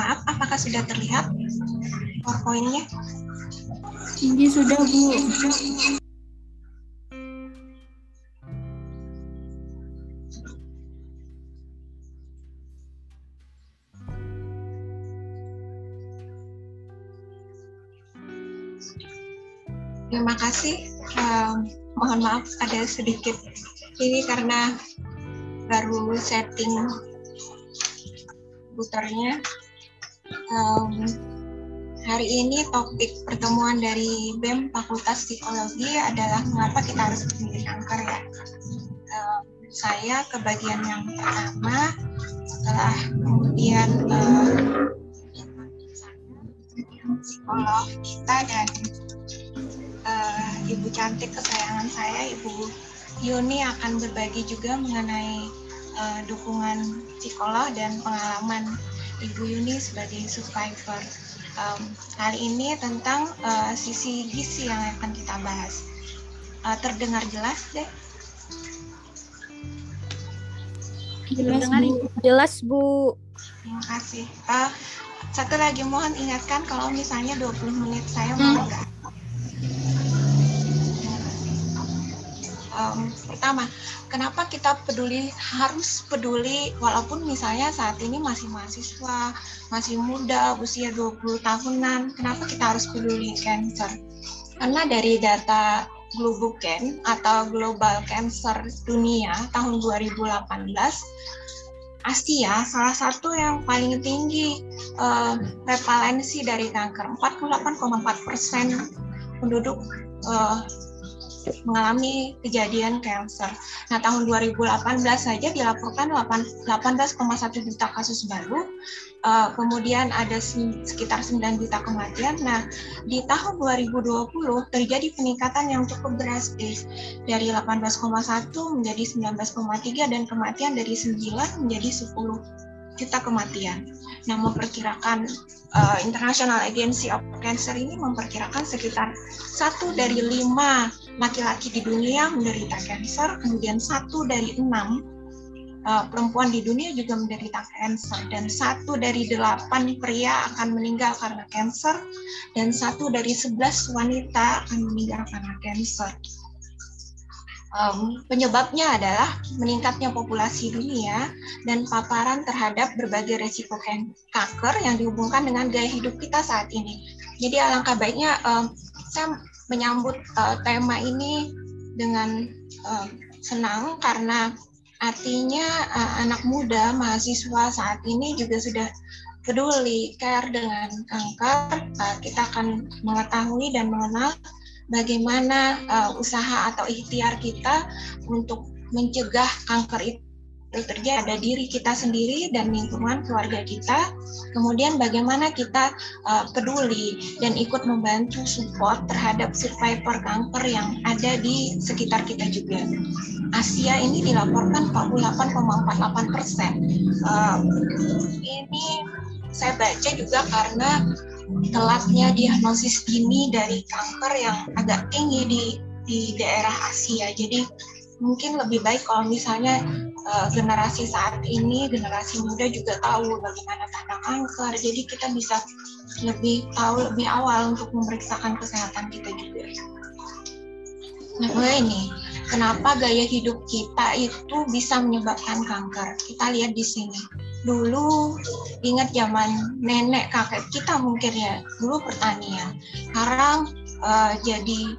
Maaf, 0.00 0.24
apakah 0.24 0.56
sudah 0.56 0.80
terlihat 0.88 1.28
PowerPoint-nya? 2.24 2.88
Ini 4.24 4.48
sudah, 4.48 4.80
Bu. 4.80 5.12
Terima 20.08 20.32
kasih. 20.40 20.88
Um, 21.20 21.68
mohon 22.00 22.24
maaf 22.24 22.48
ada 22.64 22.88
sedikit 22.88 23.36
ini 24.00 24.24
karena 24.24 24.80
baru 25.68 26.16
setting 26.16 26.88
komputernya. 28.72 29.59
Um, 30.50 31.06
hari 32.02 32.26
ini 32.26 32.66
topik 32.74 33.22
pertemuan 33.22 33.78
dari 33.78 34.34
BEM 34.42 34.74
Fakultas 34.74 35.22
Psikologi 35.22 35.94
adalah 35.94 36.42
mengapa 36.50 36.82
kita 36.82 37.06
harus 37.06 37.22
memilih 37.38 37.62
kanker 37.70 38.00
ya. 38.02 38.18
Um, 39.14 39.42
saya 39.70 40.26
ke 40.26 40.42
bagian 40.42 40.82
yang 40.82 41.06
pertama 41.06 41.94
setelah 42.50 42.94
kemudian 43.22 43.88
uh, 44.10 44.90
psikolog 47.22 47.86
kita 48.02 48.36
dan 48.50 48.68
uh, 50.02 50.52
ibu 50.66 50.90
cantik 50.90 51.30
kesayangan 51.30 51.86
saya 51.86 52.34
ibu 52.34 52.66
Yuni 53.22 53.62
akan 53.62 54.02
berbagi 54.02 54.42
juga 54.50 54.74
mengenai 54.74 55.46
uh, 55.94 56.20
dukungan 56.26 57.06
psikolog 57.22 57.70
dan 57.78 58.02
pengalaman 58.02 58.74
ibu 59.20 59.42
Yuni 59.46 59.76
sebagai 59.80 60.24
survivor. 60.26 61.00
Um, 61.58 61.82
kali 62.16 62.38
ini 62.40 62.78
tentang 62.78 63.28
uh, 63.44 63.72
sisi 63.76 64.30
gizi 64.32 64.70
yang 64.70 64.80
akan 64.96 65.10
kita 65.12 65.34
bahas. 65.44 65.84
Uh, 66.64 66.76
terdengar 66.80 67.24
jelas 67.32 67.68
deh? 67.72 67.88
Jelas 71.30 71.64
bu. 71.70 71.90
jelas 72.24 72.54
bu. 72.64 73.14
Terima 73.62 73.82
kasih. 73.86 74.26
Uh, 74.50 74.70
satu 75.30 75.54
lagi 75.54 75.86
mohon 75.86 76.10
ingatkan 76.18 76.66
kalau 76.66 76.90
misalnya 76.90 77.38
20 77.38 77.70
menit 77.86 78.02
saya 78.10 78.34
mau 78.34 78.66
hmm. 78.66 78.89
Um, 82.74 83.10
pertama 83.26 83.66
kenapa 84.10 84.46
kita 84.50 84.78
peduli 84.86 85.30
harus 85.36 86.02
peduli 86.06 86.74
walaupun 86.78 87.22
misalnya 87.26 87.70
saat 87.70 87.98
ini 88.02 88.18
masih 88.18 88.50
mahasiswa 88.50 89.34
masih 89.70 89.98
muda 89.98 90.58
usia 90.58 90.90
20 90.94 91.40
tahunan 91.42 92.14
kenapa 92.14 92.46
kita 92.46 92.74
harus 92.74 92.86
peduli 92.90 93.34
cancer? 93.38 93.90
Karena 94.60 94.84
dari 94.84 95.16
data 95.16 95.88
Globocan 96.18 96.98
atau 97.06 97.46
Global 97.46 98.02
Cancer 98.02 98.66
Dunia 98.82 99.30
tahun 99.54 99.78
2018 99.78 100.26
Asia 102.00 102.64
salah 102.64 102.96
satu 102.96 103.30
yang 103.36 103.62
paling 103.68 104.00
tinggi 104.00 104.64
uh, 104.96 105.36
prevalensi 105.68 106.40
dari 106.42 106.72
kanker 106.72 107.14
48,4 107.20 108.26
persen 108.26 108.66
penduduk 109.38 109.78
uh, 110.24 110.64
mengalami 111.66 112.36
kejadian 112.44 113.00
kanker. 113.02 113.52
Nah, 113.90 113.98
tahun 114.00 114.26
2018 114.26 115.18
saja 115.18 115.48
dilaporkan 115.50 116.10
18,1 116.10 117.66
juta 117.66 117.86
kasus 117.92 118.26
baru, 118.26 118.66
uh, 119.24 119.48
kemudian 119.56 120.08
ada 120.12 120.38
sekitar 120.40 121.20
9 121.20 121.60
juta 121.60 121.78
kematian. 121.84 122.40
Nah, 122.40 122.64
di 123.04 123.24
tahun 123.28 123.60
2020 123.60 124.68
terjadi 124.72 125.12
peningkatan 125.16 125.72
yang 125.72 125.84
cukup 125.84 126.16
drastis 126.16 126.88
dari 127.28 127.52
18,1 127.52 128.52
menjadi 128.52 129.04
19,3 129.04 130.12
dan 130.12 130.22
kematian 130.24 130.72
dari 130.76 130.94
9 130.96 131.64
menjadi 131.66 131.90
10 131.90 132.70
juta 133.00 133.18
kematian. 133.24 133.88
Nah, 134.28 134.36
memperkirakan 134.36 135.24
uh, 135.72 135.98
International 136.04 136.60
Agency 136.68 137.08
of 137.08 137.24
Cancer 137.40 137.72
ini 137.72 137.96
memperkirakan 137.96 138.68
sekitar 138.68 139.16
satu 139.32 139.96
dari 139.96 140.20
lima 140.20 140.92
laki-laki 141.18 141.72
di 141.72 141.80
dunia 141.82 142.30
menderita 142.30 142.78
kanker, 142.78 143.42
kemudian 143.42 143.82
satu 143.82 144.28
dari 144.28 144.54
enam 144.60 145.02
uh, 145.88 146.04
perempuan 146.12 146.52
di 146.52 146.60
dunia 146.62 146.92
juga 146.94 147.16
menderita 147.18 147.64
kanker, 147.76 148.30
dan 148.30 148.46
satu 148.46 149.00
dari 149.00 149.26
delapan 149.26 149.96
pria 149.98 150.46
akan 150.54 150.76
meninggal 150.76 151.16
karena 151.18 151.44
kanker, 151.50 151.96
dan 152.54 152.70
satu 152.70 153.10
dari 153.10 153.34
sebelas 153.34 153.90
wanita 153.90 154.68
akan 154.68 154.78
meninggal 154.92 155.24
karena 155.28 155.54
kanker. 155.64 156.12
Um, 157.70 158.26
penyebabnya 158.26 158.98
adalah 158.98 159.30
meningkatnya 159.54 160.10
populasi 160.10 160.74
dunia 160.74 161.30
dan 161.70 161.86
paparan 161.86 162.42
terhadap 162.42 162.98
berbagai 162.98 163.38
resiko 163.38 163.78
kanker 164.34 164.74
yang 164.82 164.98
dihubungkan 164.98 165.46
dengan 165.46 165.70
gaya 165.70 165.86
hidup 165.86 166.18
kita 166.18 166.42
saat 166.42 166.66
ini. 166.74 166.98
Jadi 167.38 167.62
alangkah 167.62 167.94
baiknya 167.94 168.42
um, 168.42 168.74
saya 169.14 169.38
menyambut 169.70 170.18
uh, 170.36 170.58
tema 170.66 170.98
ini 170.98 171.54
dengan 171.94 172.50
um, 172.84 173.08
senang 173.40 173.96
karena 174.02 174.52
artinya 175.00 175.64
uh, 175.94 176.12
anak 176.26 176.42
muda 176.44 176.92
mahasiswa 176.92 177.72
saat 177.72 178.04
ini 178.04 178.36
juga 178.36 178.60
sudah 178.60 178.88
peduli 179.46 180.18
care 180.20 180.52
dengan 180.52 180.92
kanker. 181.08 181.88
Uh, 181.96 182.16
kita 182.20 182.44
akan 182.52 182.90
mengetahui 183.00 183.72
dan 183.72 183.88
mengenal 183.88 184.36
bagaimana 184.90 185.80
uh, 185.86 186.10
usaha 186.18 186.74
atau 186.74 186.84
ikhtiar 186.90 187.38
kita 187.38 187.88
untuk 188.26 188.68
mencegah 188.90 189.48
kanker 189.70 190.02
itu 190.02 190.29
terjadi 190.70 191.26
ada 191.26 191.34
diri 191.42 191.66
kita 191.66 191.90
sendiri 191.90 192.54
dan 192.54 192.70
lingkungan 192.70 193.26
keluarga 193.26 193.66
kita. 193.66 194.14
Kemudian 194.54 195.02
bagaimana 195.02 195.50
kita 195.50 195.90
uh, 196.26 196.46
peduli 196.54 197.18
dan 197.42 197.58
ikut 197.58 197.82
membantu 197.86 198.46
support 198.46 199.02
terhadap 199.10 199.50
survivor 199.54 200.22
kanker 200.22 200.64
yang 200.66 201.02
ada 201.06 201.38
di 201.42 201.74
sekitar 201.82 202.22
kita 202.22 202.46
juga. 202.54 202.86
Asia 203.50 203.98
ini 203.98 204.22
dilaporkan 204.22 204.94
48,48 204.94 206.34
persen. 206.34 206.72
Uh, 207.26 207.58
ini 208.46 208.86
saya 209.50 209.74
baca 209.74 210.10
juga 210.14 210.40
karena 210.46 210.90
telatnya 211.74 212.30
diagnosis 212.30 213.02
dini 213.02 213.50
dari 213.50 213.82
kanker 213.90 214.32
yang 214.38 214.58
agak 214.78 215.10
tinggi 215.10 215.42
di 215.50 215.64
di 216.06 216.20
daerah 216.38 216.74
Asia. 216.90 217.34
Jadi 217.34 217.66
mungkin 218.20 218.60
lebih 218.60 218.84
baik 218.84 219.02
kalau 219.08 219.26
misalnya 219.26 219.80
uh, 220.28 220.46
generasi 220.52 221.08
saat 221.08 221.40
ini 221.48 221.88
generasi 221.88 222.44
muda 222.44 222.68
juga 222.68 223.00
tahu 223.00 223.40
bagaimana 223.40 223.84
tanda 223.90 224.16
kanker. 224.22 224.72
Jadi 224.76 225.00
kita 225.08 225.26
bisa 225.32 225.56
lebih 226.22 226.68
tahu 226.76 227.10
lebih 227.10 227.26
awal 227.26 227.72
untuk 227.74 227.90
memeriksakan 227.96 228.60
kesehatan 228.60 229.08
kita 229.08 229.32
juga. 229.34 229.64
Nah, 231.40 231.72
ini 231.72 232.12
kenapa 232.52 233.00
gaya 233.00 233.24
hidup 233.24 233.64
kita 233.64 234.12
itu 234.20 234.56
bisa 234.68 235.00
menyebabkan 235.00 235.64
kanker? 235.64 236.20
Kita 236.20 236.52
lihat 236.52 236.76
di 236.76 236.84
sini 236.84 237.48
dulu 237.60 238.40
ingat 238.80 239.12
zaman 239.12 239.76
nenek 239.84 240.32
kakek 240.32 240.64
kita 240.72 240.96
mungkin 240.96 241.32
ya 241.36 241.60
dulu 241.76 242.00
pertanian 242.00 242.80
sekarang 243.12 243.68
uh, 244.00 244.32
jadi 244.40 244.96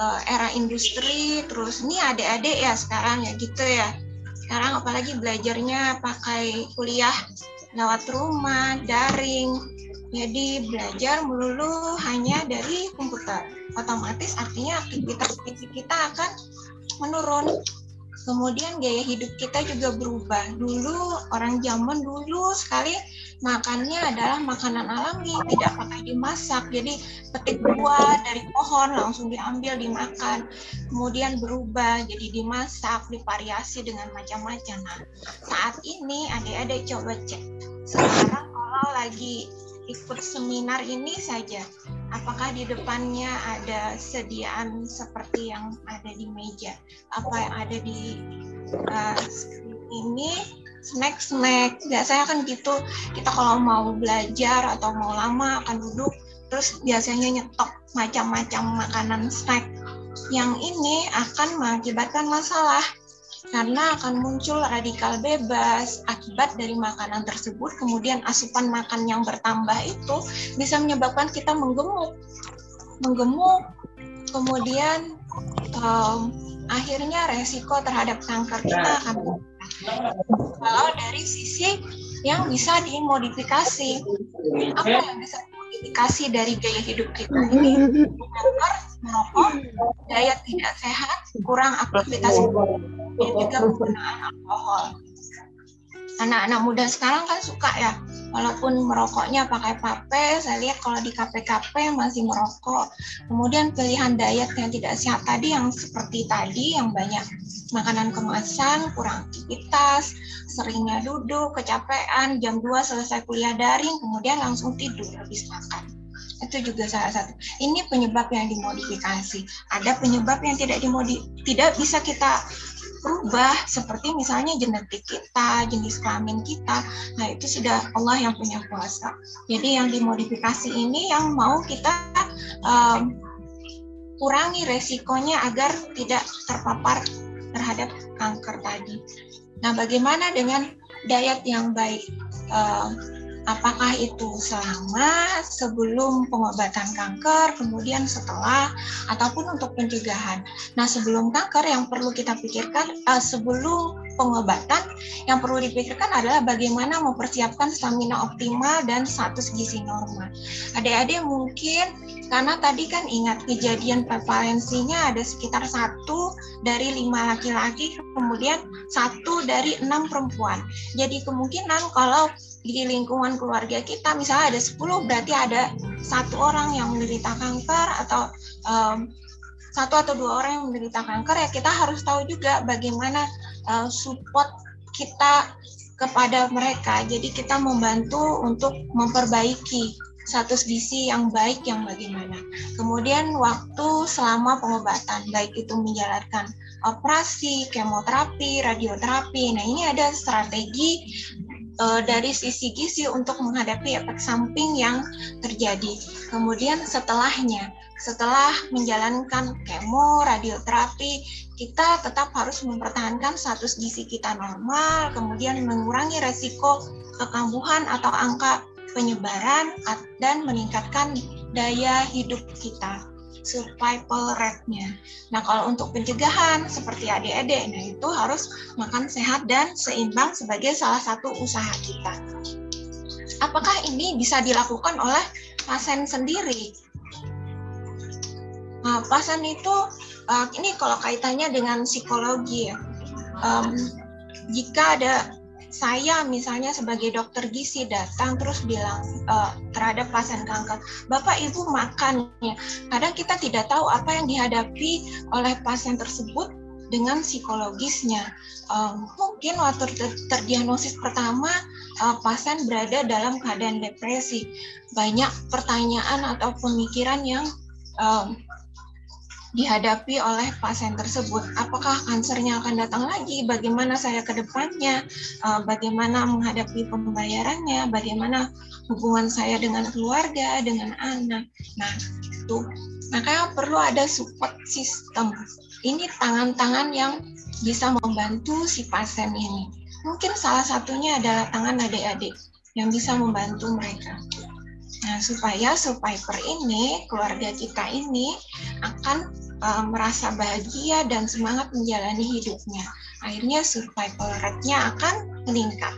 uh, 0.00 0.20
era 0.24 0.48
industri 0.56 1.44
terus 1.46 1.84
ini 1.84 2.00
adik-adik 2.00 2.56
ya 2.56 2.72
sekarang 2.72 3.28
ya 3.28 3.32
gitu 3.36 3.64
ya. 3.64 3.92
Sekarang 4.40 4.80
apalagi 4.80 5.14
belajarnya 5.20 6.00
pakai 6.00 6.66
kuliah 6.74 7.14
lewat 7.76 8.08
rumah 8.10 8.80
daring. 8.88 9.52
Jadi 10.10 10.66
belajar 10.66 11.22
melulu 11.22 11.94
hanya 12.02 12.42
dari 12.50 12.90
komputer. 12.98 13.46
Otomatis 13.78 14.34
artinya 14.34 14.82
aktivitas 14.82 15.38
fisik 15.46 15.70
kita 15.70 15.94
akan 16.10 16.30
menurun. 16.98 17.62
Kemudian 18.26 18.82
gaya 18.82 19.06
hidup 19.06 19.30
kita 19.38 19.62
juga 19.70 19.94
berubah. 19.94 20.58
Dulu 20.58 21.30
orang 21.30 21.62
zaman 21.62 22.02
dulu 22.02 22.50
sekali 22.58 22.92
makannya 23.40 24.00
adalah 24.00 24.38
makanan 24.40 24.86
alami, 24.86 25.36
tidak 25.48 25.72
pakai 25.76 26.00
dimasak. 26.04 26.68
Jadi 26.68 27.00
petik 27.32 27.58
buah 27.64 28.20
dari 28.24 28.44
pohon 28.52 28.96
langsung 28.96 29.32
diambil 29.32 29.80
dimakan. 29.80 30.48
Kemudian 30.92 31.40
berubah 31.40 32.04
jadi 32.04 32.26
dimasak, 32.32 33.08
divariasi 33.08 33.84
dengan 33.84 34.12
macam-macam. 34.12 34.78
Nah, 34.84 35.00
saat 35.48 35.80
ini 35.84 36.28
adik-adik 36.40 36.84
coba 36.88 37.16
cek. 37.24 37.42
Sekarang 37.88 38.52
kalau 38.52 38.88
lagi 38.94 39.48
ikut 39.90 40.20
seminar 40.22 40.84
ini 40.86 41.18
saja, 41.18 41.64
apakah 42.14 42.54
di 42.54 42.62
depannya 42.68 43.30
ada 43.58 43.98
sediaan 43.98 44.86
seperti 44.86 45.50
yang 45.50 45.74
ada 45.90 46.10
di 46.14 46.28
meja? 46.30 46.76
Apa 47.10 47.34
yang 47.34 47.54
ada 47.66 47.76
di 47.82 48.00
uh, 48.70 49.18
ini 49.90 50.59
snack-snack. 50.82 51.80
Biasanya 51.86 52.24
kan 52.26 52.38
gitu, 52.44 52.74
kita 53.16 53.30
kalau 53.30 53.60
mau 53.60 53.92
belajar 53.92 54.76
atau 54.78 54.92
mau 54.96 55.12
lama 55.12 55.64
akan 55.64 55.76
duduk, 55.80 56.12
terus 56.48 56.80
biasanya 56.82 57.40
nyetok 57.40 57.70
macam-macam 57.94 58.62
makanan 58.86 59.22
snack. 59.28 59.64
Yang 60.30 60.58
ini 60.62 61.06
akan 61.14 61.58
mengakibatkan 61.58 62.26
masalah 62.26 62.82
karena 63.50 63.96
akan 63.96 64.20
muncul 64.20 64.60
radikal 64.60 65.16
bebas 65.18 66.04
akibat 66.06 66.54
dari 66.60 66.76
makanan 66.76 67.24
tersebut. 67.24 67.72
Kemudian 67.80 68.22
asupan 68.28 68.68
makan 68.68 69.08
yang 69.08 69.24
bertambah 69.24 69.78
itu 69.86 70.16
bisa 70.60 70.76
menyebabkan 70.78 71.32
kita 71.32 71.50
menggemuk, 71.56 72.14
menggemuk, 73.02 73.64
kemudian 74.30 75.18
um, 75.82 76.30
akhirnya 76.70 77.26
resiko 77.34 77.82
terhadap 77.82 78.22
kanker 78.22 78.60
kita 78.62 78.90
akan 79.02 79.42
kalau 80.60 80.86
dari 80.96 81.22
sisi 81.22 81.80
yang 82.26 82.52
bisa 82.52 82.76
dimodifikasi 82.84 84.04
apa 84.76 84.96
yang 85.00 85.18
bisa 85.20 85.40
dimodifikasi 85.48 86.24
dari 86.32 86.52
gaya 86.60 86.82
hidup 86.84 87.08
kita 87.16 87.38
ini? 87.56 87.72
Kanker 87.96 88.74
merokok 89.00 89.48
gaya 90.12 90.36
tidak 90.44 90.72
sehat 90.76 91.18
kurang 91.44 91.72
aktivitas 91.80 92.36
dan 92.36 93.28
juga 93.36 93.56
penggunaan 93.64 94.16
alkohol 94.28 94.84
anak-anak 96.20 96.60
muda 96.60 96.84
sekarang 96.84 97.24
kan 97.24 97.40
suka 97.40 97.70
ya 97.80 97.96
walaupun 98.30 98.76
merokoknya 98.84 99.48
pakai 99.48 99.80
vape 99.80 100.26
saya 100.38 100.60
lihat 100.60 100.78
kalau 100.84 101.00
di 101.00 101.10
KP-KP 101.10 101.96
masih 101.96 102.28
merokok 102.28 102.92
kemudian 103.26 103.72
pilihan 103.72 104.14
diet 104.20 104.52
yang 104.54 104.70
tidak 104.70 104.94
sehat 105.00 105.24
tadi 105.24 105.56
yang 105.56 105.72
seperti 105.72 106.28
tadi 106.28 106.76
yang 106.76 106.92
banyak 106.92 107.24
makanan 107.72 108.12
kemasan 108.12 108.92
kurang 108.92 109.26
aktivitas 109.26 110.14
seringnya 110.52 111.00
duduk 111.02 111.56
kecapean 111.56 112.38
jam 112.38 112.60
2 112.60 112.68
selesai 112.84 113.24
kuliah 113.24 113.56
daring 113.56 113.96
kemudian 113.98 114.38
langsung 114.38 114.76
tidur 114.76 115.08
habis 115.16 115.48
makan 115.48 116.00
itu 116.40 116.72
juga 116.72 116.88
salah 116.88 117.12
satu. 117.12 117.36
Ini 117.60 117.84
penyebab 117.92 118.32
yang 118.32 118.48
dimodifikasi. 118.48 119.44
Ada 119.76 120.00
penyebab 120.00 120.40
yang 120.40 120.56
tidak 120.56 120.80
dimodi 120.80 121.20
tidak 121.44 121.76
bisa 121.76 122.00
kita 122.00 122.40
berubah 123.00 123.56
seperti 123.64 124.12
misalnya 124.12 124.56
genetik 124.60 125.04
kita, 125.08 125.66
jenis 125.68 126.00
kelamin 126.00 126.44
kita. 126.44 126.84
Nah, 127.16 127.26
itu 127.32 127.48
sudah 127.48 127.92
Allah 127.96 128.16
yang 128.30 128.34
punya 128.36 128.60
kuasa. 128.68 129.16
Jadi 129.48 129.76
yang 129.80 129.88
dimodifikasi 129.88 130.68
ini 130.68 131.08
yang 131.08 131.32
mau 131.32 131.64
kita 131.64 131.92
um, 132.64 133.16
kurangi 134.20 134.68
resikonya 134.68 135.40
agar 135.48 135.72
tidak 135.96 136.24
terpapar 136.44 137.00
terhadap 137.56 137.88
kanker 138.20 138.56
tadi. 138.60 139.00
Nah, 139.64 139.72
bagaimana 139.72 140.32
dengan 140.36 140.72
diet 141.08 141.40
yang 141.48 141.72
baik? 141.72 142.04
Uh, 142.52 143.19
apakah 143.48 143.96
itu 143.96 144.36
selama 144.40 145.40
sebelum 145.46 146.28
pengobatan 146.28 146.88
kanker, 146.92 147.56
kemudian 147.56 148.04
setelah, 148.04 148.72
ataupun 149.08 149.56
untuk 149.56 149.72
pencegahan. 149.76 150.44
Nah, 150.76 150.84
sebelum 150.84 151.32
kanker 151.32 151.64
yang 151.64 151.88
perlu 151.88 152.12
kita 152.12 152.36
pikirkan, 152.40 153.04
uh, 153.08 153.22
sebelum 153.22 154.10
pengobatan 154.20 154.84
yang 155.24 155.40
perlu 155.40 155.64
dipikirkan 155.64 156.12
adalah 156.12 156.44
bagaimana 156.44 157.00
mempersiapkan 157.00 157.72
stamina 157.72 158.20
optimal 158.20 158.84
dan 158.84 159.08
status 159.08 159.48
gizi 159.56 159.80
normal. 159.80 160.28
Adik-adik 160.76 161.24
mungkin 161.24 161.88
karena 162.28 162.60
tadi 162.60 162.84
kan 162.86 163.08
ingat 163.08 163.48
kejadian 163.48 164.04
prevalensinya 164.04 165.10
ada 165.10 165.24
sekitar 165.24 165.64
satu 165.64 166.36
dari 166.62 166.92
lima 166.92 167.34
laki-laki, 167.34 167.96
kemudian 168.12 168.60
satu 168.92 169.42
dari 169.48 169.80
enam 169.80 170.06
perempuan. 170.06 170.60
Jadi 171.00 171.24
kemungkinan 171.24 171.90
kalau 171.96 172.28
di 172.60 172.84
lingkungan 172.84 173.40
keluarga 173.40 173.80
kita 173.80 174.12
misalnya 174.16 174.56
ada 174.56 174.60
10 174.60 175.08
berarti 175.08 175.32
ada 175.32 175.62
satu 176.04 176.36
orang 176.36 176.76
yang 176.76 176.92
menderita 176.92 177.32
kanker 177.40 177.88
atau 178.06 178.28
um, 178.68 179.08
satu 179.70 180.02
atau 180.02 180.18
dua 180.18 180.42
orang 180.42 180.52
yang 180.60 180.64
menderita 180.68 181.00
kanker 181.06 181.36
ya 181.38 181.48
kita 181.48 181.70
harus 181.70 182.02
tahu 182.02 182.26
juga 182.26 182.60
bagaimana 182.66 183.22
uh, 183.70 183.86
support 183.86 184.50
kita 184.90 185.54
kepada 186.00 186.48
mereka. 186.48 187.04
Jadi 187.04 187.28
kita 187.28 187.60
membantu 187.60 188.40
untuk 188.40 188.72
memperbaiki 188.96 189.94
status 190.24 190.64
gizi 190.64 191.12
yang 191.12 191.28
baik 191.28 191.60
yang 191.68 191.84
bagaimana. 191.84 192.40
Kemudian 192.80 193.36
waktu 193.36 193.88
selama 194.08 194.56
pengobatan 194.64 195.28
baik 195.28 195.52
itu 195.52 195.76
menjalankan 195.76 196.48
operasi 196.80 197.68
kemoterapi 197.68 198.64
radioterapi 198.64 199.52
nah 199.52 199.64
ini 199.68 199.84
ada 199.84 200.08
strategi 200.16 201.04
uh, 201.80 202.00
dari 202.04 202.30
sisi 202.36 202.70
gizi 202.76 203.08
untuk 203.08 203.40
menghadapi 203.40 203.96
efek 203.96 204.20
samping 204.20 204.76
yang 204.76 205.02
terjadi. 205.40 205.96
Kemudian 206.28 206.84
setelahnya, 206.84 207.72
setelah 207.96 208.52
menjalankan 208.70 209.56
kemo, 209.64 210.22
radioterapi, 210.28 211.24
kita 211.56 212.04
tetap 212.04 212.30
harus 212.36 212.60
mempertahankan 212.62 213.34
status 213.34 213.80
gizi 213.80 214.04
kita 214.04 214.36
normal, 214.36 215.10
kemudian 215.16 215.64
mengurangi 215.64 216.20
resiko 216.20 216.84
kekambuhan 217.16 217.84
atau 217.88 218.12
angka 218.12 218.64
penyebaran 218.96 219.76
dan 220.18 220.42
meningkatkan 220.44 221.14
daya 221.52 222.06
hidup 222.08 222.40
kita 222.58 223.10
survival 223.42 224.36
rate-nya. 224.36 224.96
Nah, 225.32 225.40
kalau 225.44 225.72
untuk 225.72 225.92
pencegahan 225.96 226.68
seperti 226.68 227.08
adik-adik, 227.08 227.72
nah 227.72 227.82
itu 227.82 228.08
harus 228.08 228.52
makan 228.76 229.08
sehat 229.08 229.48
dan 229.48 229.72
seimbang 229.74 230.36
sebagai 230.36 230.76
salah 230.76 231.00
satu 231.00 231.32
usaha 231.40 231.72
kita. 231.84 232.14
Apakah 233.40 233.72
ini 233.88 234.20
bisa 234.20 234.44
dilakukan 234.44 235.00
oleh 235.00 235.24
pasien 235.64 236.04
sendiri? 236.04 236.76
Nah, 238.84 239.04
pasien 239.08 239.40
itu 239.44 239.76
uh, 240.28 240.46
ini 240.56 240.76
kalau 240.76 240.96
kaitannya 241.00 241.48
dengan 241.52 241.84
psikologi. 241.88 242.72
Um, 243.40 243.72
jika 244.52 245.00
ada 245.00 245.39
saya 245.70 246.26
misalnya 246.26 246.74
sebagai 246.74 247.14
dokter 247.14 247.46
gizi 247.48 247.86
datang 247.86 248.34
terus 248.36 248.66
bilang 248.66 249.06
uh, 249.30 249.54
terhadap 249.70 250.10
pasien 250.10 250.42
kanker, 250.42 250.82
Bapak 251.06 251.38
Ibu 251.38 251.70
makan 251.70 252.26
ya. 252.42 252.54
Kadang 252.90 253.14
kita 253.14 253.38
tidak 253.38 253.70
tahu 253.70 253.86
apa 253.86 254.10
yang 254.18 254.26
dihadapi 254.26 255.06
oleh 255.30 255.54
pasien 255.62 255.94
tersebut 255.94 256.50
dengan 256.90 257.22
psikologisnya. 257.22 258.34
Um, 258.66 259.06
mungkin 259.14 259.58
waktu 259.62 259.86
ter 259.94 260.10
terdiagnosis 260.26 260.98
pertama 260.98 261.50
uh, 262.02 262.18
pasien 262.20 262.66
berada 262.66 263.06
dalam 263.06 263.38
keadaan 263.38 263.78
depresi, 263.78 264.50
banyak 264.98 265.30
pertanyaan 265.54 266.34
atau 266.34 266.50
pemikiran 266.58 267.22
yang 267.22 267.46
um, 268.02 268.34
dihadapi 269.54 270.22
oleh 270.22 270.48
pasien 270.62 270.94
tersebut. 270.94 271.42
Apakah 271.58 271.98
kansernya 272.06 272.62
akan 272.62 272.78
datang 272.86 273.06
lagi? 273.06 273.42
Bagaimana 273.46 273.98
saya 273.98 274.22
ke 274.22 274.36
depannya? 274.36 275.02
Eh, 275.42 275.60
bagaimana 275.66 276.26
menghadapi 276.26 276.86
pembayarannya? 276.86 277.90
Bagaimana 277.90 278.50
hubungan 278.90 279.26
saya 279.26 279.58
dengan 279.58 279.90
keluarga, 279.90 280.62
dengan 280.62 280.94
anak? 281.02 281.50
Nah, 281.78 281.92
itu. 282.26 282.58
Makanya 283.10 283.50
perlu 283.58 283.78
ada 283.78 284.06
support 284.06 284.54
system. 284.66 285.34
Ini 285.82 286.06
tangan-tangan 286.22 286.94
yang 286.94 287.18
bisa 287.66 287.90
membantu 287.98 288.66
si 288.70 288.86
pasien 288.86 289.34
ini. 289.34 289.66
Mungkin 290.06 290.32
salah 290.32 290.64
satunya 290.64 291.18
adalah 291.20 291.50
tangan 291.52 291.76
adik-adik 291.84 292.32
yang 292.78 292.88
bisa 292.88 293.18
membantu 293.18 293.74
mereka. 293.74 294.14
Nah, 295.00 295.16
supaya 295.24 295.72
survivor 295.80 296.36
ini, 296.44 297.08
keluarga 297.08 297.56
kita 297.56 297.88
ini 297.88 298.36
akan 298.84 299.32
uh, 299.64 299.84
merasa 299.88 300.36
bahagia 300.36 301.08
dan 301.08 301.24
semangat 301.24 301.72
menjalani 301.72 302.20
hidupnya. 302.20 302.84
Akhirnya 303.24 303.64
survival 303.64 304.28
rate-nya 304.44 304.92
akan 304.92 305.44
meningkat. 305.48 305.94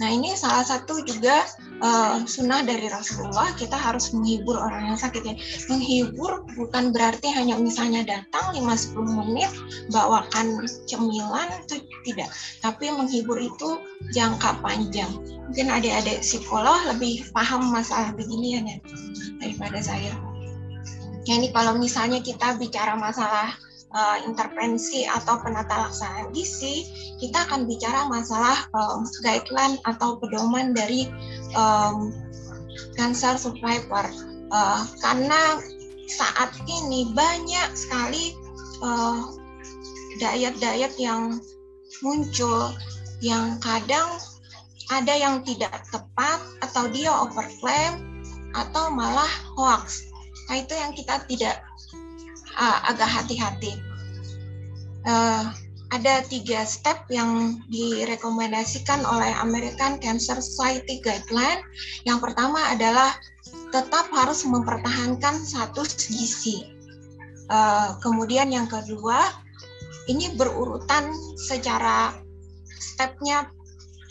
Nah, 0.00 0.08
ini 0.08 0.32
salah 0.32 0.64
satu 0.64 1.04
juga 1.04 1.44
uh, 1.82 2.24
sunnah 2.24 2.64
dari 2.64 2.88
Rasulullah, 2.88 3.52
kita 3.58 3.76
harus 3.76 4.14
menghibur 4.16 4.56
orang 4.56 4.94
yang 4.94 4.98
sakit. 4.98 5.22
Ya. 5.26 5.34
Menghibur 5.68 6.48
bukan 6.56 6.94
berarti 6.94 7.28
hanya 7.34 7.58
misalnya 7.60 8.06
datang 8.06 8.56
5-10 8.56 8.96
menit, 9.04 9.50
bawakan 9.92 10.64
cemilan, 10.88 11.48
itu 11.66 11.82
tidak. 12.08 12.30
Tapi 12.64 12.88
menghibur 12.88 13.36
itu 13.36 13.76
jangka 14.16 14.62
panjang. 14.64 15.10
Mungkin 15.50 15.68
adik-adik 15.68 16.24
psikolog 16.24 16.78
lebih 16.88 17.28
paham 17.34 17.68
masalah 17.68 18.14
beginian 18.16 18.64
ya 18.64 18.78
daripada 19.42 19.82
saya. 19.82 20.14
Ya 21.22 21.38
ini 21.38 21.54
kalau 21.54 21.78
misalnya 21.78 22.18
kita 22.18 22.58
bicara 22.58 22.98
masalah 22.98 23.54
uh, 23.94 24.18
intervensi 24.24 25.04
atau 25.06 25.40
penata 25.40 25.88
laksanaan 25.88 26.32
gizi, 26.32 26.88
kita 27.20 27.44
akan 27.48 27.68
bicara 27.68 28.08
masalah 28.08 28.66
um, 28.72 29.06
guideline 29.20 29.76
atau 29.84 30.18
pedoman 30.18 30.72
dari 30.72 31.08
um, 31.56 32.12
cancer 32.96 33.36
survivor. 33.36 34.04
Uh, 34.52 34.84
karena 35.00 35.60
saat 36.08 36.52
ini 36.68 37.08
banyak 37.16 37.72
sekali 37.72 38.36
diet 40.18 40.58
diet-diet 40.58 40.92
yang 40.98 41.38
muncul 42.02 42.74
yang 43.22 43.56
kadang 43.62 44.18
ada 44.90 45.14
yang 45.14 45.40
tidak 45.46 45.86
tepat 45.88 46.42
atau 46.60 46.90
dia 46.90 47.08
overclaim 47.08 48.26
atau 48.52 48.92
malah 48.92 49.30
hoax. 49.56 50.04
Nah 50.50 50.60
itu 50.60 50.74
yang 50.76 50.92
kita 50.92 51.22
tidak 51.30 51.64
uh, 52.56 52.78
agak 52.90 53.08
hati-hati. 53.08 53.78
Uh, 55.02 55.50
ada 55.92 56.24
tiga 56.24 56.64
step 56.64 57.04
yang 57.12 57.60
direkomendasikan 57.68 59.04
oleh 59.04 59.28
American 59.44 60.00
Cancer 60.00 60.40
Society 60.40 61.04
Guideline. 61.04 61.60
Yang 62.08 62.32
pertama 62.32 62.72
adalah 62.72 63.12
tetap 63.68 64.08
harus 64.08 64.48
mempertahankan 64.48 65.36
status 65.44 66.08
gizi. 66.08 66.72
Uh, 67.52 68.00
kemudian 68.00 68.48
yang 68.48 68.64
kedua, 68.64 69.36
ini 70.08 70.32
berurutan 70.32 71.12
secara 71.36 72.16
stepnya 72.72 73.52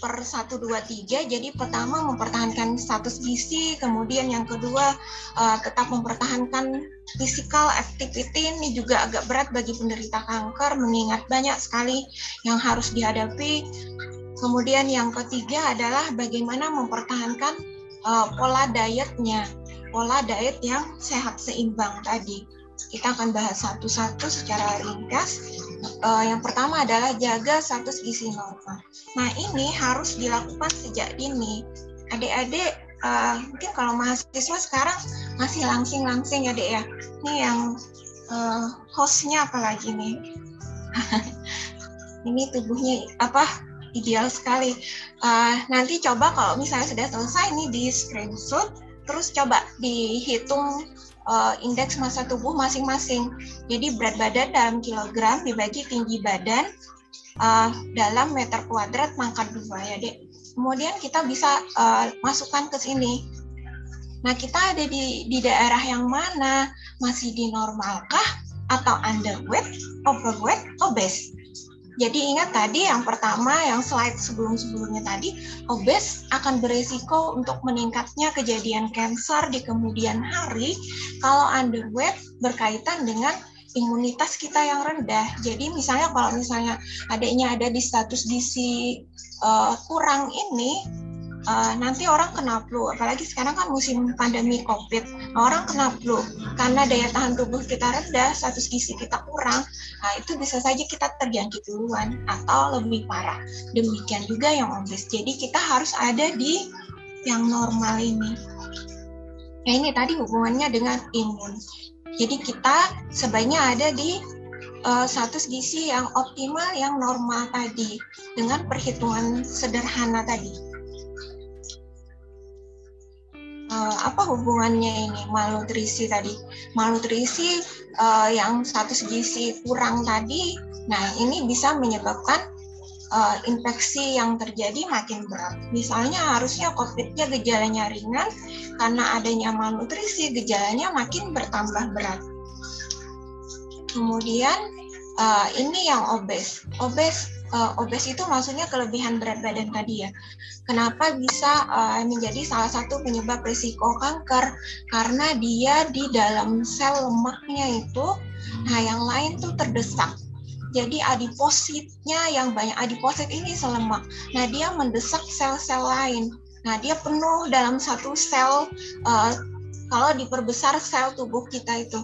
per 0.02 0.26
1, 0.26 0.58
2, 0.58 0.66
3. 0.66 1.30
Jadi 1.30 1.54
pertama 1.54 2.02
mempertahankan 2.10 2.76
status 2.76 3.22
gizi, 3.22 3.78
kemudian 3.78 4.34
yang 4.34 4.50
kedua 4.50 4.98
uh, 5.38 5.58
tetap 5.62 5.94
mempertahankan 5.94 6.90
physical 7.22 7.70
activity 7.70 8.50
ini 8.50 8.74
juga 8.74 9.06
agak 9.06 9.30
berat 9.30 9.48
bagi 9.54 9.78
penderita 9.78 10.26
kanker 10.26 10.82
mengingat 10.82 11.22
banyak 11.30 11.54
sekali 11.62 12.10
yang 12.42 12.58
harus 12.58 12.90
dihadapi. 12.92 13.62
Kemudian 14.42 14.90
yang 14.90 15.14
ketiga 15.14 15.78
adalah 15.78 16.10
bagaimana 16.18 16.74
mempertahankan 16.74 17.62
uh, 18.02 18.34
pola 18.34 18.66
dietnya, 18.74 19.46
pola 19.94 20.26
diet 20.26 20.58
yang 20.66 20.98
sehat 20.98 21.38
seimbang 21.38 22.02
tadi. 22.02 22.50
Kita 22.90 23.14
akan 23.14 23.30
bahas 23.30 23.62
satu-satu 23.62 24.26
secara 24.26 24.82
ringkas 24.82 25.62
uh, 26.02 26.24
yang 26.26 26.42
pertama 26.42 26.84
adalah 26.86 27.16
jaga 27.18 27.60
status 27.60 28.02
gizi 28.06 28.32
normal. 28.34 28.80
Nah 29.18 29.30
ini 29.38 29.70
harus 29.74 30.18
dilakukan 30.18 30.72
sejak 30.72 31.16
dini. 31.18 31.66
Adik-adik 32.12 32.76
uh, 33.02 33.40
mungkin 33.50 33.72
kalau 33.74 33.94
mahasiswa 33.98 34.58
sekarang 34.62 35.00
masih 35.38 35.66
langsing-langsing 35.66 36.50
ya 36.50 36.54
dek 36.54 36.70
ya. 36.70 36.84
Ini 37.26 37.34
yang 37.46 37.60
uh, 38.30 38.66
hostnya 38.94 39.46
apalagi 39.46 39.94
nih. 39.94 40.16
ini 42.30 42.52
tubuhnya 42.54 43.10
apa 43.24 43.48
ideal 43.94 44.28
sekali. 44.32 44.76
Uh, 45.22 45.56
nanti 45.68 46.00
coba 46.00 46.32
kalau 46.34 46.54
misalnya 46.60 46.88
sudah 46.88 47.08
selesai 47.12 47.46
nih 47.56 47.68
di 47.72 47.84
screenshot, 47.92 48.72
terus 49.06 49.34
coba 49.34 49.64
dihitung 49.84 50.88
uh, 51.32 51.56
indeks 51.64 51.96
massa 51.96 52.28
tubuh 52.28 52.52
masing-masing. 52.52 53.32
Jadi 53.72 53.96
berat 53.96 54.20
badan 54.20 54.52
dalam 54.52 54.76
kilogram 54.84 55.48
dibagi 55.48 55.88
tinggi 55.88 56.20
badan 56.20 56.68
uh, 57.40 57.72
dalam 57.96 58.36
meter 58.36 58.60
kuadrat 58.68 59.16
pangkat 59.16 59.48
dua 59.56 59.80
ya 59.80 59.98
dek. 60.04 60.28
Kemudian 60.52 60.92
kita 61.00 61.24
bisa 61.24 61.48
uh, 61.80 62.12
masukkan 62.20 62.68
ke 62.68 62.76
sini. 62.76 63.24
Nah 64.22 64.36
kita 64.36 64.76
ada 64.76 64.84
di 64.86 65.32
di 65.32 65.40
daerah 65.40 65.80
yang 65.82 66.12
mana? 66.12 66.70
Masih 67.00 67.32
di 67.34 67.50
normalkah 67.50 68.44
atau 68.70 69.00
underweight, 69.02 69.80
overweight, 70.06 70.62
obese? 70.84 71.34
Jadi 72.02 72.34
ingat 72.34 72.50
tadi 72.50 72.90
yang 72.90 73.06
pertama 73.06 73.54
yang 73.62 73.86
slide 73.86 74.18
sebelum-sebelumnya 74.18 75.06
tadi, 75.06 75.38
obes 75.70 76.26
akan 76.34 76.58
beresiko 76.58 77.38
untuk 77.38 77.62
meningkatnya 77.62 78.34
kejadian 78.34 78.90
kanker 78.90 79.54
di 79.54 79.62
kemudian 79.62 80.18
hari 80.18 80.74
kalau 81.22 81.46
underweight 81.54 82.18
berkaitan 82.42 83.06
dengan 83.06 83.38
imunitas 83.78 84.34
kita 84.42 84.58
yang 84.58 84.82
rendah. 84.82 85.30
Jadi 85.46 85.70
misalnya 85.70 86.10
kalau 86.10 86.34
misalnya 86.36 86.82
adiknya 87.14 87.54
ada 87.54 87.70
di 87.70 87.78
status 87.78 88.26
gizi 88.26 89.06
uh, 89.46 89.78
kurang 89.86 90.34
ini, 90.34 90.82
uh, 91.48 91.74
nanti 91.78 92.06
orang 92.06 92.30
kena 92.38 92.62
flu 92.70 92.92
apalagi 92.94 93.26
sekarang 93.26 93.58
kan 93.58 93.70
musim 93.72 94.14
pandemi 94.18 94.62
covid. 94.66 95.06
Orang 95.34 95.66
kena 95.70 95.94
flu 95.98 96.22
karena 96.58 96.86
daya 96.86 97.10
tahan 97.14 97.38
tubuh 97.38 97.62
kita 97.66 97.86
rendah 97.86 98.34
status 98.36 98.70
gizi 98.70 98.94
kita 98.98 99.24
kurang 99.26 99.64
nah 100.02 100.12
itu 100.18 100.34
bisa 100.38 100.58
saja 100.58 100.82
kita 100.82 101.14
terjangkit 101.22 101.62
duluan 101.66 102.22
atau 102.30 102.82
lebih 102.82 103.06
parah. 103.06 103.42
Demikian 103.74 104.26
juga 104.26 104.50
yang 104.50 104.70
obes 104.74 105.10
jadi 105.10 105.32
kita 105.38 105.58
harus 105.58 105.94
ada 105.98 106.34
di 106.36 106.70
yang 107.26 107.46
normal 107.50 108.02
ini. 108.02 108.34
Nah 109.62 109.74
ini 109.78 109.94
tadi 109.94 110.18
hubungannya 110.18 110.74
dengan 110.74 110.98
imun. 111.14 111.54
Jadi 112.18 112.42
kita 112.42 112.92
sebaiknya 113.14 113.78
ada 113.78 113.94
di 113.94 114.20
uh, 114.84 115.06
status 115.06 115.48
gizi 115.48 115.94
yang 115.94 116.10
optimal 116.18 116.74
yang 116.74 116.98
normal 116.98 117.48
tadi 117.54 118.02
dengan 118.34 118.66
perhitungan 118.68 119.46
sederhana 119.46 120.26
tadi 120.26 120.71
uh, 123.72 123.96
apa 124.06 124.22
hubungannya 124.28 125.10
ini 125.10 125.22
malnutrisi 125.32 126.12
tadi? 126.12 126.36
Malnutrisi 126.76 127.64
uh, 127.98 128.30
yang 128.30 128.68
status 128.68 129.08
gizi 129.08 129.58
kurang 129.64 130.04
tadi, 130.04 130.60
nah 130.92 131.02
ini 131.18 131.48
bisa 131.48 131.80
menyebabkan 131.80 132.52
uh, 133.16 133.36
infeksi 133.48 134.20
yang 134.20 134.36
terjadi 134.36 134.86
makin 134.92 135.24
berat. 135.32 135.58
Misalnya 135.72 136.38
harusnya 136.38 136.76
COVID-nya 136.76 137.32
gejalanya 137.32 137.88
ringan, 137.90 138.28
karena 138.78 139.18
adanya 139.18 139.50
malnutrisi 139.56 140.36
gejalanya 140.36 140.92
makin 140.92 141.32
bertambah 141.32 141.96
berat. 141.96 142.20
Kemudian 143.92 144.60
uh, 145.20 145.48
ini 145.60 145.92
yang 145.92 146.04
obes. 146.16 146.64
Obes 146.80 147.32
uh, 147.52 147.76
obes 147.80 148.08
itu 148.08 148.24
maksudnya 148.28 148.66
kelebihan 148.72 149.20
berat 149.20 149.44
badan 149.44 149.72
tadi 149.72 150.08
ya. 150.08 150.10
Kenapa 150.70 151.18
bisa 151.18 151.68
uh, 151.68 152.00
menjadi 152.06 152.46
salah 152.46 152.70
satu 152.70 153.02
penyebab 153.02 153.42
risiko 153.42 153.98
kanker? 153.98 154.54
Karena 154.94 155.34
dia 155.42 155.90
di 155.90 156.06
dalam 156.14 156.62
sel 156.62 156.94
lemaknya 157.10 157.82
itu, 157.82 158.08
nah 158.70 158.80
yang 158.80 159.02
lain 159.02 159.42
tuh 159.42 159.52
terdesak. 159.58 160.16
Jadi 160.72 161.04
adipositnya 161.04 162.32
yang 162.32 162.56
banyak 162.56 162.78
adiposit 162.80 163.28
ini 163.28 163.52
sel 163.52 163.76
lemak. 163.76 164.08
Nah 164.38 164.48
dia 164.48 164.72
mendesak 164.72 165.22
sel-sel 165.28 165.84
lain. 165.84 166.32
Nah 166.64 166.80
dia 166.80 166.96
penuh 167.02 167.52
dalam 167.52 167.76
satu 167.82 168.16
sel. 168.16 168.72
Uh, 169.04 169.32
kalau 169.92 170.16
diperbesar 170.16 170.80
sel 170.80 171.12
tubuh 171.20 171.44
kita 171.52 171.84
itu. 171.84 172.00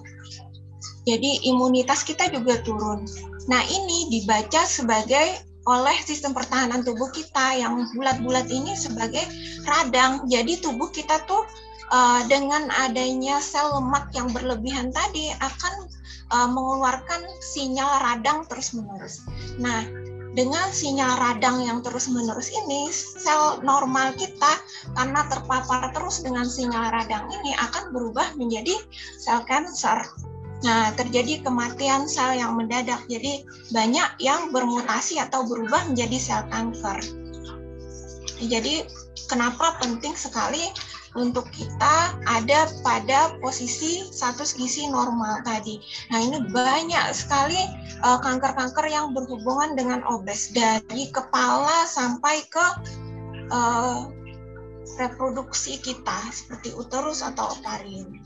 Jadi 1.08 1.48
imunitas 1.48 2.04
kita 2.04 2.28
juga 2.28 2.60
turun. 2.68 3.08
Nah, 3.48 3.64
ini 3.64 4.12
dibaca 4.12 4.68
sebagai 4.68 5.40
oleh 5.68 6.00
sistem 6.08 6.32
pertahanan 6.32 6.82
tubuh 6.88 7.12
kita 7.12 7.60
yang 7.60 7.84
bulat-bulat 7.92 8.48
ini 8.48 8.72
sebagai 8.74 9.28
radang. 9.68 10.24
Jadi 10.32 10.64
tubuh 10.64 10.88
kita 10.90 11.20
tuh 11.28 11.44
uh, 11.92 12.24
dengan 12.32 12.72
adanya 12.72 13.44
sel 13.44 13.68
lemak 13.76 14.08
yang 14.16 14.32
berlebihan 14.32 14.96
tadi 14.96 15.36
akan 15.44 15.74
uh, 16.32 16.48
mengeluarkan 16.48 17.28
sinyal 17.44 18.00
radang 18.00 18.48
terus-menerus. 18.48 19.28
Nah, 19.60 19.84
dengan 20.38 20.70
sinyal 20.70 21.18
radang 21.18 21.66
yang 21.66 21.82
terus-menerus 21.82 22.54
ini, 22.54 22.88
sel 22.94 23.60
normal 23.66 24.14
kita 24.16 24.54
karena 24.96 25.26
terpapar 25.28 25.92
terus 25.92 26.24
dengan 26.24 26.48
sinyal 26.48 26.94
radang 26.96 27.28
ini 27.28 27.52
akan 27.60 27.92
berubah 27.92 28.38
menjadi 28.40 28.78
sel 29.20 29.44
kanker. 29.44 30.08
Nah, 30.66 30.90
terjadi 30.98 31.46
kematian 31.46 32.10
sel 32.10 32.38
yang 32.38 32.58
mendadak. 32.58 33.06
Jadi, 33.06 33.46
banyak 33.70 34.18
yang 34.18 34.50
bermutasi 34.50 35.22
atau 35.22 35.46
berubah 35.46 35.86
menjadi 35.90 36.18
sel 36.18 36.42
kanker. 36.50 36.98
Jadi, 38.42 38.86
kenapa 39.30 39.78
penting 39.82 40.18
sekali 40.18 40.66
untuk 41.18 41.50
kita 41.50 42.14
ada 42.30 42.70
pada 42.86 43.38
posisi 43.42 44.06
status 44.10 44.54
gizi 44.54 44.86
normal 44.90 45.42
tadi. 45.46 45.82
Nah, 46.14 46.22
ini 46.22 46.38
banyak 46.50 47.06
sekali 47.14 47.58
eh, 48.02 48.20
kanker-kanker 48.22 48.86
yang 48.90 49.14
berhubungan 49.14 49.74
dengan 49.78 50.06
obes 50.10 50.54
dari 50.54 51.10
kepala 51.10 51.86
sampai 51.90 52.46
ke 52.50 52.68
uh, 53.52 54.10
reproduksi 54.98 55.78
kita 55.80 56.18
seperti 56.34 56.74
uterus 56.74 57.22
atau 57.22 57.54
ovarium. 57.54 58.18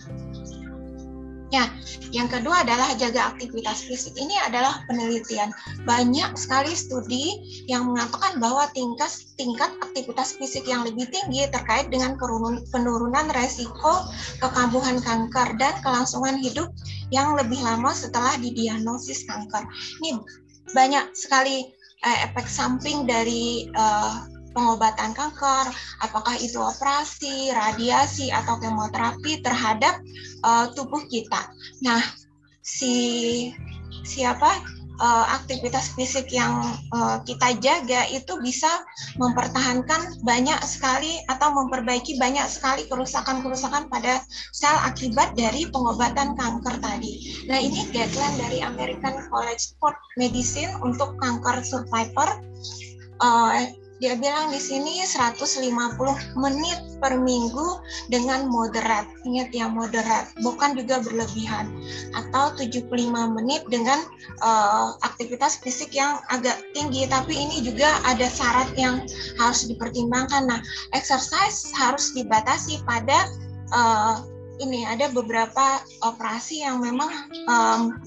Ya, 1.51 1.67
yang 2.15 2.31
kedua 2.31 2.63
adalah 2.63 2.95
jaga 2.95 3.35
aktivitas 3.35 3.83
fisik. 3.83 4.15
Ini 4.15 4.47
adalah 4.47 4.87
penelitian. 4.87 5.51
Banyak 5.83 6.39
sekali 6.39 6.71
studi 6.71 7.43
yang 7.67 7.91
mengatakan 7.91 8.39
bahwa 8.39 8.71
tingkat 8.71 9.11
tingkat 9.35 9.67
aktivitas 9.83 10.39
fisik 10.39 10.63
yang 10.63 10.87
lebih 10.87 11.11
tinggi 11.11 11.43
terkait 11.51 11.91
dengan 11.91 12.15
penurunan 12.71 13.27
resiko 13.35 14.07
kekambuhan 14.39 15.03
kanker 15.03 15.59
dan 15.59 15.75
kelangsungan 15.83 16.39
hidup 16.39 16.71
yang 17.11 17.35
lebih 17.35 17.59
lama 17.59 17.91
setelah 17.91 18.31
didiagnosis 18.39 19.27
kanker. 19.27 19.67
Ini 19.99 20.23
banyak 20.71 21.11
sekali 21.11 21.67
eh, 22.07 22.17
efek 22.31 22.47
samping 22.47 23.03
dari 23.03 23.67
uh, 23.75 24.30
pengobatan 24.51 25.15
kanker, 25.15 25.67
apakah 26.03 26.35
itu 26.39 26.59
operasi, 26.59 27.51
radiasi 27.51 28.29
atau 28.31 28.59
kemoterapi 28.59 29.39
terhadap 29.43 29.99
uh, 30.43 30.71
tubuh 30.75 31.03
kita. 31.07 31.51
Nah, 31.83 32.01
si 32.61 33.49
siapa 34.01 34.49
uh, 35.01 35.25
aktivitas 35.41 35.97
fisik 35.97 36.29
yang 36.29 36.61
uh, 36.93 37.17
kita 37.25 37.57
jaga 37.57 38.05
itu 38.13 38.37
bisa 38.39 38.69
mempertahankan 39.17 40.21
banyak 40.21 40.57
sekali 40.63 41.19
atau 41.27 41.51
memperbaiki 41.57 42.21
banyak 42.21 42.45
sekali 42.47 42.85
kerusakan-kerusakan 42.87 43.89
pada 43.89 44.21
sel 44.53 44.77
akibat 44.85 45.33
dari 45.33 45.67
pengobatan 45.67 46.37
kanker 46.37 46.77
tadi. 46.79 47.43
Nah 47.49 47.57
ini 47.57 47.89
guideline 47.89 48.37
dari 48.37 48.59
American 48.61 49.25
College 49.27 49.73
of 49.81 49.97
Medicine 50.15 50.77
untuk 50.85 51.17
kanker 51.17 51.65
survivor. 51.65 52.29
Uh, 53.21 53.69
dia 54.01 54.17
bilang 54.17 54.49
di 54.49 54.57
sini 54.57 55.05
150 55.05 55.61
menit 56.33 56.79
per 56.97 57.21
minggu 57.21 57.85
dengan 58.09 58.49
moderat. 58.49 59.05
Ingat 59.29 59.53
ya 59.53 59.69
moderat, 59.69 60.33
bukan 60.41 60.73
juga 60.73 61.05
berlebihan. 61.05 61.69
Atau 62.17 62.57
75 62.57 62.89
menit 63.29 63.61
dengan 63.69 64.01
uh, 64.41 64.97
aktivitas 65.05 65.61
fisik 65.61 65.93
yang 65.93 66.17
agak 66.33 66.57
tinggi, 66.73 67.05
tapi 67.05 67.37
ini 67.37 67.61
juga 67.61 68.01
ada 68.01 68.25
syarat 68.25 68.73
yang 68.73 69.05
harus 69.37 69.69
dipertimbangkan. 69.69 70.49
Nah, 70.49 70.59
exercise 70.97 71.69
harus 71.77 72.09
dibatasi 72.17 72.81
pada 72.89 73.29
uh, 73.69 74.25
ini 74.61 74.81
ada 74.85 75.13
beberapa 75.13 75.77
operasi 76.01 76.65
yang 76.65 76.81
memang 76.81 77.09
um, 77.45 78.01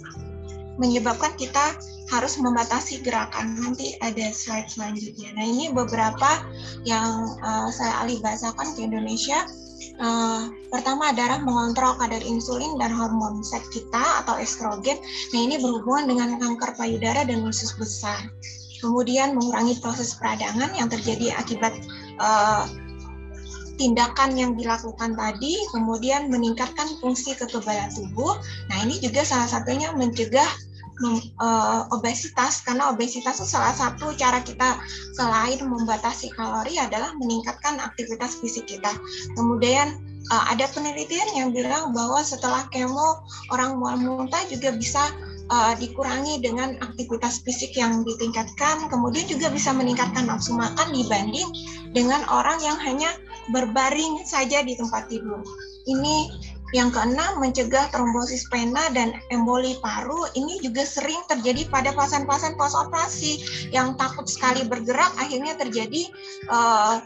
menyebabkan 0.76 1.34
kita 1.38 1.76
harus 2.12 2.36
membatasi 2.36 3.00
gerakan. 3.00 3.56
Nanti 3.56 3.96
ada 4.04 4.30
slide 4.34 4.68
selanjutnya. 4.68 5.32
Nah 5.34 5.44
ini 5.44 5.72
beberapa 5.72 6.44
yang 6.84 7.38
uh, 7.40 7.68
saya 7.72 8.04
alih 8.04 8.20
bahasakan 8.20 8.76
ke 8.76 8.80
Indonesia. 8.84 9.46
Uh, 9.94 10.50
pertama 10.74 11.14
adalah 11.14 11.38
mengontrol 11.38 11.94
kadar 12.02 12.18
insulin 12.24 12.74
dan 12.82 12.90
hormon 12.90 13.44
set 13.46 13.62
kita 13.70 14.24
atau 14.24 14.38
estrogen. 14.38 14.98
Nah 15.30 15.40
ini 15.40 15.60
berhubungan 15.60 16.10
dengan 16.10 16.28
kanker 16.40 16.74
payudara 16.74 17.22
dan 17.26 17.46
usus 17.46 17.74
besar. 17.78 18.20
Kemudian 18.84 19.32
mengurangi 19.32 19.80
proses 19.80 20.12
peradangan 20.18 20.76
yang 20.76 20.92
terjadi 20.92 21.32
akibat 21.40 21.72
uh, 22.20 22.68
tindakan 23.76 24.38
yang 24.38 24.52
dilakukan 24.54 25.18
tadi, 25.18 25.58
kemudian 25.74 26.30
meningkatkan 26.30 26.86
fungsi 27.02 27.34
kekebalan 27.34 27.90
tubuh. 27.90 28.38
Nah, 28.70 28.76
ini 28.86 28.98
juga 29.02 29.26
salah 29.26 29.50
satunya 29.50 29.90
mencegah 29.92 30.46
uh, 31.42 31.90
obesitas 31.90 32.62
karena 32.62 32.94
obesitas 32.94 33.42
itu 33.42 33.46
salah 33.48 33.74
satu 33.74 34.14
cara 34.14 34.38
kita 34.46 34.78
selain 35.18 35.58
membatasi 35.66 36.30
kalori 36.38 36.78
adalah 36.78 37.10
meningkatkan 37.18 37.82
aktivitas 37.82 38.38
fisik 38.38 38.70
kita. 38.70 38.94
Kemudian 39.34 39.98
uh, 40.30 40.44
ada 40.54 40.70
penelitian 40.70 41.26
yang 41.34 41.48
bilang 41.50 41.90
bahwa 41.90 42.22
setelah 42.22 42.66
kemo 42.70 43.26
orang 43.50 43.78
mual 43.80 43.98
muntah 43.98 44.42
juga 44.46 44.70
bisa 44.74 45.02
uh, 45.50 45.74
dikurangi 45.76 46.38
dengan 46.40 46.78
aktivitas 46.78 47.42
fisik 47.42 47.74
yang 47.74 48.06
ditingkatkan, 48.06 48.86
kemudian 48.86 49.26
juga 49.26 49.50
bisa 49.50 49.74
meningkatkan 49.74 50.30
nafsu 50.30 50.54
makan 50.54 50.94
dibanding 50.94 51.48
dengan 51.90 52.22
orang 52.30 52.58
yang 52.62 52.78
hanya 52.78 53.10
berbaring 53.52 54.22
saja 54.24 54.64
di 54.64 54.76
tempat 54.78 55.08
tidur. 55.10 55.42
Ini 55.84 56.32
yang 56.72 56.90
keenam, 56.90 57.38
mencegah 57.38 57.86
trombosis 57.94 58.48
pena 58.50 58.90
dan 58.90 59.14
emboli 59.30 59.78
paru. 59.78 60.26
Ini 60.34 60.64
juga 60.64 60.82
sering 60.82 61.22
terjadi 61.30 61.70
pada 61.70 61.94
pasien-pasien 61.94 62.58
post-operasi 62.58 63.44
yang 63.70 63.94
takut 63.94 64.26
sekali 64.26 64.66
bergerak, 64.66 65.12
akhirnya 65.20 65.54
terjadi 65.54 66.10
uh, 66.50 66.98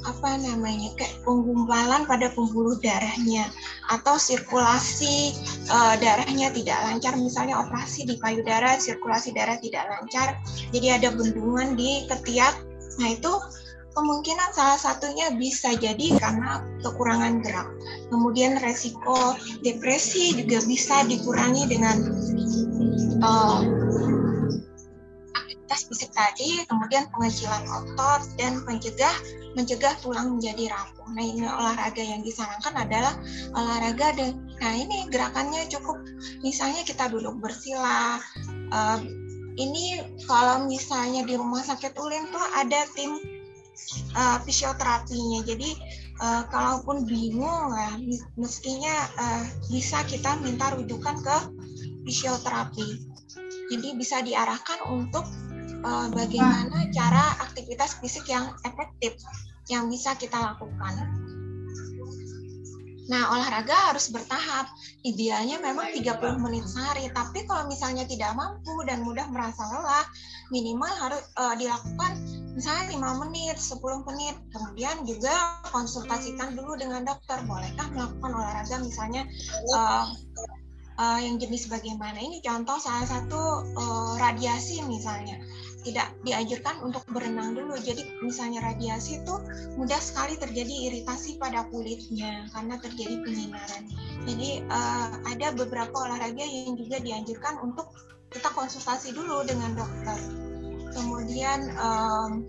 apa 0.00 0.40
namanya 0.40 0.96
kayak 0.96 1.12
penggumpalan 1.28 2.08
pada 2.08 2.32
pembuluh 2.32 2.76
darahnya 2.80 3.52
atau 3.92 4.16
sirkulasi 4.16 5.36
uh, 5.68 5.94
darahnya 6.00 6.48
tidak 6.56 6.78
lancar 6.88 7.12
misalnya 7.20 7.60
operasi 7.60 8.08
di 8.08 8.16
payudara 8.16 8.80
sirkulasi 8.80 9.36
darah 9.36 9.60
tidak 9.60 9.84
lancar 9.92 10.40
jadi 10.72 10.96
ada 11.00 11.12
bendungan 11.12 11.76
di 11.76 12.08
ketiak 12.08 12.56
nah 12.96 13.12
itu 13.12 13.32
kemungkinan 13.94 14.50
salah 14.54 14.78
satunya 14.78 15.34
bisa 15.34 15.74
jadi 15.74 16.16
karena 16.18 16.62
kekurangan 16.82 17.42
gerak. 17.42 17.68
Kemudian 18.10 18.58
resiko 18.62 19.34
depresi 19.62 20.38
juga 20.38 20.62
bisa 20.66 21.02
dikurangi 21.06 21.64
dengan 21.66 21.96
uh, 23.22 23.60
aktivitas 25.34 25.80
fisik 25.90 26.10
tadi, 26.14 26.62
kemudian 26.66 27.10
pengecilan 27.10 27.62
otot 27.66 28.22
dan 28.38 28.62
mencegah 28.66 29.14
mencegah 29.58 29.98
tulang 29.98 30.38
menjadi 30.38 30.70
rapuh. 30.70 31.10
Nah 31.10 31.24
ini 31.26 31.42
olahraga 31.42 32.02
yang 32.02 32.22
disarankan 32.22 32.74
adalah 32.86 33.18
olahraga 33.58 34.14
dan 34.14 34.38
nah 34.62 34.70
ini 34.70 35.10
gerakannya 35.10 35.66
cukup 35.66 35.98
misalnya 36.46 36.86
kita 36.86 37.10
duduk 37.10 37.34
bersila. 37.42 38.22
Uh, 38.70 39.02
ini 39.58 39.98
kalau 40.30 40.64
misalnya 40.70 41.26
di 41.26 41.34
rumah 41.34 41.60
sakit 41.60 41.98
Ulin 41.98 42.30
tuh 42.30 42.46
ada 42.54 42.86
tim 42.94 43.39
uh, 44.16 44.38
fisioterapinya. 44.44 45.40
Jadi 45.44 45.70
uh, 46.20 46.44
kalaupun 46.48 47.04
bingung 47.06 47.74
ya, 47.74 47.92
mestinya 48.36 48.94
uh, 49.18 49.44
bisa 49.68 50.02
kita 50.06 50.38
minta 50.40 50.72
rujukan 50.74 51.16
ke 51.20 51.36
fisioterapi. 52.06 52.88
Jadi 53.70 53.88
bisa 53.94 54.18
diarahkan 54.22 54.82
untuk 54.90 55.24
uh, 55.86 56.08
bagaimana 56.10 56.90
cara 56.90 57.38
aktivitas 57.46 58.02
fisik 58.02 58.26
yang 58.26 58.50
efektif 58.66 59.14
yang 59.70 59.86
bisa 59.86 60.18
kita 60.18 60.34
lakukan. 60.34 61.20
Nah, 63.10 63.26
olahraga 63.34 63.90
harus 63.90 64.06
bertahap. 64.14 64.70
Idealnya 65.02 65.58
memang 65.58 65.90
30 65.90 66.38
menit 66.38 66.62
sehari, 66.70 67.10
tapi 67.10 67.42
kalau 67.42 67.66
misalnya 67.66 68.06
tidak 68.06 68.38
mampu 68.38 68.86
dan 68.86 69.02
mudah 69.02 69.26
merasa 69.34 69.66
lelah, 69.66 70.06
minimal 70.50 70.90
harus 70.90 71.22
uh, 71.38 71.54
dilakukan 71.54 72.18
misalnya 72.54 72.98
5 72.98 73.22
menit, 73.26 73.56
10 73.56 74.08
menit. 74.10 74.36
Kemudian 74.50 74.96
juga 75.06 75.32
konsultasikan 75.70 76.58
dulu 76.58 76.76
dengan 76.76 77.06
dokter, 77.06 77.40
bolehkah 77.46 77.88
melakukan 77.94 78.30
olahraga 78.34 78.76
misalnya 78.82 79.22
uh, 79.74 80.06
uh, 81.00 81.18
yang 81.22 81.40
jenis 81.40 81.70
bagaimana. 81.70 82.20
Ini 82.20 82.44
contoh 82.44 82.76
salah 82.76 83.06
satu 83.08 83.64
uh, 83.78 84.14
radiasi 84.20 84.84
misalnya 84.84 85.40
tidak 85.80 86.12
dianjurkan 86.28 86.76
untuk 86.84 87.00
berenang 87.08 87.56
dulu. 87.56 87.72
Jadi 87.80 88.04
misalnya 88.20 88.60
radiasi 88.60 89.24
itu 89.24 89.34
mudah 89.80 89.96
sekali 89.96 90.36
terjadi 90.36 90.92
iritasi 90.92 91.40
pada 91.40 91.64
kulitnya 91.72 92.44
karena 92.52 92.76
terjadi 92.76 93.24
penyinaran. 93.24 93.82
Jadi 94.28 94.60
uh, 94.68 95.10
ada 95.24 95.56
beberapa 95.56 95.94
olahraga 95.96 96.44
yang 96.44 96.76
juga 96.76 97.00
dianjurkan 97.00 97.64
untuk 97.64 97.88
kita 98.30 98.48
konsultasi 98.54 99.10
dulu 99.12 99.42
dengan 99.42 99.74
dokter. 99.74 100.18
Kemudian 100.90 101.70
um, 101.78 102.46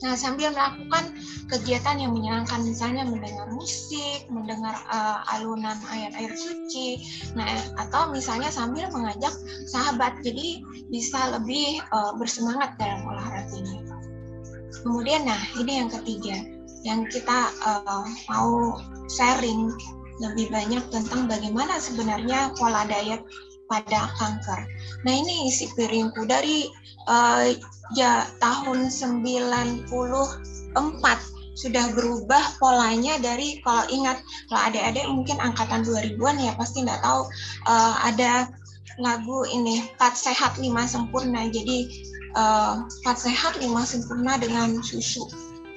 Nah, 0.00 0.16
sambil 0.16 0.48
melakukan 0.56 1.12
kegiatan 1.52 2.00
yang 2.00 2.16
menyenangkan, 2.16 2.64
misalnya 2.64 3.04
mendengar 3.04 3.52
musik, 3.52 4.24
mendengar 4.32 4.72
uh, 4.88 5.20
alunan 5.36 5.76
ayat-ayat 5.92 6.40
suci, 6.40 7.04
nah 7.36 7.44
atau 7.76 8.08
misalnya 8.08 8.48
sambil 8.48 8.88
mengajak 8.88 9.32
sahabat, 9.68 10.16
jadi 10.24 10.64
bisa 10.88 11.36
lebih 11.36 11.84
uh, 11.92 12.16
bersemangat 12.16 12.80
dalam 12.80 13.04
olahraganya. 13.04 13.84
Kemudian, 14.80 15.28
nah 15.28 15.40
ini 15.60 15.84
yang 15.84 15.92
ketiga, 15.92 16.48
yang 16.80 17.04
kita 17.12 17.52
uh, 17.60 18.08
mau 18.32 18.80
sharing 19.12 19.68
lebih 20.20 20.48
banyak 20.48 20.84
tentang 20.88 21.28
bagaimana 21.28 21.76
sebenarnya 21.76 22.56
pola 22.56 22.88
diet 22.88 23.20
pada 23.70 24.10
kanker. 24.18 24.66
Nah 25.06 25.12
ini 25.14 25.46
isi 25.46 25.70
piringku 25.78 26.26
dari 26.26 26.66
uh, 27.06 27.54
ya 27.94 28.26
tahun 28.42 28.90
94 28.90 29.86
sudah 31.60 31.92
berubah 31.92 32.56
polanya 32.58 33.20
dari 33.22 33.62
kalau 33.62 33.84
ingat 33.92 34.18
kalau 34.50 34.60
adik-adik 34.66 35.06
mungkin 35.06 35.36
angkatan 35.38 35.86
2000-an 35.86 36.36
ya 36.40 36.52
pasti 36.58 36.82
nggak 36.82 37.04
tahu 37.04 37.30
uh, 37.70 37.94
ada 38.02 38.50
lagu 38.98 39.46
ini 39.46 39.86
empat 39.94 40.18
sehat 40.18 40.58
lima 40.58 40.84
sempurna. 40.84 41.46
Jadi 41.48 41.86
uh, 42.34 42.84
empat 43.02 43.16
sehat 43.16 43.56
lima 43.62 43.86
sempurna 43.86 44.36
dengan 44.36 44.82
susu. 44.82 45.24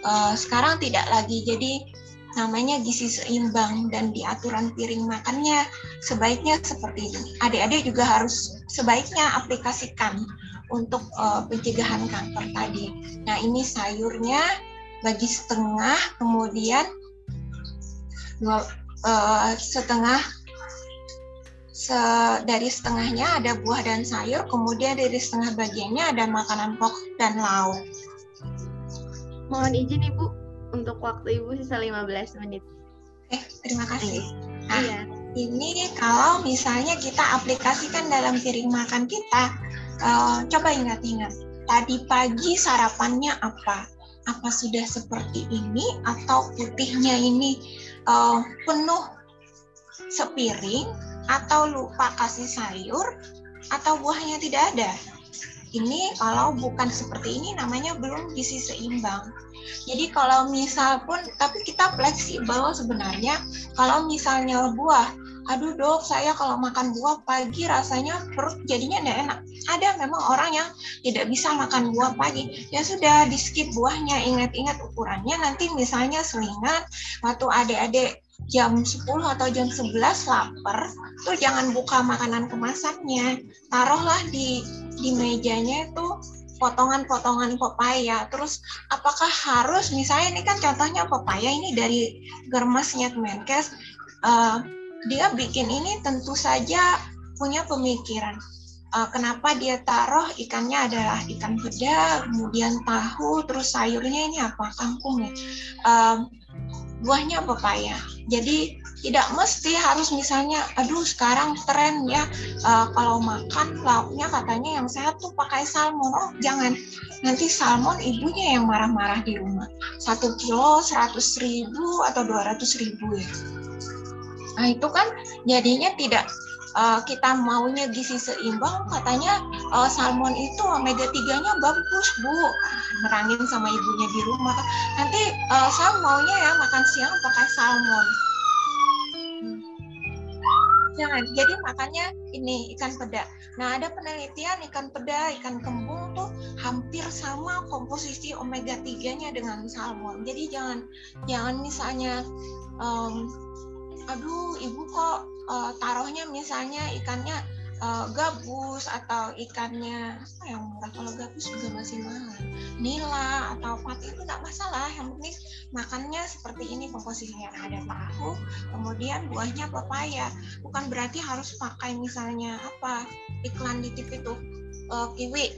Uh, 0.04 0.34
sekarang 0.36 0.82
tidak 0.82 1.06
lagi. 1.14 1.46
Jadi 1.46 1.93
namanya 2.34 2.82
gizi 2.82 3.10
seimbang 3.10 3.94
dan 3.94 4.10
di 4.10 4.26
aturan 4.26 4.74
piring 4.74 5.06
makannya 5.06 5.70
sebaiknya 6.02 6.58
seperti 6.66 7.14
ini 7.14 7.22
adik-adik 7.46 7.94
juga 7.94 8.04
harus 8.06 8.58
sebaiknya 8.74 9.38
aplikasikan 9.38 10.26
untuk 10.74 11.06
uh, 11.22 11.46
pencegahan 11.46 12.10
kanker 12.10 12.46
tadi. 12.58 12.90
Nah 13.30 13.38
ini 13.38 13.62
sayurnya 13.62 14.42
bagi 15.06 15.30
setengah, 15.30 15.98
kemudian 16.18 16.86
uh, 18.42 19.54
setengah 19.54 20.18
se 21.74 22.00
dari 22.50 22.70
setengahnya 22.70 23.44
ada 23.44 23.60
buah 23.62 23.86
dan 23.86 24.02
sayur, 24.02 24.50
kemudian 24.50 24.98
dari 24.98 25.22
setengah 25.22 25.54
bagiannya 25.54 26.04
ada 26.18 26.26
makanan 26.26 26.82
pokok 26.82 27.22
dan 27.22 27.38
lauk. 27.38 27.78
Mohon 29.52 29.86
izin 29.86 30.08
Ibu 30.10 30.43
untuk 30.74 30.98
waktu 31.00 31.40
Ibu 31.40 31.56
sisa 31.62 31.78
15 31.78 32.42
menit. 32.42 32.66
Eh, 33.32 33.42
terima 33.64 33.86
kasih. 33.88 34.22
Nah, 34.68 34.82
iya. 34.82 35.00
ini 35.38 35.90
kalau 35.98 36.42
misalnya 36.46 36.98
kita 37.00 37.22
aplikasikan 37.40 38.10
dalam 38.10 38.38
piring 38.42 38.70
makan 38.70 39.06
kita, 39.10 39.44
uh, 40.02 40.44
coba 40.50 40.70
ingat-ingat. 40.74 41.32
Tadi 41.64 42.04
pagi 42.10 42.60
sarapannya 42.60 43.34
apa? 43.40 43.88
Apa 44.28 44.50
sudah 44.52 44.84
seperti 44.84 45.48
ini 45.52 45.84
atau 46.04 46.52
putihnya 46.56 47.16
ini 47.16 47.60
uh, 48.08 48.44
penuh 48.68 49.04
sepiring 50.12 50.88
atau 51.32 51.72
lupa 51.72 52.12
kasih 52.20 52.48
sayur 52.48 53.18
atau 53.72 53.98
buahnya 54.00 54.38
tidak 54.44 54.64
ada? 54.76 54.92
Ini 55.74 56.14
kalau 56.22 56.54
bukan 56.54 56.86
seperti 56.94 57.42
ini 57.42 57.58
namanya 57.58 57.98
belum 57.98 58.38
gizi 58.38 58.62
seimbang. 58.62 59.34
Jadi 59.88 60.12
kalau 60.12 60.52
misal 60.52 61.04
pun, 61.04 61.20
tapi 61.40 61.64
kita 61.64 61.94
fleksibel 61.96 62.72
sebenarnya. 62.76 63.40
Kalau 63.76 64.08
misalnya 64.08 64.72
buah 64.74 65.24
aduh 65.52 65.76
dok 65.76 66.08
saya 66.08 66.32
kalau 66.40 66.56
makan 66.56 66.96
buah 66.96 67.20
pagi 67.28 67.68
rasanya 67.68 68.16
perut 68.32 68.64
jadinya 68.64 69.04
tidak 69.04 69.18
enak. 69.28 69.40
Ada 69.76 69.88
memang 70.00 70.22
orang 70.32 70.52
yang 70.56 70.68
tidak 71.04 71.26
bisa 71.28 71.52
makan 71.52 71.92
buah 71.92 72.16
pagi. 72.16 72.68
Ya 72.72 72.80
sudah 72.84 73.28
di 73.28 73.36
skip 73.36 73.72
buahnya 73.76 74.24
ingat-ingat 74.24 74.80
ukurannya. 74.80 75.36
Nanti 75.40 75.68
misalnya 75.76 76.24
selingan 76.24 76.88
waktu 77.24 77.46
adik-adik 77.48 78.24
jam 78.52 78.76
10 78.76 79.08
atau 79.08 79.48
jam 79.52 79.68
11 79.72 79.96
lapar 80.28 80.92
tuh 81.24 81.36
jangan 81.40 81.72
buka 81.76 82.04
makanan 82.04 82.48
kemasannya. 82.52 83.44
Taruhlah 83.72 84.20
di 84.32 84.64
di 85.00 85.10
mejanya 85.16 85.92
itu 85.92 86.08
potongan-potongan 86.58 87.58
pepaya. 87.58 88.28
Terus 88.30 88.62
apakah 88.90 89.30
harus 89.30 89.94
misalnya 89.94 90.38
ini 90.38 90.42
kan 90.46 90.58
contohnya 90.62 91.08
pepaya 91.10 91.50
ini 91.50 91.74
dari 91.74 92.02
germasnya 92.52 93.14
Kemenkes 93.14 93.74
uh, 94.24 94.64
dia 95.12 95.32
bikin 95.36 95.68
ini 95.68 96.00
tentu 96.02 96.34
saja 96.34 96.98
punya 97.36 97.68
pemikiran. 97.68 98.40
Uh, 98.94 99.10
kenapa 99.10 99.58
dia 99.58 99.82
taruh 99.82 100.30
ikannya 100.38 100.86
adalah 100.86 101.18
ikan 101.26 101.58
peda, 101.58 102.30
kemudian 102.30 102.78
tahu, 102.86 103.42
terus 103.50 103.74
sayurnya 103.74 104.30
ini 104.30 104.38
apa? 104.38 104.70
Kangkung 104.78 105.26
ya. 105.26 105.34
Uh, 105.82 106.18
buahnya 107.02 107.42
pepaya. 107.42 107.98
Jadi 108.30 108.83
tidak 109.04 109.28
mesti 109.36 109.76
harus 109.76 110.16
misalnya, 110.16 110.64
aduh 110.80 111.04
sekarang 111.04 111.60
tren 111.68 112.08
ya 112.08 112.24
uh, 112.64 112.88
kalau 112.96 113.20
makan 113.20 113.84
lauknya 113.84 114.32
katanya 114.32 114.80
yang 114.80 114.88
sehat 114.88 115.20
tuh 115.20 115.36
pakai 115.36 115.68
salmon. 115.68 116.08
Oh 116.16 116.32
jangan, 116.40 116.72
nanti 117.20 117.52
salmon 117.52 118.00
ibunya 118.00 118.56
yang 118.56 118.64
marah-marah 118.64 119.20
di 119.28 119.36
rumah. 119.36 119.68
Satu 120.00 120.40
kilo 120.40 120.80
seratus 120.80 121.36
ribu 121.44 122.00
atau 122.08 122.24
dua 122.24 122.48
ratus 122.48 122.80
ribu 122.80 123.20
ya. 123.20 123.28
Nah 124.56 124.72
itu 124.72 124.88
kan 124.88 125.12
jadinya 125.44 125.92
tidak 126.00 126.24
uh, 126.80 127.04
kita 127.04 127.36
maunya 127.36 127.92
gizi 127.92 128.16
seimbang 128.16 128.88
katanya 128.88 129.44
uh, 129.76 129.92
salmon 129.92 130.32
itu 130.32 130.64
omega 130.64 131.12
3-nya 131.12 131.52
bagus 131.60 132.08
bu. 132.24 132.36
Merangin 133.04 133.44
sama 133.52 133.68
ibunya 133.68 134.08
di 134.16 134.22
rumah. 134.32 134.56
Nanti 134.96 135.22
uh, 135.52 135.68
saya 135.76 136.00
maunya 136.00 136.36
ya 136.40 136.52
makan 136.56 136.84
siang 136.88 137.12
pakai 137.20 137.48
salmon 137.52 138.08
jangan 140.98 141.24
jadi 141.34 141.54
makannya 141.66 142.06
ini 142.34 142.74
ikan 142.78 142.94
peda. 142.98 143.26
Nah 143.58 143.78
ada 143.78 143.94
penelitian 143.94 144.62
ikan 144.70 144.90
peda 144.94 145.34
ikan 145.42 145.62
kembung 145.62 146.14
tuh 146.18 146.30
hampir 146.62 147.06
sama 147.10 147.66
komposisi 147.70 148.34
omega 148.34 148.78
3 148.82 149.20
nya 149.20 149.30
dengan 149.34 149.66
salmon. 149.70 150.26
Jadi 150.26 150.50
jangan 150.50 150.86
jangan 151.26 151.56
misalnya 151.62 152.26
um, 152.82 153.30
aduh 154.10 154.60
ibu 154.60 154.82
kok 154.92 155.30
uh, 155.48 155.72
taruhnya 155.80 156.28
misalnya 156.28 156.84
ikannya 156.98 157.36
uh, 157.82 158.06
gabus 158.14 158.86
atau 158.86 159.34
ikannya 159.34 160.20
apa 160.20 160.44
yang 160.46 160.62
murah 160.62 160.92
kalau 160.94 161.12
gabus 161.18 161.46
juga 161.50 161.68
masih 161.74 162.04
mahal. 162.04 162.38
Nila 162.78 163.58
atau 163.58 163.80
pati 163.82 164.12
itu 164.12 164.22
tidak 164.22 164.42
masalah 164.44 164.90
yang 164.94 165.14
penting 165.18 165.36
makannya 165.74 166.22
seperti 166.28 166.70
ini 166.70 166.92
komposisinya 166.94 167.50
ada 167.58 167.80
tahu 167.86 168.38
kemudian 168.76 169.32
buahnya 169.32 169.72
pepaya. 169.72 170.28
Bukan 170.62 170.92
berarti 170.92 171.18
harus 171.24 171.56
pakai 171.58 171.98
misalnya 171.98 172.60
apa 172.62 173.08
iklan 173.48 173.82
di 173.82 173.90
TV 173.96 174.22
itu 174.22 174.34
uh, 174.94 175.10
kiwi. 175.16 175.54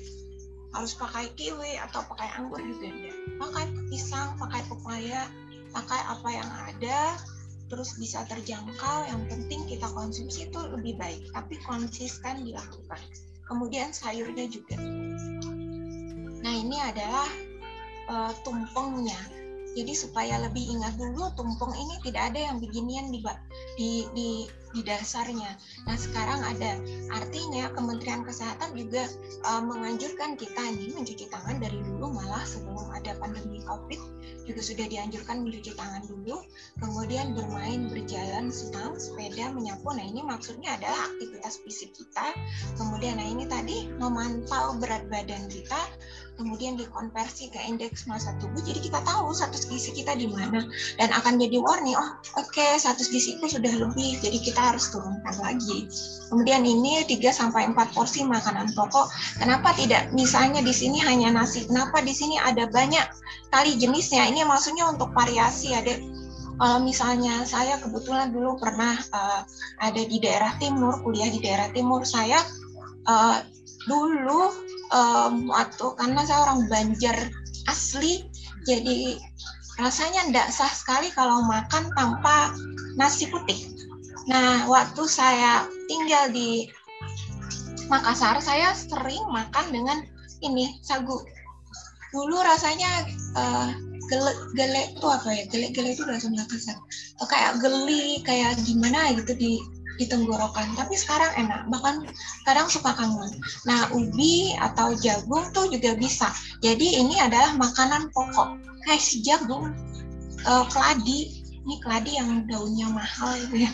Harus 0.76 0.92
pakai 0.96 1.32
kiwi 1.40 1.80
atau 1.80 2.04
pakai 2.04 2.28
anggur 2.36 2.60
juga 2.60 2.92
enggak 2.92 3.16
pakai 3.36 3.66
pisang 3.92 4.36
pakai 4.40 4.62
pepaya 4.68 5.28
pakai 5.76 6.02
apa 6.08 6.30
yang 6.32 6.50
ada 6.72 7.00
terus 7.66 7.98
bisa 7.98 8.22
terjangkau 8.30 9.10
yang 9.10 9.26
penting 9.26 9.66
kita 9.66 9.90
konsumsi 9.90 10.46
itu 10.46 10.60
lebih 10.70 10.98
baik 11.02 11.22
tapi 11.34 11.58
konsisten 11.66 12.46
dilakukan. 12.46 13.02
Kemudian 13.46 13.94
sayurnya 13.94 14.50
juga. 14.50 14.78
Nah 16.42 16.54
ini 16.54 16.78
adalah 16.82 17.30
uh, 18.10 18.34
tumpengnya. 18.46 19.18
Jadi 19.76 19.92
supaya 19.92 20.40
lebih 20.40 20.72
ingat 20.72 20.96
dulu 20.96 21.36
tumpeng 21.36 21.76
ini 21.76 22.00
tidak 22.00 22.32
ada 22.32 22.48
yang 22.48 22.64
beginian 22.64 23.12
di 23.12 23.20
di 23.76 24.08
di, 24.16 24.30
di 24.72 24.82
dasarnya. 24.88 25.52
Nah 25.84 25.98
sekarang 26.00 26.40
ada. 26.48 26.80
Artinya 27.12 27.68
Kementerian 27.76 28.24
Kesehatan 28.24 28.72
juga 28.72 29.04
uh, 29.44 29.60
menganjurkan 29.60 30.40
kita 30.40 30.64
ini 30.64 30.96
mencuci 30.96 31.28
tangan 31.28 31.60
dari 31.60 31.76
dulu 31.84 32.08
malah 32.08 32.48
sebelum 32.48 32.88
ada 32.96 33.20
pandemi 33.20 33.60
COVID 33.68 34.15
juga 34.46 34.62
sudah 34.62 34.86
dianjurkan 34.86 35.42
mencuci 35.42 35.74
tangan 35.74 36.06
dulu. 36.06 36.46
Kemudian 36.78 37.34
bermain, 37.34 37.90
berjalan, 37.90 38.54
senang, 38.54 38.96
sepeda, 38.96 39.52
menyapu. 39.52 39.92
Nah 39.92 40.06
ini 40.06 40.22
maksudnya 40.22 40.78
adalah 40.78 41.12
aktivitas 41.12 41.60
fisik 41.66 41.92
kita. 41.98 42.32
Kemudian 42.78 43.18
nah 43.18 43.28
ini 43.28 43.50
tadi 43.50 43.90
memantau 43.98 44.78
berat 44.78 45.10
badan 45.10 45.50
kita 45.50 45.82
kemudian 46.36 46.76
dikonversi 46.76 47.50
ke 47.52 47.60
indeks 47.68 48.06
massa 48.06 48.36
tubuh 48.44 48.60
jadi 48.62 48.80
kita 48.84 49.00
tahu 49.08 49.32
status 49.32 49.68
gizi 49.68 49.96
kita 49.96 50.16
di 50.16 50.28
mana. 50.28 50.68
Dan 51.00 51.10
akan 51.12 51.40
jadi 51.40 51.58
warning 51.60 51.96
oh 51.96 52.20
oke 52.40 52.52
okay, 52.52 52.76
status 52.76 53.08
giziku 53.12 53.48
sudah 53.48 53.72
lebih 53.72 54.20
jadi 54.20 54.38
kita 54.40 54.62
harus 54.76 54.92
turunkan 54.92 55.36
lagi. 55.40 55.88
Kemudian 56.28 56.68
ini 56.68 57.06
3 57.08 57.22
sampai 57.32 57.72
4 57.72 57.96
porsi 57.96 58.28
makanan 58.28 58.76
pokok. 58.76 59.08
Kenapa 59.40 59.72
tidak? 59.78 60.12
Misalnya 60.12 60.60
di 60.60 60.74
sini 60.76 61.00
hanya 61.02 61.32
nasi. 61.32 61.66
Kenapa 61.66 62.04
di 62.04 62.12
sini 62.12 62.36
ada 62.40 62.68
banyak 62.68 63.06
kali 63.54 63.78
jenisnya? 63.80 64.28
Ini 64.28 64.44
maksudnya 64.44 64.90
untuk 64.92 65.16
variasi 65.16 65.72
ada. 65.72 65.96
Kalau 66.56 66.80
misalnya 66.80 67.44
saya 67.44 67.76
kebetulan 67.84 68.32
dulu 68.32 68.56
pernah 68.56 68.96
uh, 69.12 69.44
ada 69.84 70.02
di 70.08 70.24
daerah 70.24 70.56
timur 70.56 71.04
kuliah 71.04 71.28
di 71.28 71.44
daerah 71.44 71.68
timur 71.76 72.08
saya 72.08 72.40
uh, 73.12 73.44
dulu 73.86 74.65
um, 74.94 75.50
waktu 75.50 75.86
karena 75.98 76.22
saya 76.26 76.46
orang 76.50 76.68
Banjar 76.70 77.18
asli 77.66 78.26
jadi 78.66 79.18
rasanya 79.78 80.32
tidak 80.32 80.48
sah 80.54 80.72
sekali 80.72 81.12
kalau 81.14 81.44
makan 81.46 81.92
tanpa 81.94 82.56
nasi 82.96 83.28
putih. 83.28 83.76
Nah, 84.26 84.66
waktu 84.66 85.06
saya 85.06 85.70
tinggal 85.86 86.34
di 86.34 86.66
Makassar, 87.86 88.42
saya 88.42 88.74
sering 88.74 89.22
makan 89.30 89.66
dengan 89.70 89.98
ini 90.42 90.82
sagu. 90.82 91.22
Dulu 92.10 92.38
rasanya 92.42 93.06
uh, 93.38 93.70
gele 94.10 94.34
gele 94.58 94.98
itu 94.98 95.06
apa 95.06 95.30
ya? 95.30 95.44
Gele 95.54 95.70
gele 95.70 95.94
itu 95.94 96.02
bahasa 96.10 96.34
Makassar. 96.34 96.78
Kayak 97.30 97.62
geli, 97.62 98.26
kayak 98.26 98.58
gimana 98.66 99.14
gitu 99.14 99.38
di 99.38 99.62
di 99.96 100.06
tenggorokan. 100.08 100.76
Tapi 100.76 100.96
sekarang 100.96 101.32
enak 101.40 101.68
bahkan 101.72 102.06
kadang 102.44 102.68
suka 102.68 102.96
kangen. 102.96 103.32
Nah 103.68 103.92
ubi 103.96 104.56
atau 104.60 104.96
jagung 105.00 105.50
tuh 105.52 105.72
juga 105.72 105.96
bisa. 105.96 106.32
Jadi 106.60 107.00
ini 107.00 107.20
adalah 107.20 107.56
makanan 107.56 108.12
pokok. 108.12 108.60
Kayak 108.86 109.02
si 109.02 109.24
jagung 109.26 109.74
uh, 110.46 110.66
keladi. 110.72 111.44
Ini 111.66 111.82
keladi 111.82 112.22
yang 112.22 112.46
daunnya 112.46 112.94
mahal 112.94 113.34
gitu 113.42 113.66
ya. 113.66 113.72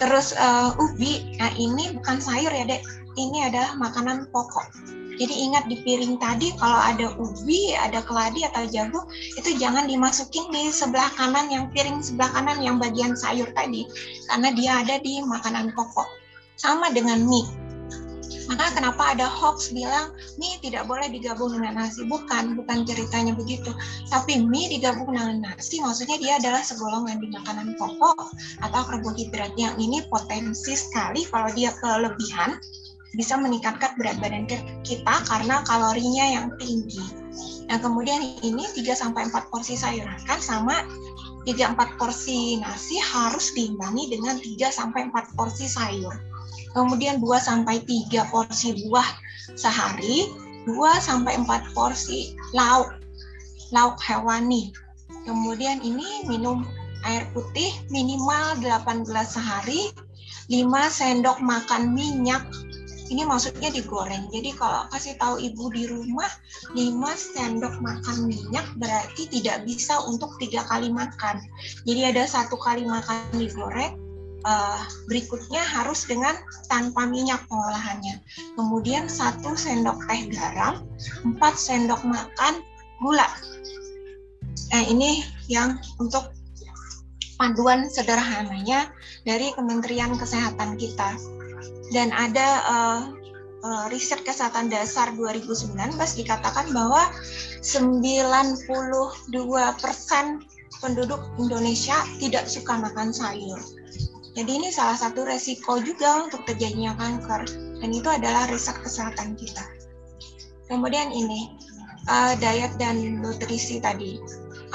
Terus 0.00 0.36
uh, 0.36 0.76
ubi. 0.76 1.36
Nah 1.40 1.48
ini 1.56 1.96
bukan 1.96 2.20
sayur 2.20 2.52
ya 2.52 2.68
dek. 2.68 2.84
Ini 3.16 3.48
adalah 3.48 3.72
makanan 3.80 4.28
pokok 4.28 4.96
jadi 5.16 5.34
ingat 5.48 5.64
di 5.68 5.80
piring 5.80 6.20
tadi 6.20 6.52
kalau 6.60 6.76
ada 6.76 7.12
ubi, 7.16 7.72
ada 7.72 8.04
keladi 8.04 8.44
atau 8.44 8.68
jagung 8.68 9.06
itu 9.12 9.56
jangan 9.56 9.88
dimasukin 9.88 10.44
di 10.52 10.68
sebelah 10.68 11.08
kanan 11.16 11.48
yang 11.48 11.72
piring 11.72 12.04
sebelah 12.04 12.28
kanan 12.36 12.60
yang 12.60 12.76
bagian 12.76 13.16
sayur 13.16 13.48
tadi 13.56 13.88
karena 14.28 14.52
dia 14.52 14.72
ada 14.84 14.96
di 15.00 15.24
makanan 15.24 15.72
pokok. 15.72 16.08
Sama 16.56 16.88
dengan 16.88 17.20
mie. 17.28 17.44
Maka 18.46 18.78
kenapa 18.78 19.10
ada 19.10 19.26
hoax 19.26 19.74
bilang 19.74 20.14
mie 20.38 20.56
tidak 20.62 20.86
boleh 20.86 21.10
digabung 21.10 21.50
dengan 21.50 21.82
nasi? 21.82 22.06
Bukan, 22.06 22.54
bukan 22.54 22.86
ceritanya 22.86 23.34
begitu. 23.34 23.74
Tapi 24.08 24.40
mie 24.46 24.70
digabung 24.70 25.12
dengan 25.12 25.42
nasi 25.42 25.82
maksudnya 25.82 26.16
dia 26.16 26.32
adalah 26.38 26.62
segolongan 26.62 27.18
di 27.20 27.28
makanan 27.34 27.74
pokok 27.74 28.32
atau 28.62 28.82
karbohidrat 28.86 29.52
yang 29.58 29.74
ini 29.82 30.00
potensi 30.08 30.78
sekali 30.78 31.26
kalau 31.28 31.50
dia 31.52 31.74
kelebihan 31.82 32.56
bisa 33.16 33.40
meningkatkan 33.40 33.96
berat 33.96 34.20
badan 34.20 34.44
kita 34.84 35.14
karena 35.24 35.64
kalorinya 35.64 36.24
yang 36.36 36.46
tinggi. 36.60 37.02
Nah, 37.66 37.80
kemudian 37.82 38.22
ini 38.44 38.62
3 38.62 38.94
sampai 38.94 39.26
4 39.32 39.50
porsi 39.50 39.74
sayur 39.74 40.06
kan 40.28 40.38
sama 40.38 40.86
3-4 41.48 41.98
porsi 41.98 42.58
nasi 42.58 43.00
harus 43.00 43.50
diimbangi 43.56 44.12
dengan 44.12 44.36
3 44.38 44.68
sampai 44.70 45.08
4 45.10 45.34
porsi 45.34 45.66
sayur. 45.66 46.14
Kemudian 46.76 47.18
2 47.18 47.40
sampai 47.40 47.82
3 47.82 48.28
porsi 48.28 48.86
buah 48.86 49.08
sehari, 49.56 50.28
2 50.68 50.76
sampai 51.00 51.40
4 51.40 51.74
porsi 51.74 52.36
lauk 52.52 52.92
lauk 53.74 53.98
hewani. 54.04 54.70
Kemudian 55.26 55.82
ini 55.82 56.26
minum 56.26 56.62
air 57.06 57.26
putih 57.30 57.70
minimal 57.90 58.58
18 58.62 59.06
sehari, 59.26 59.90
5 60.50 60.66
sendok 60.90 61.38
makan 61.42 61.94
minyak 61.94 62.42
ini 63.10 63.22
maksudnya 63.22 63.70
digoreng. 63.70 64.26
Jadi 64.34 64.54
kalau 64.56 64.86
kasih 64.90 65.14
tahu 65.18 65.38
ibu 65.38 65.70
di 65.70 65.86
rumah 65.86 66.28
5 66.74 66.80
sendok 67.14 67.78
makan 67.78 68.16
minyak 68.26 68.66
berarti 68.78 69.30
tidak 69.30 69.62
bisa 69.66 69.98
untuk 70.06 70.34
tiga 70.42 70.66
kali 70.66 70.90
makan. 70.90 71.38
Jadi 71.86 72.00
ada 72.14 72.26
satu 72.26 72.58
kali 72.58 72.82
makan 72.82 73.22
digoreng, 73.36 73.94
uh, 74.42 74.80
berikutnya 75.06 75.62
harus 75.62 76.06
dengan 76.06 76.34
tanpa 76.66 77.06
minyak 77.06 77.42
pengolahannya. 77.46 78.22
Kemudian 78.58 79.06
satu 79.06 79.54
sendok 79.54 80.02
teh 80.10 80.30
garam, 80.30 80.86
4 81.22 81.38
sendok 81.54 82.02
makan 82.02 82.62
gula. 83.02 83.28
Nah 84.74 84.82
ini 84.86 85.22
yang 85.46 85.78
untuk 86.02 86.34
panduan 87.36 87.86
sederhananya 87.86 88.90
dari 89.22 89.52
Kementerian 89.52 90.16
Kesehatan 90.16 90.80
kita 90.80 91.35
dan 91.94 92.10
ada 92.10 92.48
uh, 92.66 93.02
riset 93.90 94.22
kesehatan 94.22 94.70
dasar 94.70 95.10
2019 95.14 95.74
dikatakan 95.98 96.70
bahwa 96.70 97.10
92% 97.66 98.30
penduduk 100.78 101.22
Indonesia 101.40 101.98
tidak 102.22 102.46
suka 102.46 102.78
makan 102.78 103.10
sayur. 103.10 103.58
Jadi 104.36 104.50
ini 104.52 104.68
salah 104.68 104.94
satu 104.94 105.24
resiko 105.24 105.80
juga 105.80 106.28
untuk 106.28 106.44
terjadinya 106.44 106.92
kanker 107.00 107.48
dan 107.80 107.90
itu 107.90 108.08
adalah 108.12 108.44
riset 108.52 108.76
kesehatan 108.84 109.34
kita. 109.34 109.64
Kemudian 110.68 111.08
ini 111.10 111.56
uh, 112.06 112.36
diet 112.36 112.76
dan 112.76 113.24
nutrisi 113.24 113.80
tadi 113.80 114.20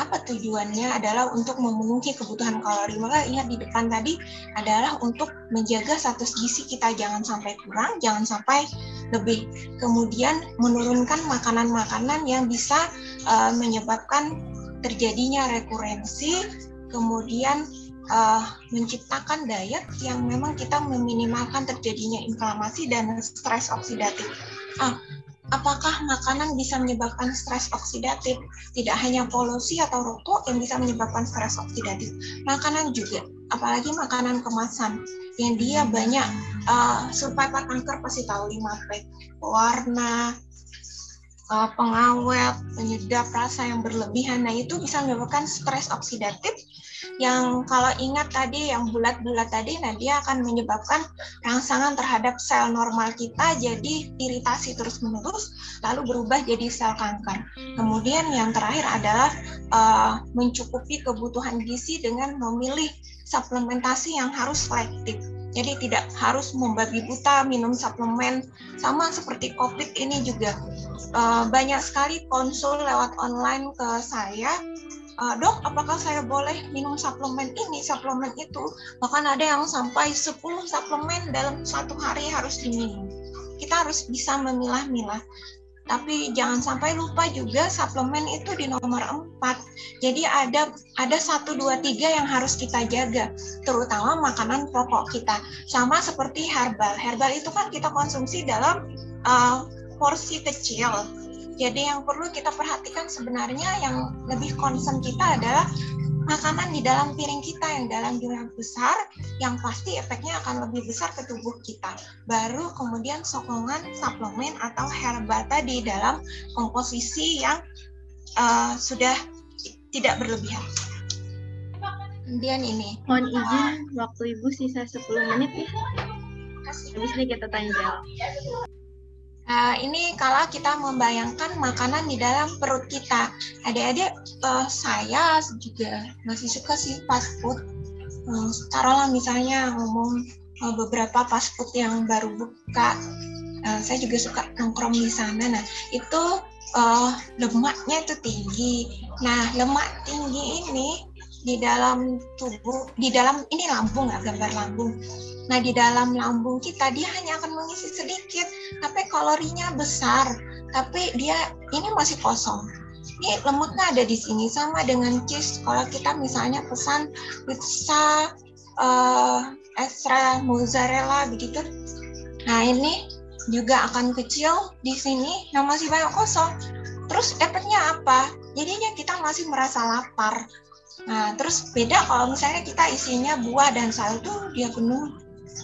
apa 0.02 0.26
tujuannya 0.26 0.98
adalah 0.98 1.30
untuk 1.32 1.62
memenuhi 1.62 2.18
kebutuhan 2.18 2.60
kalori? 2.66 2.98
Maka 2.98 3.26
ingat 3.30 3.48
di 3.48 3.58
depan 3.62 3.88
tadi 3.88 4.18
adalah 4.58 4.98
untuk 5.06 5.30
menjaga 5.54 5.96
status 5.96 6.34
gizi 6.42 6.66
kita. 6.66 6.98
Jangan 6.98 7.22
sampai 7.22 7.54
kurang 7.62 8.02
jangan 8.02 8.26
sampai 8.26 8.66
lebih. 9.14 9.46
Kemudian 9.78 10.58
menurunkan 10.58 11.22
makanan-makanan 11.30 12.26
yang 12.26 12.50
bisa 12.50 12.78
uh, 13.30 13.54
menyebabkan 13.54 14.42
terjadinya 14.82 15.46
rekurensi 15.54 16.42
kemudian 16.92 17.64
uh, 18.12 18.44
menciptakan 18.70 19.48
diet 19.48 19.88
yang 20.04 20.28
memang 20.28 20.60
kita 20.60 20.78
meminimalkan 20.84 21.64
terjadinya 21.64 22.20
inflamasi 22.28 22.92
dan 22.92 23.16
stres 23.24 23.72
oksidatif. 23.72 24.28
Ah, 24.84 25.00
apakah 25.52 26.04
makanan 26.08 26.56
bisa 26.56 26.80
menyebabkan 26.80 27.36
stres 27.36 27.68
oksidatif? 27.76 28.40
Tidak 28.74 28.96
hanya 28.96 29.28
polusi 29.28 29.78
atau 29.84 30.02
rokok 30.02 30.48
yang 30.48 30.58
bisa 30.58 30.80
menyebabkan 30.80 31.28
stres 31.28 31.60
oksidatif, 31.60 32.12
makanan 32.48 32.96
juga, 32.96 33.28
apalagi 33.52 33.92
makanan 33.92 34.42
kemasan 34.42 35.04
yang 35.40 35.54
dia 35.60 35.84
banyak 35.88 36.28
uh, 36.68 37.12
survivor 37.12 37.68
kanker 37.68 38.00
pasti 38.00 38.24
tahu 38.24 38.48
5P, 38.48 38.90
warna, 39.44 40.36
uh, 41.52 41.70
pengawet, 41.76 42.56
penyedap 42.80 43.28
rasa 43.36 43.68
yang 43.68 43.84
berlebihan. 43.84 44.48
Nah, 44.48 44.56
itu 44.56 44.80
bisa 44.80 45.04
menyebabkan 45.04 45.44
stres 45.46 45.92
oksidatif 45.92 46.56
yang 47.18 47.66
kalau 47.66 47.92
ingat 47.98 48.30
tadi 48.30 48.70
yang 48.70 48.90
bulat-bulat 48.90 49.50
tadi, 49.50 49.78
nah 49.82 49.94
dia 49.98 50.22
akan 50.26 50.46
menyebabkan 50.46 51.02
rangsangan 51.46 51.98
terhadap 51.98 52.38
sel 52.38 52.70
normal 52.70 53.14
kita 53.18 53.58
jadi 53.58 54.10
iritasi 54.18 54.78
terus-menerus, 54.78 55.54
lalu 55.82 56.06
berubah 56.06 56.42
jadi 56.46 56.70
sel 56.70 56.94
kanker. 56.98 57.42
Kemudian 57.78 58.30
yang 58.34 58.54
terakhir 58.54 58.86
adalah 58.86 59.32
uh, 59.74 60.14
mencukupi 60.38 61.02
kebutuhan 61.02 61.62
gizi 61.66 62.02
dengan 62.02 62.38
memilih 62.38 62.90
suplementasi 63.26 64.20
yang 64.20 64.30
harus 64.34 64.68
selektif. 64.68 65.18
Jadi 65.52 65.84
tidak 65.84 66.08
harus 66.16 66.56
membabi 66.56 67.04
buta 67.04 67.44
minum 67.44 67.76
suplemen 67.76 68.48
sama 68.80 69.12
seperti 69.12 69.52
COVID 69.60 70.00
ini 70.00 70.24
juga 70.24 70.56
uh, 71.12 71.44
banyak 71.52 71.80
sekali 71.84 72.24
konsul 72.32 72.80
lewat 72.80 73.12
online 73.20 73.76
ke 73.76 73.90
saya 74.00 74.56
dok 75.38 75.62
apakah 75.62 76.02
saya 76.02 76.26
boleh 76.26 76.66
minum 76.74 76.98
suplemen 76.98 77.54
ini 77.54 77.86
suplemen 77.86 78.34
itu? 78.42 78.64
Bahkan 78.98 79.24
ada 79.30 79.46
yang 79.46 79.64
sampai 79.70 80.10
10 80.10 80.42
suplemen 80.66 81.30
dalam 81.30 81.62
satu 81.62 81.94
hari 82.02 82.26
harus 82.34 82.58
diminum. 82.66 83.06
Kita 83.62 83.86
harus 83.86 84.10
bisa 84.10 84.42
memilah-milah. 84.42 85.22
Tapi 85.86 86.34
jangan 86.34 86.62
sampai 86.62 86.98
lupa 86.98 87.30
juga 87.30 87.70
suplemen 87.70 88.26
itu 88.34 88.54
di 88.58 88.66
nomor 88.70 89.02
4 89.42 90.02
jadi 90.02 90.26
ada 90.26 90.74
ada 90.98 91.18
satu 91.22 91.54
dua 91.54 91.78
tiga 91.78 92.10
yang 92.10 92.26
harus 92.26 92.58
kita 92.58 92.90
jaga 92.90 93.30
terutama 93.62 94.18
makanan 94.18 94.74
pokok 94.74 95.14
kita. 95.14 95.38
Sama 95.70 96.02
seperti 96.02 96.50
herbal. 96.50 96.98
Herbal 96.98 97.38
itu 97.38 97.54
kan 97.54 97.70
kita 97.70 97.94
konsumsi 97.94 98.42
dalam 98.42 98.90
uh, 99.30 99.70
porsi 100.02 100.42
kecil 100.42 100.90
jadi 101.62 101.94
yang 101.94 102.02
perlu 102.02 102.26
kita 102.34 102.50
perhatikan 102.50 103.06
sebenarnya 103.06 103.70
yang 103.86 104.26
lebih 104.26 104.58
concern 104.58 104.98
kita 104.98 105.38
adalah 105.38 105.70
makanan 106.26 106.74
di 106.74 106.82
dalam 106.82 107.14
piring 107.14 107.46
kita 107.46 107.68
yang 107.70 107.86
dalam 107.86 108.18
jumlah 108.18 108.50
besar 108.58 108.98
yang 109.38 109.62
pasti 109.62 109.94
efeknya 110.02 110.42
akan 110.42 110.66
lebih 110.66 110.90
besar 110.90 111.14
ke 111.14 111.22
tubuh 111.30 111.54
kita. 111.62 111.94
Baru 112.26 112.74
kemudian 112.74 113.22
sokongan 113.22 113.94
suplemen 113.94 114.58
atau 114.58 114.90
herbal 114.90 115.46
tadi 115.54 115.86
dalam 115.86 116.26
komposisi 116.58 117.46
yang 117.46 117.62
uh, 118.42 118.74
sudah 118.74 119.14
tidak 119.94 120.18
berlebihan. 120.18 120.66
Kemudian 122.26 122.66
ini. 122.66 122.98
Mohon 123.06 123.38
izin 123.38 123.74
waktu 124.02 124.24
Ibu 124.34 124.48
sisa 124.50 124.82
10 124.90 125.36
menit 125.38 125.52
ya. 125.62 125.70
Habis 126.66 127.12
ini 127.22 127.26
kita 127.30 127.46
tanya 127.54 127.70
jawab. 127.76 128.02
Nah, 129.52 129.76
ini 129.76 130.16
kalau 130.16 130.48
kita 130.48 130.80
membayangkan 130.80 131.60
makanan 131.60 132.08
di 132.08 132.16
dalam 132.16 132.56
perut 132.56 132.88
kita. 132.88 133.36
Adik-adik, 133.68 134.16
uh, 134.48 134.64
saya 134.72 135.44
juga 135.60 136.08
masih 136.24 136.48
suka 136.48 136.80
sih 136.80 137.04
fast 137.04 137.36
food. 137.44 137.60
Taruhlah 138.72 139.12
misalnya 139.12 139.76
ngomong 139.76 140.24
beberapa 140.80 141.28
fast 141.28 141.52
food 141.60 141.68
yang 141.76 142.08
baru 142.08 142.32
buka. 142.40 142.96
Saya 143.84 144.00
juga 144.00 144.16
suka 144.24 144.48
nongkrong 144.56 144.96
di 144.96 145.12
sana. 145.12 145.52
Nah, 145.52 145.64
itu 145.92 146.40
uh, 146.72 147.12
lemaknya 147.36 148.08
itu 148.08 148.16
tinggi. 148.24 149.04
Nah, 149.20 149.52
lemak 149.60 150.08
tinggi 150.08 150.64
ini 150.72 151.11
di 151.42 151.58
dalam 151.58 152.22
tubuh, 152.38 152.90
di 152.98 153.10
dalam 153.10 153.42
ini 153.50 153.66
lambung 153.70 154.10
ya, 154.10 154.22
gambar 154.22 154.52
lambung. 154.54 154.94
Nah, 155.50 155.60
di 155.60 155.74
dalam 155.74 156.14
lambung 156.14 156.62
kita 156.62 156.94
dia 156.94 157.10
hanya 157.18 157.42
akan 157.42 157.52
mengisi 157.58 157.90
sedikit, 157.90 158.46
tapi 158.80 159.06
kalorinya 159.10 159.74
besar. 159.76 160.38
Tapi 160.72 161.18
dia 161.18 161.36
ini 161.76 161.90
masih 161.98 162.16
kosong. 162.22 162.70
Ini 163.02 163.42
lemutnya 163.44 163.92
ada 163.92 164.06
di 164.06 164.14
sini 164.14 164.48
sama 164.48 164.86
dengan 164.86 165.26
cheese. 165.26 165.60
Kalau 165.66 165.84
kita 165.90 166.14
misalnya 166.16 166.62
pesan 166.70 167.10
pizza 167.50 168.32
uh, 168.78 169.52
extra 169.82 170.40
mozzarella 170.46 171.28
begitu. 171.34 171.60
Nah, 172.46 172.62
ini 172.66 173.10
juga 173.50 173.90
akan 173.90 174.14
kecil 174.14 174.54
di 174.86 174.94
sini 174.94 175.50
yang 175.52 175.66
masih 175.66 175.90
banyak 175.90 176.14
kosong. 176.14 176.54
Terus 177.10 177.36
efeknya 177.42 177.98
apa? 177.98 178.30
Jadinya 178.54 178.94
kita 178.96 179.18
masih 179.20 179.50
merasa 179.50 179.82
lapar. 179.84 180.48
Nah, 181.10 181.34
terus 181.34 181.74
beda 181.74 181.98
kalau 182.06 182.34
misalnya 182.34 182.62
kita 182.62 182.86
isinya 182.94 183.34
buah 183.42 183.74
dan 183.74 183.90
sayur 183.90 184.22
tuh 184.22 184.54
dia 184.54 184.70
penuh 184.70 185.22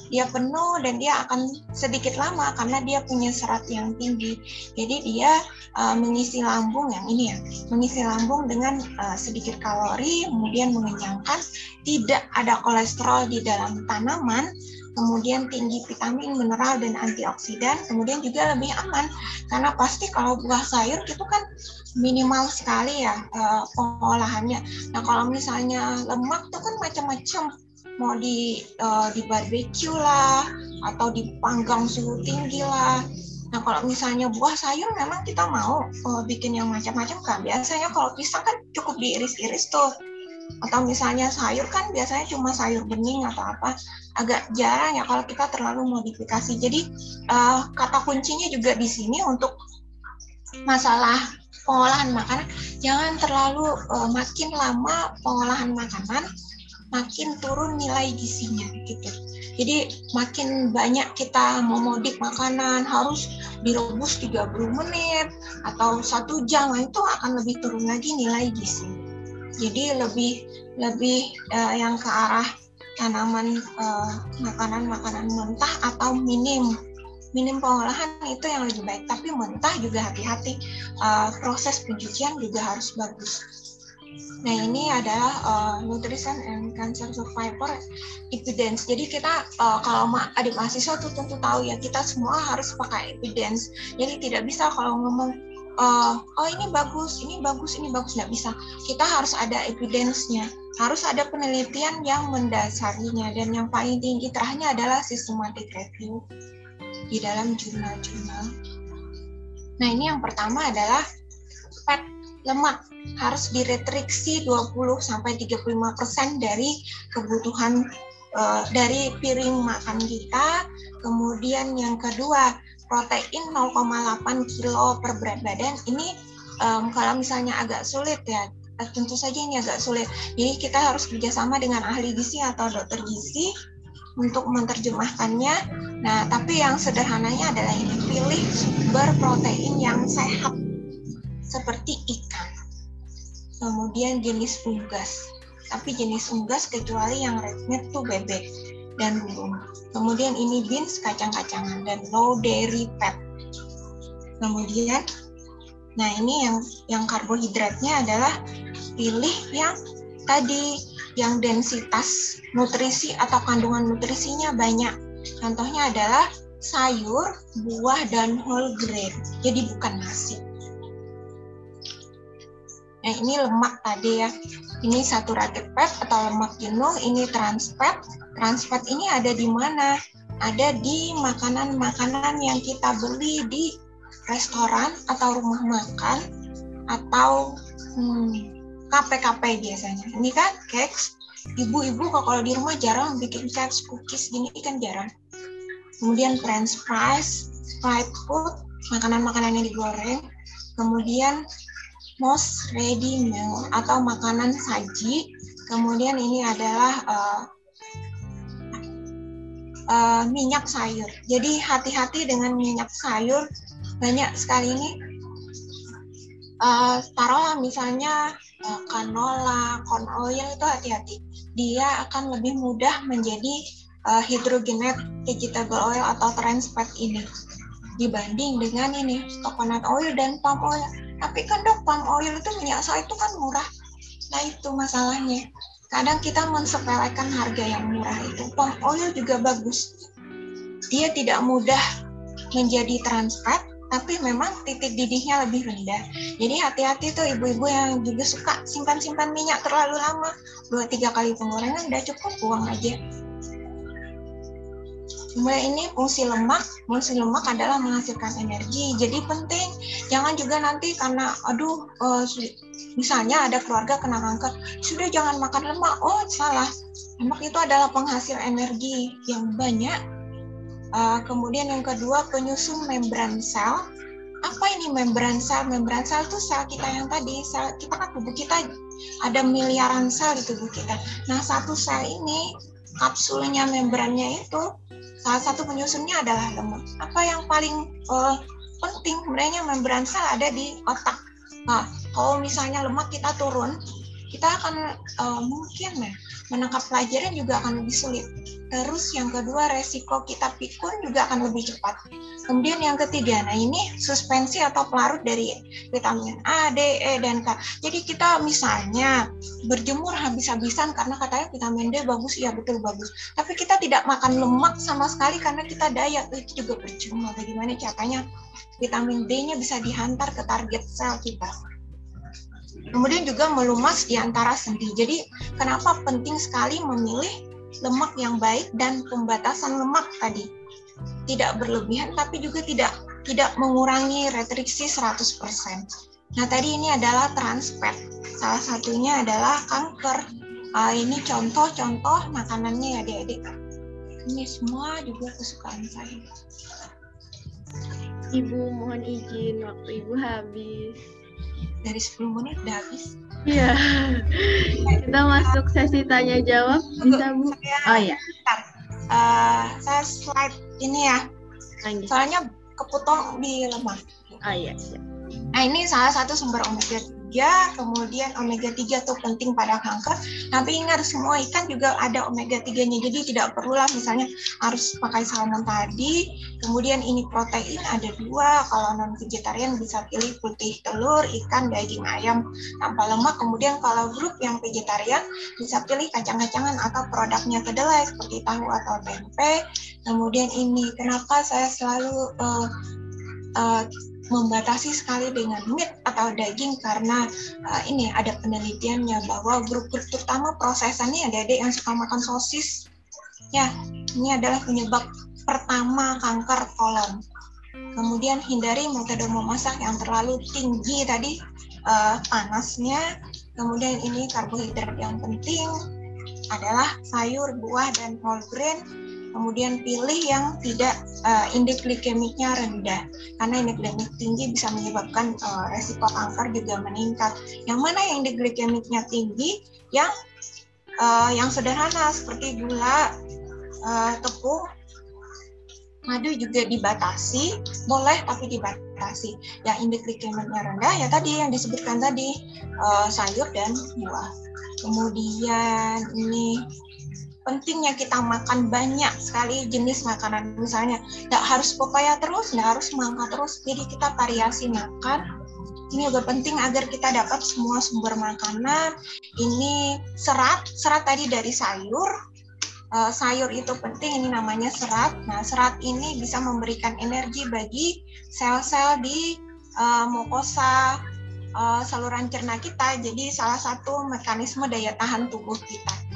dia 0.07 0.27
penuh 0.31 0.79
dan 0.83 0.99
dia 0.99 1.27
akan 1.27 1.51
sedikit 1.75 2.15
lama 2.15 2.55
karena 2.55 2.79
dia 2.83 2.99
punya 3.03 3.31
serat 3.31 3.67
yang 3.67 3.95
tinggi. 3.99 4.39
Jadi 4.75 5.03
dia 5.03 5.31
uh, 5.75 5.95
mengisi 5.95 6.39
lambung 6.43 6.91
yang 6.91 7.05
ini 7.11 7.23
ya, 7.31 7.37
mengisi 7.71 8.01
lambung 8.03 8.47
dengan 8.47 8.79
uh, 8.99 9.17
sedikit 9.19 9.59
kalori, 9.59 10.27
kemudian 10.27 10.71
mengenyangkan, 10.71 11.39
tidak 11.83 12.23
ada 12.35 12.59
kolesterol 12.63 13.27
di 13.27 13.43
dalam 13.43 13.83
tanaman, 13.87 14.51
kemudian 14.97 15.45
tinggi 15.53 15.85
vitamin, 15.85 16.33
mineral 16.33 16.81
dan 16.81 16.97
antioksidan, 16.97 17.77
kemudian 17.85 18.25
juga 18.25 18.57
lebih 18.57 18.73
aman 18.81 19.05
karena 19.53 19.69
pasti 19.77 20.09
kalau 20.09 20.41
buah 20.41 20.65
sayur 20.65 21.05
itu 21.05 21.21
kan 21.21 21.43
minimal 21.93 22.49
sekali 22.49 23.05
ya 23.05 23.13
uh, 23.37 23.63
pengolahannya. 23.77 24.59
Nah 24.91 25.01
kalau 25.05 25.29
misalnya 25.29 26.01
lemak 26.09 26.49
itu 26.49 26.57
kan 26.57 26.73
macam-macam 26.81 27.43
mau 27.97 28.13
di 28.17 28.61
uh, 28.81 29.09
di 29.13 29.25
barbecue 29.25 29.93
lah 29.93 30.45
atau 30.85 31.13
dipanggang 31.13 31.85
suhu 31.85 32.21
tinggi 32.25 32.61
lah. 32.65 33.01
Nah 33.53 33.59
kalau 33.63 33.87
misalnya 33.87 34.27
buah 34.29 34.53
sayur 34.53 34.91
memang 34.97 35.23
kita 35.23 35.45
mau 35.49 35.85
uh, 35.85 36.21
bikin 36.25 36.57
yang 36.57 36.69
macam-macam 36.69 37.17
kan. 37.25 37.39
Biasanya 37.45 37.93
kalau 37.93 38.13
pisang 38.17 38.45
kan 38.45 38.57
cukup 38.73 38.97
diiris-iris 38.97 39.69
tuh. 39.69 39.93
Atau 40.63 40.83
misalnya 40.87 41.29
sayur 41.29 41.67
kan 41.69 41.91
biasanya 41.93 42.25
cuma 42.25 42.49
sayur 42.55 42.87
bening 42.87 43.27
atau 43.27 43.43
apa 43.45 43.77
agak 44.17 44.47
jarang 44.57 44.97
ya 44.97 45.03
kalau 45.05 45.23
kita 45.27 45.45
terlalu 45.53 45.85
modifikasi 45.85 46.57
jadi 46.57 46.87
uh, 47.29 47.69
kata 47.77 48.01
kuncinya 48.07 48.49
juga 48.49 48.73
di 48.73 48.87
sini 48.89 49.21
untuk 49.21 49.53
masalah 50.65 51.19
pengolahan 51.67 52.15
makanan 52.15 52.47
jangan 52.79 53.19
terlalu 53.19 53.67
uh, 53.91 54.09
makin 54.09 54.49
lama 54.55 55.13
pengolahan 55.21 55.75
makanan 55.75 56.23
makin 56.91 57.35
turun 57.43 57.75
nilai 57.75 58.15
gizinya 58.15 58.67
gitu. 58.87 59.11
Jadi 59.57 59.89
makin 60.13 60.71
banyak 60.71 61.17
kita 61.17 61.59
memodik 61.65 62.21
makanan 62.21 62.85
harus 62.85 63.27
direbus 63.65 64.21
30 64.21 64.53
menit 64.71 65.27
atau 65.65 65.99
satu 65.99 66.45
jam 66.45 66.71
nah 66.71 66.83
itu 66.85 67.01
akan 67.17 67.41
lebih 67.41 67.59
turun 67.59 67.83
lagi 67.89 68.13
nilai 68.15 68.53
gizi. 68.53 68.87
Jadi 69.57 69.83
lebih 69.97 70.31
lebih 70.77 71.33
uh, 71.53 71.73
yang 71.73 71.97
ke 71.97 72.07
arah 72.09 72.47
tanaman 72.97 73.61
makanan-makanan 74.41 75.25
uh, 75.29 75.33
mentah 75.33 75.73
atau 75.93 76.17
minim. 76.17 76.77
Minim 77.35 77.61
pengolahan 77.61 78.17
itu 78.25 78.45
yang 78.49 78.65
lebih 78.65 78.81
baik. 78.87 79.03
Tapi 79.05 79.29
mentah 79.29 79.75
juga 79.83 80.09
hati-hati. 80.09 80.57
Uh, 80.97 81.29
proses 81.43 81.85
pencucian 81.85 82.37
juga 82.41 82.63
harus 82.63 82.97
bagus. 82.97 83.45
Nah 84.41 84.53
ini 84.53 84.89
adalah 84.89 85.33
uh, 85.45 85.75
nutrition 85.85 86.37
and 86.45 86.73
cancer 86.77 87.09
survivor 87.13 87.69
evidence. 88.33 88.85
Jadi 88.85 89.09
kita 89.09 89.45
uh, 89.57 89.79
kalau 89.81 90.13
adik 90.37 90.53
mahasiswa 90.53 90.97
tuh 91.01 91.11
tentu 91.13 91.37
tahu 91.41 91.65
ya 91.65 91.75
kita 91.77 92.01
semua 92.05 92.37
harus 92.37 92.73
pakai 92.77 93.17
evidence. 93.17 93.69
Jadi 93.97 94.29
tidak 94.29 94.45
bisa 94.45 94.69
kalau 94.73 94.97
ngomong 95.01 95.46
uh, 95.77 96.19
oh 96.21 96.47
ini 96.49 96.69
bagus 96.73 97.21
ini 97.23 97.39
bagus 97.39 97.77
ini 97.77 97.93
bagus. 97.93 98.17
Nggak 98.17 98.31
bisa. 98.33 98.51
Kita 98.85 99.05
harus 99.05 99.33
ada 99.37 99.57
evidence-nya. 99.69 100.49
Harus 100.77 101.01
ada 101.05 101.25
penelitian 101.29 102.05
yang 102.05 102.29
mendasarinya. 102.29 103.33
Dan 103.33 103.53
yang 103.53 103.67
paling 103.69 104.01
tinggi 104.01 104.29
terakhirnya 104.33 104.73
adalah 104.73 104.99
systematic 105.01 105.69
review 105.73 106.21
di 107.09 107.17
dalam 107.21 107.55
jurnal-jurnal. 107.55 108.45
Nah, 109.77 109.87
ini 109.87 110.09
yang 110.09 110.19
pertama 110.19 110.69
adalah 110.69 111.05
fat 111.85 112.01
lemak. 112.45 112.83
Harus 113.15 113.55
diretriksi 113.55 114.43
20 114.43 114.75
sampai 114.99 115.39
35% 115.39 116.43
dari 116.43 116.83
kebutuhan 117.15 117.87
uh, 118.35 118.67
dari 118.75 119.15
piring 119.23 119.63
makan 119.63 119.97
kita. 120.03 120.67
Kemudian 120.99 121.77
yang 121.79 121.95
kedua, 121.95 122.57
protein 122.87 123.43
0,8 123.53 124.23
kilo 124.57 124.99
per 125.03 125.19
berat 125.19 125.39
badan. 125.43 125.75
Ini 125.87 126.07
um, 126.63 126.89
kalau 126.91 127.19
misalnya 127.19 127.53
agak 127.59 127.83
sulit 127.83 128.19
ya, 128.27 128.51
tentu 128.95 129.15
saja 129.19 129.37
ini 129.37 129.59
agak 129.59 129.79
sulit. 129.79 130.07
Jadi 130.35 130.53
kita 130.59 130.79
harus 130.79 131.05
kerjasama 131.07 131.59
dengan 131.61 131.83
ahli 131.83 132.15
gizi 132.15 132.41
atau 132.41 132.71
dokter 132.71 132.99
gizi 133.05 133.53
untuk 134.17 134.49
menerjemahkannya. 134.49 135.55
Nah, 136.01 136.25
tapi 136.29 136.61
yang 136.61 136.81
sederhananya 136.81 137.53
adalah 137.53 137.75
ini 137.77 137.95
pilih 138.09 138.43
sumber 138.49 139.09
protein 139.21 139.77
yang 139.77 140.05
sehat 140.09 140.53
seperti 141.45 141.99
ikan. 142.05 142.49
Kemudian 143.57 144.21
jenis 144.21 144.61
unggas. 144.65 145.29
Tapi 145.67 145.91
jenis 145.91 146.31
unggas 146.31 146.71
kecuali 146.71 147.27
yang 147.27 147.43
red 147.43 147.59
meat 147.67 147.91
tuh 147.91 148.05
bebek 148.05 148.76
dan 148.97 149.23
burung. 149.23 149.57
Kemudian 149.93 150.33
ini 150.33 150.65
beans 150.65 150.99
kacang-kacangan 151.01 151.85
dan 151.85 152.03
low 152.13 152.37
dairy 152.41 152.89
fat. 153.01 153.17
Kemudian 154.41 155.01
nah 155.97 156.09
ini 156.21 156.45
yang 156.45 156.57
yang 156.85 157.03
karbohidratnya 157.09 158.05
adalah 158.05 158.33
pilih 158.93 159.37
yang 159.49 159.73
tadi 160.29 160.77
yang 161.17 161.41
densitas 161.41 162.37
nutrisi 162.53 163.17
atau 163.17 163.41
kandungan 163.49 163.89
nutrisinya 163.89 164.53
banyak. 164.53 164.93
Contohnya 165.41 165.89
adalah 165.89 166.29
sayur, 166.61 167.41
buah, 167.65 168.05
dan 168.13 168.37
whole 168.45 168.77
grain. 168.77 169.13
Jadi 169.41 169.65
bukan 169.73 169.97
nasi. 170.01 170.46
Nah 173.07 173.15
ini 173.23 173.39
lemak 173.39 173.79
tadi 173.87 174.19
ya. 174.19 174.27
Ini 174.83 174.99
saturated 174.99 175.71
fat 175.71 175.87
atau 176.03 176.27
lemak 176.27 176.59
jenuh, 176.59 176.91
ini 176.99 177.23
trans 177.31 177.71
fat. 177.79 178.03
Trans 178.35 178.67
fat 178.67 178.83
ini 178.91 179.07
ada 179.07 179.31
di 179.31 179.47
mana? 179.47 179.95
Ada 180.43 180.75
di 180.83 181.15
makanan-makanan 181.15 182.43
yang 182.43 182.59
kita 182.59 182.99
beli 182.99 183.47
di 183.47 183.71
restoran 184.27 184.91
atau 185.07 185.39
rumah 185.39 185.63
makan 185.63 186.19
atau 186.91 187.55
hmm, 187.95 188.59
KP-KP 188.91 189.63
biasanya. 189.63 190.05
Ini 190.11 190.29
kan 190.35 190.51
cakes, 190.67 191.15
ibu-ibu 191.55 192.11
kalau 192.11 192.43
di 192.43 192.59
rumah 192.59 192.75
jarang 192.75 193.23
bikin 193.23 193.47
cakes, 193.47 193.87
cookies 193.87 194.35
gini 194.35 194.51
kan 194.59 194.83
jarang. 194.83 195.07
Kemudian 196.03 196.43
french 196.43 196.75
fries, 196.83 197.55
fried 197.79 198.07
food, 198.27 198.51
makanan-makanan 198.91 199.63
yang 199.63 199.65
digoreng. 199.71 200.19
Kemudian 200.75 201.47
most 202.17 202.73
ready 202.73 203.29
meal 203.29 203.69
atau 203.73 204.01
makanan 204.01 204.53
saji. 204.53 205.29
Kemudian 205.67 206.15
ini 206.15 206.47
adalah 206.47 206.93
uh, 207.05 207.41
uh, 209.91 210.23
minyak 210.31 210.65
sayur. 210.65 211.07
Jadi 211.27 211.59
hati-hati 211.59 212.25
dengan 212.25 212.55
minyak 212.55 212.89
sayur. 212.89 213.45
Banyak 213.97 214.37
sekali 214.37 214.77
ini 214.77 214.89
uh, 216.61 217.01
taruhlah 217.17 217.57
misalnya 217.61 218.33
uh, 218.65 218.81
canola, 218.89 219.81
corn 219.85 220.05
oil 220.23 220.45
itu 220.45 220.65
hati-hati. 220.65 221.15
Dia 221.57 222.05
akan 222.07 222.37
lebih 222.37 222.57
mudah 222.57 223.05
menjadi 223.09 223.55
uh, 224.05 224.23
vegetable 225.25 225.81
oil 225.81 226.03
atau 226.17 226.29
trans 226.37 226.71
fat 226.71 226.87
ini 227.01 227.25
dibanding 227.97 228.61
dengan 228.61 228.93
ini 228.93 229.25
coconut 229.41 229.81
oil 229.89 230.13
dan 230.13 230.37
palm 230.45 230.61
oil. 230.61 231.06
Tapi 231.17 231.41
kan 231.49 231.65
dok 231.65 231.81
palm 231.83 232.05
oil 232.05 232.33
itu 232.37 232.49
minyak 232.61 232.85
sawit 232.85 233.05
itu 233.05 233.15
kan 233.17 233.31
murah. 233.41 233.67
Nah 234.33 234.41
itu 234.45 234.69
masalahnya. 234.73 235.49
Kadang 235.87 236.19
kita 236.19 236.43
mensepelekan 236.51 237.31
harga 237.31 237.63
yang 237.63 237.89
murah 237.89 238.17
itu. 238.27 238.51
Palm 238.53 238.75
oil 238.83 239.09
juga 239.15 239.39
bagus. 239.39 240.11
Dia 240.91 241.11
tidak 241.11 241.41
mudah 241.43 241.81
menjadi 242.53 243.01
trans 243.03 243.43
tapi 243.87 244.19
memang 244.19 244.51
titik 244.67 244.99
didihnya 244.99 245.47
lebih 245.47 245.63
rendah. 245.63 246.01
Jadi 246.35 246.55
hati-hati 246.59 247.07
tuh 247.15 247.23
ibu-ibu 247.23 247.65
yang 247.71 248.03
juga 248.03 248.23
suka 248.27 248.53
simpan-simpan 248.67 249.31
minyak 249.31 249.63
terlalu 249.63 249.95
lama, 249.95 250.31
dua 250.67 250.83
tiga 250.91 251.15
kali 251.15 251.31
pengorengan 251.39 251.87
udah 251.87 252.01
cukup 252.03 252.33
buang 252.43 252.67
aja. 252.67 252.99
Kemudian 255.37 255.63
ini 255.69 255.83
fungsi 255.93 256.25
lemak, 256.25 256.65
fungsi 256.89 257.13
lemak 257.13 257.45
adalah 257.45 257.77
menghasilkan 257.77 258.41
energi. 258.41 258.97
Jadi 258.97 259.21
penting, 259.29 259.69
jangan 260.09 260.33
juga 260.33 260.57
nanti 260.57 260.97
karena 260.97 261.29
aduh 261.45 261.85
uh, 262.01 262.25
misalnya 262.97 263.45
ada 263.45 263.61
keluarga 263.61 264.01
kena 264.01 264.17
kanker, 264.17 264.57
sudah 264.81 265.05
jangan 265.13 265.37
makan 265.37 265.69
lemak. 265.69 265.93
Oh 266.01 266.25
salah, 266.25 266.65
lemak 267.21 267.37
itu 267.45 267.57
adalah 267.61 267.93
penghasil 267.93 268.35
energi 268.41 269.13
yang 269.29 269.53
banyak 269.53 270.17
Uh, 270.95 271.19
kemudian 271.27 271.67
yang 271.67 271.83
kedua 271.83 272.23
penyusun 272.31 272.87
membran 272.87 273.43
sel. 273.43 273.83
Apa 274.39 274.65
ini 274.79 274.87
membran 274.95 275.43
sel? 275.43 275.67
Membran 275.67 276.07
sel 276.07 276.23
itu 276.23 276.39
sel 276.39 276.63
kita 276.71 276.87
yang 276.87 277.11
tadi, 277.11 277.43
sel 277.43 277.75
kita 277.75 277.91
kan 277.91 278.15
tubuh 278.15 278.31
kita 278.31 278.71
ada 279.27 279.43
miliaran 279.43 280.07
sel 280.07 280.31
di 280.39 280.47
tubuh 280.47 280.71
kita. 280.71 280.95
Nah 281.27 281.43
satu 281.43 281.75
sel 281.75 282.07
ini 282.07 282.55
kapsulnya 282.97 283.69
membrannya 283.69 284.41
itu 284.43 284.61
salah 285.21 285.41
satu 285.41 285.65
penyusunnya 285.65 286.21
adalah 286.21 286.53
lemak. 286.57 286.83
Apa 287.01 287.19
yang 287.25 287.41
paling 287.49 288.01
uh, 288.09 288.37
penting 288.81 289.17
sebenarnya 289.25 289.61
membran 289.65 290.05
sel 290.05 290.23
ada 290.25 290.49
di 290.53 290.77
otak. 290.85 291.17
Nah, 291.65 291.83
kalau 292.13 292.39
misalnya 292.39 292.85
lemak 292.85 293.09
kita 293.11 293.33
turun, 293.35 293.75
kita 294.37 294.49
akan 294.61 294.75
uh, 295.17 295.41
mungkin 295.41 296.05
ya 296.05 296.13
menangkap 296.53 296.79
pelajaran 296.87 297.33
juga 297.35 297.59
akan 297.59 297.83
lebih 297.83 297.95
sulit. 297.97 298.25
Terus 298.67 299.11
yang 299.15 299.31
kedua 299.31 299.71
resiko 299.71 300.23
kita 300.23 300.53
pikun 300.59 300.91
juga 301.03 301.27
akan 301.27 301.49
lebih 301.49 301.73
cepat. 301.73 302.07
Kemudian 302.47 302.79
yang 302.79 302.95
ketiga, 302.95 303.43
nah 303.43 303.55
ini 303.55 303.95
suspensi 303.99 304.63
atau 304.63 304.87
pelarut 304.87 305.23
dari 305.27 305.51
vitamin 305.91 306.39
A, 306.47 306.71
D, 306.71 306.79
E, 306.99 307.19
dan 307.19 307.43
K. 307.43 307.55
Jadi 307.83 307.99
kita 308.07 308.39
misalnya 308.43 309.27
berjemur 309.67 310.11
habis-habisan 310.15 310.95
karena 310.95 311.19
katanya 311.19 311.47
vitamin 311.51 311.91
D 311.91 312.03
bagus, 312.07 312.39
iya 312.39 312.55
betul 312.55 312.79
bagus. 312.79 313.11
Tapi 313.35 313.51
kita 313.55 313.79
tidak 313.79 314.07
makan 314.07 314.39
lemak 314.39 314.79
sama 314.79 315.11
sekali 315.11 315.39
karena 315.43 315.63
kita 315.67 315.91
diet, 315.91 316.31
itu 316.31 316.63
juga 316.63 316.79
percuma. 316.79 317.35
Bagaimana 317.35 317.75
caranya 317.75 318.23
vitamin 318.79 319.27
D-nya 319.27 319.59
bisa 319.59 319.79
dihantar 319.83 320.31
ke 320.31 320.43
target 320.47 320.83
sel 320.87 321.19
kita. 321.23 321.76
Kemudian 322.91 323.27
juga 323.27 323.51
melumas 323.51 324.07
di 324.07 324.15
antara 324.15 324.55
sendi. 324.55 324.89
Jadi 324.95 325.27
kenapa 325.59 325.99
penting 326.07 326.39
sekali 326.39 326.79
memilih 326.79 327.51
lemak 327.83 328.15
yang 328.15 328.39
baik 328.39 328.71
dan 328.79 329.03
pembatasan 329.07 329.77
lemak 329.77 330.07
tadi. 330.23 330.47
Tidak 331.27 331.61
berlebihan 331.61 332.15
tapi 332.17 332.41
juga 332.41 332.63
tidak 332.63 332.93
tidak 333.27 333.51
mengurangi 333.59 334.31
restriksi 334.31 334.87
100%. 334.87 335.37
Nah, 336.35 336.47
tadi 336.47 336.69
ini 336.75 336.91
adalah 336.91 337.31
trans 337.35 337.75
fat. 337.79 337.95
Salah 338.23 338.59
satunya 338.63 339.23
adalah 339.23 339.59
kanker 339.67 340.17
uh, 340.75 340.93
ini 340.95 341.19
contoh-contoh 341.23 342.31
makanannya 342.31 342.99
ya 342.99 342.99
adik-adik 343.03 343.43
ini 344.27 344.43
semua 344.43 344.99
juga 345.07 345.31
kesukaan 345.39 345.87
saya 345.87 346.19
Ibu 348.27 348.59
mohon 348.75 349.07
izin 349.07 349.63
waktu 349.63 350.03
Ibu 350.03 350.13
habis. 350.19 350.99
Dari 351.87 352.01
10 352.03 352.35
menit 352.35 352.55
udah 352.67 352.75
habis. 352.83 353.15
Iya. 353.47 353.71
Kita 355.07 355.19
masuk 355.23 355.65
sesi 355.71 356.03
tanya 356.03 356.43
jawab. 356.43 356.83
Bisa 356.99 357.31
Bu? 357.31 357.47
Saya, 357.55 357.79
oh 357.87 357.97
iya. 357.97 358.17
Uh, 359.07 359.65
saya 359.79 360.03
slide 360.03 360.57
ini 360.83 361.07
ya. 361.07 361.31
Soalnya 362.11 362.51
kepotong 362.75 363.39
di 363.39 363.71
lemah. 363.71 363.95
Oh 364.43 364.51
iya. 364.51 364.75
iya. 364.75 364.99
Nah 365.55 365.61
ini 365.63 365.87
salah 365.87 366.11
satu 366.11 366.35
sumber 366.35 366.59
omega 366.67 366.99
3, 366.99 367.16
kemudian 367.75 368.31
omega 368.39 368.71
3 368.71 369.03
itu 369.03 369.13
penting 369.19 369.51
pada 369.51 369.83
kanker. 369.83 370.15
Tapi 370.47 370.71
ingat 370.79 371.03
semua 371.03 371.35
ikan 371.43 371.67
juga 371.67 371.99
ada 371.99 372.23
omega 372.27 372.63
3-nya. 372.63 373.03
Jadi 373.03 373.35
tidak 373.35 373.51
perlulah 373.51 373.87
misalnya 373.91 374.31
harus 374.63 374.95
pakai 375.03 375.27
salmon 375.27 375.67
tadi. 375.67 376.31
Kemudian 376.63 377.03
ini 377.03 377.27
protein 377.27 377.83
ada 377.91 378.09
dua. 378.15 378.63
Kalau 378.71 378.95
non 378.95 379.19
vegetarian 379.19 379.75
bisa 379.75 380.07
pilih 380.07 380.39
putih 380.39 380.79
telur, 380.87 381.27
ikan, 381.27 381.67
daging 381.67 382.03
ayam 382.07 382.47
tanpa 382.79 383.03
lemak. 383.11 383.35
Kemudian 383.35 383.77
kalau 383.83 384.07
grup 384.15 384.39
yang 384.39 384.63
vegetarian 384.63 385.21
bisa 385.59 385.83
pilih 385.83 386.07
kacang-kacangan 386.15 386.79
atau 386.79 387.03
produknya 387.11 387.59
kedelai 387.61 388.07
seperti 388.07 388.39
tahu 388.47 388.65
atau 388.65 388.95
tempe. 389.03 389.53
Kemudian 390.07 390.47
ini 390.55 390.95
kenapa 390.95 391.43
saya 391.43 391.67
selalu 391.67 392.31
uh, 392.39 392.67
uh, 393.59 393.83
membatasi 394.27 394.91
sekali 394.91 395.31
dengan 395.31 395.63
meat 395.71 395.99
atau 396.07 396.31
daging 396.35 396.75
karena 396.83 397.27
uh, 397.67 397.81
ini 397.87 398.11
ada 398.15 398.35
penelitiannya 398.43 399.23
bahwa 399.27 399.63
grup-grup 399.65 400.03
terutama 400.11 400.55
prosesannya 400.59 401.27
ada 401.31 401.47
adik 401.47 401.59
yang 401.63 401.73
suka 401.73 401.95
makan 401.95 402.19
sosis. 402.19 402.87
Ya 403.55 403.71
ini 404.17 404.35
adalah 404.35 404.59
penyebab 404.63 405.07
pertama 405.47 406.19
kanker 406.19 406.67
kolon. 406.75 407.23
Kemudian 407.97 408.41
hindari 408.41 408.85
metode 408.89 409.25
memasak 409.25 409.77
yang 409.81 409.97
terlalu 410.01 410.37
tinggi 410.53 411.05
tadi 411.07 411.41
uh, 411.85 412.21
panasnya. 412.29 413.21
Kemudian 413.57 414.01
ini 414.05 414.29
karbohidrat 414.29 414.97
yang 415.01 415.17
penting 415.17 415.69
adalah 416.53 416.89
sayur 417.07 417.57
buah 417.57 417.89
dan 417.97 418.21
whole 418.21 418.41
grain 418.53 419.06
Kemudian 419.31 419.83
pilih 419.85 420.19
yang 420.25 420.57
tidak 420.63 420.95
uh, 421.27 421.45
indeks 421.53 421.83
glikemiknya 421.83 422.57
rendah 422.57 423.01
karena 423.37 423.55
indeks 423.61 423.79
glikemik 423.79 424.11
tinggi 424.17 424.43
bisa 424.55 424.67
menyebabkan 424.73 425.37
uh, 425.43 425.65
resiko 425.71 426.07
kanker 426.09 426.51
juga 426.55 426.81
meningkat. 426.81 427.31
Yang 427.69 427.79
mana 427.79 427.99
yang 428.07 428.15
indeks 428.23 428.37
glikemiknya 428.39 429.01
tinggi? 429.11 429.61
Yang 429.93 430.11
uh, 430.99 431.31
yang 431.31 431.47
sederhana 431.53 432.11
seperti 432.11 432.59
gula, 432.59 433.13
uh, 433.85 434.13
tepung, 434.19 434.67
madu 436.07 436.31
juga 436.33 436.63
dibatasi, 436.65 437.59
boleh 437.85 438.17
tapi 438.25 438.47
dibatasi. 438.47 439.35
Yang 439.67 439.77
indeks 439.83 440.03
glikemiknya 440.07 440.61
rendah 440.73 440.93
ya 441.03 441.07
tadi 441.11 441.39
yang 441.39 441.51
disebutkan 441.51 441.99
tadi 441.99 442.35
uh, 442.79 443.07
sayur 443.11 443.47
dan 443.51 443.75
buah. 443.99 444.29
Kemudian 444.77 446.05
ini 446.13 446.61
pentingnya 447.47 447.95
kita 447.95 448.19
makan 448.19 448.67
banyak 448.67 449.15
sekali 449.23 449.71
jenis 449.71 450.03
makanan. 450.03 450.59
Misalnya 450.59 450.99
tidak 451.07 451.43
harus 451.47 451.71
pepaya 451.79 452.19
terus 452.19 452.51
tidak 452.51 452.75
harus 452.75 452.91
mangga 452.91 453.31
terus. 453.31 453.63
Jadi 453.63 453.87
kita 453.87 454.11
variasi 454.19 454.67
makan. 454.67 455.39
Ini 455.87 456.11
juga 456.11 456.27
penting 456.27 456.59
agar 456.59 456.83
kita 456.91 457.15
dapat 457.15 457.39
semua 457.39 457.79
sumber 457.79 458.19
makanan. 458.19 458.99
Ini 459.39 460.03
serat 460.19 460.67
serat 460.75 461.07
tadi 461.07 461.31
dari 461.31 461.55
sayur. 461.55 462.35
Uh, 462.87 463.11
sayur 463.11 463.51
itu 463.51 463.71
penting 463.79 464.19
ini 464.19 464.27
namanya 464.27 464.67
serat. 464.67 465.15
Nah 465.23 465.39
serat 465.47 465.79
ini 465.79 466.19
bisa 466.19 466.43
memberikan 466.43 466.99
energi 466.99 467.47
bagi 467.47 468.03
sel-sel 468.27 468.99
di 468.99 469.39
uh, 469.79 470.11
mukosa 470.11 470.99
uh, 471.55 471.79
saluran 471.87 472.27
cerna 472.27 472.59
kita. 472.59 472.99
Jadi 472.99 473.31
salah 473.31 473.59
satu 473.59 474.11
mekanisme 474.11 474.67
daya 474.67 474.91
tahan 474.99 475.31
tubuh 475.31 475.55
kita 475.55 476.06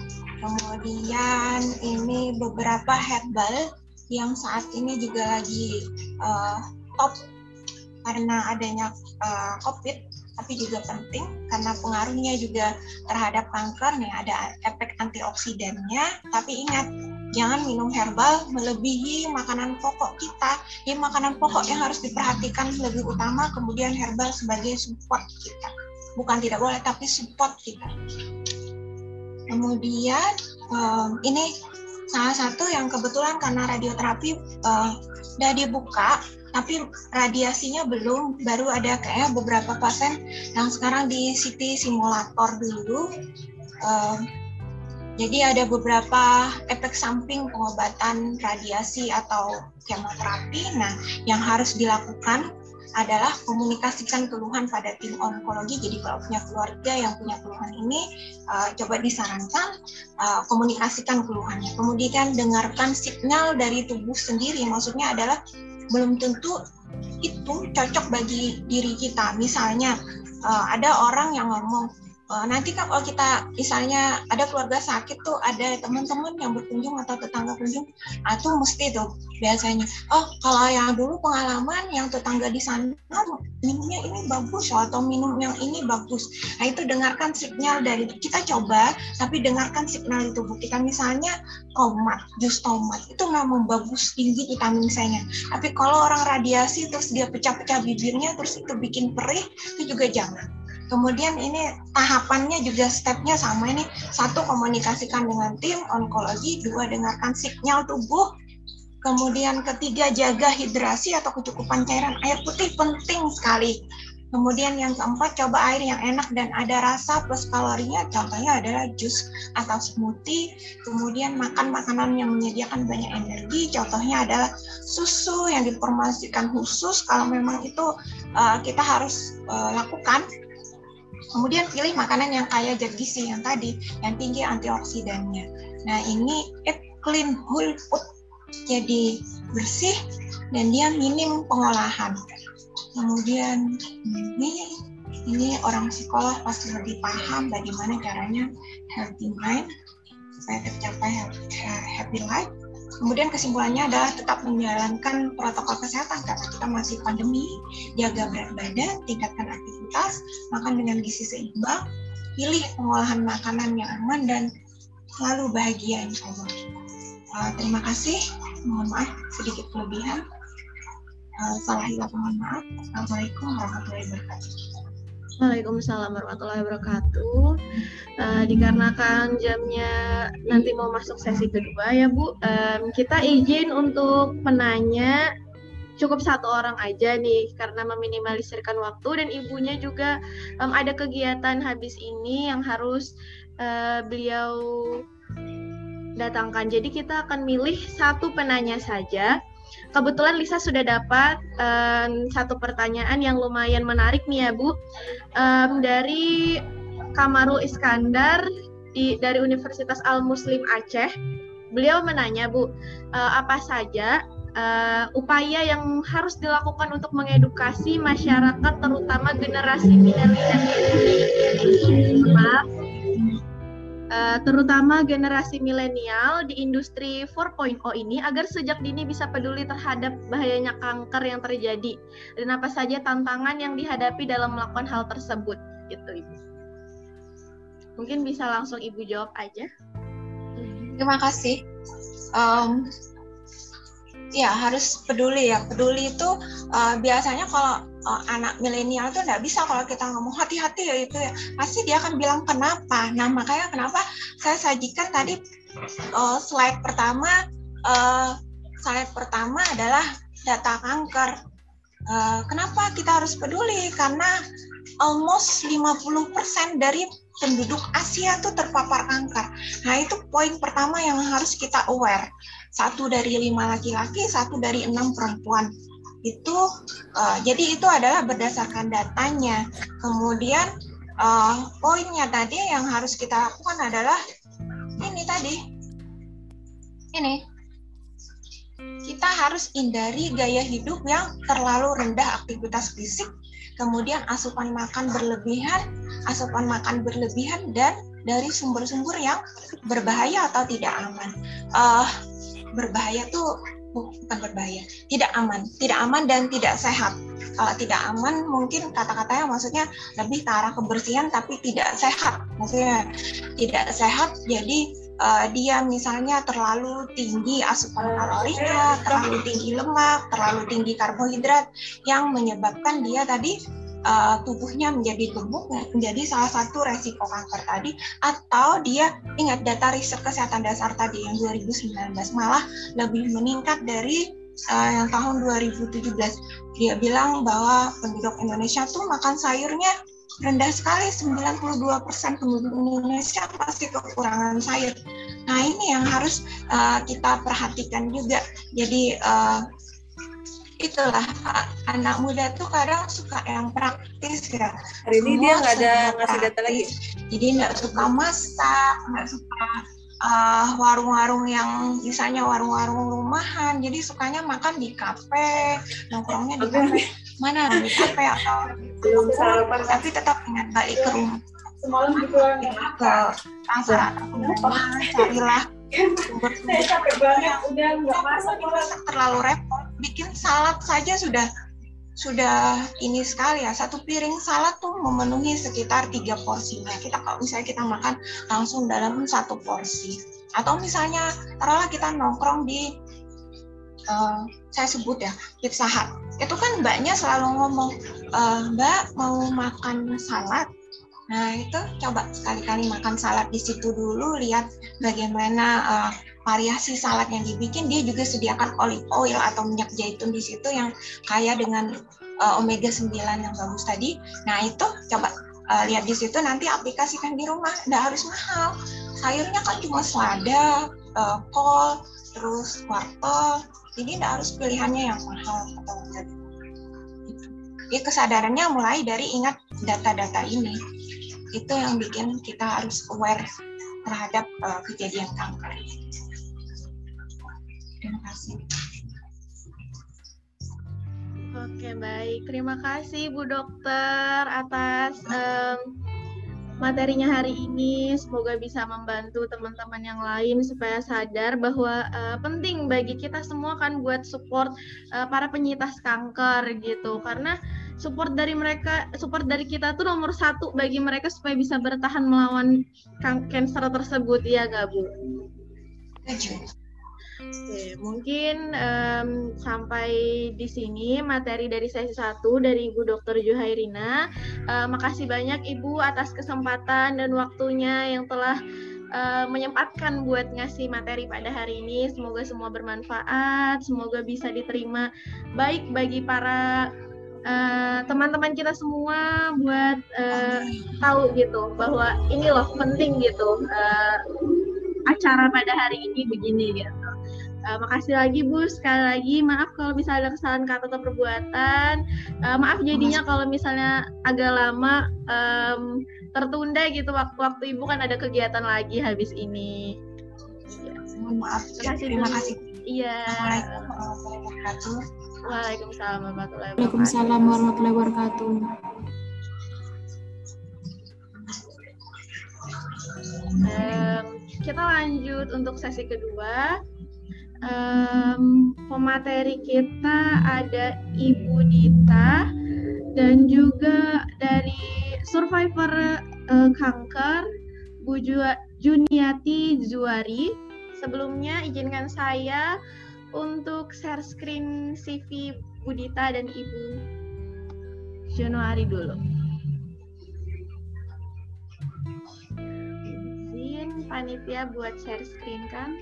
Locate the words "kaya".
132.51-132.75, 411.29-411.53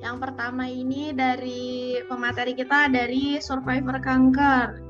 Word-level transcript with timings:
Yang 0.00 0.16
pertama 0.16 0.64
ini 0.64 1.12
dari 1.12 2.00
pemateri 2.08 2.56
kita 2.56 2.88
dari 2.88 3.36
survivor 3.38 4.00
kanker. 4.00 4.80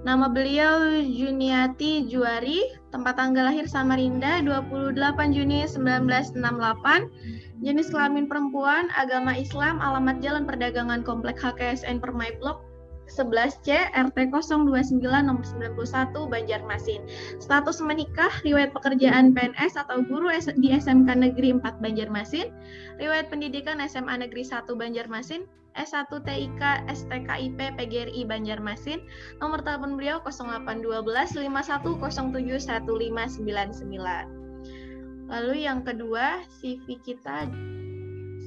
Nama 0.00 0.32
beliau 0.32 1.04
Juniati 1.04 2.08
Juari, 2.08 2.64
tempat 2.88 3.20
tanggal 3.20 3.52
lahir 3.52 3.68
Samarinda 3.68 4.40
28 4.40 4.96
Juni 5.36 5.68
1968, 5.68 7.60
jenis 7.60 7.92
kelamin 7.92 8.24
perempuan, 8.24 8.88
agama 8.96 9.36
Islam, 9.36 9.76
alamat 9.76 10.24
Jalan 10.24 10.48
Perdagangan 10.48 11.04
Komplek 11.04 11.36
HKSN 11.36 12.00
Permai 12.00 12.32
Blok 12.40 12.69
11C 13.10 13.90
RT 13.90 14.30
029 14.30 15.02
nomor 15.02 15.42
91 15.42 16.30
Banjarmasin. 16.30 17.02
Status 17.42 17.82
menikah, 17.82 18.30
riwayat 18.46 18.70
pekerjaan 18.70 19.34
PNS 19.34 19.74
atau 19.74 20.06
guru 20.06 20.30
di 20.62 20.70
SMK 20.70 21.18
Negeri 21.18 21.58
4 21.58 21.82
Banjarmasin, 21.82 22.54
riwayat 23.02 23.26
pendidikan 23.28 23.82
SMA 23.82 24.22
Negeri 24.22 24.46
1 24.46 24.70
Banjarmasin, 24.70 25.50
S1 25.78 26.10
TIK 26.10 26.62
STKIP 26.90 27.78
PGRI 27.78 28.26
Banjarmasin, 28.26 29.06
nomor 29.38 29.62
telepon 29.62 29.94
beliau 29.98 30.18
0812 30.26 31.46
5107 31.46 32.86
1599. 32.86 35.30
Lalu 35.30 35.62
yang 35.62 35.86
kedua, 35.86 36.42
CV 36.58 36.98
kita, 37.06 37.46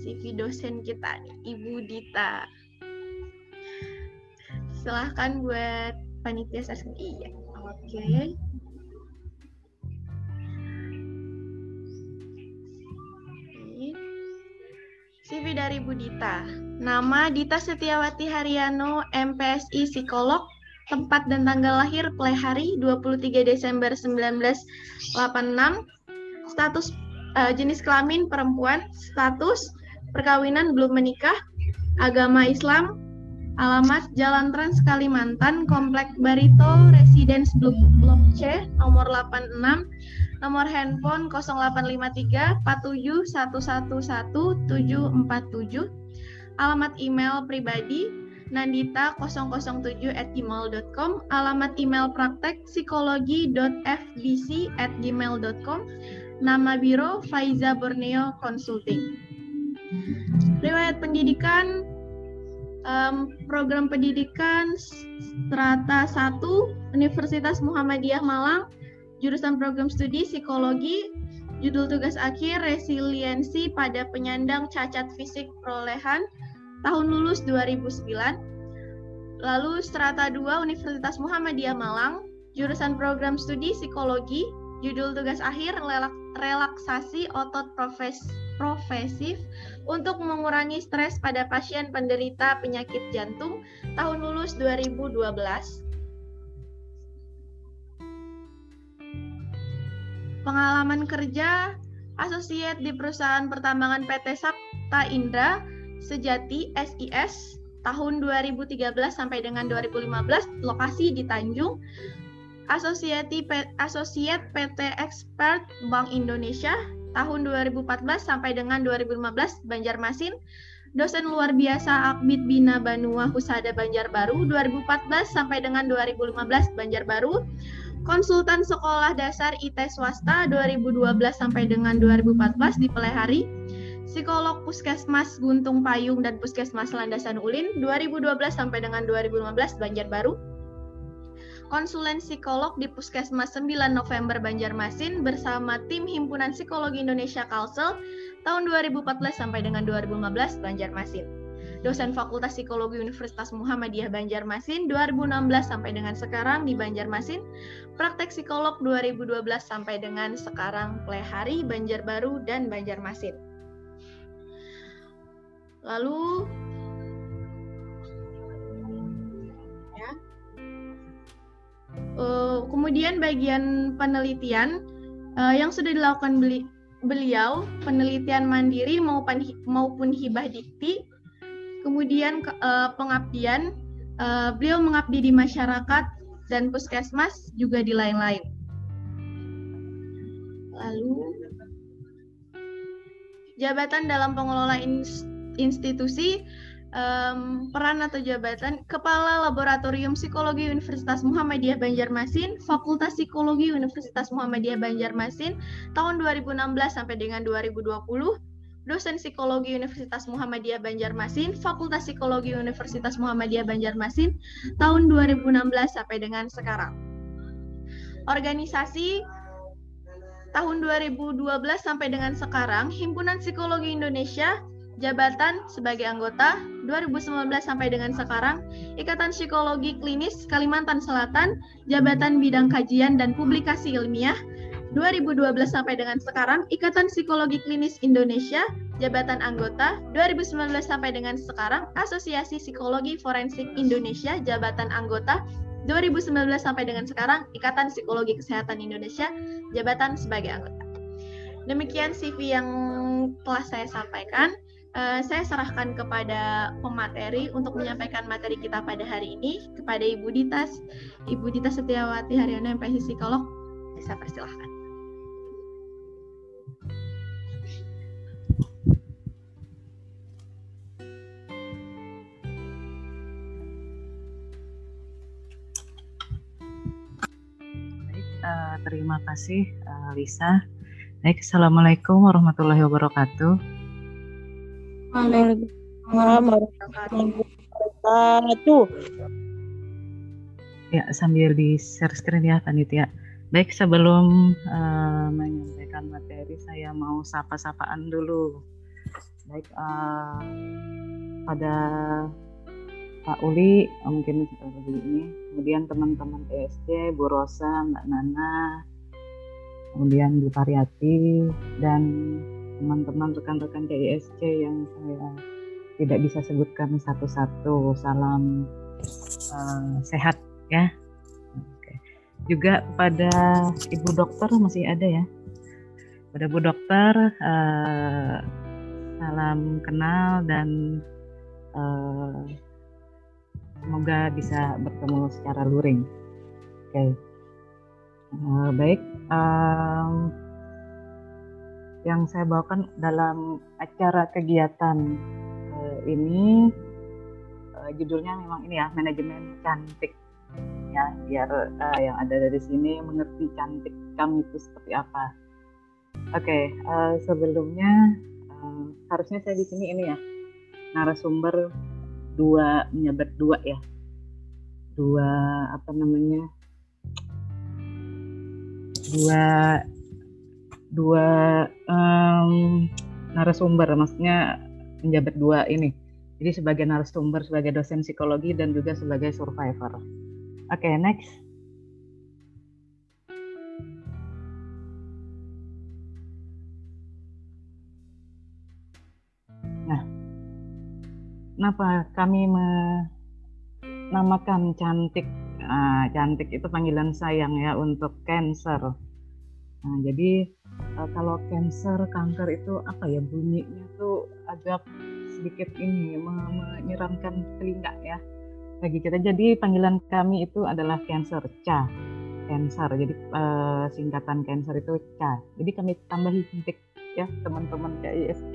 CV 0.04 0.36
dosen 0.36 0.84
kita, 0.84 1.16
Ibu 1.48 1.88
Dita 1.88 2.44
silahkan 4.84 5.40
buat 5.40 5.96
panitia 6.28 6.60
session 6.60 6.92
iya 7.00 7.32
oke. 7.56 7.80
Okay. 7.88 8.36
CV 15.24 15.56
dari 15.56 15.80
Budita. 15.80 16.44
Nama 16.84 17.32
Dita 17.32 17.56
Setiawati 17.56 18.28
Haryano, 18.28 19.08
MPSI 19.16 19.88
Psikolog, 19.88 20.44
tempat 20.92 21.32
dan 21.32 21.48
tanggal 21.48 21.80
lahir 21.80 22.12
Plehari 22.20 22.76
23 22.76 23.48
Desember 23.48 23.96
1986, 23.96 24.68
status 26.52 26.92
uh, 27.40 27.56
jenis 27.56 27.80
kelamin 27.80 28.28
perempuan, 28.28 28.84
status 28.94 29.72
perkawinan 30.12 30.76
belum 30.76 30.92
menikah, 30.92 31.40
agama 32.04 32.44
Islam, 32.44 33.03
Alamat 33.62 34.10
Jalan 34.18 34.50
Trans 34.50 34.82
Kalimantan, 34.82 35.70
Komplek 35.70 36.10
Barito, 36.18 36.90
Residence 36.90 37.54
Blok, 37.62 37.78
Blok 38.02 38.18
C, 38.34 38.66
nomor 38.82 39.06
86, 39.06 39.86
nomor 40.42 40.66
handphone 40.66 41.30
0853 41.30 42.66
47 42.66 43.54
747, 43.62 44.74
alamat 46.58 46.94
email 46.98 47.46
pribadi 47.46 48.10
nandita 48.50 49.14
007 49.22 49.86
at 50.18 50.34
gmail.com, 50.34 51.22
alamat 51.30 51.78
email 51.78 52.10
praktek 52.10 52.66
psikologi.fbc 52.66 54.50
at 54.82 54.90
gmail.com, 54.98 55.80
nama 56.42 56.74
biro 56.82 57.22
Faiza 57.30 57.78
Borneo 57.78 58.34
Consulting. 58.42 59.14
Riwayat 60.66 60.98
pendidikan 60.98 61.93
um, 62.94 63.34
program 63.50 63.90
pendidikan 63.90 64.78
strata 64.78 66.06
1 66.06 66.38
Universitas 66.94 67.58
Muhammadiyah 67.60 68.22
Malang. 68.22 68.70
Jurusan 69.18 69.58
program 69.58 69.90
studi 69.90 70.22
psikologi. 70.28 71.10
Judul 71.64 71.88
tugas 71.88 72.20
akhir 72.20 72.60
resiliensi 72.60 73.72
pada 73.72 74.04
penyandang 74.12 74.68
cacat 74.68 75.08
fisik 75.16 75.48
perolehan 75.64 76.28
tahun 76.84 77.08
lulus 77.08 77.40
2009 77.48 78.04
lalu 79.40 79.80
strata 79.80 80.28
2 80.28 80.44
Universitas 80.44 81.18
Muhammadiyah 81.18 81.76
Malang. 81.76 82.28
Jurusan 82.54 83.00
program 83.00 83.40
studi 83.40 83.74
psikologi. 83.74 84.46
Judul 84.84 85.16
tugas 85.16 85.40
akhir 85.40 85.80
relaksasi 86.36 87.32
otot 87.32 87.72
profes 87.80 88.20
profesif 88.58 89.40
untuk 89.90 90.22
mengurangi 90.22 90.80
stres 90.80 91.18
pada 91.20 91.48
pasien 91.50 91.90
penderita 91.90 92.60
penyakit 92.62 93.12
jantung 93.12 93.66
tahun 93.96 94.22
lulus 94.22 94.56
2012. 94.58 95.24
Pengalaman 100.44 101.08
kerja 101.08 101.80
asosiat 102.20 102.84
di 102.84 102.92
perusahaan 102.92 103.48
pertambangan 103.48 104.04
PT 104.04 104.36
Sapta 104.36 105.08
Indra 105.08 105.64
Sejati 106.04 106.76
SIS 106.76 107.64
tahun 107.88 108.20
2013 108.20 108.76
sampai 109.08 109.40
dengan 109.40 109.72
2015 109.72 110.64
lokasi 110.68 111.16
di 111.16 111.24
Tanjung 111.24 111.80
Asosiati 112.72 113.44
Asosiat 113.80 114.52
PT 114.56 114.80
Expert 115.00 115.68
Bank 115.92 116.12
Indonesia 116.12 116.76
tahun 117.14 117.46
2014 117.48 117.86
sampai 118.18 118.58
dengan 118.58 118.82
2015 118.82 119.66
Banjarmasin, 119.70 120.34
dosen 120.94 121.26
luar 121.26 121.54
biasa 121.54 122.18
Akbid 122.18 122.46
Bina 122.46 122.78
Banua 122.78 123.30
Husada 123.34 123.74
Banjarbaru 123.74 124.46
2014 124.46 125.26
sampai 125.26 125.62
dengan 125.62 125.90
2015 125.90 126.78
Banjarbaru, 126.78 127.42
konsultan 128.06 128.62
sekolah 128.62 129.18
dasar 129.18 129.58
IT 129.66 129.80
swasta 129.90 130.46
2012 130.52 130.94
sampai 131.34 131.66
dengan 131.66 131.98
2014 131.98 132.78
di 132.78 132.88
Pelehari, 132.92 133.42
psikolog 134.06 134.62
Puskesmas 134.68 135.42
Guntung 135.42 135.82
Payung 135.82 136.22
dan 136.22 136.38
Puskesmas 136.38 136.94
Landasan 136.94 137.42
Ulin 137.42 137.74
2012 137.82 138.30
sampai 138.54 138.86
dengan 138.86 139.10
2015 139.10 139.82
Banjarbaru, 139.82 140.53
konsulen 141.70 142.20
psikolog 142.20 142.76
di 142.80 142.88
Puskesmas 142.90 143.56
9 143.56 143.70
November 143.92 144.40
Banjarmasin 144.40 145.22
bersama 145.22 145.80
tim 145.92 146.08
Himpunan 146.08 146.52
Psikologi 146.52 147.04
Indonesia 147.04 147.48
Kalsel 147.48 148.00
tahun 148.44 148.68
2014 148.68 149.32
sampai 149.32 149.64
dengan 149.64 149.88
2015 149.88 150.60
Banjarmasin. 150.64 151.44
Dosen 151.84 152.16
Fakultas 152.16 152.56
Psikologi 152.56 152.96
Universitas 152.96 153.52
Muhammadiyah 153.52 154.08
Banjarmasin 154.08 154.88
2016 154.88 155.68
sampai 155.68 155.92
dengan 155.92 156.16
sekarang 156.16 156.64
di 156.64 156.72
Banjarmasin, 156.72 157.44
praktek 158.00 158.32
psikolog 158.32 158.80
2012 158.80 159.44
sampai 159.60 160.00
dengan 160.00 160.40
sekarang 160.40 161.04
Plehari, 161.04 161.60
Banjarbaru, 161.68 162.48
dan 162.48 162.72
Banjarmasin. 162.72 163.36
Lalu 165.84 166.48
Uh, 172.14 172.70
kemudian 172.70 173.18
bagian 173.18 173.96
penelitian 173.98 174.86
uh, 175.38 175.54
yang 175.54 175.74
sudah 175.74 175.94
dilakukan 175.94 176.38
beli, 176.38 176.66
beliau, 177.06 177.66
penelitian 177.82 178.46
mandiri 178.46 179.02
maupun 179.02 179.42
maupun 179.66 180.14
hibah 180.14 180.46
dikti. 180.46 181.02
Kemudian 181.82 182.46
uh, 182.62 182.94
pengabdian, 182.96 183.76
uh, 184.22 184.54
beliau 184.56 184.80
mengabdi 184.80 185.26
di 185.26 185.32
masyarakat 185.34 186.06
dan 186.48 186.70
puskesmas 186.70 187.50
juga 187.58 187.82
di 187.82 187.98
lain-lain. 187.98 188.46
Lalu 190.74 191.34
jabatan 193.58 194.10
dalam 194.10 194.34
pengelola 194.34 194.78
institusi 195.58 196.46
um, 196.94 197.70
peran 197.74 198.00
atau 198.06 198.22
jabatan 198.22 198.86
Kepala 198.88 199.50
Laboratorium 199.50 200.14
Psikologi 200.14 200.70
Universitas 200.70 201.26
Muhammadiyah 201.26 201.82
Banjarmasin, 201.82 202.62
Fakultas 202.64 203.18
Psikologi 203.18 203.74
Universitas 203.74 204.30
Muhammadiyah 204.30 204.80
Banjarmasin 204.80 205.58
tahun 205.98 206.22
2016 206.22 206.54
sampai 206.94 207.16
dengan 207.18 207.42
2020, 207.44 208.06
dosen 208.86 209.16
Psikologi 209.18 209.74
Universitas 209.74 210.30
Muhammadiyah 210.30 210.80
Banjarmasin, 210.80 211.58
Fakultas 211.58 212.06
Psikologi 212.06 212.54
Universitas 212.54 213.18
Muhammadiyah 213.18 213.66
Banjarmasin 213.66 214.38
tahun 214.78 215.10
2016 215.10 215.98
sampai 215.98 216.18
dengan 216.22 216.48
sekarang. 216.48 216.94
Organisasi 218.24 219.20
tahun 220.56 220.80
2012 220.80 221.44
sampai 221.82 222.08
dengan 222.14 222.38
sekarang, 222.38 222.88
Himpunan 222.94 223.42
Psikologi 223.42 223.92
Indonesia 223.92 224.64
jabatan 225.02 225.66
sebagai 225.66 226.06
anggota 226.06 226.62
2019 226.86 227.50
sampai 227.62 227.90
dengan 227.90 228.14
sekarang 228.14 228.62
Ikatan 229.00 229.34
Psikologi 229.34 229.98
Klinis 229.98 230.46
Kalimantan 230.46 231.02
Selatan 231.02 231.58
jabatan 231.90 232.38
bidang 232.38 232.70
kajian 232.70 233.18
dan 233.18 233.34
publikasi 233.34 233.98
ilmiah 233.98 234.38
2012 234.94 235.42
sampai 235.66 235.98
dengan 235.98 236.22
sekarang 236.22 236.70
Ikatan 236.70 237.10
Psikologi 237.10 237.58
Klinis 237.66 237.98
Indonesia 238.06 238.62
jabatan 239.02 239.42
anggota 239.42 239.98
2019 240.14 240.70
sampai 240.86 241.10
dengan 241.10 241.34
sekarang 241.34 241.90
Asosiasi 241.98 242.62
Psikologi 242.62 243.18
Forensik 243.18 243.66
Indonesia 243.74 244.38
jabatan 244.46 244.94
anggota 244.94 245.42
2019 245.90 246.30
sampai 246.62 246.86
dengan 246.86 247.10
sekarang 247.10 247.50
Ikatan 247.58 247.90
Psikologi 247.90 248.38
Kesehatan 248.38 248.78
Indonesia 248.78 249.34
jabatan 249.74 250.14
sebagai 250.14 250.62
anggota. 250.62 250.84
Demikian 251.64 252.12
CV 252.12 252.54
yang 252.54 252.68
telah 253.48 253.64
saya 253.64 253.88
sampaikan 253.88 254.52
uh, 254.94 255.20
saya 255.26 255.44
serahkan 255.46 255.98
kepada 255.98 256.74
pemateri 256.82 257.50
untuk 257.54 257.78
menyampaikan 257.78 258.26
materi 258.30 258.58
kita 258.58 258.82
pada 258.86 259.04
hari 259.04 259.38
ini 259.38 259.70
kepada 259.78 260.06
Ibu 260.06 260.30
Ditas, 260.34 260.82
Ibu 261.30 261.54
Dita 261.54 261.70
Setiawati 261.70 262.38
Haryono 262.38 262.78
MPH 262.78 263.02
Psikolog. 263.02 263.44
Bisa 263.98 264.18
persilahkan. 264.18 264.70
Uh, 278.44 278.76
terima 278.84 279.24
kasih 279.24 279.72
uh, 279.88 280.12
Lisa. 280.20 280.68
Baik, 281.24 281.40
Assalamualaikum 281.40 282.28
warahmatullahi 282.28 282.84
wabarakatuh. 282.84 283.73
Waalaikumsalam 285.14 286.44
warahmatullahi 286.50 287.46
wabarakatuh. 288.02 288.86
Ya, 290.90 291.06
sambil 291.14 291.54
di 291.54 291.78
share 291.78 292.18
screen 292.18 292.50
ya, 292.50 292.58
Panitia. 292.66 293.06
Baik, 293.54 293.70
sebelum 293.70 294.58
uh, 294.66 295.30
menyampaikan 295.30 296.10
materi, 296.10 296.58
saya 296.58 296.90
mau 296.98 297.22
sapa-sapaan 297.22 298.10
dulu. 298.10 298.58
Baik, 299.54 299.70
uh, 299.78 300.42
pada 301.46 301.76
Pak 303.22 303.38
Uli, 303.46 303.86
mungkin 304.10 304.50
lebih 304.50 304.98
ini, 304.98 305.24
kemudian 305.54 305.86
teman-teman 305.86 306.42
PSC, 306.50 307.14
Bu 307.14 307.30
Rosa, 307.30 307.86
Mbak 307.86 308.06
Nana, 308.10 308.82
kemudian 309.94 310.42
Bu 310.42 310.50
Pariati, 310.50 311.46
dan 311.78 312.02
teman-teman 312.84 313.32
rekan-rekan 313.32 313.88
KISC 313.88 314.44
yang 314.44 314.84
saya 314.92 315.32
tidak 315.96 316.20
bisa 316.28 316.44
sebutkan 316.44 317.00
satu-satu. 317.00 317.96
Salam 317.96 318.68
uh, 319.56 320.04
sehat 320.04 320.36
ya. 320.68 320.92
Oke. 321.80 321.94
Juga 322.52 322.84
pada 323.00 323.32
ibu 323.88 324.10
dokter 324.12 324.52
masih 324.60 324.84
ada 324.84 325.08
ya. 325.08 325.24
Pada 326.36 326.44
ibu 326.52 326.60
dokter 326.60 327.14
uh, 327.40 328.44
salam 329.24 329.80
kenal 329.88 330.44
dan 330.44 331.00
uh, 331.72 332.44
semoga 333.80 334.28
bisa 334.36 334.76
bertemu 334.84 335.32
secara 335.32 335.64
luring. 335.64 336.04
Oke. 336.04 336.92
Okay. 336.92 337.10
Uh, 338.34 338.70
baik. 338.76 339.00
Um, 339.32 340.43
yang 342.04 342.28
saya 342.28 342.44
bawakan 342.44 342.92
dalam 343.00 343.64
acara 343.80 344.28
kegiatan 344.36 345.16
uh, 345.72 346.00
ini 346.04 346.68
uh, 347.80 347.90
judulnya 347.96 348.36
memang 348.44 348.68
ini 348.68 348.76
ya 348.80 348.92
manajemen 348.92 349.56
cantik 349.64 350.12
ya 350.94 351.06
biar 351.26 351.50
uh, 351.50 352.00
yang 352.00 352.14
ada 352.20 352.48
dari 352.48 352.60
sini 352.60 353.00
mengerti 353.02 353.50
cantik 353.58 353.96
kamu 354.20 354.46
itu 354.46 354.58
seperti 354.62 354.92
apa. 354.94 355.34
Oke 356.38 356.46
okay, 356.46 356.64
uh, 356.86 357.18
sebelumnya 357.26 357.90
uh, 358.52 358.86
harusnya 359.10 359.42
saya 359.42 359.58
di 359.58 359.66
sini 359.66 359.86
ini 359.90 360.04
ya 360.06 360.18
narasumber 360.94 361.74
dua 362.38 362.86
menyabat 362.94 363.34
dua 363.40 363.58
ya 363.66 363.80
dua 364.94 365.30
apa 365.74 365.90
namanya 365.90 366.46
dua 369.10 369.42
dua 370.94 371.66
um, 371.90 372.86
narasumber, 373.34 373.90
maksudnya 373.98 374.62
menjabat 375.02 375.36
dua 375.36 375.66
ini. 375.66 375.90
Jadi 376.38 376.62
sebagai 376.62 376.86
narasumber, 376.86 377.42
sebagai 377.42 377.74
dosen 377.74 378.06
psikologi 378.06 378.54
dan 378.54 378.78
juga 378.78 378.94
sebagai 378.94 379.34
survivor. 379.34 379.98
Oke, 380.70 380.86
okay, 380.86 380.96
next. 381.02 381.30
Nah, 389.84 390.02
kenapa 391.58 392.08
kami 392.16 392.48
menamakan 394.12 394.78
cantik? 394.78 395.28
Nah, 395.64 396.12
cantik 396.12 396.52
itu 396.52 396.68
panggilan 396.68 397.16
sayang 397.16 397.56
ya 397.60 397.76
untuk 397.80 398.20
cancer. 398.28 398.94
Nah, 399.84 399.98
jadi 400.00 400.48
uh, 400.96 401.08
kalau 401.12 401.40
cancer 401.52 402.00
kanker 402.08 402.48
itu 402.52 402.80
apa 402.88 403.04
ya 403.08 403.20
bunyinya 403.20 403.84
tuh 404.00 404.32
agak 404.48 404.84
sedikit 405.36 405.68
ini 405.76 406.16
menyeramkan 406.16 407.44
telinga 407.60 407.92
ya. 408.04 408.18
Bagi 408.80 409.00
kita 409.00 409.20
jadi 409.20 409.60
panggilan 409.60 410.00
kami 410.08 410.48
itu 410.48 410.64
adalah 410.64 411.00
cancer 411.08 411.44
ca 411.68 411.88
cancer. 412.48 412.90
Jadi 412.96 413.14
uh, 413.36 413.88
singkatan 413.92 414.48
cancer 414.48 414.80
itu 414.80 415.00
ca 415.20 415.40
jadi 415.60 415.70
kami 415.76 416.00
tambahi 416.08 416.48
cantik 416.48 416.80
ya 417.14 417.30
teman-teman 417.46 418.02
KISC 418.02 418.54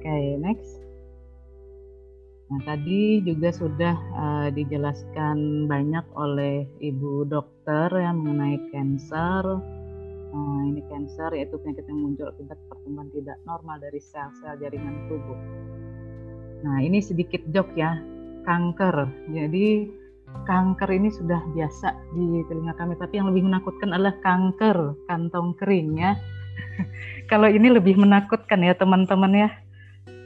oke 0.00 0.08
okay, 0.08 0.40
next. 0.40 0.80
Nah, 2.50 2.58
tadi 2.66 3.22
juga 3.22 3.54
sudah 3.54 3.94
uh, 3.94 4.48
dijelaskan 4.50 5.70
banyak 5.70 6.02
oleh 6.18 6.66
ibu 6.82 7.22
dokter 7.22 7.86
yang 7.94 8.26
mengenai 8.26 8.58
cancer, 8.74 9.60
Nah, 10.30 10.62
ini 10.62 10.80
cancer 10.86 11.30
yaitu 11.34 11.58
penyakit 11.58 11.86
yang 11.90 12.06
muncul 12.06 12.30
akibat 12.30 12.58
pertumbuhan 12.70 13.10
tidak 13.10 13.38
normal 13.42 13.82
dari 13.82 13.98
sel-sel 13.98 14.54
jaringan 14.62 15.10
tubuh. 15.10 15.38
Nah, 16.62 16.78
ini 16.78 17.02
sedikit 17.02 17.42
jok 17.50 17.74
ya, 17.74 17.98
kanker. 18.46 19.10
Jadi 19.34 19.90
kanker 20.46 20.90
ini 20.94 21.10
sudah 21.10 21.42
biasa 21.50 22.14
di 22.14 22.46
telinga 22.46 22.78
kami, 22.78 22.94
tapi 22.94 23.18
yang 23.18 23.34
lebih 23.34 23.50
menakutkan 23.50 23.90
adalah 23.90 24.14
kanker 24.22 24.94
kantong 25.10 25.58
kering 25.58 25.98
ya. 25.98 26.14
kalau 27.30 27.50
ini 27.50 27.66
lebih 27.66 27.98
menakutkan 27.98 28.62
ya 28.62 28.76
teman-teman 28.78 29.34
ya. 29.34 29.50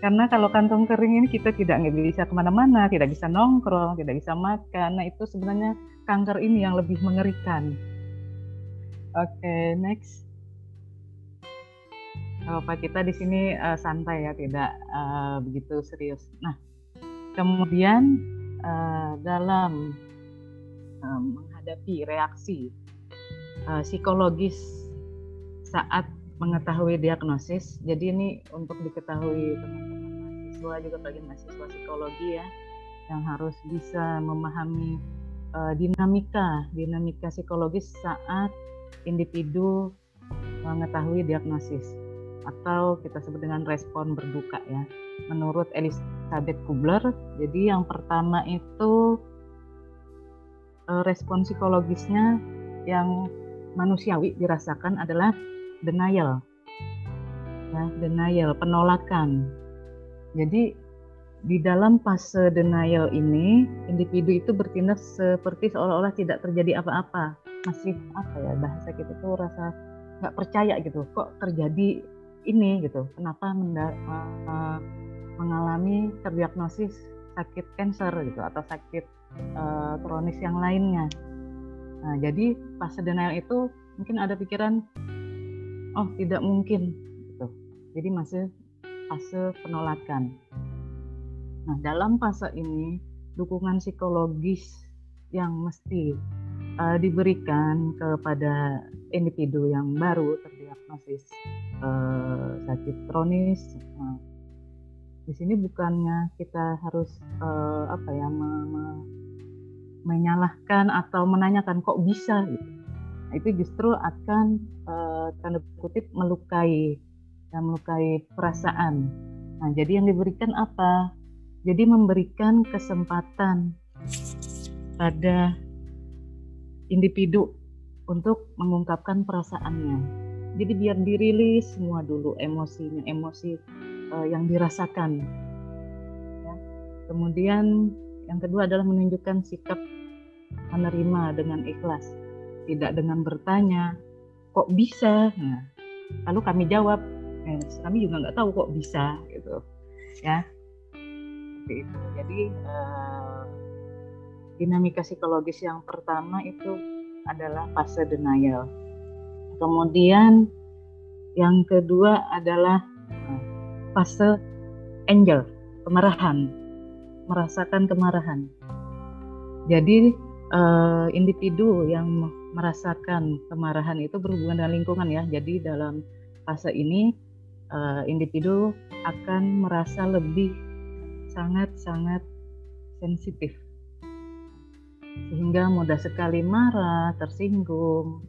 Karena 0.05 0.29
kalau 0.29 0.53
kantong 0.53 0.85
kering 0.85 1.25
ini 1.25 1.27
kita 1.33 1.49
tidak 1.57 1.81
bisa 1.97 2.29
ke 2.29 2.33
mana-mana, 2.37 2.93
tidak 2.93 3.09
bisa 3.09 3.25
nongkrong, 3.25 3.97
tidak 3.97 4.21
bisa 4.21 4.37
makan. 4.37 5.01
Nah 5.01 5.09
itu 5.09 5.25
sebenarnya 5.25 5.73
kanker 6.05 6.45
ini 6.45 6.61
yang 6.61 6.77
lebih 6.77 7.01
mengerikan. 7.01 7.73
Oke, 9.15 9.31
okay, 9.39 9.79
next. 9.79 10.27
Pak 12.45 12.83
kita 12.83 13.07
di 13.07 13.15
sini 13.15 13.57
uh, 13.57 13.79
santai 13.79 14.27
ya, 14.29 14.33
tidak 14.37 14.75
uh, 14.93 15.41
begitu 15.41 15.81
serius. 15.81 16.29
Nah, 16.45 16.59
kemudian 17.39 18.21
uh, 18.61 19.17
dalam 19.23 19.95
uh, 21.01 21.21
menghadapi 21.23 22.05
reaksi 22.05 22.69
uh, 23.71 23.81
psikologis 23.81 24.59
saat 25.63 26.05
mengetahui 26.43 26.99
diagnosis. 27.01 27.79
Jadi 27.87 28.11
ini 28.11 28.29
untuk 28.53 28.77
diketahui 28.83 29.57
teman-teman 29.57 30.05
mahasiswa 30.65 30.75
juga 30.81 30.99
bagi 31.05 31.21
mahasiswa 31.21 31.65
psikologi 31.69 32.29
ya 32.41 32.47
yang 33.13 33.21
harus 33.29 33.53
bisa 33.69 34.17
memahami 34.25 34.97
uh, 35.53 35.77
dinamika 35.77 36.65
dinamika 36.73 37.29
psikologis 37.29 37.93
saat 38.01 38.49
individu 39.05 39.93
mengetahui 40.65 41.27
diagnosis 41.27 41.93
atau 42.45 43.01
kita 43.01 43.21
sebut 43.25 43.41
dengan 43.41 43.65
respon 43.65 44.17
berduka 44.17 44.61
ya. 44.69 44.85
Menurut 45.31 45.69
Elizabeth 45.73 46.59
Kubler, 46.69 47.01
jadi 47.41 47.77
yang 47.77 47.87
pertama 47.87 48.45
itu 48.49 49.17
uh, 50.89 51.03
respon 51.07 51.45
psikologisnya 51.45 52.41
yang 52.85 53.29
manusiawi 53.75 54.37
dirasakan 54.37 55.01
adalah 55.01 55.33
denial. 55.83 56.45
Ya, 57.75 57.85
denial, 57.99 58.55
penolakan. 58.55 59.51
Jadi 60.35 60.75
di 61.45 61.57
dalam 61.61 62.01
fase 62.01 62.49
denial 62.55 63.13
ini, 63.13 63.67
individu 63.91 64.41
itu 64.41 64.51
bertindak 64.55 64.97
seperti 64.97 65.75
seolah-olah 65.75 66.15
tidak 66.17 66.41
terjadi 66.41 66.81
apa-apa. 66.81 67.44
Masih 67.65 67.97
apa 68.13 68.37
ya 68.41 68.53
bahasa 68.61 68.89
kita 68.93 69.13
tuh 69.25 69.41
rasa 69.41 69.73
nggak 70.21 70.35
percaya 70.37 70.75
gitu. 70.85 71.09
Kok 71.17 71.41
terjadi 71.41 72.05
ini 72.45 72.71
gitu? 72.85 73.09
Kenapa 73.17 73.53
uh, 73.53 74.79
mengalami 75.41 76.13
terdiagnosis 76.23 76.93
sakit 77.35 77.67
kanker 77.75 78.15
gitu 78.31 78.41
atau 78.41 78.63
sakit 78.71 79.05
uh, 79.59 79.99
kronis 80.01 80.39
yang 80.39 80.61
lainnya. 80.61 81.11
Nah, 82.05 82.21
jadi 82.21 82.55
fase 82.79 83.01
denial 83.01 83.35
itu 83.35 83.73
mungkin 83.97 84.21
ada 84.21 84.37
pikiran 84.37 84.85
oh 85.97 86.09
tidak 86.21 86.43
mungkin 86.45 86.95
gitu. 87.33 87.47
Jadi 87.97 88.09
masih 88.13 88.45
fase 89.09 89.57
penolakan. 89.65 90.37
Nah, 91.65 91.77
dalam 91.81 92.21
fase 92.21 92.53
ini 92.53 93.01
dukungan 93.35 93.81
psikologis 93.81 94.85
yang 95.33 95.51
mesti 95.65 96.15
uh, 96.79 96.97
diberikan 96.99 97.95
kepada 97.99 98.85
individu 99.15 99.71
yang 99.71 99.95
baru 99.95 100.39
terdiagnosis 100.43 101.31
uh, 101.83 102.59
sakit 102.67 102.97
kronis. 103.11 103.61
Nah, 103.99 104.19
di 105.25 105.33
sini 105.33 105.57
bukannya 105.57 106.35
kita 106.37 106.79
harus 106.85 107.09
uh, 107.41 107.89
apa 107.89 108.11
ya 108.13 108.29
me, 108.29 108.51
me, 108.69 108.85
menyalahkan 110.05 110.93
atau 110.93 111.25
menanyakan 111.25 111.81
kok 111.81 112.03
bisa 112.05 112.45
gitu 112.51 112.85
itu 113.35 113.51
justru 113.59 113.91
akan 113.91 114.63
uh, 114.87 115.35
tanda 115.43 115.59
kutip 115.83 116.07
melukai 116.15 116.97
dan 117.51 117.67
melukai 117.67 118.23
perasaan. 118.39 119.11
Nah, 119.59 119.71
jadi 119.75 119.99
yang 120.03 120.07
diberikan 120.07 120.55
apa? 120.55 121.11
Jadi 121.67 121.83
memberikan 121.89 122.63
kesempatan 122.63 123.75
pada 124.95 125.59
individu 126.95 127.51
untuk 128.07 128.55
mengungkapkan 128.55 129.27
perasaannya. 129.27 129.99
Jadi 130.55 130.73
biar 130.79 130.97
dirilis 131.03 131.75
semua 131.75 132.07
dulu 132.07 132.39
emosinya, 132.39 133.03
emosi 133.11 133.59
uh, 134.15 134.27
yang 134.31 134.47
dirasakan. 134.47 135.19
Ya. 136.47 136.55
Kemudian 137.11 137.91
yang 138.31 138.39
kedua 138.39 138.71
adalah 138.71 138.87
menunjukkan 138.87 139.43
sikap 139.43 139.77
menerima 140.71 141.35
dengan 141.35 141.67
ikhlas 141.67 142.07
tidak 142.65 142.97
dengan 142.97 143.21
bertanya 143.23 143.99
kok 144.57 144.71
bisa 144.73 145.31
nah, 145.35 145.61
lalu 146.31 146.41
kami 146.41 146.65
jawab 146.71 147.01
eh, 147.45 147.61
kami 147.85 148.07
juga 148.09 148.25
nggak 148.25 148.37
tahu 148.39 148.49
kok 148.55 148.71
bisa 148.73 149.21
gitu 149.29 149.61
ya 150.25 150.41
jadi 152.15 152.41
eh, 152.49 153.43
dinamika 154.61 155.03
psikologis 155.03 155.63
yang 155.63 155.83
pertama 155.83 156.43
itu 156.47 156.79
adalah 157.27 157.67
fase 157.73 158.05
denial. 158.07 158.69
Kemudian 159.59 160.47
yang 161.35 161.67
kedua 161.67 162.23
adalah 162.35 162.83
eh, 163.11 163.41
fase 163.97 164.39
angel 165.11 165.47
kemarahan 165.85 166.65
merasakan 167.29 167.89
kemarahan. 167.89 168.49
Jadi 169.65 170.13
uh, 170.53 171.09
individu 171.17 171.89
yang 171.89 172.29
merasakan 172.53 173.41
kemarahan 173.49 173.99
itu 173.99 174.21
berhubungan 174.21 174.61
dengan 174.61 174.73
lingkungan 174.77 175.09
ya. 175.09 175.23
Jadi 175.25 175.65
dalam 175.65 176.05
fase 176.45 176.69
ini 176.69 177.17
uh, 177.73 178.05
individu 178.05 178.77
akan 179.09 179.65
merasa 179.65 180.05
lebih 180.05 180.53
sangat-sangat 181.33 182.21
sensitif 183.01 183.64
sehingga 185.15 185.71
mudah 185.71 185.99
sekali 185.99 186.43
marah, 186.43 187.15
tersinggung 187.19 188.23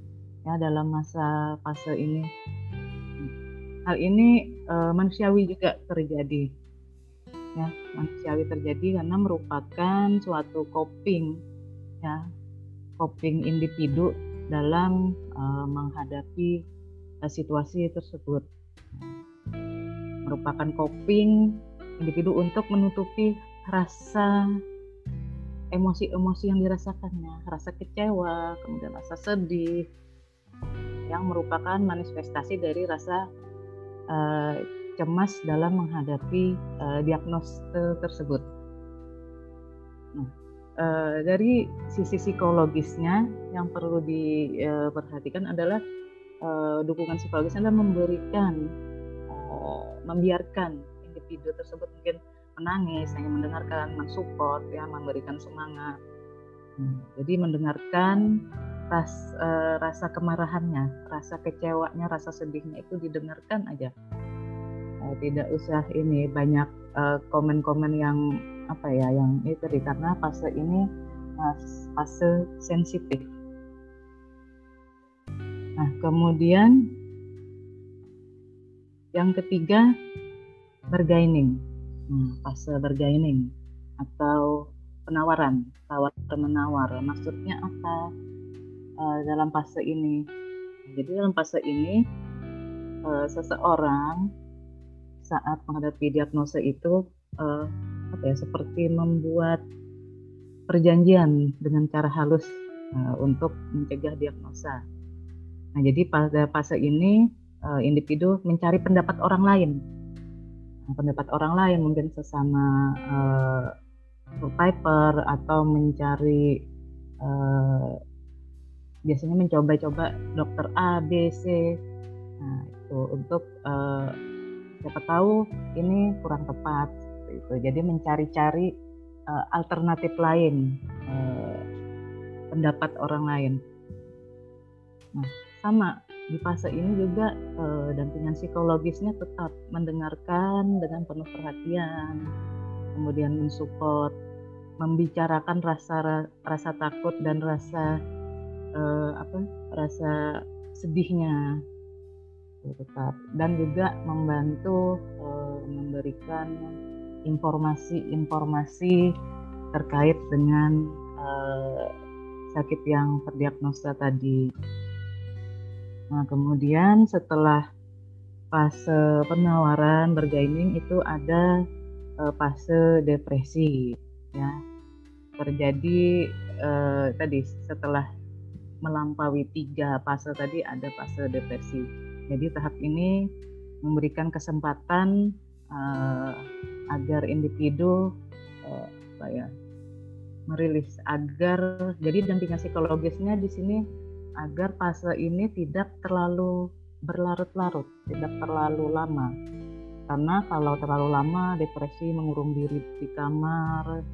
ya 0.45 0.57
dalam 0.61 0.93
masa 0.93 1.57
fase 1.65 1.93
ini. 1.97 2.21
Hal 3.85 3.97
ini 3.97 4.49
uh, 4.69 4.93
manusiawi 4.93 5.45
juga 5.49 5.77
terjadi. 5.89 6.49
Ya, 7.55 7.67
manusiawi 7.97 8.43
terjadi 8.49 9.01
karena 9.01 9.15
merupakan 9.15 10.07
suatu 10.19 10.67
coping 10.73 11.39
ya 12.03 12.25
coping 12.99 13.47
individu 13.47 14.11
dalam 14.49 15.13
uh, 15.33 15.65
menghadapi 15.65 16.65
uh, 17.21 17.29
situasi 17.29 17.89
tersebut. 17.93 18.41
Merupakan 20.25 20.73
coping 20.73 21.53
individu 22.01 22.33
untuk 22.37 22.65
menutupi 22.73 23.37
rasa 23.69 24.49
emosi-emosi 25.75 26.47
yang 26.47 26.59
dirasakannya, 26.63 27.43
rasa 27.45 27.75
kecewa, 27.75 28.55
kemudian 28.63 28.95
rasa 28.95 29.19
sedih, 29.19 29.85
yang 31.11 31.27
merupakan 31.27 31.77
manifestasi 31.77 32.57
dari 32.57 32.87
rasa 32.87 33.29
uh, 34.09 34.55
cemas 34.95 35.35
dalam 35.43 35.75
menghadapi 35.75 36.55
uh, 36.79 36.99
diagnosis 37.03 37.59
tersebut. 37.99 38.39
Nah, 40.15 40.29
uh, 40.79 41.15
dari 41.27 41.67
sisi 41.91 42.15
psikologisnya 42.15 43.27
yang 43.51 43.67
perlu 43.69 43.99
diperhatikan 44.01 45.51
adalah 45.51 45.83
uh, 46.39 46.79
dukungan 46.87 47.19
psikologisnya 47.19 47.67
adalah 47.67 47.79
memberikan 47.83 48.53
uh, 49.27 49.99
membiarkan 50.07 50.79
individu 51.11 51.51
tersebut 51.59 51.87
mungkin 51.99 52.15
menangis, 52.55 53.11
hanya 53.15 53.29
mendengarkan, 53.29 53.95
mensupport, 53.99 54.63
ya, 54.71 54.87
memberikan 54.87 55.35
semangat. 55.39 55.99
Hmm, 56.75 56.99
jadi 57.19 57.39
mendengarkan 57.39 58.47
ras, 58.91 59.11
uh, 59.39 59.79
rasa 59.79 60.11
kemarahannya, 60.11 61.07
rasa 61.07 61.39
kecewanya, 61.39 62.11
rasa 62.11 62.35
sedihnya 62.35 62.83
itu 62.83 62.99
didengarkan 62.99 63.67
aja. 63.71 63.91
Uh, 64.99 65.15
tidak 65.23 65.47
usah 65.55 65.83
ini 65.95 66.27
banyak 66.27 66.67
komen-komen 67.31 67.95
uh, 67.95 68.01
yang 68.07 68.17
apa 68.71 68.87
ya 68.87 69.07
yang 69.11 69.43
itu 69.43 69.59
tadi 69.61 69.83
karena 69.83 70.15
fase 70.19 70.47
ini 70.51 70.87
fase 71.95 72.47
sensitif. 72.63 73.19
Nah, 75.75 75.91
kemudian 75.99 76.87
yang 79.11 79.35
ketiga 79.35 79.95
bergaining. 80.87 81.74
Nah, 82.05 82.37
fase 82.45 82.77
bergaining 82.77 83.49
atau 83.97 84.69
penawaran, 85.09 85.65
tawar 85.89 86.13
menawar. 86.37 86.89
Maksudnya 87.01 87.57
apa 87.61 87.95
uh, 88.99 89.19
dalam 89.25 89.49
fase 89.49 89.81
ini? 89.81 90.25
Jadi 90.93 91.09
dalam 91.17 91.33
fase 91.33 91.57
ini 91.65 92.05
uh, 93.01 93.25
seseorang 93.25 94.29
saat 95.25 95.57
menghadapi 95.65 96.13
diagnosa 96.13 96.61
itu 96.61 97.09
uh, 97.41 97.65
apa 98.13 98.23
ya 98.25 98.35
seperti 98.37 98.85
membuat 98.93 99.65
perjanjian 100.69 101.57
dengan 101.57 101.89
cara 101.89 102.09
halus 102.09 102.45
uh, 102.93 103.17
untuk 103.17 103.53
mencegah 103.73 104.13
diagnosa. 104.17 104.85
Nah, 105.73 105.81
jadi 105.81 106.05
pada 106.05 106.45
fase 106.53 106.77
ini 106.77 107.29
uh, 107.65 107.81
individu 107.81 108.41
mencari 108.45 108.77
pendapat 108.77 109.17
orang 109.21 109.43
lain, 109.43 109.71
pendapat 110.93 111.25
orang 111.33 111.53
lain 111.57 111.79
mungkin 111.81 112.13
sesama 112.13 112.93
uh, 113.09 113.65
survivor 114.37 115.25
atau 115.25 115.65
mencari 115.65 116.61
uh, 117.21 117.97
biasanya 119.05 119.35
mencoba-coba 119.37 120.13
dokter 120.33 120.65
A, 120.73 120.97
B, 121.01 121.29
C. 121.29 121.77
Nah, 122.41 122.61
itu 122.65 122.99
untuk 123.13 123.45
uh, 123.65 124.09
siapa 124.81 125.01
tahu 125.05 125.45
ini 125.77 126.13
kurang 126.21 126.45
tepat 126.49 126.89
itu. 127.29 127.53
Jadi 127.61 127.79
mencari-cari 127.85 128.73
uh, 129.29 129.45
alternatif 129.53 130.13
lain, 130.17 130.77
uh, 131.05 131.57
pendapat 132.49 132.91
orang 132.97 133.23
lain. 133.25 133.53
Nah, 135.13 135.29
sama 135.61 136.04
di 136.25 136.37
fase 136.41 136.73
ini 136.73 136.97
juga 136.97 137.37
uh, 137.61 137.93
dampingan 137.93 138.33
psikologisnya 138.33 139.13
tetap 139.21 139.53
mendengarkan 139.69 140.81
dengan 140.81 141.05
penuh 141.05 141.27
perhatian, 141.29 142.25
kemudian 142.97 143.37
mensupport, 143.37 144.09
membicarakan 144.81 145.61
rasa 145.61 146.25
rasa 146.43 146.73
takut 146.81 147.13
dan 147.21 147.39
rasa 147.45 148.01
uh, 148.73 149.11
apa 149.21 149.37
rasa 149.77 150.41
sedihnya 150.73 151.61
tetap 152.65 153.13
dan 153.37 153.61
juga 153.61 153.93
membantu 154.09 154.97
uh, 155.21 155.61
memberikan 155.69 156.57
informasi-informasi 157.21 159.13
terkait 159.77 160.17
dengan 160.33 160.89
uh, 161.21 161.93
sakit 162.57 162.81
yang 162.89 163.21
terdiagnosa 163.29 163.93
tadi. 163.97 164.49
Nah, 166.13 166.23
kemudian 166.29 167.09
setelah 167.09 167.69
fase 168.53 169.25
penawaran 169.25 170.13
bergaining 170.13 170.77
itu 170.77 171.01
ada 171.01 171.65
uh, 172.21 172.33
fase 172.37 173.01
depresi 173.01 173.97
ya. 174.33 174.51
Terjadi 175.35 176.31
uh, 176.63 177.07
tadi 177.19 177.43
setelah 177.67 178.05
melampaui 178.79 179.49
tiga 179.51 179.99
fase 180.05 180.31
tadi 180.37 180.61
ada 180.61 180.87
fase 180.93 181.25
depresi. 181.27 181.81
Jadi 182.29 182.45
tahap 182.53 182.73
ini 182.79 183.27
memberikan 183.81 184.29
kesempatan 184.29 185.33
uh, 185.73 186.33
agar 186.93 187.25
individu 187.25 188.13
uh, 188.65 188.87
ya 189.25 189.49
merilis 190.45 191.01
agar 191.09 191.93
jadi 191.97 192.29
dampingan 192.29 192.61
psikologisnya 192.61 193.33
di 193.41 193.49
sini 193.49 193.77
agar 194.35 194.75
fase 194.75 195.15
ini 195.15 195.47
tidak 195.55 195.91
terlalu 196.03 196.67
berlarut-larut, 197.05 197.87
tidak 198.09 198.31
terlalu 198.41 198.85
lama. 198.91 199.27
Karena 200.05 200.45
kalau 200.51 200.77
terlalu 200.77 201.07
lama 201.09 201.57
depresi 201.57 202.13
mengurung 202.13 202.53
diri 202.53 202.77
di 203.01 203.07
kamar, 203.17 204.05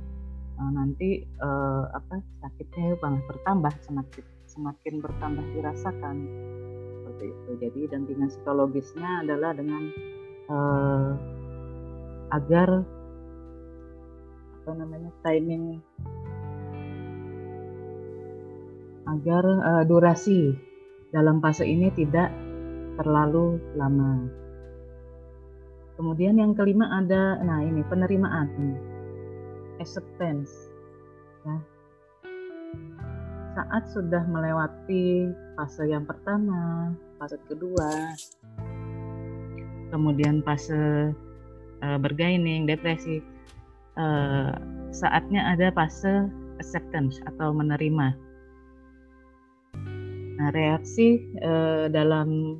uh, 0.60 0.72
nanti 0.72 1.24
uh, 1.42 1.84
apa 1.92 2.22
sakitnya 2.40 2.96
malah 3.02 3.24
bertambah 3.28 3.74
semakin 3.84 4.24
semakin 4.48 4.94
bertambah 5.00 5.46
dirasakan 5.56 6.16
seperti 6.96 7.26
itu. 7.32 7.52
Jadi 7.60 7.82
dampingan 7.92 8.30
psikologisnya 8.32 9.12
adalah 9.28 9.52
dengan 9.56 9.84
uh, 10.48 11.12
agar 12.32 12.70
apa 14.62 14.72
namanya 14.78 15.12
timing 15.26 15.82
agar 19.10 19.44
uh, 19.46 19.84
durasi 19.86 20.54
dalam 21.12 21.42
fase 21.42 21.66
ini 21.66 21.90
tidak 21.94 22.30
terlalu 23.02 23.58
lama. 23.74 24.30
Kemudian 25.98 26.40
yang 26.42 26.58
kelima 26.58 26.90
ada, 26.98 27.38
nah 27.42 27.62
ini 27.62 27.86
penerimaan, 27.86 28.48
acceptance. 29.78 30.50
Ya, 31.46 31.58
saat 33.54 33.84
sudah 33.92 34.24
melewati 34.26 35.30
fase 35.60 35.84
yang 35.92 36.08
pertama, 36.08 36.94
fase 37.20 37.38
kedua, 37.46 38.16
kemudian 39.92 40.40
fase 40.42 41.12
uh, 41.84 41.98
bergaining, 42.00 42.64
depresi, 42.66 43.20
uh, 44.00 44.56
saatnya 44.96 45.54
ada 45.54 45.70
fase 45.76 46.32
acceptance 46.64 47.20
atau 47.28 47.52
menerima. 47.52 48.31
Nah, 50.42 50.50
reaksi 50.50 51.22
uh, 51.46 51.86
dalam 51.94 52.58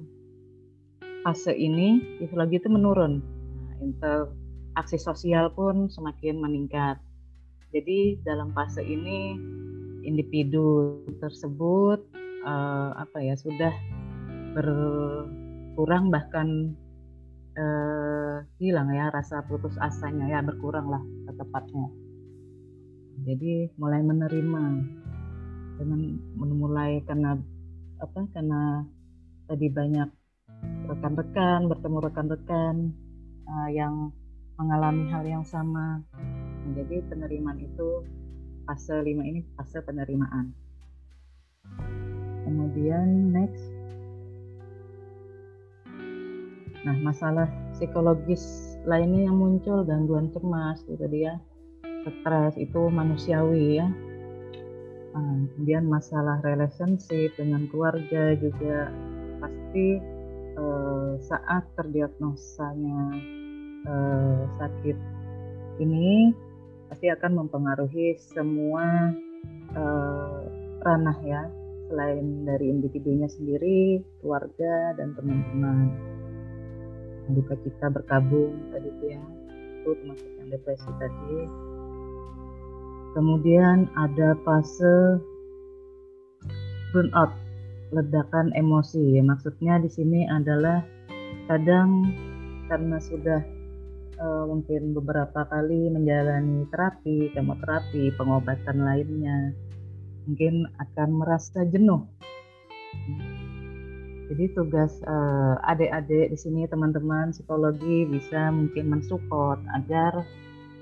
fase 1.26 1.50
ini 1.50 1.98
lagi 2.30 2.62
itu 2.62 2.70
menurun. 2.70 3.26
Nah, 3.66 3.76
interaksi 3.82 5.02
sosial 5.02 5.50
pun 5.50 5.90
semakin 5.90 6.38
meningkat. 6.38 7.02
Jadi 7.74 8.22
dalam 8.22 8.54
fase 8.54 8.86
ini 8.86 9.34
individu 10.06 11.02
tersebut 11.26 12.06
uh, 12.46 12.94
apa 13.02 13.18
ya 13.18 13.34
sudah 13.34 13.74
berkurang 14.54 16.14
bahkan 16.14 16.78
uh, 17.58 18.46
hilang 18.62 18.94
ya 18.94 19.10
rasa 19.10 19.42
putus 19.50 19.74
asanya 19.82 20.38
ya 20.38 20.40
berkurang 20.46 20.86
lah 20.86 21.02
tepatnya 21.32 21.88
jadi 23.24 23.72
mulai 23.80 24.04
menerima 24.04 24.64
dengan 25.80 26.02
memulai 26.36 27.00
karena 27.08 27.40
apa 28.02 28.26
karena 28.34 28.84
tadi 29.46 29.70
banyak 29.70 30.10
rekan-rekan 30.90 31.70
bertemu 31.70 31.98
rekan-rekan 32.10 32.76
uh, 33.46 33.70
yang 33.70 34.10
mengalami 34.58 35.06
hal 35.10 35.24
yang 35.26 35.46
sama 35.46 36.02
nah, 36.66 36.72
jadi 36.74 37.06
penerimaan 37.08 37.62
itu 37.62 38.04
fase 38.66 38.94
5 38.94 39.06
ini 39.20 39.44
fase 39.58 39.84
penerimaan. 39.84 40.54
Kemudian 42.46 43.36
next. 43.36 43.68
Nah, 46.82 46.98
masalah 47.04 47.46
psikologis 47.78 48.76
lainnya 48.90 49.30
yang 49.30 49.38
muncul 49.38 49.86
gangguan 49.86 50.34
cemas 50.34 50.82
itu 50.88 50.98
tadi 50.98 51.30
ya. 51.30 51.36
Stres 52.02 52.58
itu 52.58 52.90
manusiawi 52.90 53.78
ya. 53.78 53.88
Nah, 55.12 55.44
kemudian 55.56 55.86
masalah 55.92 56.40
relationship 56.40 57.36
dengan 57.36 57.68
keluarga 57.68 58.36
juga 58.40 58.92
pasti 59.44 60.00
eh, 60.56 61.14
saat 61.20 61.64
terdiagnosanya 61.76 63.02
eh, 63.88 64.42
sakit 64.60 64.98
ini 65.82 66.32
pasti 66.92 67.08
akan 67.08 67.48
mempengaruhi 67.48 68.20
semua 68.20 69.16
uh, 69.80 70.44
ranah 70.84 71.18
ya 71.24 71.48
selain 71.88 72.48
dari 72.48 72.72
individunya 72.72 73.28
sendiri, 73.28 74.00
keluarga 74.20 74.96
dan 74.96 75.16
teman-teman. 75.16 75.92
Duka 77.32 77.56
kita 77.64 77.88
berkabung 77.92 78.56
tadi 78.76 78.92
itu 78.92 79.06
ya, 79.12 79.24
itu 79.84 79.90
termasuk 80.04 80.32
yang 80.40 80.50
depresi 80.52 80.92
tadi. 81.00 81.36
Kemudian 83.12 83.92
ada 84.00 84.40
fase 84.48 85.20
burnout, 86.96 87.32
ledakan 87.92 88.56
emosi. 88.56 89.20
Maksudnya 89.20 89.84
di 89.84 89.90
sini 89.92 90.28
adalah 90.32 90.84
kadang 91.52 92.08
karena 92.72 92.98
sudah 93.04 93.44
uh, 94.16 94.44
mungkin 94.48 94.96
beberapa 94.96 95.44
kali 95.48 95.92
menjalani 95.92 96.64
terapi, 96.72 97.36
kemoterapi, 97.36 98.16
pengobatan 98.16 98.78
lainnya, 98.80 99.52
mungkin 100.28 100.72
akan 100.80 101.10
merasa 101.20 101.68
jenuh. 101.68 102.08
Jadi 104.32 104.56
tugas 104.56 104.96
uh, 105.04 105.60
adik-adik 105.68 106.32
di 106.32 106.38
sini 106.40 106.64
teman-teman 106.64 107.36
psikologi 107.36 108.08
bisa 108.08 108.48
mungkin 108.56 108.88
mensupport 108.88 109.60
agar 109.76 110.24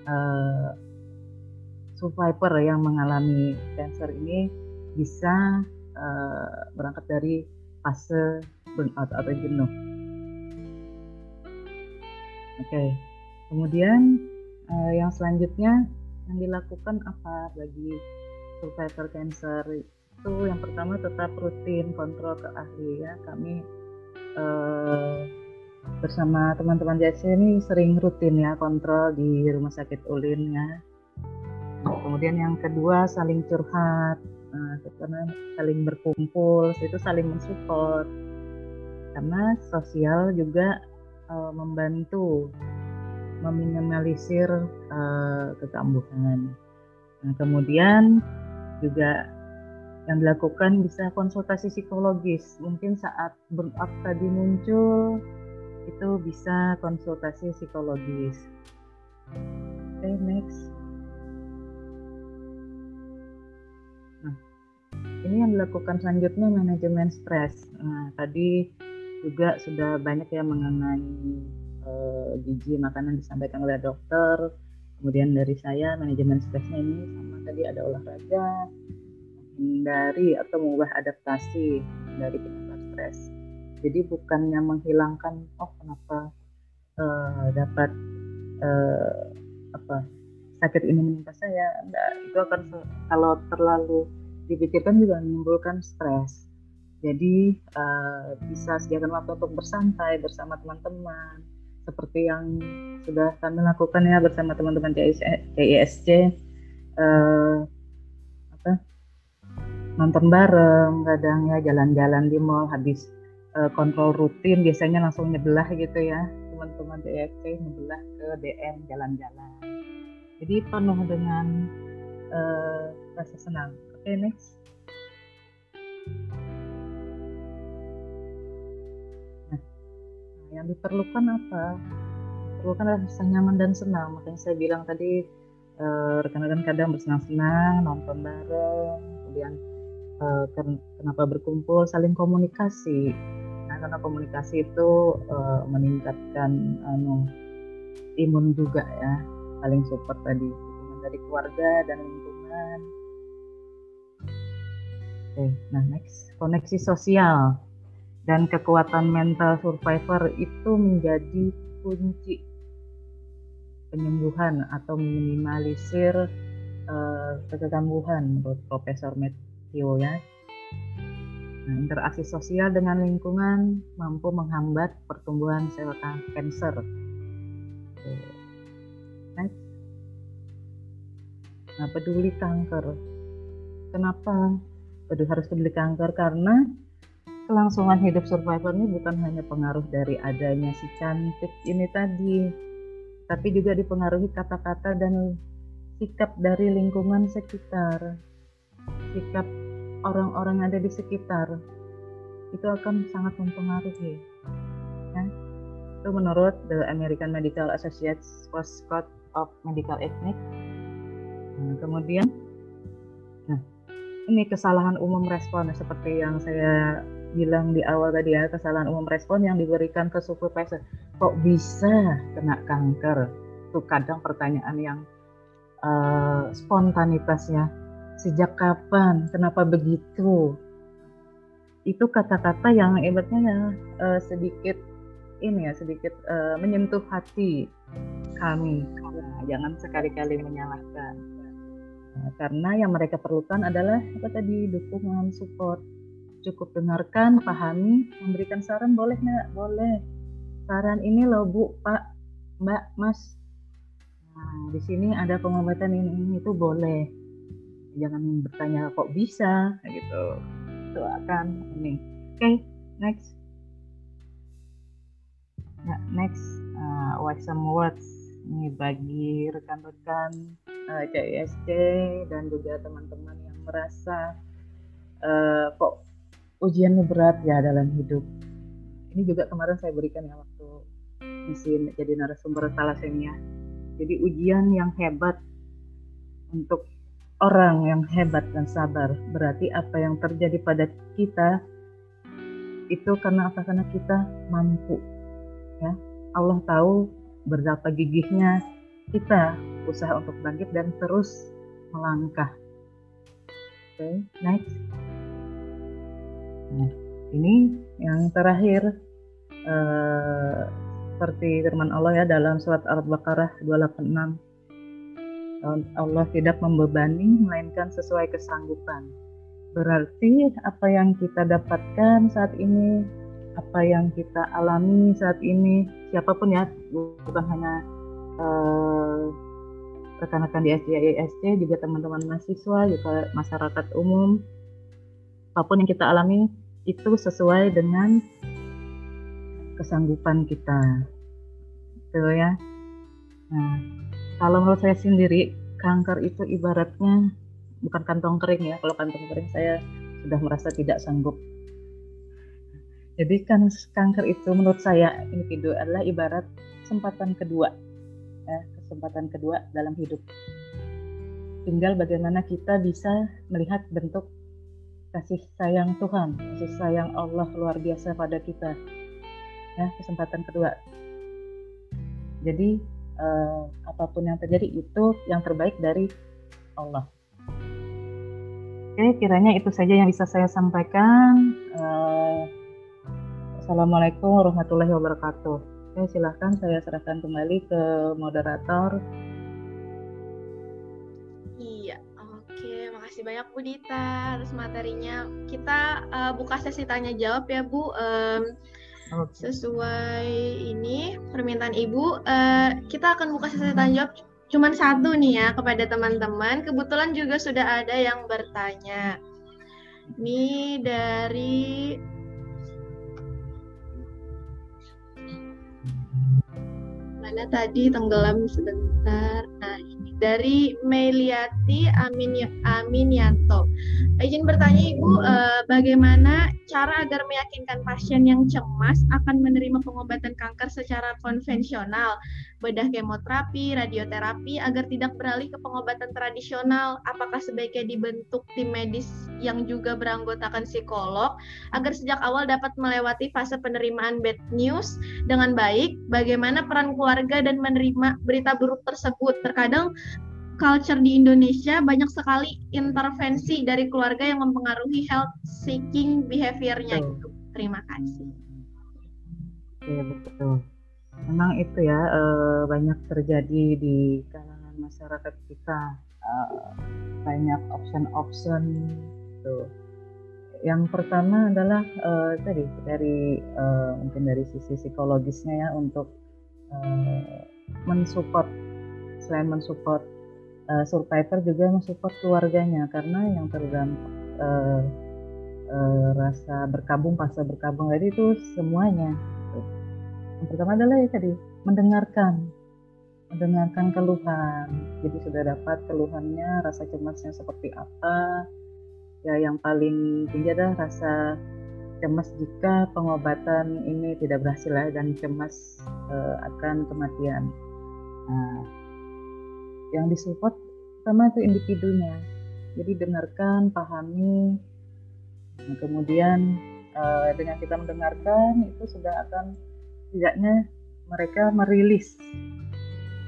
uh, 0.06 0.78
survivor 2.00 2.56
yang 2.64 2.80
mengalami 2.82 3.60
cancer 3.76 4.08
ini 4.10 4.48
bisa 4.96 5.62
uh, 6.00 6.60
berangkat 6.74 7.06
dari 7.12 7.36
fase 7.84 8.40
burnout 8.74 9.12
atau 9.12 9.32
jenuh. 9.36 9.70
Oke. 12.60 12.68
Okay. 12.72 12.90
Kemudian 13.52 14.22
uh, 14.70 14.92
yang 14.96 15.12
selanjutnya 15.12 15.86
yang 16.30 16.38
dilakukan 16.38 17.02
apa 17.10 17.50
bagi 17.58 17.92
survivor 18.62 19.10
cancer 19.10 19.64
itu 19.82 20.34
yang 20.46 20.60
pertama 20.60 21.00
tetap 21.00 21.32
rutin 21.40 21.96
kontrol 21.96 22.36
ke 22.38 22.50
ahli 22.54 23.02
ya 23.02 23.16
kami 23.24 23.64
uh, 24.38 25.26
bersama 26.04 26.54
teman-teman 26.60 27.00
JC 27.00 27.34
ini 27.34 27.64
sering 27.64 27.98
rutin 27.98 28.38
ya 28.38 28.54
kontrol 28.60 29.16
di 29.16 29.48
rumah 29.50 29.72
sakit 29.72 30.06
Ulin 30.12 30.54
ya 30.54 30.68
kemudian 31.84 32.36
yang 32.36 32.56
kedua 32.60 33.08
saling 33.08 33.46
curhat, 33.48 34.20
nah, 34.52 34.76
karena 35.00 35.24
saling 35.56 35.88
berkumpul, 35.88 36.76
itu 36.76 36.98
saling 37.00 37.28
mensupport. 37.32 38.08
Karena 39.16 39.58
sosial 39.72 40.36
juga 40.36 40.84
uh, 41.32 41.52
membantu 41.56 42.52
meminimalisir 43.40 44.48
uh, 44.92 45.56
kekambuhan. 45.64 46.52
Nah, 47.24 47.34
kemudian 47.40 48.20
juga 48.84 49.28
yang 50.08 50.26
dilakukan 50.26 50.82
bisa 50.82 51.14
konsultasi 51.14 51.70
psikologis. 51.70 52.58
Mungkin 52.64 52.98
saat 52.98 53.38
burnout 53.54 53.92
tadi 54.02 54.26
muncul, 54.26 55.22
itu 55.86 56.10
bisa 56.26 56.76
konsultasi 56.82 57.54
psikologis. 57.54 58.38
Oke, 59.30 60.02
okay, 60.02 60.16
next. 60.18 60.79
Ini 65.28 65.36
yang 65.44 65.52
dilakukan 65.56 66.00
selanjutnya 66.00 66.48
manajemen 66.48 67.12
stres. 67.12 67.68
Nah, 67.80 68.12
tadi 68.16 68.72
juga 69.20 69.60
sudah 69.60 70.00
banyak 70.00 70.32
ya 70.32 70.44
mengenai 70.44 71.04
uh, 71.84 72.40
gizi 72.48 72.80
makanan 72.80 73.20
disampaikan 73.20 73.68
oleh 73.68 73.76
dokter. 73.80 74.56
Kemudian 75.00 75.32
dari 75.32 75.56
saya 75.56 75.96
manajemen 75.96 76.44
stresnya 76.44 76.80
ini 76.80 77.08
sama 77.16 77.36
tadi 77.48 77.62
ada 77.64 77.82
olahraga, 77.88 78.68
menghindari 79.56 80.36
atau 80.36 80.60
mengubah 80.60 80.92
adaptasi 81.00 81.80
dari 82.20 82.38
penyebab 82.40 82.80
stres. 82.92 83.32
Jadi 83.80 84.04
bukannya 84.12 84.60
menghilangkan 84.60 85.40
oh 85.64 85.72
kenapa 85.80 86.32
uh, 87.00 87.48
dapat 87.56 87.92
uh, 88.60 89.24
apa 89.72 90.04
sakit 90.60 90.84
ini 90.84 91.00
menimpa 91.00 91.32
saya, 91.32 91.80
enggak 91.88 92.08
itu 92.28 92.38
akan 92.44 92.62
kalau 93.08 93.40
terlalu 93.48 94.04
dipikirkan 94.50 94.98
juga 94.98 95.22
menimbulkan 95.22 95.80
stres. 95.86 96.50
Jadi 97.00 97.56
uh, 97.80 98.36
bisa 98.52 98.76
sediakan 98.82 99.14
waktu 99.16 99.32
untuk 99.40 99.56
bersantai 99.56 100.20
bersama 100.20 100.60
teman-teman. 100.60 101.40
Seperti 101.88 102.28
yang 102.28 102.60
sudah 103.08 103.40
kami 103.40 103.64
lakukan 103.64 104.04
ya 104.04 104.20
bersama 104.20 104.52
teman-teman 104.54 104.92
CISC 104.94 106.08
uh, 107.00 107.66
apa 108.60 108.72
nonton 109.96 110.28
bareng 110.28 111.08
kadang 111.08 111.50
ya 111.50 111.58
jalan-jalan 111.72 112.30
di 112.30 112.38
mall 112.38 112.68
habis 112.70 113.08
uh, 113.56 113.72
kontrol 113.74 114.12
rutin 114.12 114.62
biasanya 114.62 115.08
langsung 115.08 115.32
nyebelah 115.32 115.66
gitu 115.72 116.04
ya. 116.04 116.28
Teman-teman 116.52 117.00
CISC 117.00 117.44
nyebelah 117.48 118.02
ke 118.20 118.28
DM 118.44 118.76
jalan-jalan. 118.92 119.52
Jadi 120.44 120.56
penuh 120.68 121.00
dengan 121.08 121.46
uh, 122.28 122.92
rasa 123.16 123.40
senang 123.40 123.72
okay, 124.02 124.16
next 124.16 124.60
yang 130.50 130.66
diperlukan 130.66 131.26
apa? 131.30 131.78
Diperlukan 132.58 132.84
adalah 132.84 133.06
rasa 133.06 133.24
nyaman 133.24 133.56
dan 133.56 133.72
senang. 133.72 134.18
Makanya 134.18 134.40
saya 134.42 134.56
bilang 134.58 134.82
tadi 134.84 135.24
eh, 135.78 136.18
rekan-rekan 136.26 136.66
kadang 136.66 136.90
bersenang-senang 136.92 137.86
nonton 137.86 138.26
bareng 138.26 139.00
kemudian 139.30 139.54
uh, 140.20 140.46
kenapa 140.98 141.24
berkumpul 141.30 141.86
saling 141.86 142.18
komunikasi. 142.18 143.14
Nah 143.70 143.78
karena 143.78 144.02
komunikasi 144.02 144.66
itu 144.66 145.22
uh, 145.30 145.62
meningkatkan 145.70 146.82
anu 146.90 147.30
imun 148.18 148.58
juga 148.58 148.82
ya 148.84 149.14
saling 149.62 149.86
support 149.86 150.18
tadi. 150.26 150.50
Hubungan 150.50 151.00
dari 151.06 151.18
keluarga 151.24 151.72
dan 151.86 151.98
lingkungan 152.02 152.80
oke 155.34 155.46
nah 155.70 155.84
next 155.86 156.34
koneksi 156.40 156.78
sosial 156.80 157.60
dan 158.30 158.46
kekuatan 158.46 159.10
mental 159.10 159.58
survivor 159.62 160.30
itu 160.38 160.72
menjadi 160.78 161.50
kunci 161.82 162.50
penyembuhan 163.90 164.70
atau 164.70 164.94
minimalisir 164.94 166.14
uh, 166.86 167.34
kekambuhan 167.50 168.40
menurut 168.40 168.62
Profesor 168.70 169.14
Matthew 169.18 169.98
ya. 170.02 170.22
Nah, 171.70 171.76
interaksi 171.86 172.26
sosial 172.26 172.74
dengan 172.74 173.02
lingkungan 173.02 173.82
mampu 173.98 174.30
menghambat 174.34 174.94
pertumbuhan 175.06 175.70
sel 175.74 175.94
kanker. 175.98 176.82
Next. 179.38 179.58
Nah, 181.78 181.88
peduli 181.94 182.34
kanker. 182.38 182.86
Kenapa? 183.90 184.58
Peduli 185.10 185.26
harus 185.26 185.50
peduli 185.50 185.74
kanker 185.74 186.14
karena 186.14 186.70
kelangsungan 187.50 187.98
hidup 188.06 188.30
survivor 188.30 188.78
ini 188.78 188.94
bukan 188.94 189.18
hanya 189.26 189.42
pengaruh 189.42 189.82
dari 189.90 190.22
adanya 190.22 190.70
si 190.78 190.86
cantik 191.02 191.50
ini 191.66 191.90
tadi, 191.90 192.46
tapi 193.26 193.50
juga 193.50 193.74
dipengaruhi 193.74 194.30
kata-kata 194.30 194.94
dan 194.94 195.34
sikap 195.98 196.38
dari 196.38 196.70
lingkungan 196.70 197.26
sekitar, 197.26 198.22
sikap 199.18 199.50
orang-orang 200.06 200.70
ada 200.70 200.78
di 200.78 200.94
sekitar, 200.94 201.58
itu 202.54 202.70
akan 202.70 203.10
sangat 203.10 203.34
mempengaruhi. 203.42 204.14
Ya. 205.18 205.24
Itu 206.06 206.14
menurut 206.14 206.54
the 206.70 206.86
American 206.86 207.34
Medical 207.34 207.74
Associates 207.74 208.46
Code 208.54 209.10
of 209.34 209.50
Medical 209.66 209.98
Ethics. 209.98 210.46
Nah, 211.58 211.76
kemudian, 211.82 212.30
nah 213.50 213.60
ini 214.30 214.46
kesalahan 214.46 214.96
umum 215.02 215.26
respon 215.26 215.74
seperti 215.74 216.22
yang 216.22 216.38
saya 216.38 217.02
bilang 217.34 217.74
di 217.74 217.82
awal 217.82 218.14
tadi 218.14 218.38
ya 218.38 218.46
kesalahan 218.50 218.86
umum 218.86 219.10
respon 219.10 219.42
yang 219.42 219.58
diberikan 219.58 220.14
ke 220.14 220.22
supervisor. 220.22 220.86
Kok 221.18 221.42
bisa 221.42 222.22
kena 222.38 222.62
kanker? 222.70 223.30
Itu 223.70 223.82
kadang 223.90 224.22
pertanyaan 224.22 224.78
yang 224.78 225.00
uh, 225.82 226.54
spontanitasnya. 226.54 227.70
Sejak 228.22 228.54
kapan? 228.54 229.26
Kenapa 229.34 229.66
begitu? 229.66 230.54
Itu 231.88 232.06
kata-kata 232.12 232.70
yang 232.70 233.02
ibaratnya 233.02 233.74
uh, 233.98 234.20
sedikit 234.22 234.78
ini 235.40 235.72
ya 235.72 235.74
sedikit 235.74 236.12
uh, 236.28 236.60
menyentuh 236.60 237.02
hati 237.08 237.66
kami. 238.38 238.84
Nah, 239.00 239.42
jangan 239.48 239.80
sekali-kali 239.80 240.44
menyalahkan 240.44 241.39
karena 242.38 242.80
yang 242.86 242.92
mereka 242.92 243.20
perlukan 243.20 243.64
adalah 243.64 244.00
apa 244.00 244.28
tadi 244.32 244.68
dukungan 244.72 245.32
support 245.36 245.80
cukup 246.44 246.72
dengarkan, 246.76 247.44
pahami, 247.44 248.08
memberikan 248.24 248.64
saran 248.64 248.96
boleh 248.96 249.20
nggak? 249.20 249.46
Boleh. 249.52 250.00
Saran 250.70 251.04
ini 251.04 251.28
loh 251.28 251.44
Bu, 251.44 251.76
Pak, 251.84 252.02
Mbak, 252.64 252.84
Mas. 252.96 253.36
Nah, 254.36 254.72
di 254.72 254.80
sini 254.88 255.12
ada 255.12 255.36
pengobatan 255.36 255.92
ini, 255.92 256.10
ini 256.16 256.34
itu 256.40 256.52
boleh. 256.56 257.10
Jangan 258.00 258.46
bertanya 258.48 258.94
kok 258.96 259.12
bisa, 259.12 259.76
gitu. 259.84 260.26
Itu 260.94 261.02
akan 261.04 261.76
ini. 261.76 262.00
Oke, 262.38 262.40
okay, 262.40 262.56
next. 263.04 263.36
Nah, 265.84 266.00
next, 266.14 266.44
uh, 266.80 267.36
some 267.44 267.68
words 267.68 268.19
ini 268.50 268.74
bagi 268.74 269.46
rekan-rekan 269.54 270.58
uh, 270.66 271.06
CISC 271.14 271.68
dan 272.34 272.50
juga 272.50 272.82
teman-teman 272.82 273.38
yang 273.46 273.58
merasa 273.62 274.34
uh, 275.22 275.70
kok 275.78 276.02
ujiannya 276.66 277.06
berat 277.06 277.38
ya 277.46 277.62
dalam 277.62 277.94
hidup. 277.94 278.26
Ini 279.14 279.22
juga 279.26 279.46
kemarin 279.46 279.78
saya 279.78 279.94
berikan 279.94 280.26
ya 280.26 280.34
waktu 280.34 280.68
di 281.22 281.56
sini 281.56 281.94
jadi 281.94 282.18
narasumber 282.18 282.74
talasemia. 282.74 283.34
Jadi 284.02 284.18
ujian 284.26 284.74
yang 284.74 284.90
hebat 284.98 285.38
untuk 286.50 286.90
orang 287.40 287.86
yang 287.86 288.02
hebat 288.10 288.44
dan 288.52 288.66
sabar. 288.66 289.14
Berarti 289.30 289.70
apa 289.70 289.96
yang 290.02 290.18
terjadi 290.18 290.58
pada 290.66 290.86
kita 291.14 291.62
itu 292.90 293.12
karena 293.22 293.54
apa? 293.54 293.62
Karena 293.62 293.86
kita 293.94 294.26
mampu. 294.50 294.98
Ya, 295.80 295.96
Allah 296.36 296.60
tahu 296.68 297.19
berapa 297.50 297.90
gigihnya 297.90 298.62
kita 299.10 299.58
usaha 299.90 300.22
untuk 300.22 300.38
bangkit 300.46 300.70
dan 300.70 300.94
terus 301.02 301.50
melangkah. 301.90 302.54
Oke, 303.98 304.06
okay, 304.06 304.16
next. 304.46 304.78
Nah, 306.70 306.92
ini 307.34 307.82
yang 307.98 308.30
terakhir 308.32 308.94
uh, 309.66 310.70
seperti 311.18 311.66
firman 311.68 311.92
Allah 311.92 312.24
ya 312.24 312.26
dalam 312.30 312.62
surat 312.62 312.86
Al-Baqarah 312.88 313.60
286. 313.66 314.40
Allah 316.00 316.24
tidak 316.32 316.64
membebani 316.64 317.44
melainkan 317.44 317.92
sesuai 317.92 318.32
kesanggupan. 318.32 319.12
Berarti 319.76 320.48
apa 320.64 320.88
yang 320.88 321.12
kita 321.20 321.44
dapatkan 321.44 322.32
saat 322.32 322.56
ini, 322.56 323.04
apa 323.60 323.80
yang 323.84 324.08
kita 324.16 324.48
alami 324.56 325.12
saat 325.20 325.38
ini, 325.44 325.84
siapa 326.16 326.32
pun 326.32 326.56
ya, 326.56 326.64
bukan 326.96 327.46
hanya 327.52 327.74
uh, 328.40 329.28
rekan-rekan 330.24 330.64
di 330.64 330.72
SDISC, 330.80 331.60
juga 331.60 331.76
teman-teman 331.84 332.24
mahasiswa, 332.24 332.88
juga 332.88 333.28
masyarakat 333.36 333.86
umum, 334.00 334.40
apa 335.56 335.68
pun 335.68 335.84
yang 335.84 335.90
kita 335.92 336.08
alami 336.08 336.48
itu 336.88 337.12
sesuai 337.20 337.76
dengan 337.76 338.24
kesanggupan 339.76 340.48
kita. 340.48 341.04
Gitu 342.00 342.20
ya. 342.36 342.56
Nah, 343.52 343.76
kalau 344.40 344.64
menurut 344.64 344.80
saya 344.80 344.96
sendiri, 344.96 345.52
kanker 345.80 346.24
itu 346.24 346.44
ibaratnya 346.48 347.32
bukan 347.84 348.02
kantong 348.04 348.38
kering 348.40 348.64
ya. 348.72 348.76
Kalau 348.80 348.96
kantong 348.96 349.26
kering 349.32 349.50
saya 349.52 349.84
sudah 350.24 350.40
merasa 350.40 350.68
tidak 350.72 351.00
sanggup. 351.00 351.36
Jadi 353.20 353.36
kan 353.44 353.68
kanker 353.68 354.24
itu 354.32 354.48
menurut 354.56 354.80
saya 354.80 355.12
individu 355.28 355.76
adalah 355.76 356.08
ibarat 356.08 356.48
kesempatan 356.88 357.36
kedua, 357.36 357.68
ya, 358.48 358.60
kesempatan 358.80 359.28
kedua 359.28 359.60
dalam 359.76 359.92
hidup. 360.00 360.24
Tinggal 361.68 362.00
bagaimana 362.00 362.40
kita 362.48 362.80
bisa 362.80 363.28
melihat 363.52 363.84
bentuk 363.92 364.24
kasih 365.12 365.44
sayang 365.60 366.00
Tuhan, 366.00 366.40
kasih 366.40 366.72
sayang 366.80 367.12
Allah 367.20 367.44
luar 367.60 367.76
biasa 367.76 368.16
pada 368.16 368.40
kita. 368.40 368.72
Ya, 369.76 369.92
kesempatan 370.00 370.48
kedua. 370.48 370.72
Jadi 372.48 372.80
eh, 373.20 373.62
apa 373.84 374.08
pun 374.16 374.32
yang 374.32 374.40
terjadi 374.40 374.80
itu 374.80 375.12
yang 375.28 375.44
terbaik 375.44 375.76
dari 375.84 376.08
Allah. 376.80 377.04
Oke, 378.96 379.20
kiranya 379.20 379.60
itu 379.60 379.68
saja 379.76 379.92
yang 379.92 380.08
bisa 380.08 380.24
saya 380.24 380.48
sampaikan. 380.48 381.56
Uh, 381.76 382.59
Assalamualaikum 383.70 384.34
warahmatullahi 384.34 384.90
wabarakatuh. 384.98 385.58
Oke, 385.94 386.02
silahkan 386.10 386.58
saya 386.58 386.82
serahkan 386.82 387.22
kembali 387.22 387.70
ke 387.70 387.82
moderator. 388.18 388.98
Iya, 391.62 392.02
oke. 392.18 392.74
Makasih 392.98 393.22
banyak 393.22 393.46
Bu 393.54 393.62
Dita 393.62 394.42
atas 394.42 394.58
materinya. 394.58 395.30
Kita 395.46 396.02
uh, 396.10 396.32
buka 396.34 396.58
sesi 396.58 396.82
tanya 396.82 397.14
jawab 397.14 397.46
ya 397.46 397.62
Bu. 397.62 397.94
Um, 397.94 398.58
okay. 399.14 399.54
Sesuai 399.54 400.34
ini 400.66 401.22
permintaan 401.30 401.78
Ibu, 401.78 402.26
uh, 402.26 402.74
kita 402.90 403.22
akan 403.22 403.38
buka 403.38 403.54
sesi 403.54 403.70
tanya 403.78 404.10
jawab 404.10 404.18
cuman 404.50 404.74
satu 404.74 405.14
nih 405.14 405.46
ya 405.46 405.48
kepada 405.54 405.86
teman-teman. 405.86 406.66
Kebetulan 406.66 407.14
juga 407.14 407.38
sudah 407.38 407.86
ada 407.86 407.94
yang 407.94 408.26
bertanya. 408.26 409.22
Ini 410.18 410.82
dari 410.82 411.94
mana 417.30 417.46
tadi 417.46 417.94
tenggelam 417.94 418.50
sebentar. 418.50 419.46
Nah, 419.62 419.78
dari 420.20 420.76
Meliati 420.84 421.88
Amin 421.96 422.36
Aminianto. 422.68 423.66
Izin 424.20 424.44
bertanya 424.44 424.84
Ibu, 424.96 425.12
eh, 425.24 425.62
bagaimana 425.72 426.52
cara 426.68 427.08
agar 427.08 427.24
meyakinkan 427.26 427.82
pasien 427.88 428.28
yang 428.28 428.46
cemas 428.52 429.02
akan 429.16 429.40
menerima 429.40 429.80
pengobatan 429.82 430.36
kanker 430.36 430.68
secara 430.68 431.16
konvensional, 431.24 432.20
bedah 432.60 432.92
kemoterapi, 432.92 433.80
radioterapi, 433.80 434.60
agar 434.60 434.84
tidak 434.92 435.16
beralih 435.16 435.48
ke 435.48 435.58
pengobatan 435.64 436.12
tradisional? 436.12 437.00
Apakah 437.08 437.40
sebaiknya 437.40 437.88
dibentuk 437.88 438.44
tim 438.54 438.76
medis 438.76 439.08
yang 439.40 439.64
juga 439.66 439.96
beranggotakan 439.96 440.68
psikolog, 440.68 441.40
agar 441.72 441.92
sejak 441.96 442.20
awal 442.20 442.44
dapat 442.44 442.76
melewati 442.76 443.32
fase 443.32 443.56
penerimaan 443.56 444.20
bad 444.20 444.38
news 444.52 445.00
dengan 445.32 445.56
baik? 445.56 445.96
Bagaimana 446.12 446.68
peran 446.68 446.94
keluarga 447.00 447.40
dan 447.40 447.58
menerima 447.64 448.20
berita 448.28 448.60
buruk 448.60 448.84
tersebut? 448.84 449.40
Terkadang 449.48 449.96
culture 450.60 451.00
di 451.00 451.16
Indonesia 451.16 451.80
banyak 451.80 452.12
sekali 452.12 452.60
intervensi 452.76 453.64
dari 453.64 453.88
keluarga 453.88 454.28
yang 454.28 454.44
mempengaruhi 454.44 455.08
health 455.08 455.32
seeking 455.48 456.28
behavior-nya 456.28 457.00
gitu. 457.00 457.32
Terima 457.56 457.82
kasih. 457.88 458.30
Iya 459.88 460.04
betul. 460.06 460.62
Memang 461.26 461.58
itu 461.58 461.80
ya 461.82 462.00
eh, 462.12 462.62
banyak 462.68 463.00
terjadi 463.08 463.66
di 463.80 464.22
kalangan 464.30 464.76
masyarakat 464.78 465.34
kita 465.48 465.80
eh, 466.22 466.52
banyak 467.24 467.62
option-option 467.72 468.64
tuh. 469.42 469.66
Yang 470.60 470.92
pertama 470.92 471.48
adalah 471.48 471.88
uh, 472.04 472.36
tadi 472.44 472.68
dari 472.84 473.40
uh, 473.56 473.96
mungkin 473.96 474.28
dari 474.28 474.44
sisi 474.44 474.76
psikologisnya 474.76 475.56
ya 475.56 475.70
untuk 475.72 476.12
uh, 476.76 477.48
mensupport 477.88 478.44
selain 479.24 479.48
mensupport 479.48 480.04
uh, 480.70 480.86
survivor 480.86 481.42
juga 481.42 481.66
mensupport 481.74 482.14
keluarganya 482.22 482.86
karena 482.94 483.36
yang 483.36 483.50
terdampak 483.50 484.00
uh, 484.38 484.82
uh, 485.70 486.10
rasa 486.14 486.70
berkabung 486.70 487.18
pasca 487.18 487.42
berkabung 487.42 487.90
tadi 487.90 488.14
itu 488.14 488.38
semuanya. 488.54 489.18
Yang 490.40 490.56
pertama 490.56 490.80
adalah 490.80 490.96
ya 491.04 491.10
tadi 491.12 491.32
mendengarkan, 491.68 492.34
mendengarkan 493.34 493.86
keluhan. 493.92 494.68
Jadi 495.04 495.18
sudah 495.28 495.42
dapat 495.52 495.78
keluhannya, 495.90 496.64
rasa 496.64 496.88
cemasnya 496.88 497.36
seperti 497.36 497.74
apa. 497.76 498.48
Ya 499.28 499.36
yang 499.36 499.60
paling 499.60 500.32
tinggi 500.32 500.56
adalah 500.56 500.88
rasa 500.88 501.36
cemas 502.00 502.32
jika 502.40 502.88
pengobatan 502.96 503.84
ini 503.84 504.16
tidak 504.24 504.48
berhasil 504.48 504.72
dan 504.72 505.12
cemas 505.20 505.84
uh, 506.08 506.40
akan 506.48 506.88
kematian. 506.88 507.52
Nah, 508.32 508.79
yang 509.96 510.10
disupport 510.10 510.54
pertama 511.02 511.32
itu 511.34 511.40
individunya. 511.42 512.14
Jadi 512.78 512.92
dengarkan 513.02 513.74
pahami. 513.74 514.56
Nah, 515.60 515.76
kemudian 515.82 516.56
uh, 516.96 517.34
dengan 517.36 517.58
kita 517.60 517.76
mendengarkan 517.76 518.70
itu 518.72 518.84
sudah 518.96 519.26
akan 519.28 519.58
tidaknya 520.14 520.70
mereka 521.10 521.50
merilis 521.50 522.16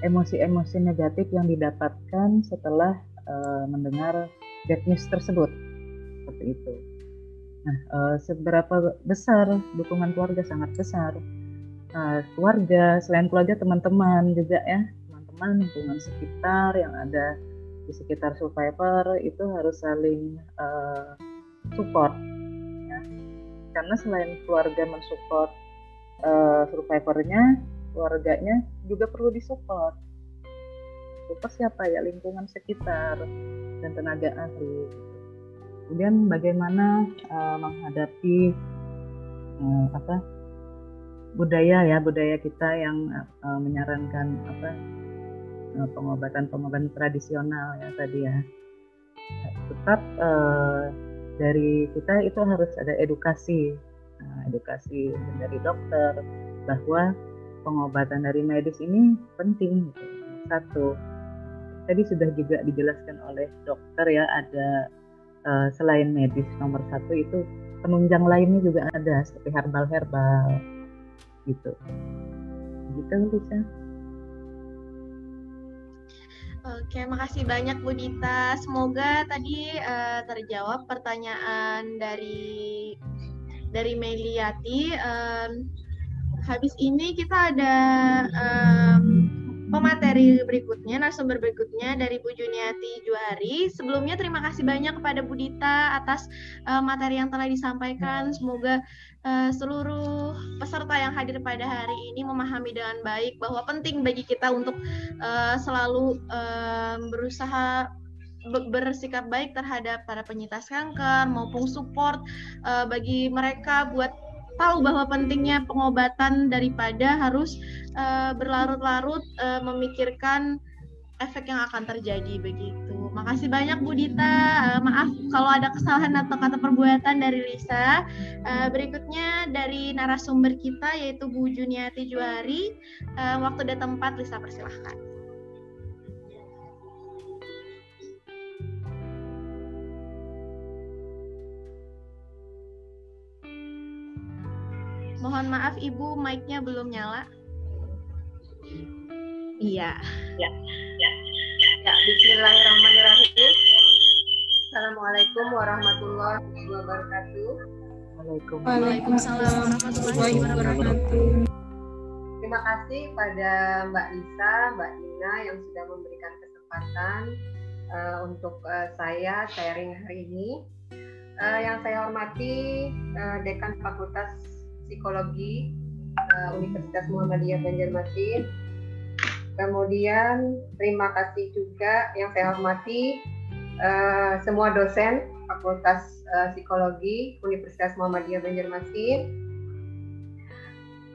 emosi-emosi 0.05 0.77
negatif 0.81 1.29
yang 1.33 1.49
didapatkan 1.49 2.45
setelah 2.45 2.97
uh, 3.25 3.65
mendengar 3.69 4.29
bad 4.69 4.81
news 4.85 5.05
tersebut. 5.09 5.49
Seperti 6.21 6.43
itu. 6.53 6.73
Nah, 7.61 7.77
uh, 7.93 8.15
seberapa 8.17 8.97
besar 9.05 9.61
dukungan 9.77 10.13
keluarga? 10.17 10.41
Sangat 10.41 10.73
besar. 10.73 11.13
Uh, 11.91 12.23
keluarga, 12.33 13.03
selain 13.03 13.27
keluarga 13.27 13.59
teman-teman 13.59 14.31
juga 14.31 14.63
ya, 14.63 14.87
teman-teman 15.41 15.65
lingkungan 15.65 15.97
sekitar 15.97 16.77
yang 16.77 16.93
ada 16.93 17.33
di 17.89 17.93
sekitar 17.97 18.37
survivor 18.37 19.17
itu 19.25 19.41
harus 19.57 19.73
saling 19.81 20.37
uh, 20.61 21.17
support 21.73 22.13
ya. 22.85 23.01
karena 23.73 23.95
selain 23.97 24.37
keluarga 24.45 24.85
mensupport 24.85 25.49
uh, 26.21 26.69
survivornya 26.69 27.57
keluarganya 27.97 28.61
juga 28.85 29.09
perlu 29.09 29.33
disupport 29.33 29.97
support 31.25 31.51
siapa 31.57 31.89
ya 31.89 32.05
lingkungan 32.05 32.45
sekitar 32.45 33.17
dan 33.81 33.91
tenaga 33.97 34.29
ahli 34.45 34.93
kemudian 35.89 36.29
bagaimana 36.29 37.09
uh, 37.33 37.57
menghadapi 37.57 38.53
uh, 39.57 39.85
apa 39.89 40.21
budaya 41.33 41.81
ya 41.89 41.97
budaya 41.97 42.37
kita 42.37 42.77
yang 42.77 43.09
uh, 43.41 43.57
menyarankan 43.57 44.37
apa 44.45 45.00
pengobatan-pengobatan 45.75 46.91
tradisional 46.93 47.79
ya 47.79 47.89
tadi 47.95 48.19
ya. 48.25 48.37
Tetap 49.71 49.99
uh, 50.19 50.91
dari 51.39 51.87
kita 51.95 52.27
itu 52.27 52.39
harus 52.43 52.71
ada 52.77 52.93
edukasi. 52.99 53.73
Nah, 54.21 54.45
edukasi 54.53 55.09
dari 55.41 55.57
dokter 55.65 56.21
bahwa 56.69 57.15
pengobatan 57.65 58.25
dari 58.25 58.41
medis 58.45 58.77
ini 58.81 59.17
penting 59.37 59.89
gitu. 59.89 60.05
satu 60.49 60.97
tadi 61.85 62.01
sudah 62.05 62.29
juga 62.37 62.61
dijelaskan 62.65 63.17
oleh 63.29 63.47
dokter 63.65 64.05
ya 64.09 64.25
ada 64.29 64.89
uh, 65.47 65.67
selain 65.73 66.13
medis 66.13 66.45
nomor 66.61 66.81
satu 66.93 67.13
itu 67.13 67.45
penunjang 67.81 68.21
lainnya 68.25 68.61
juga 68.61 68.85
ada 68.93 69.25
seperti 69.25 69.49
herbal 69.53 69.85
herbal 69.89 70.47
gitu. 71.49 71.71
Gitu 72.93 73.15
bisa 73.33 73.57
Oke, 76.61 77.09
makasih 77.09 77.41
banyak 77.41 77.81
Bu 77.81 77.89
Dita. 77.89 78.53
Semoga 78.61 79.25
tadi 79.25 79.65
uh, 79.81 80.21
terjawab 80.29 80.85
pertanyaan 80.85 81.97
dari 81.97 82.93
dari 83.73 83.97
Meliati. 83.97 84.93
Um, 84.93 85.65
habis 86.45 86.77
ini 86.77 87.17
kita 87.17 87.57
ada 87.57 87.77
um, 88.29 89.40
pemateri 89.71 90.43
berikutnya, 90.43 90.99
narasumber 90.99 91.39
berikutnya 91.39 91.95
dari 91.95 92.19
Bu 92.19 92.35
Juniati 92.35 93.07
Juari. 93.07 93.71
Sebelumnya 93.71 94.19
terima 94.19 94.43
kasih 94.43 94.67
banyak 94.67 94.99
kepada 94.99 95.23
Bu 95.23 95.33
Dita 95.39 95.97
atas 95.97 96.27
uh, 96.67 96.83
materi 96.83 97.17
yang 97.17 97.31
telah 97.31 97.47
disampaikan. 97.47 98.35
Semoga 98.35 98.83
uh, 99.23 99.49
seluruh 99.55 100.35
peserta 100.59 100.93
yang 100.99 101.15
hadir 101.15 101.39
pada 101.39 101.63
hari 101.63 101.97
ini 102.13 102.27
memahami 102.27 102.75
dengan 102.75 102.99
baik 103.01 103.39
bahwa 103.39 103.63
penting 103.63 104.03
bagi 104.03 104.27
kita 104.27 104.51
untuk 104.51 104.75
uh, 105.23 105.55
selalu 105.55 106.19
uh, 106.27 106.99
berusaha 107.09 107.87
bersikap 108.73 109.29
baik 109.29 109.53
terhadap 109.53 110.01
para 110.09 110.25
penyintas 110.25 110.65
kanker 110.65 111.29
maupun 111.29 111.69
support 111.69 112.17
uh, 112.65 112.89
bagi 112.89 113.29
mereka 113.29 113.93
buat 113.93 114.09
tahu 114.59 114.83
bahwa 114.83 115.07
pentingnya 115.07 115.63
pengobatan 115.67 116.49
daripada 116.51 117.19
harus 117.19 117.59
uh, 117.95 118.31
berlarut-larut 118.35 119.23
uh, 119.39 119.61
memikirkan 119.63 120.59
efek 121.21 121.47
yang 121.47 121.61
akan 121.69 121.85
terjadi 121.85 122.41
begitu. 122.41 122.97
Makasih 123.13 123.51
banyak 123.51 123.77
Bu 123.83 123.93
Dita. 123.93 124.35
Uh, 124.73 124.79
maaf 124.81 125.09
kalau 125.29 125.49
ada 125.51 125.69
kesalahan 125.69 126.17
atau 126.17 126.35
kata 126.39 126.57
perbuatan 126.57 127.21
dari 127.21 127.45
Lisa. 127.53 128.07
Uh, 128.47 128.67
berikutnya 128.73 129.51
dari 129.53 129.93
narasumber 129.93 130.57
kita 130.57 130.97
yaitu 130.97 131.29
Bu 131.29 131.51
Juniati 131.51 132.09
Juari. 132.09 132.73
Uh, 133.19 133.37
waktu 133.45 133.69
dan 133.69 133.77
tempat 133.83 134.17
Lisa 134.17 134.41
persilahkan. 134.41 135.10
Mohon 145.21 145.53
maaf 145.53 145.77
Ibu, 145.77 146.17
mic-nya 146.17 146.65
belum 146.65 146.89
nyala. 146.89 147.29
Iya. 149.61 149.93
Ya. 150.41 150.49
Ya. 150.97 151.11
ya. 151.85 151.93
Bismillahirrahmanirrahim. 151.93 153.53
Assalamualaikum 154.65 155.45
warahmatullahi 155.53 156.65
wabarakatuh. 156.73 157.49
Waalaikumsalam 158.65 159.53
warahmatullahi 159.61 160.35
wabarakatuh. 160.41 161.45
Terima 162.41 162.59
kasih 162.65 163.13
pada 163.13 163.51
Mbak 163.93 164.07
Lisa, 164.17 164.53
Mbak 164.73 164.91
Nina 165.05 165.33
yang 165.45 165.57
sudah 165.69 165.83
memberikan 165.85 166.33
kesempatan 166.41 167.21
uh, 167.93 168.17
untuk 168.25 168.57
uh, 168.65 168.89
saya 168.97 169.45
sharing 169.53 169.93
hari 170.01 170.25
ini. 170.25 170.65
Uh, 171.37 171.59
yang 171.61 171.77
saya 171.85 172.09
hormati 172.09 172.89
uh, 173.17 173.37
Dekan 173.45 173.77
Fakultas 173.85 174.50
Psikologi 174.91 175.71
uh, 176.19 176.59
Universitas 176.59 177.07
Muhammadiyah 177.07 177.63
Banjarmasin. 177.63 178.43
Kemudian 179.55 180.59
terima 180.75 181.15
kasih 181.15 181.47
juga 181.55 182.11
yang 182.19 182.35
saya 182.35 182.51
hormati 182.51 183.23
uh, 183.79 184.43
semua 184.43 184.75
dosen 184.75 185.31
Fakultas 185.47 186.03
uh, 186.35 186.51
Psikologi 186.51 187.39
Universitas 187.39 187.95
Muhammadiyah 187.95 188.43
Banjarmasin. 188.43 189.31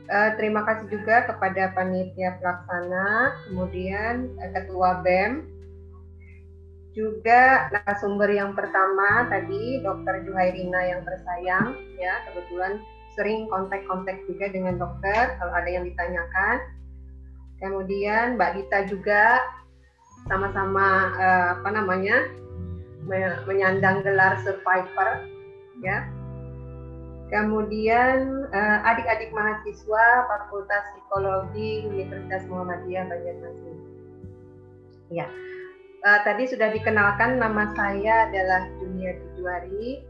Uh, 0.09 0.33
terima 0.41 0.65
kasih 0.65 0.89
juga 0.89 1.29
kepada 1.29 1.77
panitia 1.77 2.41
pelaksana, 2.41 3.37
kemudian 3.45 4.33
uh, 4.41 4.51
ketua 4.57 5.05
BEM, 5.05 5.45
juga 6.97 7.69
narasumber 7.69 8.33
yang 8.33 8.57
pertama 8.57 9.29
tadi 9.29 9.85
Dr. 9.85 10.25
Juhairina 10.25 10.81
yang 10.81 11.05
tersayang 11.05 11.77
ya 12.01 12.25
kebetulan 12.25 12.81
sering 13.17 13.49
kontak-kontak 13.49 14.21
juga 14.29 14.53
dengan 14.53 14.77
dokter 14.77 15.35
kalau 15.41 15.53
ada 15.57 15.67
yang 15.67 15.85
ditanyakan. 15.89 16.57
Kemudian 17.57 18.37
Mbak 18.37 18.53
Dita 18.61 18.79
juga 18.93 19.41
sama-sama 20.29 21.17
uh, 21.17 21.47
apa 21.57 21.69
namanya 21.73 22.29
menyandang 23.49 24.05
gelar 24.05 24.37
survivor 24.45 25.25
ya. 25.81 26.05
Kemudian 27.27 28.47
uh, 28.55 28.79
adik-adik 28.87 29.35
mahasiswa 29.35 30.07
Fakultas 30.31 30.85
Psikologi 30.95 31.83
Universitas 31.91 32.47
Muhammadiyah 32.47 33.09
Banjarmasin. 33.11 33.77
Ya. 35.11 35.27
Uh, 36.07 36.23
tadi 36.23 36.47
sudah 36.47 36.71
dikenalkan 36.71 37.43
nama 37.43 37.75
saya 37.75 38.31
adalah 38.31 38.71
Junia 38.79 39.19
Dijuari 39.19 40.07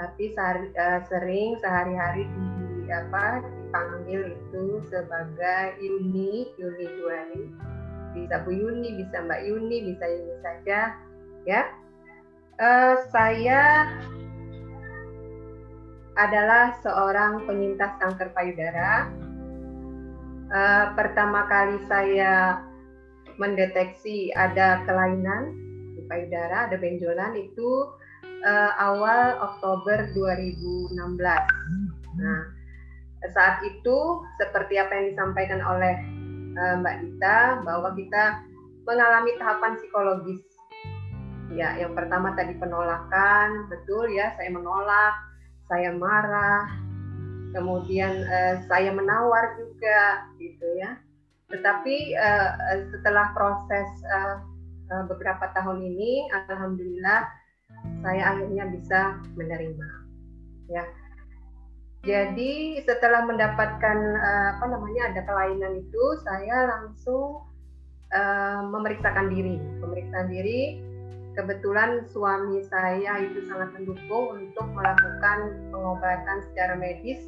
tapi 0.00 0.32
sehari, 0.32 0.72
uh, 0.80 1.00
sering 1.12 1.60
sehari-hari 1.60 2.24
di 2.24 2.88
apa 2.88 3.44
dipanggil 3.44 4.32
itu 4.32 4.80
sebagai 4.88 5.76
Yuni 5.78 6.48
Yuni 6.56 6.86
Juari 6.96 7.44
bisa 8.16 8.42
Bu 8.42 8.50
Yuni 8.50 8.96
bisa 8.96 9.22
Mbak 9.22 9.40
Yuni 9.44 9.76
bisa 9.92 10.04
Yuni 10.08 10.34
saja 10.40 10.80
ya. 11.44 11.62
Uh, 12.60 12.96
saya 13.12 13.88
adalah 16.18 16.76
seorang 16.82 17.48
penyintas 17.48 17.96
kanker 18.02 18.32
payudara. 18.36 19.08
Uh, 20.50 20.92
pertama 20.98 21.46
kali 21.46 21.78
saya 21.86 22.58
mendeteksi 23.38 24.34
ada 24.34 24.82
kelainan 24.84 25.54
di 25.94 26.02
payudara 26.10 26.66
ada 26.66 26.76
benjolan 26.76 27.38
itu 27.38 27.86
uh, 28.44 28.72
awal 28.80 29.40
Oktober 29.40 30.08
2016. 30.16 30.96
Nah, 32.20 32.40
saat 33.32 33.60
itu 33.64 33.98
seperti 34.40 34.80
apa 34.80 34.92
yang 34.96 35.06
disampaikan 35.12 35.60
oleh 35.60 35.94
uh, 36.56 36.74
Mbak 36.80 36.96
Dita 37.04 37.38
bahwa 37.64 37.92
kita 37.96 38.44
mengalami 38.88 39.36
tahapan 39.36 39.76
psikologis. 39.76 40.42
Ya, 41.50 41.74
yang 41.82 41.98
pertama 41.98 42.32
tadi 42.38 42.54
penolakan, 42.56 43.66
betul 43.66 44.06
ya, 44.14 44.32
saya 44.38 44.50
menolak, 44.54 45.14
saya 45.66 45.90
marah, 45.90 46.70
kemudian 47.50 48.22
uh, 48.24 48.54
saya 48.70 48.94
menawar 48.94 49.58
juga, 49.58 50.30
gitu 50.38 50.66
ya. 50.78 50.94
Tetapi 51.50 52.14
uh, 52.14 52.50
setelah 52.94 53.34
proses 53.34 53.88
uh, 54.06 54.38
beberapa 55.10 55.50
tahun 55.50 55.82
ini, 55.82 56.30
alhamdulillah 56.30 57.39
saya 58.00 58.36
akhirnya 58.36 58.64
bisa 58.72 59.00
menerima 59.36 59.88
ya. 60.70 60.84
Jadi 62.00 62.80
setelah 62.80 63.28
mendapatkan 63.28 63.98
uh, 64.16 64.56
apa 64.56 64.64
namanya 64.72 65.12
ada 65.12 65.20
kelainan 65.28 65.84
itu 65.84 66.04
saya 66.24 66.72
langsung 66.72 67.44
uh, 68.16 68.64
memeriksakan 68.72 69.28
diri. 69.28 69.60
Pemeriksaan 69.84 70.32
diri 70.32 70.80
kebetulan 71.36 72.08
suami 72.08 72.64
saya 72.66 73.20
itu 73.20 73.44
sangat 73.46 73.76
mendukung 73.76 74.32
untuk 74.32 74.66
melakukan 74.72 75.60
pengobatan 75.68 76.38
secara 76.50 76.74
medis. 76.80 77.20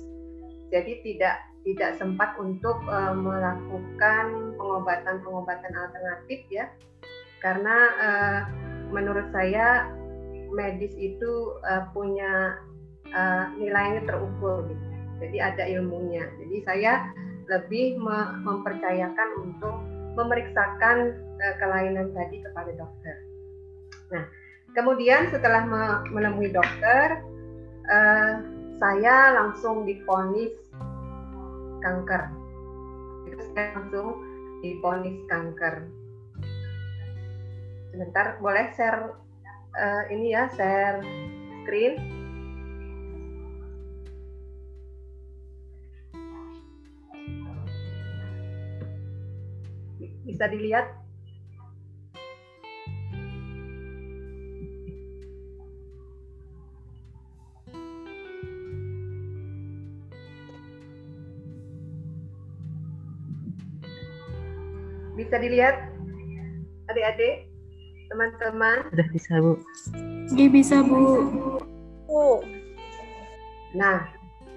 Jadi 0.73 1.05
tidak 1.05 1.37
tidak 1.69 2.01
sempat 2.01 2.33
untuk 2.41 2.81
uh, 2.89 3.13
melakukan 3.13 4.57
pengobatan-pengobatan 4.57 5.73
alternatif 5.77 6.41
ya. 6.49 6.73
Karena 7.45 7.77
uh, 8.01 8.41
menurut 8.89 9.29
saya 9.37 9.85
medis 10.53 10.93
itu 10.95 11.57
uh, 11.65 11.89
punya 11.97 12.61
uh, 13.13 13.45
nilainya 13.57 14.05
terukur 14.05 14.69
gitu. 14.69 14.85
Jadi 15.23 15.39
ada 15.39 15.65
ilmunya. 15.67 16.29
Jadi 16.39 16.57
saya 16.67 16.93
lebih 17.51 17.99
me 17.99 18.39
mempercayakan 18.43 19.29
untuk 19.43 19.77
memeriksakan 20.15 21.17
uh, 21.41 21.55
kelainan 21.59 22.13
tadi 22.13 22.45
kepada 22.45 22.71
dokter. 22.77 23.17
Nah, 24.13 24.25
kemudian 24.77 25.33
setelah 25.33 25.65
me 25.65 25.83
menemui 26.13 26.53
dokter, 26.53 27.25
uh, 27.89 28.33
saya 28.83 29.37
langsung 29.39 29.89
diponis 29.89 30.53
kanker. 31.81 32.31
Itu 33.31 33.43
saya 33.55 33.79
langsung 33.79 34.21
diponis 34.63 35.17
kanker. 35.31 35.87
Sebentar, 37.93 38.41
boleh 38.41 38.73
share 38.73 39.13
uh, 39.77 40.03
ini 40.13 40.33
ya 40.37 40.49
share 40.53 41.01
screen. 41.65 41.95
Bisa 50.23 50.49
dilihat 50.49 50.87
Bisa 65.13 65.37
dilihat 65.37 65.77
adik-adik? 66.89 67.52
Teman-teman? 68.13 68.79
Sudah 68.93 69.09
bisa, 69.09 69.33
Bu. 69.41 69.53
Oke, 70.29 70.45
bisa, 70.53 70.77
Bu. 70.85 71.01
Bu. 72.07 72.45
Nah, 73.73 74.05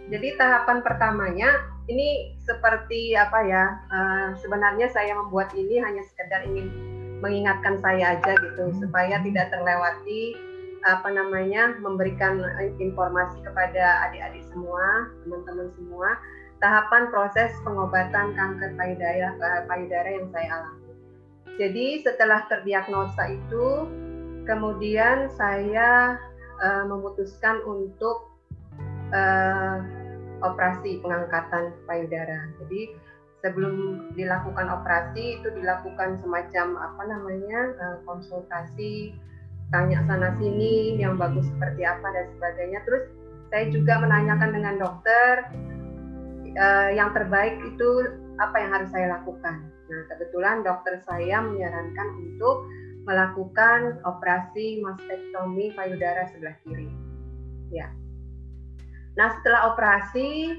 Jadi 0.06 0.38
tahapan 0.38 0.86
pertamanya 0.86 1.66
ini 1.90 2.38
seperti 2.46 3.18
apa 3.18 3.42
ya? 3.42 3.74
Uh, 3.90 4.38
sebenarnya 4.38 4.86
saya 4.94 5.18
membuat 5.18 5.50
ini 5.58 5.82
hanya 5.82 6.06
sekedar 6.06 6.46
ingin 6.46 6.70
mengingatkan 7.26 7.82
saya 7.82 8.14
aja 8.14 8.38
gitu 8.38 8.70
supaya 8.86 9.18
tidak 9.26 9.50
terlewati 9.50 10.38
apa 10.86 11.10
namanya 11.10 11.74
memberikan 11.82 12.38
informasi 12.78 13.42
kepada 13.42 14.06
adik-adik 14.06 14.46
semua, 14.54 15.10
teman-teman 15.26 15.74
semua 15.74 16.22
tahapan 16.64 17.12
proses 17.12 17.52
pengobatan 17.62 18.34
kanker 18.36 18.72
payudara 18.80 19.30
eh, 19.36 19.62
payudara 19.68 20.10
yang 20.10 20.28
saya 20.32 20.48
alami. 20.62 20.85
Jadi 21.56 22.04
setelah 22.04 22.44
terdiagnosa 22.52 23.32
itu 23.32 23.88
kemudian 24.44 25.32
saya 25.34 26.20
uh, 26.60 26.84
memutuskan 26.88 27.64
untuk 27.64 28.36
uh, 29.16 29.80
operasi 30.44 31.00
pengangkatan 31.00 31.72
payudara. 31.88 32.52
Jadi 32.60 32.92
sebelum 33.40 34.10
dilakukan 34.20 34.68
operasi 34.68 35.40
itu 35.40 35.48
dilakukan 35.56 36.20
semacam 36.20 36.68
apa 36.82 37.04
namanya 37.08 37.60
uh, 37.80 37.98
konsultasi, 38.04 39.16
tanya 39.72 40.04
sana 40.06 40.36
sini 40.36 41.00
yang 41.00 41.16
bagus 41.16 41.48
seperti 41.48 41.88
apa 41.88 42.08
dan 42.12 42.26
sebagainya. 42.36 42.80
Terus 42.84 43.04
saya 43.48 43.66
juga 43.72 44.04
menanyakan 44.04 44.50
dengan 44.52 44.76
dokter 44.76 45.34
uh, 46.60 46.90
yang 46.92 47.16
terbaik 47.16 47.56
itu 47.64 47.90
apa 48.44 48.56
yang 48.60 48.72
harus 48.76 48.90
saya 48.92 49.08
lakukan. 49.16 49.75
Nah 49.86 50.02
kebetulan 50.10 50.66
dokter 50.66 50.98
saya 51.06 51.42
menyarankan 51.46 52.08
untuk 52.22 52.66
melakukan 53.06 54.02
operasi 54.02 54.82
mastektomi 54.82 55.72
payudara 55.78 56.26
sebelah 56.34 56.58
kiri. 56.66 56.90
Ya. 57.70 57.94
Nah, 59.16 59.32
setelah 59.40 59.72
operasi 59.72 60.58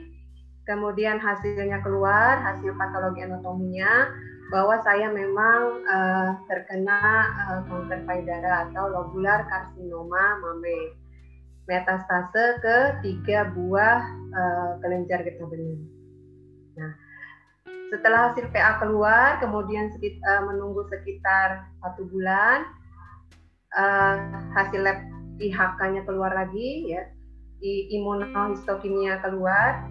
kemudian 0.65 1.19
hasilnya 1.19 1.83
keluar, 1.83 2.41
hasil 2.43 2.73
patologi 2.79 3.27
anatominya 3.27 4.11
bahwa 4.47 4.79
saya 4.87 5.11
memang 5.11 5.83
uh, 5.91 6.31
terkena 6.47 7.03
uh, 7.51 7.61
kanker 7.67 8.07
payudara 8.07 8.71
atau 8.71 8.95
lobular 8.95 9.43
karsinoma 9.51 10.39
mame 10.39 10.95
metastase 11.67 12.63
ke 12.63 12.79
tiga 13.03 13.51
buah 13.51 14.07
uh, 14.31 14.71
kelenjar 14.79 15.27
getah 15.27 15.51
bening. 15.51 15.83
Nah, 16.79 16.95
setelah 17.91 18.33
hasil 18.33 18.51
PA 18.51 18.83
keluar, 18.83 19.39
kemudian 19.39 19.95
uh, 19.95 20.43
menunggu 20.43 20.83
sekitar 20.91 21.71
satu 21.83 22.03
bulan, 22.11 22.67
uh, 23.79 24.17
hasil 24.59 24.83
lab 24.83 24.99
IHK-nya 25.39 26.03
keluar 26.09 26.33
lagi, 26.33 26.97
ya, 26.97 27.07
imunohistokimia 27.93 29.23
keluar. 29.23 29.87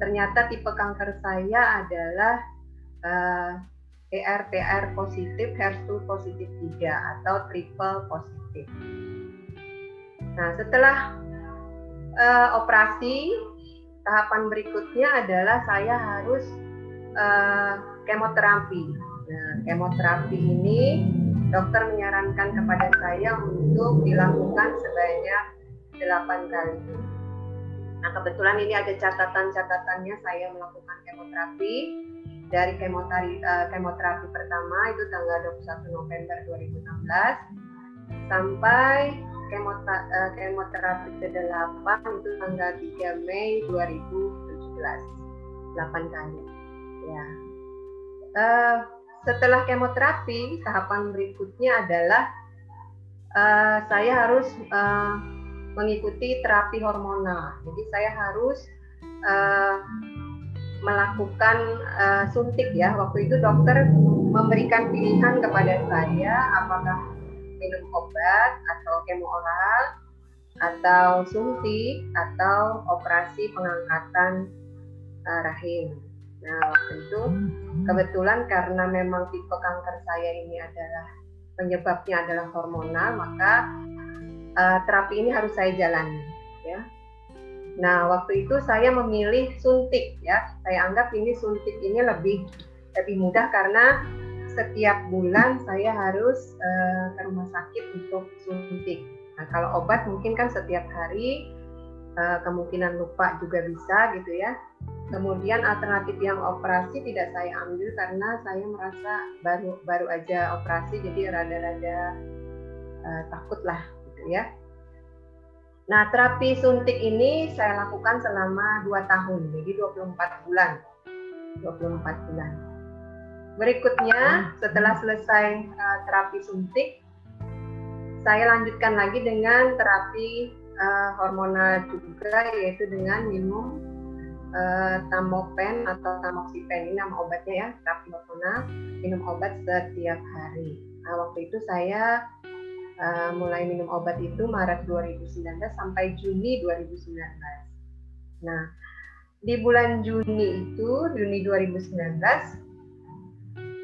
Ternyata 0.00 0.48
tipe 0.48 0.70
kanker 0.72 1.20
saya 1.20 1.84
adalah 1.84 2.34
uh, 3.04 3.52
ERPR 4.10 4.96
positif, 4.98 5.54
HER2 5.54 5.88
positif 6.08 6.48
3 6.80 6.82
atau 6.82 7.46
triple 7.52 8.08
positif. 8.10 8.66
Nah, 10.34 10.56
setelah 10.56 11.14
uh, 12.16 12.48
operasi, 12.64 13.30
tahapan 14.02 14.48
berikutnya 14.48 15.08
adalah 15.22 15.62
saya 15.68 15.94
harus 15.94 16.42
uh, 17.20 17.72
kemoterapi. 18.08 18.82
Nah, 19.30 19.52
kemoterapi 19.68 20.38
ini 20.40 21.06
dokter 21.52 21.86
menyarankan 21.86 22.48
kepada 22.56 22.88
saya 22.98 23.38
untuk 23.38 24.02
dilakukan 24.02 24.68
sebanyak 24.80 25.44
8 26.00 26.50
kali. 26.50 26.78
Nah, 28.00 28.10
kebetulan 28.16 28.56
ini 28.64 28.72
ada 28.72 28.92
catatan-catatannya 28.96 30.14
saya 30.24 30.46
melakukan 30.56 30.96
kemoterapi 31.04 31.74
dari 32.48 32.74
kemoterapi, 32.80 33.44
uh, 33.44 33.66
kemoterapi 33.70 34.26
pertama 34.32 34.78
itu 34.90 35.02
tanggal 35.12 35.38
21 35.62 35.94
November 35.94 36.36
2016 36.50 38.26
sampai 38.26 39.14
kemota, 39.52 39.96
uh, 40.10 40.30
kemoterapi 40.34 41.10
ke-8 41.22 41.86
itu 42.18 42.30
tanggal 42.42 42.70
3 42.74 43.26
Mei 43.28 43.62
2017. 43.68 45.20
8 45.70 46.10
kali 46.10 46.49
ya 47.10 47.26
uh, 48.38 48.76
setelah 49.26 49.68
kemoterapi 49.68 50.64
tahapan 50.64 51.12
berikutnya 51.12 51.84
adalah 51.84 52.22
uh, 53.36 53.78
saya 53.90 54.12
harus 54.26 54.48
uh, 54.72 55.20
mengikuti 55.76 56.42
terapi 56.42 56.82
hormonal. 56.82 57.60
Jadi 57.62 57.82
saya 57.92 58.10
harus 58.10 58.58
uh, 59.22 59.76
melakukan 60.80 61.58
uh, 62.00 62.24
suntik 62.32 62.72
ya. 62.72 62.96
Waktu 62.96 63.28
itu 63.28 63.36
dokter 63.38 63.86
memberikan 64.30 64.88
pilihan 64.88 65.44
kepada 65.44 65.74
saya 65.86 66.34
apakah 66.64 66.98
minum 67.60 67.84
obat 67.92 68.52
atau 68.64 68.94
kemo 69.04 69.26
oral 69.28 69.82
atau 70.60 71.08
suntik 71.28 72.04
atau 72.16 72.84
operasi 72.88 73.52
pengangkatan 73.52 74.48
uh, 75.28 75.40
rahim 75.44 76.09
Nah, 76.40 76.60
waktu 76.72 76.92
itu 77.04 77.20
kebetulan 77.84 78.48
karena 78.48 78.84
memang 78.88 79.28
tipe 79.28 79.52
kanker 79.52 79.96
saya 80.08 80.30
ini 80.40 80.56
adalah 80.56 81.06
penyebabnya 81.60 82.16
adalah 82.24 82.46
hormonal, 82.56 83.08
maka 83.20 83.52
uh, 84.56 84.78
terapi 84.88 85.20
ini 85.20 85.30
harus 85.30 85.52
saya 85.52 85.76
jalani, 85.76 86.24
ya. 86.64 86.80
Nah, 87.76 88.08
waktu 88.08 88.48
itu 88.48 88.56
saya 88.64 88.88
memilih 88.88 89.52
suntik, 89.60 90.16
ya. 90.24 90.56
Saya 90.64 90.88
anggap 90.88 91.12
ini 91.12 91.36
suntik 91.36 91.76
ini 91.84 92.00
lebih 92.00 92.48
lebih 92.96 93.16
mudah 93.20 93.52
karena 93.52 94.02
setiap 94.50 94.98
bulan 95.12 95.62
saya 95.62 95.94
harus 95.94 96.58
uh, 96.58 97.14
ke 97.14 97.20
rumah 97.28 97.46
sakit 97.52 97.84
untuk 98.00 98.26
suntik. 98.42 99.04
Nah, 99.38 99.46
kalau 99.52 99.84
obat 99.84 100.08
mungkin 100.08 100.34
kan 100.34 100.50
setiap 100.50 100.82
hari 100.90 101.52
uh, 102.18 102.42
kemungkinan 102.42 102.98
lupa 102.98 103.38
juga 103.38 103.62
bisa 103.64 104.16
gitu 104.18 104.32
ya. 104.34 104.56
Kemudian 105.10 105.66
alternatif 105.66 106.14
yang 106.22 106.38
operasi 106.38 107.02
tidak 107.02 107.34
saya 107.34 107.50
ambil 107.66 107.90
karena 107.98 108.28
saya 108.46 108.64
merasa 108.70 109.12
baru 109.42 109.70
baru 109.82 110.06
aja 110.06 110.54
operasi 110.62 111.02
jadi 111.02 111.34
rada-rada 111.34 111.98
uh, 113.02 113.22
takut 113.34 113.58
lah 113.66 113.82
gitu 114.06 114.22
ya. 114.30 114.46
Nah 115.90 116.06
terapi 116.14 116.54
suntik 116.62 116.94
ini 116.94 117.50
saya 117.58 117.82
lakukan 117.82 118.22
selama 118.22 118.86
2 118.86 119.10
tahun 119.10 119.40
jadi 119.50 119.70
24 119.82 120.46
bulan. 120.46 120.78
24 121.58 122.26
bulan. 122.30 122.52
Berikutnya 123.58 124.54
setelah 124.62 124.94
selesai 125.02 125.46
uh, 125.74 125.98
terapi 126.06 126.38
suntik 126.46 127.02
saya 128.22 128.46
lanjutkan 128.46 128.94
lagi 128.94 129.26
dengan 129.26 129.74
terapi 129.74 130.54
uh, 130.78 131.18
hormonal 131.18 131.82
juga 131.90 132.46
yaitu 132.54 132.86
dengan 132.86 133.26
minum 133.26 133.89
uh, 134.54 134.96
tamopen 135.10 135.86
atau 135.86 136.18
tamoxifen 136.22 136.90
ini 136.90 136.98
nama 136.98 137.14
obatnya 137.22 137.54
ya 137.54 137.68
terapi 137.82 138.08
hormonal 138.10 138.58
minum 139.00 139.20
obat 139.26 139.52
setiap 139.64 140.20
hari. 140.36 140.78
Nah 141.06 141.12
waktu 141.26 141.48
itu 141.48 141.56
saya 141.64 142.26
uh, 142.98 143.30
mulai 143.34 143.66
minum 143.66 143.88
obat 143.88 144.18
itu 144.18 144.46
Maret 144.46 144.84
2019 144.86 145.46
sampai 145.78 146.14
Juni 146.18 146.60
2019. 146.62 147.16
Nah 148.46 148.62
di 149.40 149.54
bulan 149.64 150.04
Juni 150.04 150.68
itu 150.68 150.90
Juni 151.16 151.40
2019 151.46 152.20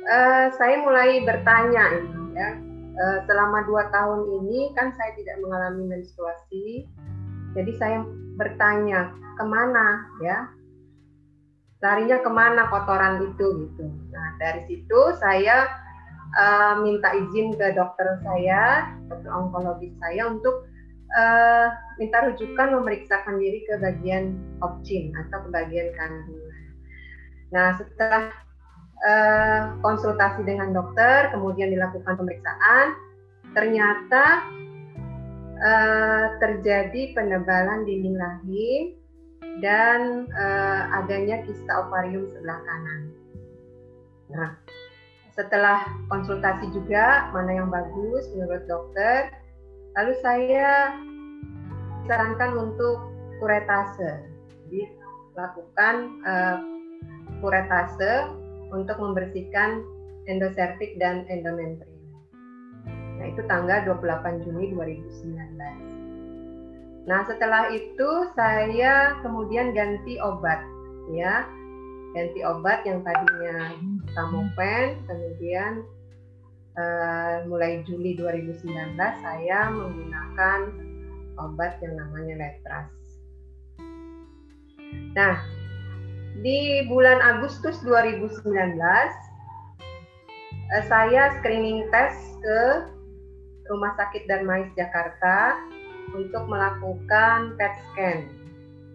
uh, 0.05 0.47
saya 0.52 0.76
mulai 0.82 1.22
bertanya 1.24 1.84
ini 1.97 2.24
ya. 2.36 2.51
Selama 3.28 3.60
dua 3.68 3.93
tahun 3.93 4.24
ini 4.40 4.72
kan 4.72 4.88
saya 4.97 5.12
tidak 5.20 5.36
mengalami 5.44 5.84
menstruasi. 5.84 6.88
Jadi 7.52 7.72
saya 7.76 8.01
bertanya 8.40 9.12
ke 9.36 9.44
mana? 9.44 10.09
ya 10.24 10.48
larinya 11.85 12.19
ke 12.24 12.31
mana 12.32 12.69
kotoran 12.73 13.20
itu 13.20 13.47
gitu. 13.69 13.85
Nah 14.12 14.28
dari 14.40 14.65
situ 14.65 15.01
saya 15.20 15.69
uh, 16.36 16.81
minta 16.81 17.12
izin 17.12 17.53
ke 17.57 17.77
dokter 17.77 18.16
saya, 18.24 18.93
dokter 19.12 19.31
onkologis 19.31 19.93
saya 20.01 20.32
untuk 20.32 20.65
uh, 21.12 21.69
minta 22.01 22.24
rujukan 22.27 22.81
memeriksakan 22.81 23.36
diri 23.36 23.61
ke 23.69 23.74
bagian 23.78 24.40
opcin 24.65 25.12
atau 25.27 25.44
ke 25.44 25.48
bagian 25.53 25.89
kandungan. 25.94 26.62
Nah 27.53 27.69
setelah 27.77 28.24
uh, 29.05 29.61
konsultasi 29.85 30.48
dengan 30.48 30.73
dokter, 30.73 31.28
kemudian 31.31 31.77
dilakukan 31.77 32.16
pemeriksaan, 32.16 32.97
ternyata 33.53 34.24
uh, 35.61 36.27
terjadi 36.40 37.12
penebalan 37.12 37.85
dinding 37.85 38.16
rahim 38.16 38.97
dan 39.65 40.28
uh, 40.37 40.83
adanya 41.03 41.41
kista 41.45 41.73
ovarium 41.87 42.28
sebelah 42.28 42.61
kanan. 42.61 43.03
Nah, 44.33 44.51
setelah 45.33 45.85
konsultasi 46.12 46.73
juga 46.73 47.31
mana 47.33 47.61
yang 47.62 47.69
bagus 47.73 48.28
menurut 48.37 48.65
dokter, 48.69 49.33
lalu 49.97 50.12
saya 50.20 50.97
sarankan 52.05 52.53
untuk 52.57 52.97
kuretase. 53.41 54.24
Jadi 54.66 54.93
lakukan 55.37 55.95
uh, 56.24 56.59
kuretase 57.41 58.28
untuk 58.73 58.97
membersihkan 58.99 59.85
endoservik 60.27 60.99
dan 60.99 61.24
endometrium. 61.31 61.95
Nah, 63.16 63.27
itu 63.33 63.41
tanggal 63.49 63.85
28 63.89 64.45
Juni 64.45 64.74
2019. 64.74 65.95
Nah, 67.07 67.23
setelah 67.23 67.70
itu 67.70 68.11
saya 68.35 69.15
kemudian 69.23 69.70
ganti 69.70 70.19
obat 70.19 70.59
ya. 71.15 71.47
Ganti 72.19 72.43
obat 72.43 72.83
yang 72.83 73.07
tadinya 73.07 73.70
tamopen, 74.11 75.07
kemudian 75.07 75.87
uh, 76.74 77.47
mulai 77.47 77.87
Juli 77.87 78.19
2019 78.19 78.99
saya 78.99 79.70
menggunakan 79.70 80.61
obat 81.39 81.78
yang 81.78 81.95
namanya 81.95 82.35
Letras. 82.43 82.91
Nah, 85.15 85.39
di 86.43 86.85
bulan 86.91 87.23
Agustus 87.23 87.81
2019 87.87 88.51
eh, 90.74 90.85
saya 90.91 91.39
screening 91.39 91.87
test 91.95 92.19
ke 92.43 92.61
Rumah 93.70 93.93
Sakit 93.95 94.27
Darmais 94.27 94.70
Jakarta 94.74 95.57
untuk 96.12 96.45
melakukan 96.47 97.57
PET 97.59 97.74
scan. 97.91 98.19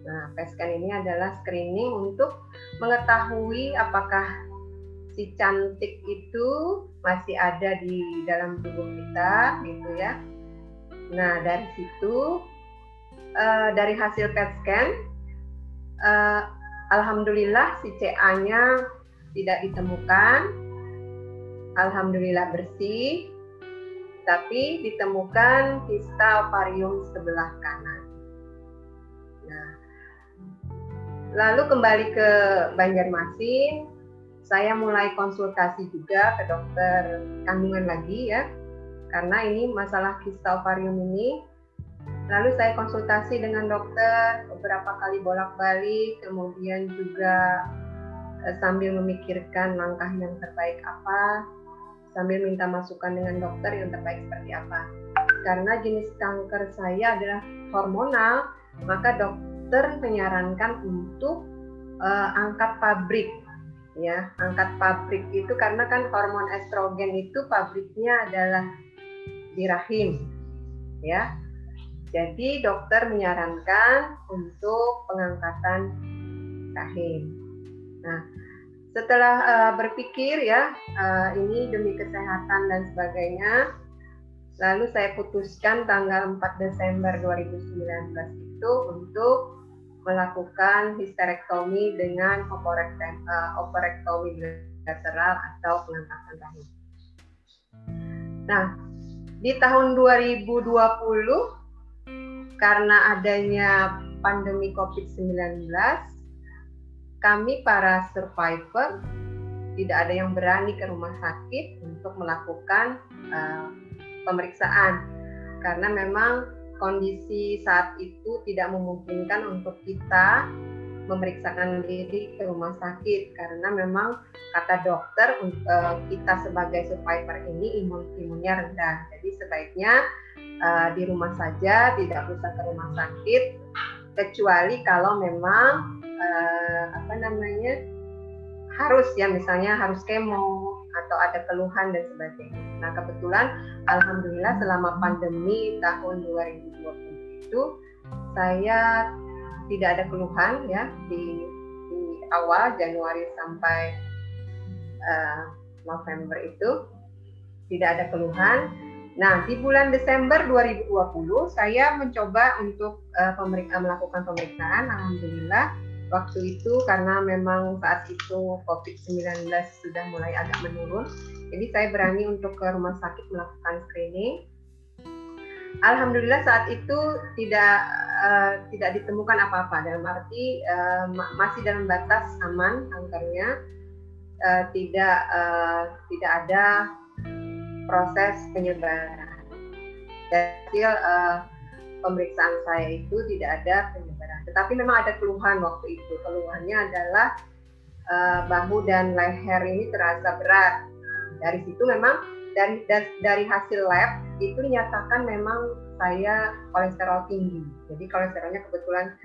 Nah, 0.02 0.22
PET 0.34 0.48
scan 0.56 0.70
ini 0.70 0.88
adalah 0.94 1.36
screening 1.42 1.92
untuk 1.92 2.40
mengetahui 2.80 3.76
apakah 3.76 4.26
si 5.12 5.36
cantik 5.36 6.00
itu 6.08 6.48
masih 7.04 7.36
ada 7.36 7.76
di 7.84 8.24
dalam 8.24 8.62
tubuh 8.64 8.86
kita, 8.86 9.60
gitu 9.66 9.90
ya. 10.00 10.16
Nah, 11.12 11.44
dari 11.44 11.68
situ, 11.76 12.40
uh, 13.36 13.68
dari 13.76 13.92
hasil 13.92 14.32
PET 14.32 14.50
scan, 14.64 14.88
uh, 16.00 16.42
Alhamdulillah 16.92 17.80
si 17.80 17.88
CA-nya 17.96 18.84
tidak 19.32 19.64
ditemukan. 19.64 20.40
Alhamdulillah 21.80 22.52
bersih. 22.52 23.31
Tapi 24.22 24.86
ditemukan 24.86 25.86
kista 25.90 26.46
ovarium 26.46 27.02
sebelah 27.10 27.50
kanan. 27.58 28.02
Nah, 29.50 29.70
lalu 31.34 31.62
kembali 31.66 32.06
ke 32.14 32.30
Banjarmasin, 32.78 33.90
saya 34.46 34.74
mulai 34.78 35.10
konsultasi 35.18 35.90
juga 35.90 36.38
ke 36.38 36.46
dokter 36.46 37.22
kandungan 37.44 37.84
lagi 37.86 38.30
ya. 38.30 38.46
Karena 39.10 39.44
ini 39.44 39.68
masalah 39.74 40.16
kista 40.24 40.62
ovarium 40.62 40.96
ini 40.96 41.52
Lalu 42.30 42.54
saya 42.56 42.72
konsultasi 42.78 43.42
dengan 43.42 43.66
dokter 43.66 44.46
beberapa 44.48 44.96
kali 45.02 45.18
bolak-balik, 45.20 46.22
kemudian 46.22 46.88
juga 46.94 47.66
eh, 48.46 48.54
sambil 48.62 48.94
memikirkan 48.96 49.74
langkah 49.74 50.08
yang 50.16 50.32
terbaik 50.38 50.78
apa, 50.86 51.44
sambil 52.12 52.44
minta 52.44 52.68
masukan 52.68 53.16
dengan 53.16 53.40
dokter 53.40 53.72
yang 53.76 53.90
terbaik 53.92 54.20
seperti 54.28 54.50
apa. 54.52 54.80
Karena 55.42 55.72
jenis 55.82 56.08
kanker 56.20 56.62
saya 56.76 57.18
adalah 57.18 57.40
hormonal, 57.74 58.34
maka 58.84 59.16
dokter 59.18 59.98
menyarankan 59.98 60.84
untuk 60.84 61.44
uh, 62.00 62.28
angkat 62.36 62.78
pabrik 62.78 63.30
ya 63.92 64.32
angkat 64.40 64.72
pabrik 64.80 65.20
itu 65.36 65.52
karena 65.52 65.84
kan 65.84 66.08
hormon 66.08 66.48
estrogen 66.56 67.12
itu 67.12 67.44
pabriknya 67.52 68.24
adalah 68.24 68.64
di 69.52 69.68
rahim 69.68 70.16
ya 71.04 71.36
jadi 72.12 72.60
dokter 72.60 73.08
menyarankan 73.08 74.20
untuk 74.28 75.08
pengangkatan 75.08 75.80
rahim. 76.76 77.22
Nah, 78.04 78.20
setelah 78.92 79.34
uh, 79.44 79.72
berpikir 79.80 80.44
ya 80.44 80.76
uh, 81.00 81.32
ini 81.32 81.72
demi 81.72 81.96
kesehatan 81.96 82.62
dan 82.68 82.82
sebagainya, 82.92 83.72
lalu 84.60 84.84
saya 84.92 85.16
putuskan 85.16 85.88
tanggal 85.88 86.36
4 86.36 86.60
Desember 86.60 87.16
2019 87.24 88.12
itu 88.36 88.72
untuk 88.92 89.64
melakukan 90.04 91.00
histerektomi 91.00 91.96
dengan 91.96 92.44
operektomi 92.52 94.28
uh, 94.28 94.36
bilateral 94.36 95.34
atau 95.40 95.74
pengangkatan 95.88 96.36
rahim. 96.42 96.66
Nah, 98.44 98.76
di 99.40 99.56
tahun 99.56 99.94
2020 99.96 100.68
karena 102.60 103.18
adanya 103.18 103.98
pandemi 104.20 104.70
COVID-19, 104.76 105.66
kami 107.22 107.62
para 107.62 108.10
survivor 108.10 108.98
tidak 109.78 109.96
ada 110.04 110.12
yang 110.12 110.36
berani 110.36 110.76
ke 110.76 110.84
rumah 110.84 111.14
sakit 111.22 111.80
untuk 111.80 112.12
melakukan 112.20 113.00
uh, 113.32 113.72
pemeriksaan. 114.28 115.08
Karena 115.62 115.88
memang 115.88 116.50
kondisi 116.76 117.62
saat 117.62 117.96
itu 118.02 118.42
tidak 118.44 118.74
memungkinkan 118.74 119.48
untuk 119.48 119.78
kita 119.86 120.50
memeriksakan 121.08 121.86
diri 121.88 122.36
ke 122.36 122.42
rumah 122.44 122.76
sakit. 122.82 123.32
Karena 123.32 123.70
memang 123.72 124.20
kata 124.52 124.84
dokter 124.84 125.40
uh, 125.46 125.96
kita 126.12 126.34
sebagai 126.44 126.92
survivor 126.92 127.38
ini 127.48 127.86
imun 127.86 128.02
imunnya 128.20 128.66
rendah. 128.66 129.08
Jadi 129.16 129.28
sebaiknya 129.40 130.04
uh, 130.60 130.88
di 130.92 131.08
rumah 131.08 131.32
saja, 131.38 131.96
tidak 131.96 132.28
usah 132.28 132.50
ke 132.50 132.62
rumah 132.66 132.90
sakit, 132.92 133.42
kecuali 134.20 134.84
kalau 134.84 135.16
memang 135.16 136.02
uh, 136.22 136.84
apa 136.94 137.14
namanya 137.18 137.82
harus 138.72 139.04
ya 139.20 139.28
misalnya 139.28 139.76
harus 139.76 140.00
kemo 140.08 140.72
atau 140.92 141.16
ada 141.20 141.44
keluhan 141.50 141.92
dan 141.92 142.04
sebagainya. 142.14 142.62
Nah 142.80 142.90
kebetulan 142.96 143.46
alhamdulillah 143.90 144.54
selama 144.60 144.96
pandemi 145.02 145.76
tahun 145.84 146.24
2020 146.24 147.48
itu 147.48 147.62
saya 148.32 149.12
tidak 149.68 149.88
ada 149.98 150.04
keluhan 150.08 150.68
ya 150.72 150.88
di, 151.12 151.44
di 151.92 152.00
awal 152.32 152.72
Januari 152.80 153.28
sampai 153.36 153.80
uh, 155.04 155.42
November 155.84 156.40
itu 156.40 156.88
tidak 157.68 157.88
ada 157.98 158.04
keluhan 158.12 158.72
Nah, 159.12 159.44
di 159.44 159.60
bulan 159.60 159.92
Desember 159.92 160.40
2020 160.48 160.88
saya 161.52 162.00
mencoba 162.00 162.64
untuk 162.64 163.04
uh, 163.12 163.36
pemeriksa, 163.36 163.76
melakukan 163.76 164.24
pemeriksaan. 164.24 164.88
Alhamdulillah 164.88 165.76
waktu 166.12 166.38
itu 166.54 166.72
karena 166.84 167.24
memang 167.24 167.80
saat 167.80 168.04
itu 168.12 168.60
COVID-19 168.68 169.48
sudah 169.80 170.04
mulai 170.12 170.36
agak 170.36 170.60
menurun. 170.60 171.08
Jadi 171.48 171.72
saya 171.72 171.86
berani 171.88 172.28
untuk 172.28 172.52
ke 172.60 172.68
rumah 172.68 172.94
sakit 173.00 173.32
melakukan 173.32 173.80
screening. 173.88 174.44
Alhamdulillah 175.82 176.46
saat 176.46 176.70
itu 176.70 176.98
tidak 177.34 177.74
uh, 178.22 178.60
tidak 178.70 179.02
ditemukan 179.02 179.34
apa-apa 179.50 179.82
dalam 179.82 180.04
arti 180.06 180.62
uh, 180.68 181.10
masih 181.34 181.64
dalam 181.66 181.90
batas 181.90 182.28
aman 182.46 182.86
kankernya, 182.92 183.58
uh, 184.46 184.64
tidak 184.70 185.16
uh, 185.32 185.90
tidak 186.12 186.30
ada 186.44 186.64
proses 187.90 188.36
penyebaran. 188.54 189.42
Hasil 190.30 190.86
uh, 190.86 191.50
pemeriksaan 192.04 192.54
saya 192.68 193.02
itu 193.02 193.16
tidak 193.32 193.64
ada 193.64 193.76
penyebaran. 193.96 194.11
Tetapi 194.52 194.76
memang 194.76 195.00
ada 195.00 195.16
keluhan 195.16 195.64
waktu 195.64 195.96
itu. 195.96 196.12
Keluhannya 196.20 196.76
adalah 196.76 197.40
uh, 198.12 198.40
bahu 198.52 198.84
dan 198.84 199.16
leher 199.16 199.64
ini 199.64 199.88
terasa 199.88 200.36
berat. 200.36 200.84
Dari 201.40 201.64
situ 201.64 201.80
memang 201.88 202.20
dari 202.52 202.84
dari 203.24 203.48
hasil 203.48 203.80
lab 203.88 204.20
itu 204.44 204.60
dinyatakan 204.60 205.24
memang 205.24 205.72
saya 205.96 206.52
kolesterol 206.76 207.24
tinggi. 207.32 207.64
Jadi 207.88 208.04
kolesterolnya 208.12 208.60
kebetulan 208.68 209.16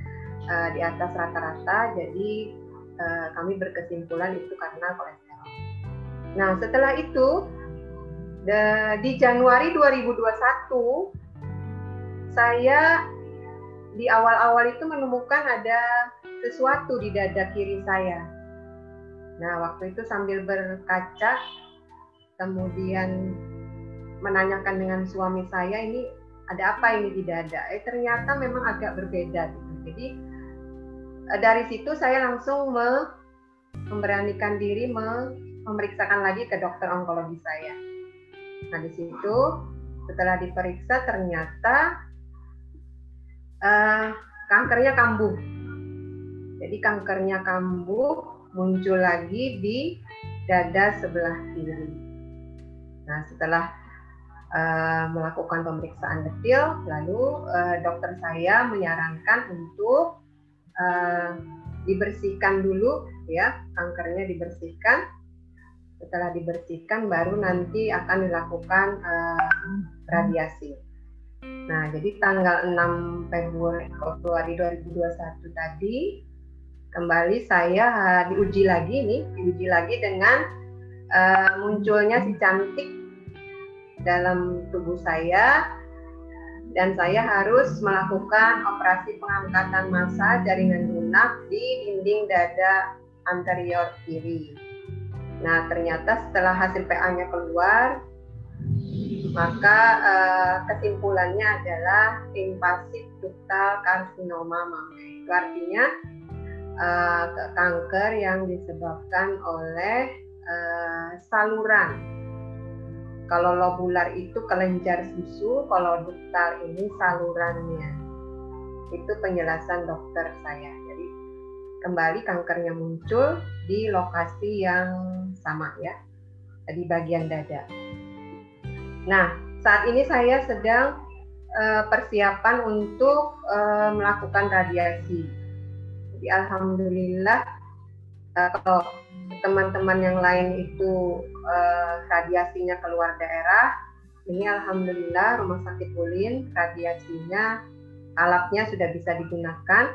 uh, 0.48 0.72
di 0.72 0.80
atas 0.80 1.12
rata-rata. 1.12 1.92
Jadi 2.00 2.56
uh, 2.96 3.36
kami 3.36 3.60
berkesimpulan 3.60 4.40
itu 4.40 4.56
karena 4.56 4.96
kolesterol. 4.96 5.48
Nah 6.40 6.56
setelah 6.64 6.96
itu 6.96 7.52
di 9.04 9.20
Januari 9.20 9.76
2021 9.76 11.12
saya 12.32 13.04
di 13.98 14.06
awal-awal 14.08 14.70
itu 14.70 14.86
menemukan 14.86 15.44
ada 15.44 16.14
sesuatu 16.46 17.02
di 17.02 17.10
dada 17.10 17.50
kiri 17.52 17.82
saya. 17.84 18.22
Nah, 19.42 19.54
waktu 19.62 19.94
itu 19.94 20.06
sambil 20.06 20.46
berkaca 20.46 21.42
kemudian 22.38 23.34
menanyakan 24.22 24.78
dengan 24.78 25.02
suami 25.10 25.46
saya 25.50 25.82
ini 25.82 26.06
ada 26.54 26.78
apa 26.78 27.02
ini 27.02 27.10
di 27.18 27.24
dada. 27.26 27.66
Eh 27.74 27.82
ternyata 27.84 28.38
memang 28.38 28.64
agak 28.66 28.98
berbeda 28.98 29.50
gitu. 29.50 29.74
Jadi 29.90 30.08
eh, 31.34 31.40
dari 31.42 31.66
situ 31.70 31.92
saya 31.98 32.24
langsung 32.30 32.72
me 32.74 33.18
memberanikan 33.90 34.58
diri 34.58 34.90
memeriksakan 34.90 36.26
lagi 36.26 36.50
ke 36.50 36.58
dokter 36.58 36.90
onkologi 36.90 37.38
saya 37.46 37.78
Nah 38.74 38.80
di 38.82 38.92
situ 38.92 39.38
setelah 40.10 40.40
diperiksa 40.42 41.06
ternyata 41.06 42.07
uh, 43.62 44.14
kankernya 44.50 44.94
kambuh. 44.94 45.36
Jadi 46.58 46.78
kankernya 46.82 47.46
kambuh 47.46 48.26
muncul 48.58 48.98
lagi 48.98 49.62
di 49.62 50.02
dada 50.50 50.98
sebelah 50.98 51.38
kiri. 51.54 51.88
Nah, 53.06 53.20
setelah 53.30 53.70
uh, 54.52 55.06
melakukan 55.14 55.64
pemeriksaan 55.64 56.26
detail, 56.26 56.82
lalu 56.88 57.46
uh, 57.48 57.76
dokter 57.86 58.18
saya 58.20 58.68
menyarankan 58.68 59.54
untuk 59.54 60.24
uh, 60.76 61.38
dibersihkan 61.86 62.66
dulu 62.66 63.06
ya, 63.30 63.64
kankernya 63.78 64.28
dibersihkan. 64.28 65.08
Setelah 65.98 66.30
dibersihkan 66.30 67.10
baru 67.10 67.42
nanti 67.42 67.90
akan 67.90 68.30
dilakukan 68.30 68.88
uh, 69.02 69.50
radiasi. 70.10 70.87
Nah, 71.46 71.94
jadi 71.94 72.18
tanggal 72.18 72.74
6 72.74 73.30
Februari 73.30 74.54
2021 74.58 75.54
tadi 75.54 75.98
kembali 76.96 77.38
saya 77.46 77.86
diuji 78.32 78.66
lagi 78.66 78.98
nih, 79.06 79.22
diuji 79.38 79.68
lagi 79.70 79.96
dengan 80.02 80.50
uh, 81.14 81.52
munculnya 81.62 82.26
si 82.26 82.34
cantik 82.42 82.90
dalam 84.02 84.66
tubuh 84.74 84.98
saya 84.98 85.78
dan 86.74 86.98
saya 86.98 87.22
harus 87.22 87.78
melakukan 87.86 88.66
operasi 88.66 89.22
pengangkatan 89.22 89.86
massa 89.94 90.42
jaringan 90.42 90.90
lunak 90.90 91.38
di 91.54 91.64
dinding 91.86 92.26
dada 92.26 92.98
anterior 93.30 93.94
kiri. 94.06 94.58
Nah, 95.46 95.70
ternyata 95.70 96.18
setelah 96.28 96.58
hasil 96.58 96.90
PA-nya 96.90 97.30
keluar, 97.30 98.02
maka 99.32 99.80
uh, 100.04 100.56
kesimpulannya 100.72 101.48
adalah 101.62 102.24
invasif 102.36 103.06
ductal 103.20 103.72
karsinoma 103.84 104.68
mama. 104.68 104.82
Itu 105.00 105.30
artinya 105.32 105.86
uh, 106.78 107.26
kanker 107.56 108.12
yang 108.20 108.48
disebabkan 108.48 109.40
oleh 109.44 110.12
uh, 110.48 111.10
saluran. 111.28 112.16
Kalau 113.28 113.60
lobular 113.60 114.16
itu 114.16 114.40
kelenjar 114.48 115.04
susu, 115.12 115.68
kalau 115.68 116.08
duktal 116.08 116.64
ini 116.64 116.88
salurannya. 116.96 117.92
Itu 118.96 119.12
penjelasan 119.20 119.84
dokter 119.84 120.32
saya. 120.48 120.72
Jadi 120.72 121.06
kembali 121.84 122.24
kankernya 122.24 122.72
muncul 122.72 123.44
di 123.68 123.92
lokasi 123.92 124.64
yang 124.64 124.96
sama 125.44 125.76
ya, 125.84 125.92
di 126.72 126.88
bagian 126.88 127.28
dada. 127.28 127.87
Nah, 129.08 129.34
saat 129.64 129.88
ini 129.88 130.04
saya 130.04 130.44
sedang 130.44 131.00
uh, 131.56 131.88
persiapan 131.88 132.68
untuk 132.68 133.40
uh, 133.48 133.96
melakukan 133.96 134.52
radiasi 134.52 135.48
jadi 136.18 136.34
alhamdulillah 136.34 137.46
uh, 138.34 138.50
kalau 138.58 138.82
teman-teman 139.46 140.02
yang 140.02 140.18
lain 140.18 140.66
itu 140.66 141.22
uh, 141.46 141.94
radiasinya 142.10 142.74
keluar 142.82 143.14
daerah, 143.22 143.78
ini 144.26 144.50
alhamdulillah 144.50 145.38
Rumah 145.46 145.62
Sakit 145.62 145.94
Ulin 145.94 146.50
radiasinya 146.58 147.62
alatnya 148.18 148.66
sudah 148.66 148.90
bisa 148.98 149.14
digunakan 149.14 149.94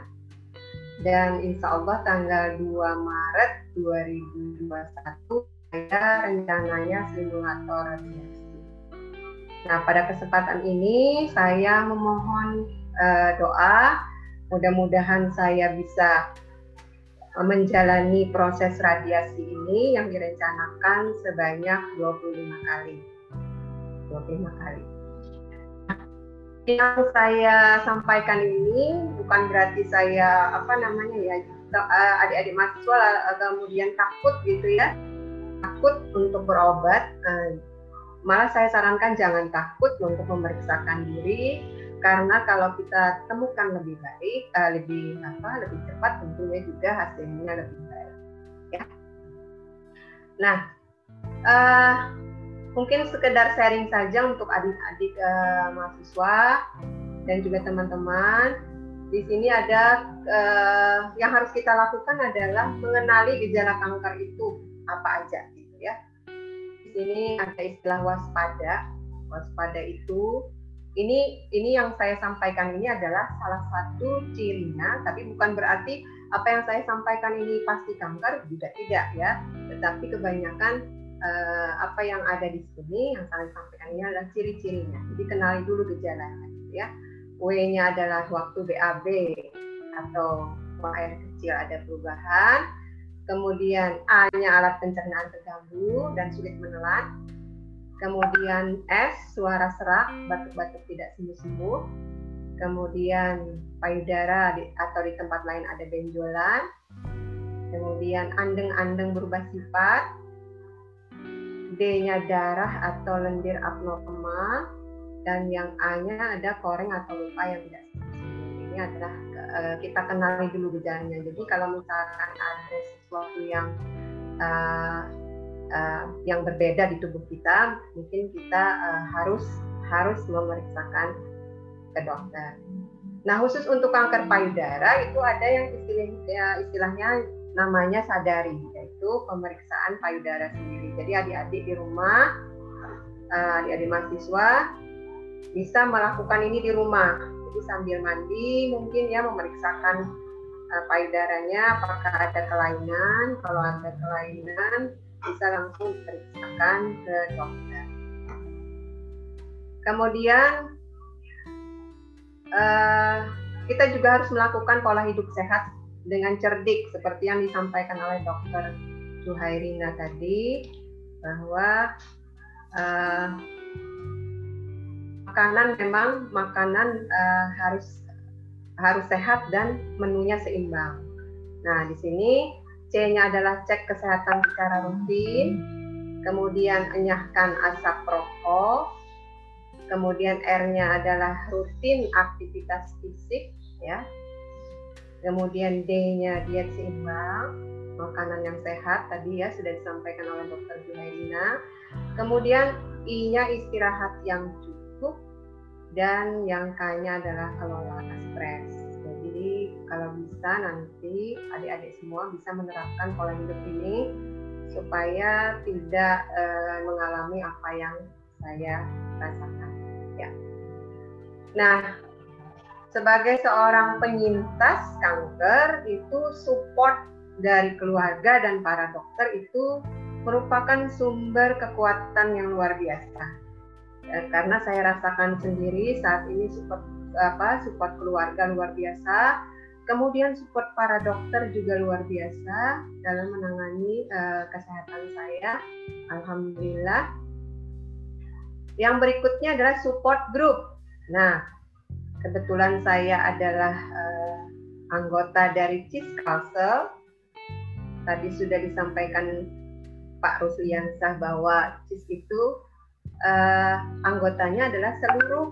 dan 1.02 1.42
insya 1.42 1.74
Allah 1.74 2.06
tanggal 2.06 2.54
2 2.62 2.70
Maret 3.02 3.52
2021 3.74 4.70
saya 5.74 6.30
rencananya 6.30 7.10
simulator 7.10 7.98
radiasi. 7.98 8.41
Nah 9.66 9.82
pada 9.86 10.10
kesempatan 10.10 10.66
ini 10.66 11.30
saya 11.30 11.86
memohon 11.86 12.66
uh, 12.98 13.30
doa 13.38 14.12
Mudah-mudahan 14.52 15.32
saya 15.32 15.72
bisa 15.72 16.28
menjalani 17.40 18.28
proses 18.28 18.76
radiasi 18.76 19.40
ini 19.40 19.96
yang 19.96 20.12
direncanakan 20.12 21.16
sebanyak 21.24 21.80
25 21.96 22.68
kali. 22.68 23.00
25 24.12 24.60
kali. 24.60 24.84
Yang 26.68 27.00
saya 27.16 27.80
sampaikan 27.88 28.44
ini 28.44 28.92
bukan 29.16 29.48
berarti 29.48 29.88
saya 29.88 30.52
apa 30.52 30.76
namanya 30.76 31.16
ya 31.16 31.36
eh, 31.40 32.14
adik-adik 32.28 32.52
mahasiswa 32.52 32.98
eh, 33.00 33.36
kemudian 33.40 33.90
takut 33.96 34.36
gitu 34.44 34.68
ya 34.68 34.92
takut 35.64 35.96
untuk 36.12 36.44
berobat 36.44 37.08
malah 38.22 38.48
saya 38.54 38.70
sarankan 38.70 39.18
jangan 39.18 39.50
takut 39.50 39.92
untuk 39.98 40.26
memeriksakan 40.30 41.10
diri 41.10 41.62
karena 42.02 42.42
kalau 42.46 42.74
kita 42.74 43.22
temukan 43.30 43.78
lebih 43.78 43.94
baik, 44.02 44.42
uh, 44.58 44.70
lebih 44.74 45.22
apa, 45.22 45.62
lebih 45.62 45.78
cepat 45.86 46.12
tentunya 46.18 46.60
juga 46.66 46.90
hasilnya 46.98 47.52
lebih 47.62 47.80
baik. 47.86 48.14
Ya. 48.74 48.82
Nah, 50.42 50.56
uh, 51.46 51.94
mungkin 52.74 53.06
sekedar 53.06 53.54
sharing 53.54 53.86
saja 53.86 54.34
untuk 54.34 54.50
adik-adik 54.50 55.14
uh, 55.22 55.70
mahasiswa 55.78 56.66
dan 57.30 57.36
juga 57.46 57.62
teman-teman. 57.62 58.58
Di 59.14 59.22
sini 59.28 59.46
ada 59.46 60.08
uh, 60.26 61.00
yang 61.22 61.30
harus 61.30 61.54
kita 61.54 61.70
lakukan 61.70 62.18
adalah 62.18 62.66
mengenali 62.82 63.46
gejala 63.46 63.78
kanker 63.78 64.18
itu 64.18 64.58
apa 64.90 65.22
aja 65.22 65.61
sini 66.94 67.40
ada 67.40 67.60
istilah 67.60 68.00
waspada. 68.04 68.88
Waspada 69.32 69.80
itu 69.80 70.44
ini 70.92 71.48
ini 71.56 71.72
yang 71.72 71.96
saya 71.96 72.20
sampaikan 72.20 72.76
ini 72.76 72.84
adalah 72.84 73.32
salah 73.40 73.62
satu 73.72 74.28
cirinya, 74.36 75.00
tapi 75.08 75.24
bukan 75.32 75.56
berarti 75.56 76.04
apa 76.36 76.46
yang 76.48 76.62
saya 76.68 76.80
sampaikan 76.84 77.40
ini 77.40 77.64
pasti 77.64 77.96
kanker, 77.96 78.44
juga 78.52 78.68
tidak 78.76 79.06
ya. 79.16 79.40
Tetapi 79.72 80.04
kebanyakan 80.12 80.84
eh, 81.24 81.70
apa 81.80 82.00
yang 82.04 82.20
ada 82.28 82.44
di 82.44 82.60
sini 82.76 83.16
yang 83.16 83.24
saya 83.32 83.48
sampaikan 83.56 83.88
ini 83.96 84.02
adalah 84.04 84.26
ciri-cirinya. 84.36 85.00
Jadi 85.16 85.24
kenali 85.32 85.60
dulu 85.64 85.82
gejalanya, 85.96 86.44
gitu 86.44 86.72
ya. 86.76 86.88
W-nya 87.42 87.96
adalah 87.96 88.28
waktu 88.30 88.60
BAB 88.62 89.06
atau 89.98 90.52
buang 90.78 90.94
air 90.94 91.16
kecil 91.18 91.56
ada 91.56 91.80
perubahan. 91.88 92.81
Kemudian 93.30 94.02
A-nya 94.10 94.50
alat 94.50 94.82
pencernaan 94.82 95.30
terganggu 95.30 96.10
dan 96.18 96.34
sulit 96.34 96.58
menelan. 96.58 97.22
Kemudian 98.02 98.82
S 98.90 99.14
suara 99.38 99.70
serak 99.78 100.10
batuk-batuk 100.26 100.82
tidak 100.90 101.14
sembuh-sembuh. 101.14 101.80
Kemudian 102.58 103.62
payudara 103.78 104.58
di, 104.58 104.66
atau 104.74 105.00
di 105.06 105.14
tempat 105.14 105.46
lain 105.46 105.62
ada 105.70 105.84
benjolan. 105.86 106.62
Kemudian 107.70 108.34
andeng-andeng 108.34 109.14
berubah 109.14 109.46
sifat. 109.54 110.02
D-nya 111.78 112.26
darah 112.26 112.90
atau 112.90 113.22
lendir 113.22 113.54
abnormal. 113.62 114.66
Dan 115.22 115.46
yang 115.46 115.70
A-nya 115.78 116.42
ada 116.42 116.58
koreng 116.58 116.90
atau 116.90 117.14
luka 117.14 117.42
yang 117.46 117.62
tidak 117.70 117.82
sembuh 117.94 118.12
ini 118.72 118.80
adalah 118.80 119.12
uh, 119.52 119.76
kita 119.78 120.00
kenali 120.08 120.48
dulu 120.50 120.80
gejalanya 120.80 121.20
jadi 121.22 121.42
kalau 121.46 121.78
misalkan 121.78 122.30
ada 122.34 122.78
sesuatu 122.96 123.40
yang 123.44 123.68
uh, 124.40 125.02
uh, 125.72 126.04
yang 126.28 126.44
berbeda 126.44 126.92
di 126.92 126.96
tubuh 127.00 127.22
kita, 127.28 127.80
mungkin 127.96 128.30
kita 128.32 128.64
uh, 128.78 129.04
harus 129.18 129.44
harus 129.88 130.20
memeriksakan 130.28 131.16
ke 131.92 132.00
dokter. 132.04 132.56
Nah, 133.22 133.38
khusus 133.44 133.68
untuk 133.68 133.92
kanker 133.92 134.26
payudara 134.26 135.06
itu 135.06 135.18
ada 135.20 135.46
yang 135.46 135.66
istilah, 135.76 136.08
ya, 136.26 136.46
istilahnya 136.64 137.08
namanya 137.52 138.00
sadari, 138.08 138.56
yaitu 138.74 139.10
pemeriksaan 139.28 140.00
payudara 140.00 140.50
sendiri. 140.56 140.96
Jadi 140.96 141.12
adik-adik 141.12 141.62
di 141.68 141.74
rumah, 141.76 142.34
adik-adik 143.30 143.88
mahasiswa 143.92 144.48
bisa 145.52 145.80
melakukan 145.86 146.40
ini 146.48 146.58
di 146.64 146.70
rumah. 146.72 147.20
Jadi 147.52 147.68
sambil 147.68 148.00
mandi 148.00 148.72
mungkin 148.72 149.12
ya 149.12 149.20
memeriksakan 149.28 150.08
uh, 150.72 150.84
payudaranya 150.88 151.76
apakah 151.76 152.12
ada 152.16 152.40
kelainan. 152.48 153.26
Kalau 153.44 153.60
ada 153.60 153.90
kelainan 153.92 154.96
bisa 155.20 155.44
langsung 155.52 155.92
diperiksakan 155.92 156.78
ke 157.04 157.16
dokter. 157.36 157.84
Kemudian 159.84 160.52
uh, 162.56 163.18
kita 163.68 163.84
juga 163.92 164.08
harus 164.16 164.32
melakukan 164.32 164.80
pola 164.80 165.04
hidup 165.04 165.28
sehat 165.36 165.76
dengan 166.08 166.40
cerdik 166.40 166.88
seperti 166.88 167.28
yang 167.28 167.44
disampaikan 167.44 168.00
oleh 168.00 168.24
dokter 168.24 168.72
Suhairina 169.28 169.94
tadi 169.94 170.66
bahwa 171.20 171.94
uh, 172.74 173.28
makanan 175.32 175.80
memang 175.80 176.28
makanan 176.28 177.08
uh, 177.08 177.46
harus 177.56 178.04
harus 178.76 179.08
sehat 179.08 179.48
dan 179.48 179.80
menunya 179.96 180.36
seimbang. 180.44 181.00
Nah, 181.64 181.88
di 181.88 181.96
sini 182.04 182.52
C-nya 182.92 183.32
adalah 183.32 183.64
cek 183.64 183.88
kesehatan 183.88 184.44
secara 184.52 184.84
rutin, 184.84 185.56
kemudian 186.20 186.92
enyahkan 186.92 187.56
asap 187.72 187.96
rokok, 188.04 188.92
kemudian 189.88 190.36
R-nya 190.44 191.00
adalah 191.00 191.48
rutin 191.48 192.12
aktivitas 192.12 192.92
fisik, 193.00 193.56
ya. 193.80 194.04
kemudian 195.24 195.88
D-nya 195.88 196.44
diet 196.44 196.68
seimbang, 196.76 197.56
makanan 197.96 198.44
yang 198.44 198.58
sehat 198.60 199.08
tadi 199.08 199.40
ya 199.40 199.48
sudah 199.56 199.72
disampaikan 199.80 200.28
oleh 200.28 200.44
dokter 200.52 200.76
Juhairina. 200.84 201.46
Kemudian 202.20 202.76
I-nya 203.08 203.48
istirahat 203.48 204.20
yang 204.28 204.52
cukup 204.60 204.71
dan 205.92 206.48
yang 206.48 206.72
K-nya 206.76 207.20
adalah 207.20 207.52
kelola 207.60 208.00
stres. 208.32 208.72
Jadi 209.22 209.70
kalau 209.86 210.12
bisa 210.18 210.50
nanti 210.60 211.36
adik-adik 211.54 211.92
semua 212.00 212.32
bisa 212.32 212.50
menerapkan 212.52 213.14
pola 213.14 213.32
hidup 213.36 213.60
ini 213.68 214.12
supaya 214.72 215.60
tidak 215.68 216.24
uh, 216.32 216.78
mengalami 216.88 217.44
apa 217.44 217.70
yang 217.76 217.96
saya 218.40 218.82
rasakan. 219.20 219.70
Ya. 220.16 220.30
Nah, 221.52 221.80
sebagai 222.90 223.40
seorang 223.44 224.00
penyintas 224.00 224.80
kanker 225.00 225.84
itu 225.88 226.20
support 226.40 227.08
dari 227.40 227.76
keluarga 227.76 228.40
dan 228.40 228.60
para 228.64 228.92
dokter 228.92 229.44
itu 229.44 229.80
merupakan 230.22 230.86
sumber 230.92 231.56
kekuatan 231.58 232.36
yang 232.36 232.54
luar 232.54 232.76
biasa. 232.78 233.41
Ya, 234.02 234.26
karena 234.28 234.58
saya 234.66 234.94
rasakan 234.94 235.38
sendiri 235.38 236.02
saat 236.02 236.26
ini 236.26 236.50
support 236.50 236.82
apa 237.16 237.60
support 237.62 237.92
keluarga 238.00 238.50
luar 238.50 238.72
biasa, 238.72 239.44
kemudian 239.86 240.32
support 240.34 240.72
para 240.78 241.02
dokter 241.02 241.52
juga 241.52 241.78
luar 241.78 242.02
biasa 242.08 242.58
dalam 243.04 243.26
menangani 243.30 244.06
uh, 244.10 244.44
kesehatan 244.50 245.02
saya. 245.14 245.52
Alhamdulillah. 246.10 247.12
Yang 248.80 248.94
berikutnya 249.04 249.54
adalah 249.54 249.76
support 249.84 250.20
group. 250.32 250.80
Nah, 251.12 251.44
kebetulan 252.24 252.80
saya 252.80 253.20
adalah 253.36 253.76
uh, 253.76 254.38
anggota 254.96 255.52
dari 255.52 255.84
CIS 255.92 256.08
Council. 256.24 256.88
Tadi 258.02 258.28
sudah 258.34 258.58
disampaikan 258.64 259.46
Pak 260.24 260.40
Rusliansah 260.40 261.20
bahwa 261.20 261.76
CIS 261.90 262.24
itu 262.24 262.42
uh, 263.22 263.76
anggotanya 264.06 264.68
adalah 264.68 264.92
seluruh 265.00 265.46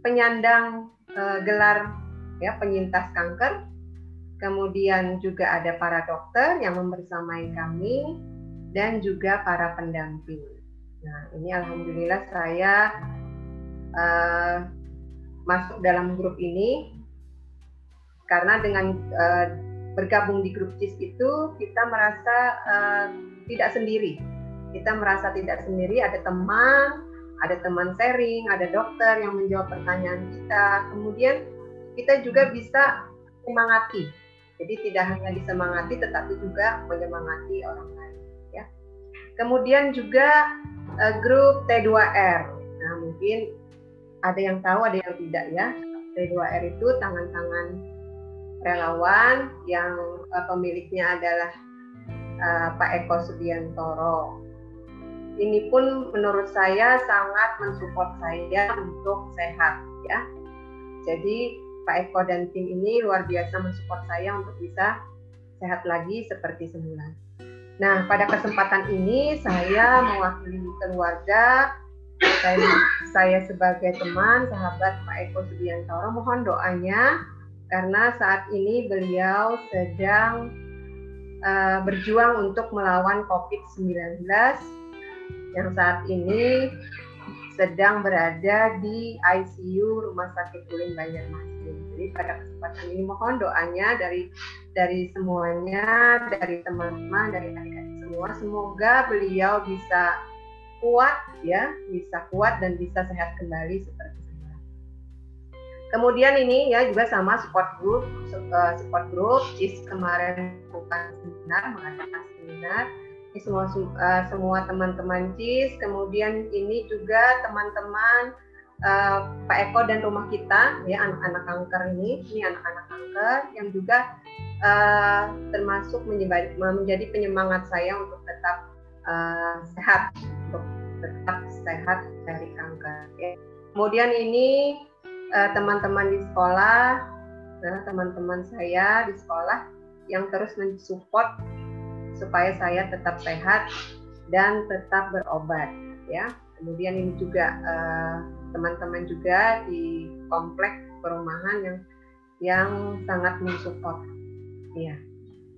penyandang 0.00 0.90
uh, 1.12 1.38
gelar 1.44 1.92
ya 2.40 2.56
penyintas 2.60 3.12
kanker. 3.12 3.68
Kemudian 4.36 5.16
juga 5.24 5.48
ada 5.48 5.80
para 5.80 6.04
dokter 6.04 6.60
yang 6.60 6.76
membersamai 6.76 7.56
kami 7.56 8.20
dan 8.76 9.00
juga 9.00 9.40
para 9.40 9.72
pendamping. 9.80 10.44
Nah, 11.00 11.20
ini 11.40 11.48
alhamdulillah 11.56 12.22
saya 12.28 12.74
uh, 13.96 14.56
masuk 15.48 15.80
dalam 15.80 16.20
grup 16.20 16.36
ini 16.36 16.92
karena 18.28 18.60
dengan 18.60 18.92
uh, 19.16 19.46
bergabung 19.96 20.44
di 20.44 20.52
grup 20.52 20.76
CIS 20.76 21.00
itu 21.00 21.30
kita 21.56 21.82
merasa 21.88 22.36
uh, 22.68 23.06
tidak 23.48 23.72
sendiri. 23.72 24.35
Kita 24.74 24.96
merasa 24.98 25.30
tidak 25.34 25.62
sendiri, 25.66 26.02
ada 26.02 26.22
teman, 26.26 27.06
ada 27.44 27.56
teman 27.60 27.92
sharing, 28.00 28.48
ada 28.48 28.70
dokter 28.72 29.20
yang 29.20 29.36
menjawab 29.36 29.68
pertanyaan 29.68 30.24
kita. 30.32 30.66
Kemudian 30.94 31.36
kita 31.96 32.24
juga 32.24 32.48
bisa 32.52 33.06
semangati. 33.44 34.08
Jadi 34.56 34.74
tidak 34.88 35.04
hanya 35.12 35.36
disemangati 35.36 36.00
tetapi 36.00 36.32
juga 36.40 36.80
menyemangati 36.88 37.60
orang 37.68 37.90
lain 37.92 38.16
ya. 38.56 38.64
Kemudian 39.36 39.92
juga 39.92 40.56
uh, 40.96 41.14
grup 41.20 41.68
T2R. 41.68 42.40
Nah, 42.56 42.92
mungkin 43.04 43.52
ada 44.24 44.40
yang 44.40 44.58
tahu, 44.64 44.80
ada 44.88 44.96
yang 44.96 45.14
tidak 45.20 45.44
ya. 45.52 45.66
T2R 46.16 46.62
itu 46.72 46.86
tangan-tangan 47.04 47.66
relawan 48.64 49.52
yang 49.68 49.92
uh, 50.32 50.44
pemiliknya 50.48 51.20
adalah 51.20 51.52
uh, 52.40 52.68
Pak 52.80 53.04
Eko 53.04 53.16
Sudiantoro. 53.28 54.45
Ini 55.36 55.68
pun 55.68 56.16
menurut 56.16 56.48
saya 56.48 56.96
sangat 57.04 57.50
mensupport 57.60 58.16
saya 58.20 58.72
untuk 58.80 59.36
sehat 59.36 59.84
ya. 60.08 60.20
Jadi 61.04 61.60
Pak 61.84 62.08
Eko 62.08 62.20
dan 62.24 62.48
tim 62.50 62.66
ini 62.66 63.04
luar 63.04 63.28
biasa 63.28 63.60
mensupport 63.60 64.02
saya 64.08 64.40
untuk 64.40 64.56
bisa 64.58 64.98
sehat 65.60 65.84
lagi 65.84 66.24
seperti 66.26 66.72
semula. 66.72 67.12
Nah, 67.76 68.08
pada 68.08 68.24
kesempatan 68.24 68.88
ini 68.88 69.36
saya 69.44 70.00
mewakili 70.00 70.64
keluarga 70.80 71.76
saya, 72.40 72.72
saya 73.12 73.38
sebagai 73.44 73.92
teman, 74.00 74.48
sahabat 74.48 75.04
Pak 75.04 75.16
Eko 75.28 75.44
Sudiantoro 75.52 76.16
mohon 76.16 76.48
doanya 76.48 77.20
karena 77.68 78.14
saat 78.16 78.48
ini 78.48 78.88
beliau 78.88 79.60
sedang 79.68 80.48
uh, 81.44 81.84
berjuang 81.84 82.48
untuk 82.48 82.72
melawan 82.72 83.26
COVID-19 83.28 84.24
yang 85.56 85.72
saat 85.72 86.04
ini 86.06 86.70
sedang 87.56 88.04
berada 88.04 88.76
di 88.84 89.16
ICU 89.16 90.04
Rumah 90.12 90.28
Sakit 90.36 90.68
Ulin 90.70 90.92
Banjarmasin. 90.92 91.76
Jadi 91.96 92.04
pada 92.12 92.44
kesempatan 92.44 92.86
ini 92.92 93.02
mohon 93.08 93.40
doanya 93.40 93.96
dari 93.96 94.28
dari 94.76 95.08
semuanya, 95.16 96.20
dari 96.28 96.60
teman-teman, 96.62 97.32
dari 97.32 97.48
adik-adik 97.56 97.96
semua, 98.04 98.28
semoga 98.36 98.94
beliau 99.08 99.64
bisa 99.64 100.20
kuat 100.84 101.16
ya, 101.40 101.72
bisa 101.88 102.28
kuat 102.28 102.60
dan 102.60 102.76
bisa 102.76 103.08
sehat 103.08 103.40
kembali 103.40 103.80
seperti 103.88 104.20
semula. 104.28 104.56
Kemudian 105.96 106.36
ini 106.36 106.76
ya 106.76 106.84
juga 106.92 107.08
sama 107.08 107.40
support 107.40 107.80
group, 107.80 108.04
eh, 108.36 108.72
support 108.76 109.08
group, 109.16 109.42
is 109.56 109.80
kemarin 109.88 110.60
bukan 110.68 111.16
seminar, 111.24 111.72
mengadakan 111.72 112.22
seminar. 112.36 112.84
Semua 113.42 113.68
uh, 113.68 114.22
semua 114.32 114.64
teman-teman 114.64 115.36
CIS, 115.36 115.76
kemudian 115.76 116.48
ini 116.52 116.88
juga 116.88 117.44
teman-teman 117.44 118.32
uh, 118.84 119.28
Pak 119.44 119.58
Eko 119.70 119.80
dan 119.84 120.00
rumah 120.00 120.24
kita 120.32 120.80
ya 120.88 120.98
anak-anak 121.00 121.42
kanker 121.44 121.82
ini, 121.96 122.24
ini 122.32 122.40
anak-anak 122.48 122.84
kanker 122.88 123.38
yang 123.56 123.68
juga 123.76 123.98
uh, 124.64 125.32
termasuk 125.52 126.00
menjadi 126.08 127.04
penyemangat 127.12 127.68
saya 127.68 127.96
untuk 127.96 128.20
tetap 128.24 128.56
uh, 129.04 129.56
sehat 129.76 130.02
untuk 130.48 130.64
tetap 131.04 131.38
sehat 131.64 131.98
dari 132.24 132.48
kanker. 132.56 133.00
Ya. 133.20 133.36
Kemudian 133.76 134.10
ini 134.16 134.80
teman-teman 135.52 136.08
uh, 136.08 136.12
di 136.16 136.18
sekolah, 136.32 136.84
teman-teman 137.84 138.40
saya 138.48 139.04
di 139.04 139.14
sekolah 139.20 139.68
yang 140.06 140.30
terus 140.30 140.54
mensupport 140.54 141.36
supaya 142.18 142.56
saya 142.58 142.88
tetap 142.88 143.20
sehat 143.22 143.68
dan 144.32 144.66
tetap 144.66 145.14
berobat, 145.14 145.70
ya. 146.10 146.32
Kemudian 146.56 146.96
ini 146.96 147.12
juga 147.20 147.52
eh, 147.52 148.16
teman-teman 148.56 149.04
uh, 149.04 149.08
juga 149.12 149.60
di 149.68 150.08
kompleks 150.32 150.80
perumahan 151.04 151.58
yang 151.60 151.78
yang 152.40 152.70
sangat 153.04 153.36
mensupport, 153.44 154.00
ya. 154.72 154.96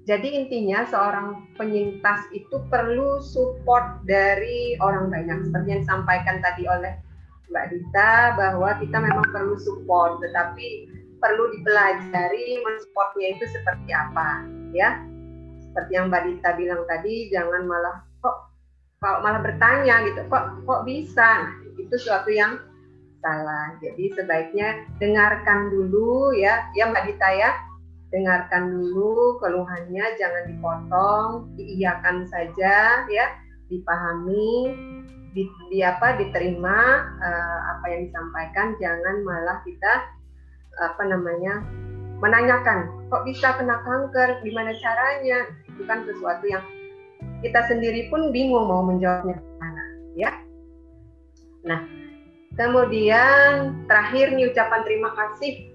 Jadi 0.08 0.40
intinya 0.40 0.88
seorang 0.88 1.52
penyintas 1.60 2.24
itu 2.32 2.64
perlu 2.72 3.20
support 3.20 4.00
dari 4.08 4.74
orang 4.80 5.12
banyak. 5.12 5.52
Seperti 5.52 5.68
yang 5.68 5.82
disampaikan 5.84 6.40
tadi 6.40 6.64
oleh 6.64 6.96
Mbak 7.52 7.66
Dita 7.76 8.12
bahwa 8.40 8.72
kita 8.80 8.96
memang 9.04 9.28
perlu 9.28 9.60
support, 9.60 10.16
tetapi 10.24 10.88
perlu 11.20 11.44
dipelajari 11.52 12.62
mensupportnya 12.64 13.36
itu 13.36 13.44
seperti 13.52 13.90
apa, 13.92 14.48
ya. 14.72 14.96
Seperti 15.78 15.94
yang 15.94 16.10
Mbak 16.10 16.22
Dita 16.26 16.50
bilang 16.58 16.82
tadi, 16.90 17.30
jangan 17.30 17.62
malah 17.70 18.02
kok 18.18 18.50
kalau 18.98 19.22
malah 19.22 19.38
bertanya 19.46 20.02
gitu, 20.10 20.26
kok 20.26 20.58
kok 20.66 20.82
bisa? 20.82 21.46
Nah, 21.46 21.54
itu 21.78 21.94
suatu 21.94 22.34
yang 22.34 22.58
salah. 23.22 23.78
Jadi 23.78 24.10
sebaiknya 24.10 24.82
dengarkan 24.98 25.70
dulu 25.70 26.34
ya, 26.34 26.66
ya 26.74 26.90
Mbak 26.90 27.14
Dita 27.14 27.30
ya 27.30 27.54
dengarkan 28.10 28.74
dulu 28.74 29.38
keluhannya 29.38 30.18
jangan 30.18 30.50
dipotong 30.50 31.30
diiyakan 31.54 32.26
saja 32.26 33.06
ya 33.06 33.26
dipahami 33.70 34.74
di, 35.30 35.46
di 35.70 35.78
apa 35.86 36.18
diterima 36.18 37.06
uh, 37.22 37.58
apa 37.78 37.86
yang 37.86 38.10
disampaikan 38.10 38.74
jangan 38.82 39.22
malah 39.22 39.62
kita 39.62 40.10
apa 40.82 41.02
namanya 41.06 41.62
menanyakan 42.18 42.90
kok 43.12 43.22
bisa 43.28 43.54
kena 43.60 43.76
kanker 43.84 44.40
gimana 44.42 44.72
caranya 44.80 45.44
itu 45.78 45.86
kan 45.86 46.02
sesuatu 46.02 46.42
yang 46.50 46.64
kita 47.46 47.62
sendiri 47.70 48.10
pun 48.10 48.34
bingung 48.34 48.66
mau 48.66 48.82
menjawabnya 48.82 49.38
mana 49.62 49.84
ya 50.18 50.30
nah 51.62 51.86
kemudian 52.58 53.78
terakhir 53.86 54.34
nih 54.34 54.50
ucapan 54.50 54.82
terima 54.82 55.14
kasih 55.14 55.70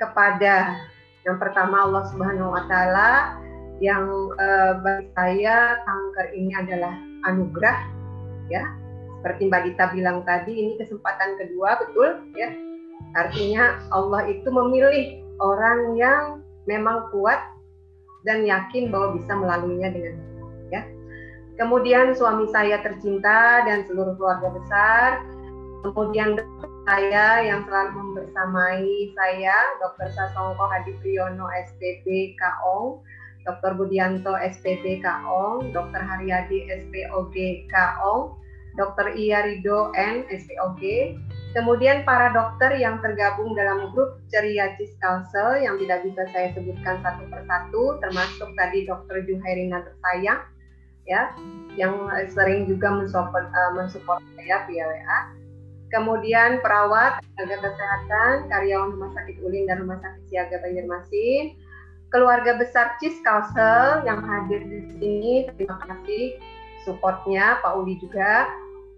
kepada 0.00 0.80
yang 1.22 1.36
pertama 1.36 1.84
Allah 1.84 2.08
Subhanahu 2.10 2.50
wa 2.56 2.64
taala 2.66 3.38
yang 3.82 4.06
uh, 4.38 4.78
bagi 4.78 5.10
saya 5.14 5.78
kanker 5.82 6.26
ini 6.34 6.52
adalah 6.54 6.94
anugerah 7.26 7.78
ya. 8.50 8.62
Seperti 9.22 9.46
Mbak 9.46 9.62
Dita 9.70 9.84
bilang 9.94 10.26
tadi 10.26 10.50
ini 10.50 10.74
kesempatan 10.78 11.38
kedua 11.38 11.78
betul 11.82 12.26
ya. 12.34 12.50
Artinya 13.14 13.82
Allah 13.94 14.26
itu 14.30 14.50
memilih 14.50 15.22
orang 15.38 15.94
yang 15.98 16.24
memang 16.66 17.10
kuat 17.14 17.38
dan 18.22 18.46
yakin 18.46 18.90
bahwa 18.90 19.18
bisa 19.18 19.32
melaluinya 19.34 19.88
dengan 19.90 20.14
ya. 20.70 20.82
Kemudian 21.58 22.16
suami 22.16 22.48
saya 22.50 22.80
tercinta 22.80 23.66
dan 23.68 23.84
seluruh 23.86 24.16
keluarga 24.16 24.48
besar. 24.50 25.22
Kemudian 25.82 26.38
saya 26.86 27.42
yang 27.42 27.66
selalu 27.66 27.90
membersamai 27.98 29.10
saya, 29.18 29.54
Dr. 29.82 30.14
Sasongko 30.14 30.62
Hadi 30.70 30.94
Priyono 31.02 31.50
SPP 31.50 32.38
Kaong, 32.38 33.02
Dr. 33.42 33.74
Budianto 33.74 34.34
SPP 34.38 35.02
Kaong, 35.02 35.74
Dr. 35.74 36.02
Haryadi 36.02 36.70
SPOG 36.70 37.66
Kaong, 37.70 38.38
Dr. 38.78 39.14
Iya 39.18 39.46
Rido 39.46 39.90
N 39.98 40.22
SPOG, 40.30 40.80
kemudian 41.52 42.04
para 42.04 42.32
dokter 42.32 42.76
yang 42.80 43.00
tergabung 43.04 43.52
dalam 43.52 43.92
grup 43.92 44.20
Ceria 44.28 44.72
Kalsel 45.00 45.64
yang 45.64 45.76
tidak 45.80 46.04
bisa 46.04 46.22
saya 46.32 46.48
sebutkan 46.56 47.00
satu 47.04 47.24
persatu, 47.28 47.82
termasuk 48.00 48.50
tadi 48.56 48.88
Dr. 48.88 49.24
Juhairina 49.28 49.84
tersayang, 49.84 50.40
ya, 51.04 51.32
yang 51.76 52.08
sering 52.32 52.68
juga 52.68 52.92
mensupport, 52.92 53.46
uh, 53.48 53.72
mensupport 53.76 54.20
saya 54.36 54.64
WA. 54.68 55.18
Kemudian 55.92 56.64
perawat, 56.64 57.20
tenaga 57.36 57.68
kesehatan, 57.68 58.48
karyawan 58.48 58.96
Rumah 58.96 59.12
Sakit 59.12 59.36
Ulin 59.44 59.68
dan 59.68 59.84
Rumah 59.84 60.00
Sakit 60.00 60.24
Siaga 60.32 60.56
Banjarmasin, 60.64 61.52
keluarga 62.08 62.56
besar 62.56 62.96
Cis 62.96 63.20
Kalsel 63.20 64.00
yang 64.08 64.24
hadir 64.24 64.64
di 64.64 64.88
sini. 64.96 65.34
Terima 65.52 65.76
kasih 65.84 66.40
supportnya 66.88 67.60
Pak 67.60 67.76
Uli 67.76 68.00
juga. 68.00 68.48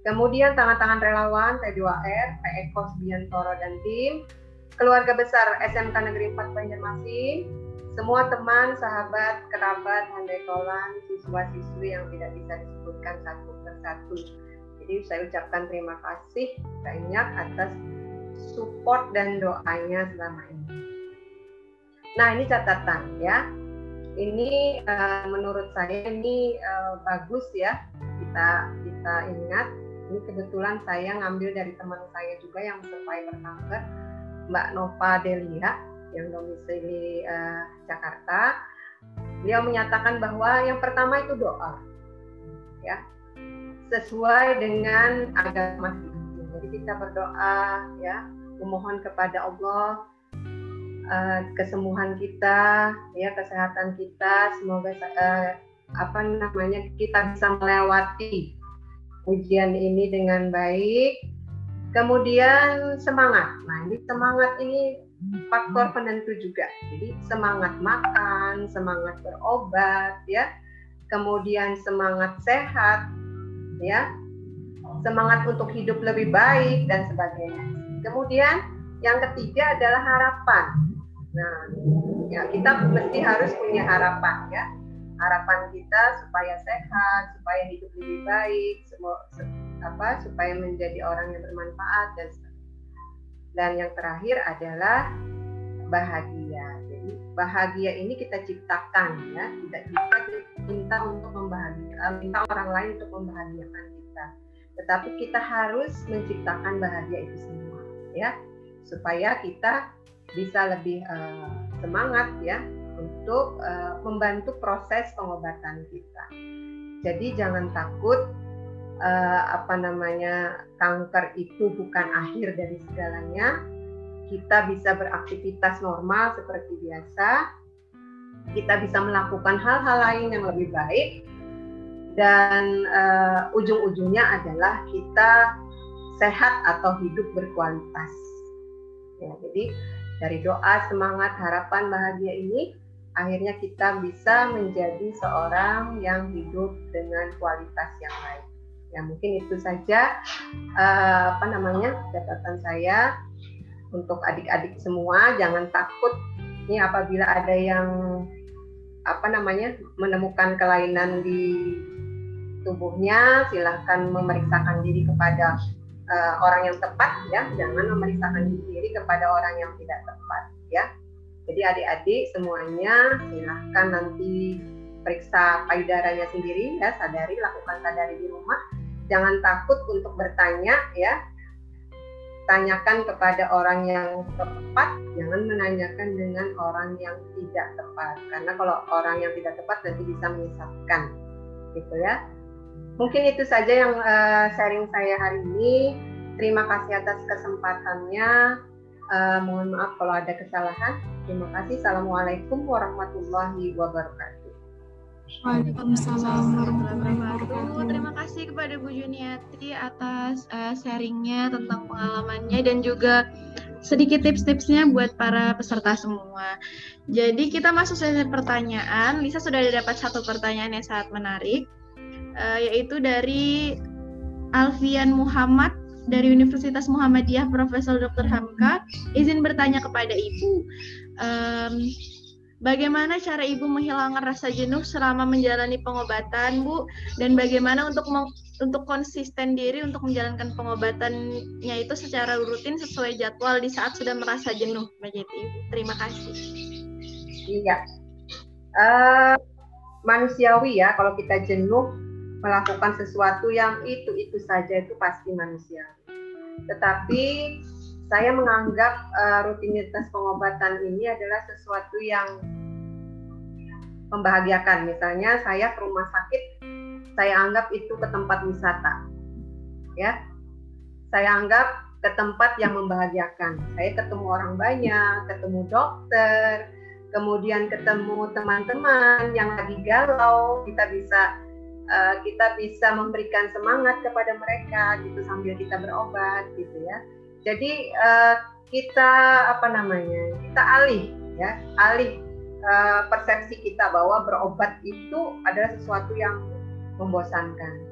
Kemudian 0.05 0.53
tangan-tangan 0.53 1.01
relawan 1.01 1.57
T2R, 1.65 2.29
P. 2.41 2.45
Eko 2.69 2.93
Subiantoro 2.93 3.57
dan 3.57 3.73
tim, 3.81 4.29
keluarga 4.77 5.17
besar 5.17 5.57
SMK 5.65 5.97
Negeri 5.97 6.37
4 6.37 6.53
Banjarmasin, 6.53 7.49
semua 7.95 8.27
teman, 8.27 8.75
sahabat, 8.77 9.47
kerabat, 9.55 10.11
handai 10.13 10.43
tolan, 10.51 10.91
siswa-siswi 11.09 11.95
yang 11.95 12.05
tidak 12.11 12.31
bisa 12.37 12.55
disebutkan 12.67 13.17
satu 13.23 13.51
persatu. 13.63 14.17
Jadi 14.83 14.95
saya 15.07 15.21
ucapkan 15.31 15.71
terima 15.71 15.97
kasih 16.03 16.59
banyak 16.83 17.27
atas 17.39 17.71
support 18.53 19.15
dan 19.15 19.39
doanya 19.39 20.11
selama 20.11 20.43
ini. 20.51 20.69
Nah 22.19 22.29
ini 22.35 22.45
catatan 22.51 23.03
ya. 23.23 23.47
Ini 24.15 24.83
uh, 24.87 25.27
menurut 25.31 25.71
saya 25.75 26.07
ini 26.07 26.59
uh, 26.61 26.99
bagus 27.07 27.47
ya 27.55 27.79
kita 28.19 28.75
kita 28.83 29.15
ingat. 29.31 29.69
Ini 30.15 30.23
kebetulan 30.31 30.79
saya 30.87 31.19
ngambil 31.19 31.59
dari 31.59 31.75
teman 31.75 31.99
saya 32.15 32.39
juga 32.39 32.63
yang 32.63 32.79
survivor 32.87 33.35
kanker, 33.35 33.83
Mbak 34.47 34.67
Nova 34.79 35.11
Delia 35.27 35.75
yang 36.15 36.31
domisili 36.31 37.27
uh, 37.27 37.67
Jakarta. 37.91 38.63
Beliau 39.43 39.67
menyatakan 39.67 40.23
bahwa 40.23 40.63
yang 40.63 40.79
pertama 40.79 41.19
itu 41.19 41.35
doa, 41.35 41.83
ya 42.87 43.03
sesuai 43.91 44.63
dengan 44.63 45.35
agama 45.35 45.91
masing-masing. 45.91 46.47
Jadi 46.63 46.67
kita 46.79 46.95
berdoa 46.95 47.83
ya 47.99 48.31
memohon 48.63 49.03
kepada 49.03 49.51
Allah 49.51 50.07
uh, 51.11 51.41
kesembuhan 51.59 52.15
kita, 52.23 52.95
ya 53.19 53.35
kesehatan 53.35 53.99
kita, 53.99 54.63
semoga 54.63 54.95
uh, 54.95 55.59
apa 55.99 56.19
namanya 56.23 56.87
kita 57.03 57.35
bisa 57.35 57.59
melewati 57.59 58.55
ujian 59.25 59.73
ini 59.73 60.13
dengan 60.13 60.53
baik. 60.53 61.21
Kemudian 61.95 62.99
semangat. 62.99 63.49
Nah, 63.65 63.79
ini 63.87 63.97
semangat 64.05 64.53
ini 64.59 64.99
faktor 65.47 65.95
penentu 65.95 66.35
juga. 66.43 66.67
Jadi 66.91 67.15
semangat 67.25 67.79
makan, 67.79 68.67
semangat 68.69 69.23
berobat, 69.23 70.19
ya. 70.27 70.51
Kemudian 71.09 71.79
semangat 71.87 72.35
sehat, 72.43 73.07
ya. 73.79 74.11
Semangat 75.07 75.47
untuk 75.47 75.71
hidup 75.71 76.03
lebih 76.03 76.35
baik 76.35 76.91
dan 76.91 77.07
sebagainya. 77.09 77.65
Kemudian 78.05 78.57
yang 79.01 79.21
ketiga 79.31 79.79
adalah 79.79 80.03
harapan. 80.03 80.67
Nah, 81.35 81.57
ya 82.31 82.47
kita 82.51 82.71
mesti 82.91 83.19
harus 83.21 83.51
punya 83.59 83.83
harapan 83.85 84.37
ya. 84.51 84.65
Harapan 85.25 85.73
kita 85.73 86.03
supaya 86.21 86.55
sehat, 86.61 87.23
supaya 87.41 87.63
hidup 87.73 87.89
lebih 87.97 88.21
baik, 88.29 88.77
semua 88.93 89.17
apa 89.85 90.21
supaya 90.21 90.53
menjadi 90.57 91.01
orang 91.05 91.33
yang 91.33 91.43
bermanfaat 91.45 92.09
dan 92.17 92.29
dan 93.55 93.71
yang 93.81 93.91
terakhir 93.97 94.37
adalah 94.45 95.09
bahagia. 95.89 96.67
Jadi 96.91 97.11
bahagia 97.33 97.93
ini 97.97 98.15
kita 98.21 98.43
ciptakan 98.45 99.33
ya, 99.33 99.49
tidak 99.49 99.83
bisa 99.89 100.19
minta 100.69 100.97
untuk 101.09 101.31
membahagiakan, 101.33 102.13
minta 102.21 102.39
orang 102.51 102.69
lain 102.73 102.89
untuk 103.01 103.11
membahagiakan 103.15 103.85
kita. 103.95 104.27
Tetapi 104.75 105.09
kita 105.23 105.41
harus 105.41 105.93
menciptakan 106.11 106.75
bahagia 106.83 107.19
itu 107.31 107.37
semua 107.47 107.81
ya, 108.13 108.31
supaya 108.85 109.39
kita 109.41 109.89
bisa 110.35 110.61
lebih 110.75 111.05
uh, 111.07 111.47
semangat 111.79 112.33
ya 112.43 112.59
untuk 112.99 113.59
uh, 113.61 114.01
membantu 114.03 114.57
proses 114.63 115.11
pengobatan 115.19 115.87
kita. 115.91 116.25
Jadi 117.05 117.37
jangan 117.37 117.69
takut 117.77 118.33
uh, 119.03 119.43
apa 119.53 119.75
namanya 119.77 120.65
kanker 120.81 121.37
itu 121.37 121.69
bukan 121.75 122.07
akhir 122.15 122.57
dari 122.57 122.81
segalanya. 122.91 123.61
Kita 124.33 124.67
bisa 124.73 124.97
beraktivitas 124.97 125.85
normal 125.85 126.33
seperti 126.39 126.81
biasa. 126.81 127.31
Kita 128.57 128.81
bisa 128.81 128.99
melakukan 129.01 129.57
hal-hal 129.57 129.99
lain 130.01 130.27
yang 130.33 130.45
lebih 130.49 130.69
baik 130.73 131.25
dan 132.15 132.87
uh, 132.89 133.51
ujung-ujungnya 133.57 134.23
adalah 134.41 134.87
kita 134.89 135.59
sehat 136.23 136.55
atau 136.65 136.95
hidup 137.03 137.27
berkualitas. 137.35 138.13
Ya, 139.19 139.35
jadi 139.43 139.75
dari 140.23 140.39
doa, 140.47 140.87
semangat, 140.87 141.35
harapan, 141.37 141.91
bahagia 141.91 142.33
ini 142.39 142.75
akhirnya 143.15 143.55
kita 143.63 144.03
bisa 144.03 144.51
menjadi 144.51 145.15
seorang 145.23 146.03
yang 146.03 146.35
hidup 146.35 146.75
dengan 146.91 147.31
kualitas 147.39 147.91
yang 148.03 148.15
baik. 148.23 148.45
Ya 148.95 149.01
mungkin 149.03 149.31
itu 149.43 149.55
saja 149.59 150.23
uh, 150.79 151.39
apa 151.39 151.47
namanya 151.51 151.99
catatan 152.15 152.63
saya 152.63 153.19
untuk 153.91 154.23
adik-adik 154.27 154.79
semua. 154.83 155.35
Jangan 155.39 155.71
takut 155.71 156.15
ini 156.67 156.79
apabila 156.83 157.27
ada 157.27 157.55
yang 157.55 157.89
apa 159.05 159.27
namanya 159.31 159.79
menemukan 159.99 160.57
kelainan 160.59 161.23
di 161.23 161.75
tubuhnya 162.65 163.51
silahkan 163.53 164.09
memeriksakan 164.11 164.81
diri 164.83 165.05
kepada 165.07 165.59
uh, 166.11 166.35
orang 166.43 166.71
yang 166.71 166.79
tepat 166.83 167.11
ya. 167.31 167.47
Jangan 167.59 167.95
memeriksakan 167.99 168.59
diri 168.71 168.91
kepada 168.95 169.27
orang 169.27 169.55
yang 169.59 169.71
tidak 169.79 170.03
tepat 170.07 170.43
ya 170.71 170.85
jadi 171.45 171.61
adik-adik 171.75 172.23
semuanya 172.33 173.21
silahkan 173.31 173.87
nanti 173.93 174.61
periksa 175.05 175.69
payudaranya 175.69 176.25
sendiri 176.33 176.81
ya 176.81 176.97
sadari 176.97 177.37
lakukan 177.37 177.77
sadari 177.85 178.17
di 178.21 178.29
rumah 178.33 178.61
jangan 179.13 179.41
takut 179.45 179.79
untuk 179.93 180.17
bertanya 180.17 180.81
ya 180.97 181.21
tanyakan 182.49 183.05
kepada 183.09 183.49
orang 183.53 183.89
yang 183.89 184.09
tepat 184.37 184.89
jangan 185.17 185.41
menanyakan 185.49 186.09
dengan 186.17 186.49
orang 186.61 186.97
yang 187.01 187.17
tidak 187.37 187.69
tepat 187.77 188.17
karena 188.33 188.53
kalau 188.57 188.77
orang 188.93 189.17
yang 189.21 189.33
tidak 189.37 189.57
tepat 189.61 189.79
nanti 189.85 190.03
bisa 190.05 190.27
menyesatkan 190.29 191.03
gitu 191.77 191.95
ya 192.01 192.25
Mungkin 192.95 193.27
itu 193.27 193.43
saja 193.43 193.73
yang 193.75 193.99
uh, 193.99 194.47
sharing 194.55 194.87
saya 194.95 195.19
hari 195.19 195.43
ini. 195.43 195.99
Terima 196.39 196.67
kasih 196.67 197.03
atas 197.03 197.19
kesempatannya. 197.27 198.31
Uh, 199.13 199.39
mohon 199.45 199.77
maaf 199.77 199.97
kalau 200.01 200.17
ada 200.17 200.33
kesalahan. 200.33 201.01
Terima 201.29 201.49
kasih. 201.53 201.81
Assalamualaikum 201.85 202.65
warahmatullahi 202.65 203.77
wabarakatuh. 203.77 204.53
Waalaikumsalam 205.45 206.57
warahmatullahi 206.57 207.17
wabarakatuh. 207.21 207.85
Terima 207.85 208.13
kasih 208.17 208.43
kepada 208.53 208.75
Bu 208.81 208.89
Juniatri 208.89 209.77
atas 209.77 210.49
uh, 210.53 210.73
sharingnya 210.73 211.53
tentang 211.53 211.85
pengalamannya 211.89 212.61
dan 212.65 212.81
juga 212.81 213.29
sedikit 213.85 214.25
tips-tipsnya 214.25 214.89
buat 214.89 215.13
para 215.21 215.53
peserta 215.53 215.93
semua. 216.01 216.57
Jadi 217.13 217.53
kita 217.53 217.69
masuk 217.77 218.01
sesi 218.01 218.25
pertanyaan. 218.25 219.21
Lisa 219.21 219.37
sudah 219.37 219.61
dapat 219.69 220.01
satu 220.01 220.25
pertanyaan 220.25 220.81
yang 220.81 220.85
sangat 220.85 221.13
menarik 221.13 221.69
uh, 222.41 222.59
yaitu 222.61 222.97
dari 223.01 223.77
Alfian 224.57 225.13
Muhammad 225.13 225.75
dari 226.09 226.33
Universitas 226.33 226.87
Muhammadiyah 226.91 227.49
Profesor 227.49 227.97
Dr. 227.97 228.29
Hamka 228.29 228.85
izin 229.17 229.41
bertanya 229.41 229.81
kepada 229.81 230.13
Ibu 230.13 230.53
um, 231.21 231.75
bagaimana 232.61 233.21
cara 233.21 233.45
Ibu 233.45 233.65
menghilangkan 233.65 234.25
rasa 234.25 234.53
jenuh 234.53 234.85
selama 234.85 235.25
menjalani 235.29 235.81
pengobatan 235.81 236.65
Bu 236.65 236.89
dan 237.21 237.37
bagaimana 237.37 237.89
untuk 237.89 238.05
untuk 238.63 238.87
konsisten 238.87 239.59
diri 239.59 239.83
untuk 239.83 240.07
menjalankan 240.07 240.55
pengobatannya 240.55 241.75
itu 241.75 241.95
secara 241.99 242.39
rutin 242.39 242.79
sesuai 242.79 243.19
jadwal 243.19 243.59
di 243.59 243.67
saat 243.67 243.99
sudah 243.99 244.15
merasa 244.15 244.55
jenuh 244.55 244.87
begitu 245.03 245.27
Ibu. 245.27 245.59
Terima 245.75 245.95
kasih. 245.99 246.35
Iya. 247.45 247.77
Uh, 248.75 249.37
manusiawi 250.03 250.83
ya 250.83 250.93
kalau 250.99 251.15
kita 251.17 251.43
jenuh 251.47 252.04
melakukan 252.45 252.93
sesuatu 253.01 253.49
yang 253.49 253.81
itu-itu 253.89 254.37
saja 254.45 254.85
itu 254.85 254.93
pasti 255.01 255.33
manusiawi. 255.33 256.05
Tetapi 256.69 257.25
saya 258.13 258.31
menganggap 258.37 258.95
uh, 259.17 259.41
rutinitas 259.49 260.13
pengobatan 260.13 260.85
ini 260.85 261.09
adalah 261.09 261.41
sesuatu 261.49 261.97
yang 262.05 262.29
membahagiakan. 264.13 264.93
Misalnya 264.93 265.41
saya 265.41 265.73
ke 265.73 265.81
rumah 265.81 266.05
sakit, 266.13 266.43
saya 267.17 267.49
anggap 267.49 267.73
itu 267.73 267.97
ke 267.97 268.07
tempat 268.13 268.45
wisata. 268.45 269.09
Ya. 269.97 270.21
Saya 271.09 271.41
anggap 271.41 271.67
ke 272.05 272.13
tempat 272.13 272.61
yang 272.61 272.77
membahagiakan. 272.77 273.57
Saya 273.73 273.91
ketemu 273.97 274.27
orang 274.29 274.55
banyak, 274.61 275.15
ketemu 275.33 275.61
dokter, 275.73 276.69
kemudian 277.15 277.71
ketemu 277.73 278.29
teman-teman 278.37 279.33
yang 279.33 279.55
lagi 279.57 279.79
galau, 279.87 280.67
kita 280.69 280.91
bisa 280.93 281.39
uh, 281.89 282.15
kita 282.23 282.57
bisa 282.61 282.95
memberikan 282.97 283.51
semangat 283.53 284.01
kepada 284.05 284.37
mereka 284.39 285.01
gitu 285.05 285.21
sambil 285.25 285.55
kita 285.57 285.77
berobat 285.81 286.45
gitu 286.57 286.77
ya. 286.85 286.99
Jadi 287.45 287.93
uh, 287.97 288.37
kita 288.73 289.13
apa 289.57 289.67
namanya? 289.71 290.37
Kita 290.51 290.63
alih 290.63 291.05
ya, 291.37 291.51
alih 291.77 292.21
uh, 292.65 293.09
persepsi 293.13 293.61
kita 293.61 293.93
bahwa 293.93 294.25
berobat 294.25 294.81
itu 294.85 295.21
adalah 295.45 295.73
sesuatu 295.77 296.13
yang 296.17 296.41
membosankan. 296.97 297.85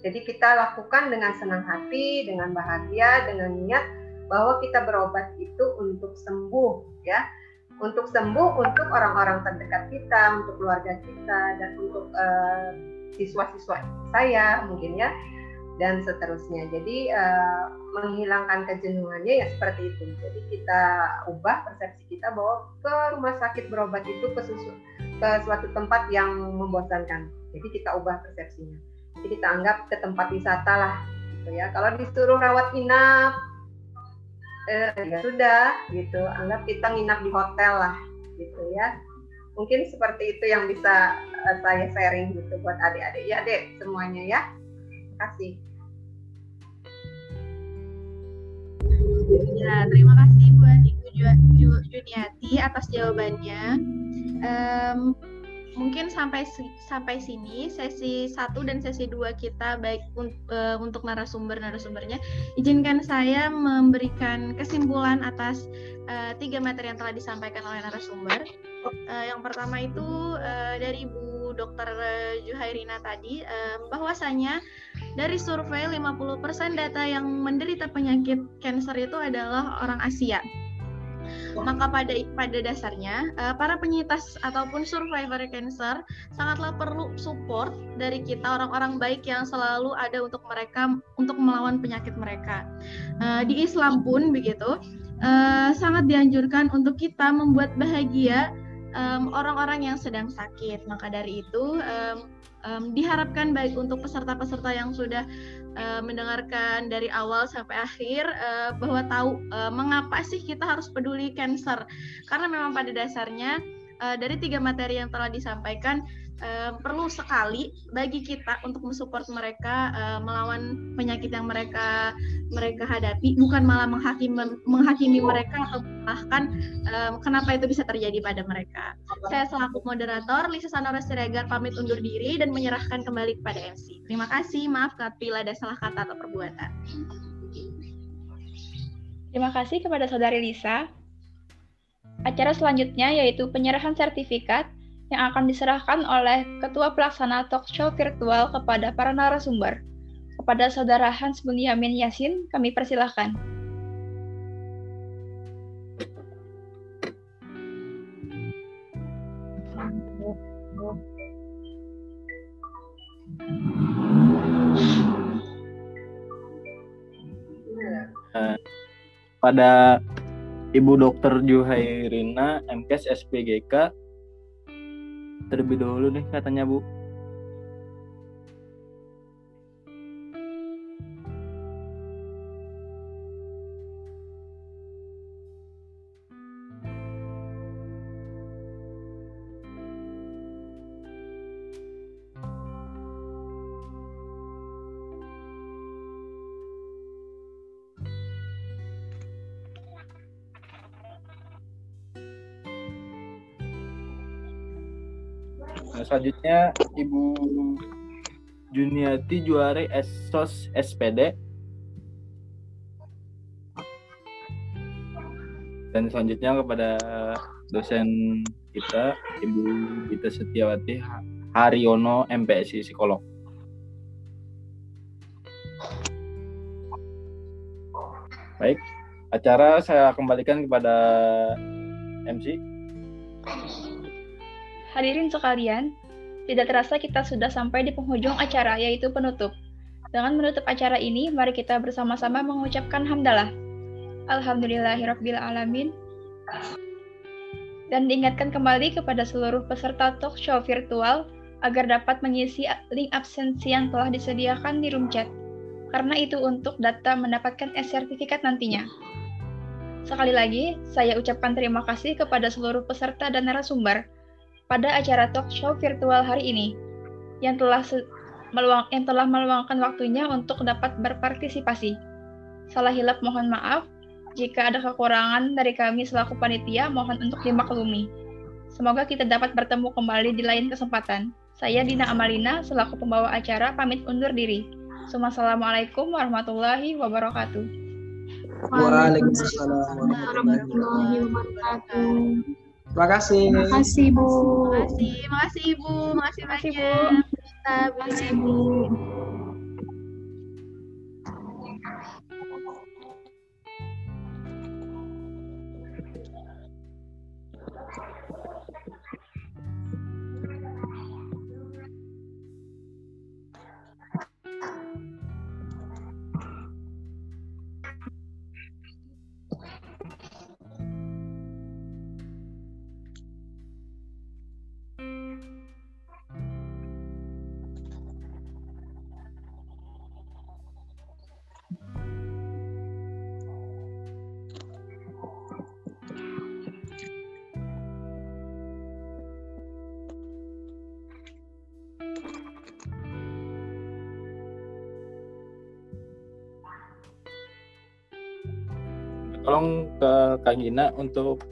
Jadi 0.00 0.24
kita 0.24 0.56
lakukan 0.56 1.12
dengan 1.12 1.36
senang 1.36 1.60
hati, 1.68 2.24
dengan 2.24 2.56
bahagia, 2.56 3.28
dengan 3.28 3.52
niat 3.52 3.84
bahwa 4.32 4.56
kita 4.64 4.88
berobat 4.88 5.36
itu 5.36 5.64
untuk 5.76 6.16
sembuh 6.16 7.04
ya 7.04 7.20
untuk 7.80 8.12
sembuh 8.12 8.60
untuk 8.60 8.86
orang-orang 8.92 9.40
terdekat 9.42 9.88
kita, 9.88 10.44
untuk 10.44 10.54
keluarga 10.60 10.94
kita, 11.00 11.40
dan 11.56 11.70
untuk 11.80 12.12
uh, 12.12 12.70
siswa-siswa 13.16 13.82
saya 14.10 14.66
mungkin 14.66 14.98
ya, 14.98 15.10
dan 15.80 16.04
seterusnya. 16.04 16.68
Jadi 16.70 17.10
uh, 17.10 17.72
menghilangkan 17.96 18.68
kejenuhannya 18.68 19.34
ya 19.42 19.46
seperti 19.56 19.90
itu. 19.90 20.14
Jadi 20.20 20.40
kita 20.52 20.82
ubah 21.32 21.66
persepsi 21.66 22.18
kita 22.18 22.30
bahwa 22.36 22.68
ke 22.84 22.94
rumah 23.16 23.34
sakit 23.40 23.64
berobat 23.72 24.04
itu 24.06 24.30
ke, 24.36 24.40
susu, 24.44 24.70
ke 25.00 25.28
suatu 25.42 25.66
tempat 25.72 26.06
yang 26.12 26.36
membosankan. 26.54 27.32
Jadi 27.56 27.66
kita 27.74 27.96
ubah 27.98 28.22
persepsinya. 28.22 28.78
Jadi 29.18 29.26
kita 29.36 29.46
anggap 29.46 29.90
ke 29.90 29.98
tempat 29.98 30.30
wisata 30.30 30.72
lah, 30.74 30.94
gitu 31.34 31.50
ya. 31.56 31.72
Kalau 31.74 31.98
disuruh 31.98 32.38
rawat 32.38 32.70
inap 32.78 33.50
eh, 34.70 34.92
ya 34.94 35.18
sudah 35.18 35.62
gitu 35.90 36.22
anggap 36.22 36.62
kita 36.68 36.86
nginap 36.94 37.18
di 37.26 37.30
hotel 37.34 37.72
lah 37.80 37.96
gitu 38.38 38.62
ya 38.72 38.96
mungkin 39.54 39.86
seperti 39.88 40.38
itu 40.38 40.44
yang 40.50 40.70
bisa 40.70 41.18
uh, 41.18 41.56
saya 41.62 41.90
sharing 41.92 42.36
gitu 42.36 42.54
buat 42.62 42.78
adik-adik. 42.78 43.24
Ya 43.26 43.42
dek 43.42 43.78
semuanya 43.80 44.22
ya. 44.24 44.40
Terima 44.90 45.16
kasih. 45.26 45.52
Ya 49.60 49.86
terima 49.86 50.14
kasih 50.26 50.46
buat 50.58 50.80
Ibu 50.80 51.76
Juniati 51.90 52.52
atas 52.58 52.88
jawabannya. 52.88 53.62
Um, 54.40 55.12
mungkin 55.76 56.10
sampai 56.10 56.48
sampai 56.88 57.22
sini 57.22 57.70
sesi 57.70 58.26
satu 58.26 58.64
dan 58.64 58.82
sesi 58.82 59.06
dua 59.06 59.32
kita 59.36 59.78
baik 59.78 60.02
un, 60.16 60.32
uh, 60.50 60.80
untuk 60.80 61.04
narasumber 61.04 61.60
narasumbernya. 61.60 62.16
Izinkan 62.56 63.04
saya 63.04 63.52
memberikan 63.52 64.56
kesimpulan 64.56 65.20
atas 65.22 65.68
uh, 66.08 66.32
tiga 66.40 66.58
materi 66.58 66.90
yang 66.90 66.98
telah 66.98 67.14
disampaikan 67.14 67.62
oleh 67.68 67.80
narasumber 67.84 68.42
uh, 68.86 69.24
yang 69.26 69.40
pertama 69.44 69.84
itu 69.84 70.36
uh, 70.38 70.76
dari 70.80 71.04
Bu 71.08 71.52
Dr. 71.56 71.88
Juhairina 72.46 73.02
tadi 73.02 73.42
uh, 73.44 73.90
bahwasanya 73.90 74.62
dari 75.18 75.36
survei 75.36 75.84
50% 75.90 76.40
data 76.78 77.02
yang 77.02 77.26
menderita 77.26 77.90
penyakit 77.90 78.40
kanker 78.62 78.96
itu 78.96 79.16
adalah 79.18 79.82
orang 79.82 80.00
Asia 80.00 80.40
maka 81.58 81.90
pada 81.90 82.12
pada 82.34 82.58
dasarnya 82.62 83.34
uh, 83.38 83.54
para 83.54 83.76
penyintas 83.78 84.38
ataupun 84.46 84.86
survivor 84.86 85.40
cancer 85.50 86.02
sangatlah 86.34 86.74
perlu 86.74 87.14
support 87.18 87.74
dari 87.98 88.22
kita 88.22 88.46
orang-orang 88.46 88.96
baik 88.98 89.26
yang 89.26 89.44
selalu 89.44 89.94
ada 89.98 90.22
untuk 90.24 90.42
mereka 90.46 90.98
untuk 91.18 91.36
melawan 91.38 91.78
penyakit 91.82 92.14
mereka. 92.16 92.66
Uh, 93.18 93.42
di 93.44 93.62
Islam 93.66 94.06
pun 94.06 94.30
begitu 94.30 94.78
uh, 95.22 95.70
sangat 95.74 96.06
dianjurkan 96.06 96.70
untuk 96.72 96.96
kita 96.98 97.30
membuat 97.30 97.74
bahagia 97.76 98.54
orang-orang 99.32 99.84
um, 99.84 99.86
yang 99.94 99.98
sedang 99.98 100.28
sakit. 100.30 100.84
Maka 100.86 101.10
dari 101.10 101.42
itu 101.46 101.78
um, 101.78 102.18
um, 102.64 102.84
diharapkan 102.92 103.52
baik 103.56 103.76
untuk 103.76 104.04
peserta-peserta 104.04 104.70
yang 104.72 104.92
sudah 104.92 105.24
uh, 105.76 106.00
mendengarkan 106.02 106.90
dari 106.90 107.08
awal 107.12 107.46
sampai 107.48 107.76
akhir 107.76 108.24
uh, 108.26 108.70
bahwa 108.76 109.00
tahu 109.08 109.30
uh, 109.52 109.72
mengapa 109.72 110.20
sih 110.24 110.40
kita 110.42 110.64
harus 110.64 110.90
peduli 110.90 111.32
cancer 111.32 111.86
karena 112.28 112.46
memang 112.50 112.72
pada 112.74 112.90
dasarnya 112.90 113.60
uh, 114.02 114.16
dari 114.16 114.36
tiga 114.40 114.58
materi 114.58 114.98
yang 114.98 115.12
telah 115.12 115.30
disampaikan 115.30 116.02
uh, 116.40 116.70
perlu 116.80 117.06
sekali 117.06 117.72
bagi 117.92 118.24
kita 118.24 118.60
untuk 118.64 118.84
mensupport 118.84 119.24
mereka 119.32 119.92
uh, 119.94 120.18
melawan 120.20 120.92
penyakit 120.96 121.30
yang 121.32 121.46
mereka 121.46 122.12
mereka 122.50 122.84
hadapi 122.88 123.36
bukan 123.38 123.62
malah 123.62 123.86
menghakimi 123.86 124.34
menghakimi 124.64 125.20
mereka 125.22 125.70
atau 125.70 125.80
bahkan 126.04 126.50
um, 126.90 127.22
kenapa 127.22 127.54
itu 127.56 127.70
bisa 127.70 127.86
terjadi 127.86 128.18
pada 128.24 128.42
mereka. 128.44 128.96
Saya 129.28 129.46
selaku 129.46 129.84
moderator 129.84 130.50
Lisa 130.50 130.72
Sanora 130.72 130.98
Siregar 130.98 131.46
pamit 131.46 131.76
undur 131.76 132.00
diri 132.00 132.40
dan 132.40 132.50
menyerahkan 132.50 133.04
kembali 133.04 133.38
kepada 133.44 133.76
MC. 133.76 134.02
Terima 134.08 134.26
kasih, 134.26 134.66
maaf 134.66 134.96
bila 135.22 135.44
ada 135.44 135.54
salah 135.54 135.78
kata 135.78 136.08
atau 136.08 136.16
perbuatan. 136.18 136.70
Terima 139.30 139.54
kasih 139.54 139.78
kepada 139.78 140.10
Saudari 140.10 140.42
Lisa. 140.42 140.90
Acara 142.26 142.52
selanjutnya 142.52 143.14
yaitu 143.14 143.48
penyerahan 143.48 143.96
sertifikat 143.96 144.68
yang 145.10 145.34
akan 145.34 145.50
diserahkan 145.50 146.06
oleh 146.06 146.46
Ketua 146.62 146.94
Pelaksana 146.94 147.50
Talk 147.50 147.66
Show 147.66 147.90
Virtual 147.98 148.54
kepada 148.54 148.94
para 148.94 149.10
narasumber. 149.10 149.82
Kepada 150.38 150.70
Saudara 150.70 151.10
Hans 151.10 151.42
Bunyamin 151.42 151.98
Yasin, 151.98 152.46
kami 152.48 152.70
persilahkan. 152.72 153.34
pada 169.40 169.98
Ibu 170.70 171.00
Dokter 171.00 171.42
Juhairina 171.42 172.62
MKes 172.70 173.08
SPGK 173.08 173.90
terlebih 175.50 175.76
dahulu 175.82 176.14
nih 176.14 176.24
katanya 176.30 176.62
Bu. 176.62 176.78
Selanjutnya 206.20 206.76
Ibu 207.00 207.22
Juniati 208.76 209.40
Juari 209.40 209.88
Esos 209.88 210.68
SPD. 210.76 211.32
Dan 215.96 216.12
selanjutnya 216.12 216.60
kepada 216.60 217.00
dosen 217.72 218.04
kita 218.76 219.16
Ibu 219.40 219.64
Gita 220.12 220.28
Setiawati 220.28 221.00
Haryono 221.56 222.28
MPSI 222.28 222.84
Psikolog. 222.84 223.24
Baik, 228.60 228.76
acara 229.32 229.80
saya 229.80 230.12
kembalikan 230.12 230.68
kepada 230.68 230.92
MC. 232.28 232.60
Hadirin 234.92 235.32
sekalian, 235.32 235.96
tidak 236.50 236.66
terasa 236.66 236.98
kita 236.98 237.22
sudah 237.22 237.46
sampai 237.46 237.86
di 237.86 237.94
penghujung 237.94 238.34
acara, 238.34 238.74
yaitu 238.74 239.06
penutup. 239.14 239.54
Dengan 240.10 240.34
menutup 240.34 240.66
acara 240.66 240.98
ini, 240.98 241.30
mari 241.30 241.54
kita 241.54 241.78
bersama-sama 241.78 242.42
mengucapkan 242.42 243.06
hamdalah. 243.06 243.54
Alhamdulillahirabbil 244.26 245.38
alamin. 245.38 245.94
Dan 247.94 248.10
diingatkan 248.10 248.50
kembali 248.50 248.98
kepada 248.98 249.22
seluruh 249.22 249.62
peserta 249.70 250.18
talk 250.18 250.34
show 250.34 250.58
virtual 250.58 251.30
agar 251.62 251.86
dapat 251.86 252.18
mengisi 252.18 252.66
link 252.90 253.14
absensi 253.14 253.70
yang 253.70 253.94
telah 253.94 254.10
disediakan 254.10 254.82
di 254.82 254.90
room 254.90 255.06
chat. 255.06 255.30
Karena 255.94 256.18
itu 256.18 256.34
untuk 256.34 256.74
data 256.82 257.14
mendapatkan 257.14 257.70
e-sertifikat 257.78 258.42
nantinya. 258.42 258.90
Sekali 260.02 260.34
lagi, 260.34 260.74
saya 260.90 261.14
ucapkan 261.14 261.54
terima 261.54 261.86
kasih 261.86 262.18
kepada 262.18 262.50
seluruh 262.50 262.82
peserta 262.82 263.30
dan 263.30 263.46
narasumber 263.46 264.10
pada 264.70 265.02
acara 265.02 265.26
talk 265.34 265.50
show 265.50 265.74
virtual 265.74 266.22
hari 266.22 266.46
ini 266.46 266.78
yang 267.42 267.58
telah 267.58 267.82
meluang, 268.54 268.86
yang 268.94 269.02
telah 269.02 269.26
meluangkan 269.26 269.82
waktunya 269.82 270.30
untuk 270.30 270.62
dapat 270.62 270.94
berpartisipasi. 271.02 271.98
Salah 272.70 272.94
hilap 272.94 273.18
mohon 273.26 273.50
maaf. 273.50 273.82
Jika 274.38 274.70
ada 274.70 274.78
kekurangan 274.78 275.58
dari 275.58 275.74
kami 275.74 276.06
selaku 276.06 276.38
panitia, 276.38 276.86
mohon 276.86 277.18
untuk 277.18 277.42
dimaklumi. 277.42 278.06
Semoga 278.70 279.02
kita 279.02 279.26
dapat 279.26 279.58
bertemu 279.58 279.90
kembali 279.90 280.38
di 280.38 280.46
lain 280.46 280.70
kesempatan. 280.70 281.34
Saya 281.58 281.82
Dina 281.82 282.06
Amalina, 282.06 282.62
selaku 282.62 282.94
pembawa 282.94 283.34
acara, 283.34 283.74
pamit 283.74 284.06
undur 284.06 284.30
diri. 284.30 284.70
Assalamualaikum 285.10 286.14
warahmatullahi 286.14 286.94
wabarakatuh. 286.94 287.66
Waalaikumsalam 288.70 289.98
warahmatullahi 289.98 291.26
wabarakatuh. 291.26 292.69
Terima 292.90 293.06
kasih. 293.06 293.42
Terima 293.50 293.66
kasih, 293.70 294.06
Bu. 294.10 294.26
Terima 294.70 294.86
kasih, 294.86 295.12
terima 295.22 295.38
kasih 295.46 295.62
Ibu, 295.74 295.92
terima 296.10 296.22
kasih 296.26 296.44
kasih, 296.50 296.70
Bu. 296.74 296.90
banyak. 296.90 297.24
Kita 297.46 297.76
Terima 297.94 298.06
kasih, 298.10 298.28
Bu. 298.34 298.54
Ke 350.00 350.12
Kak 350.40 350.56
Gina 350.56 350.88
untuk 350.96 351.44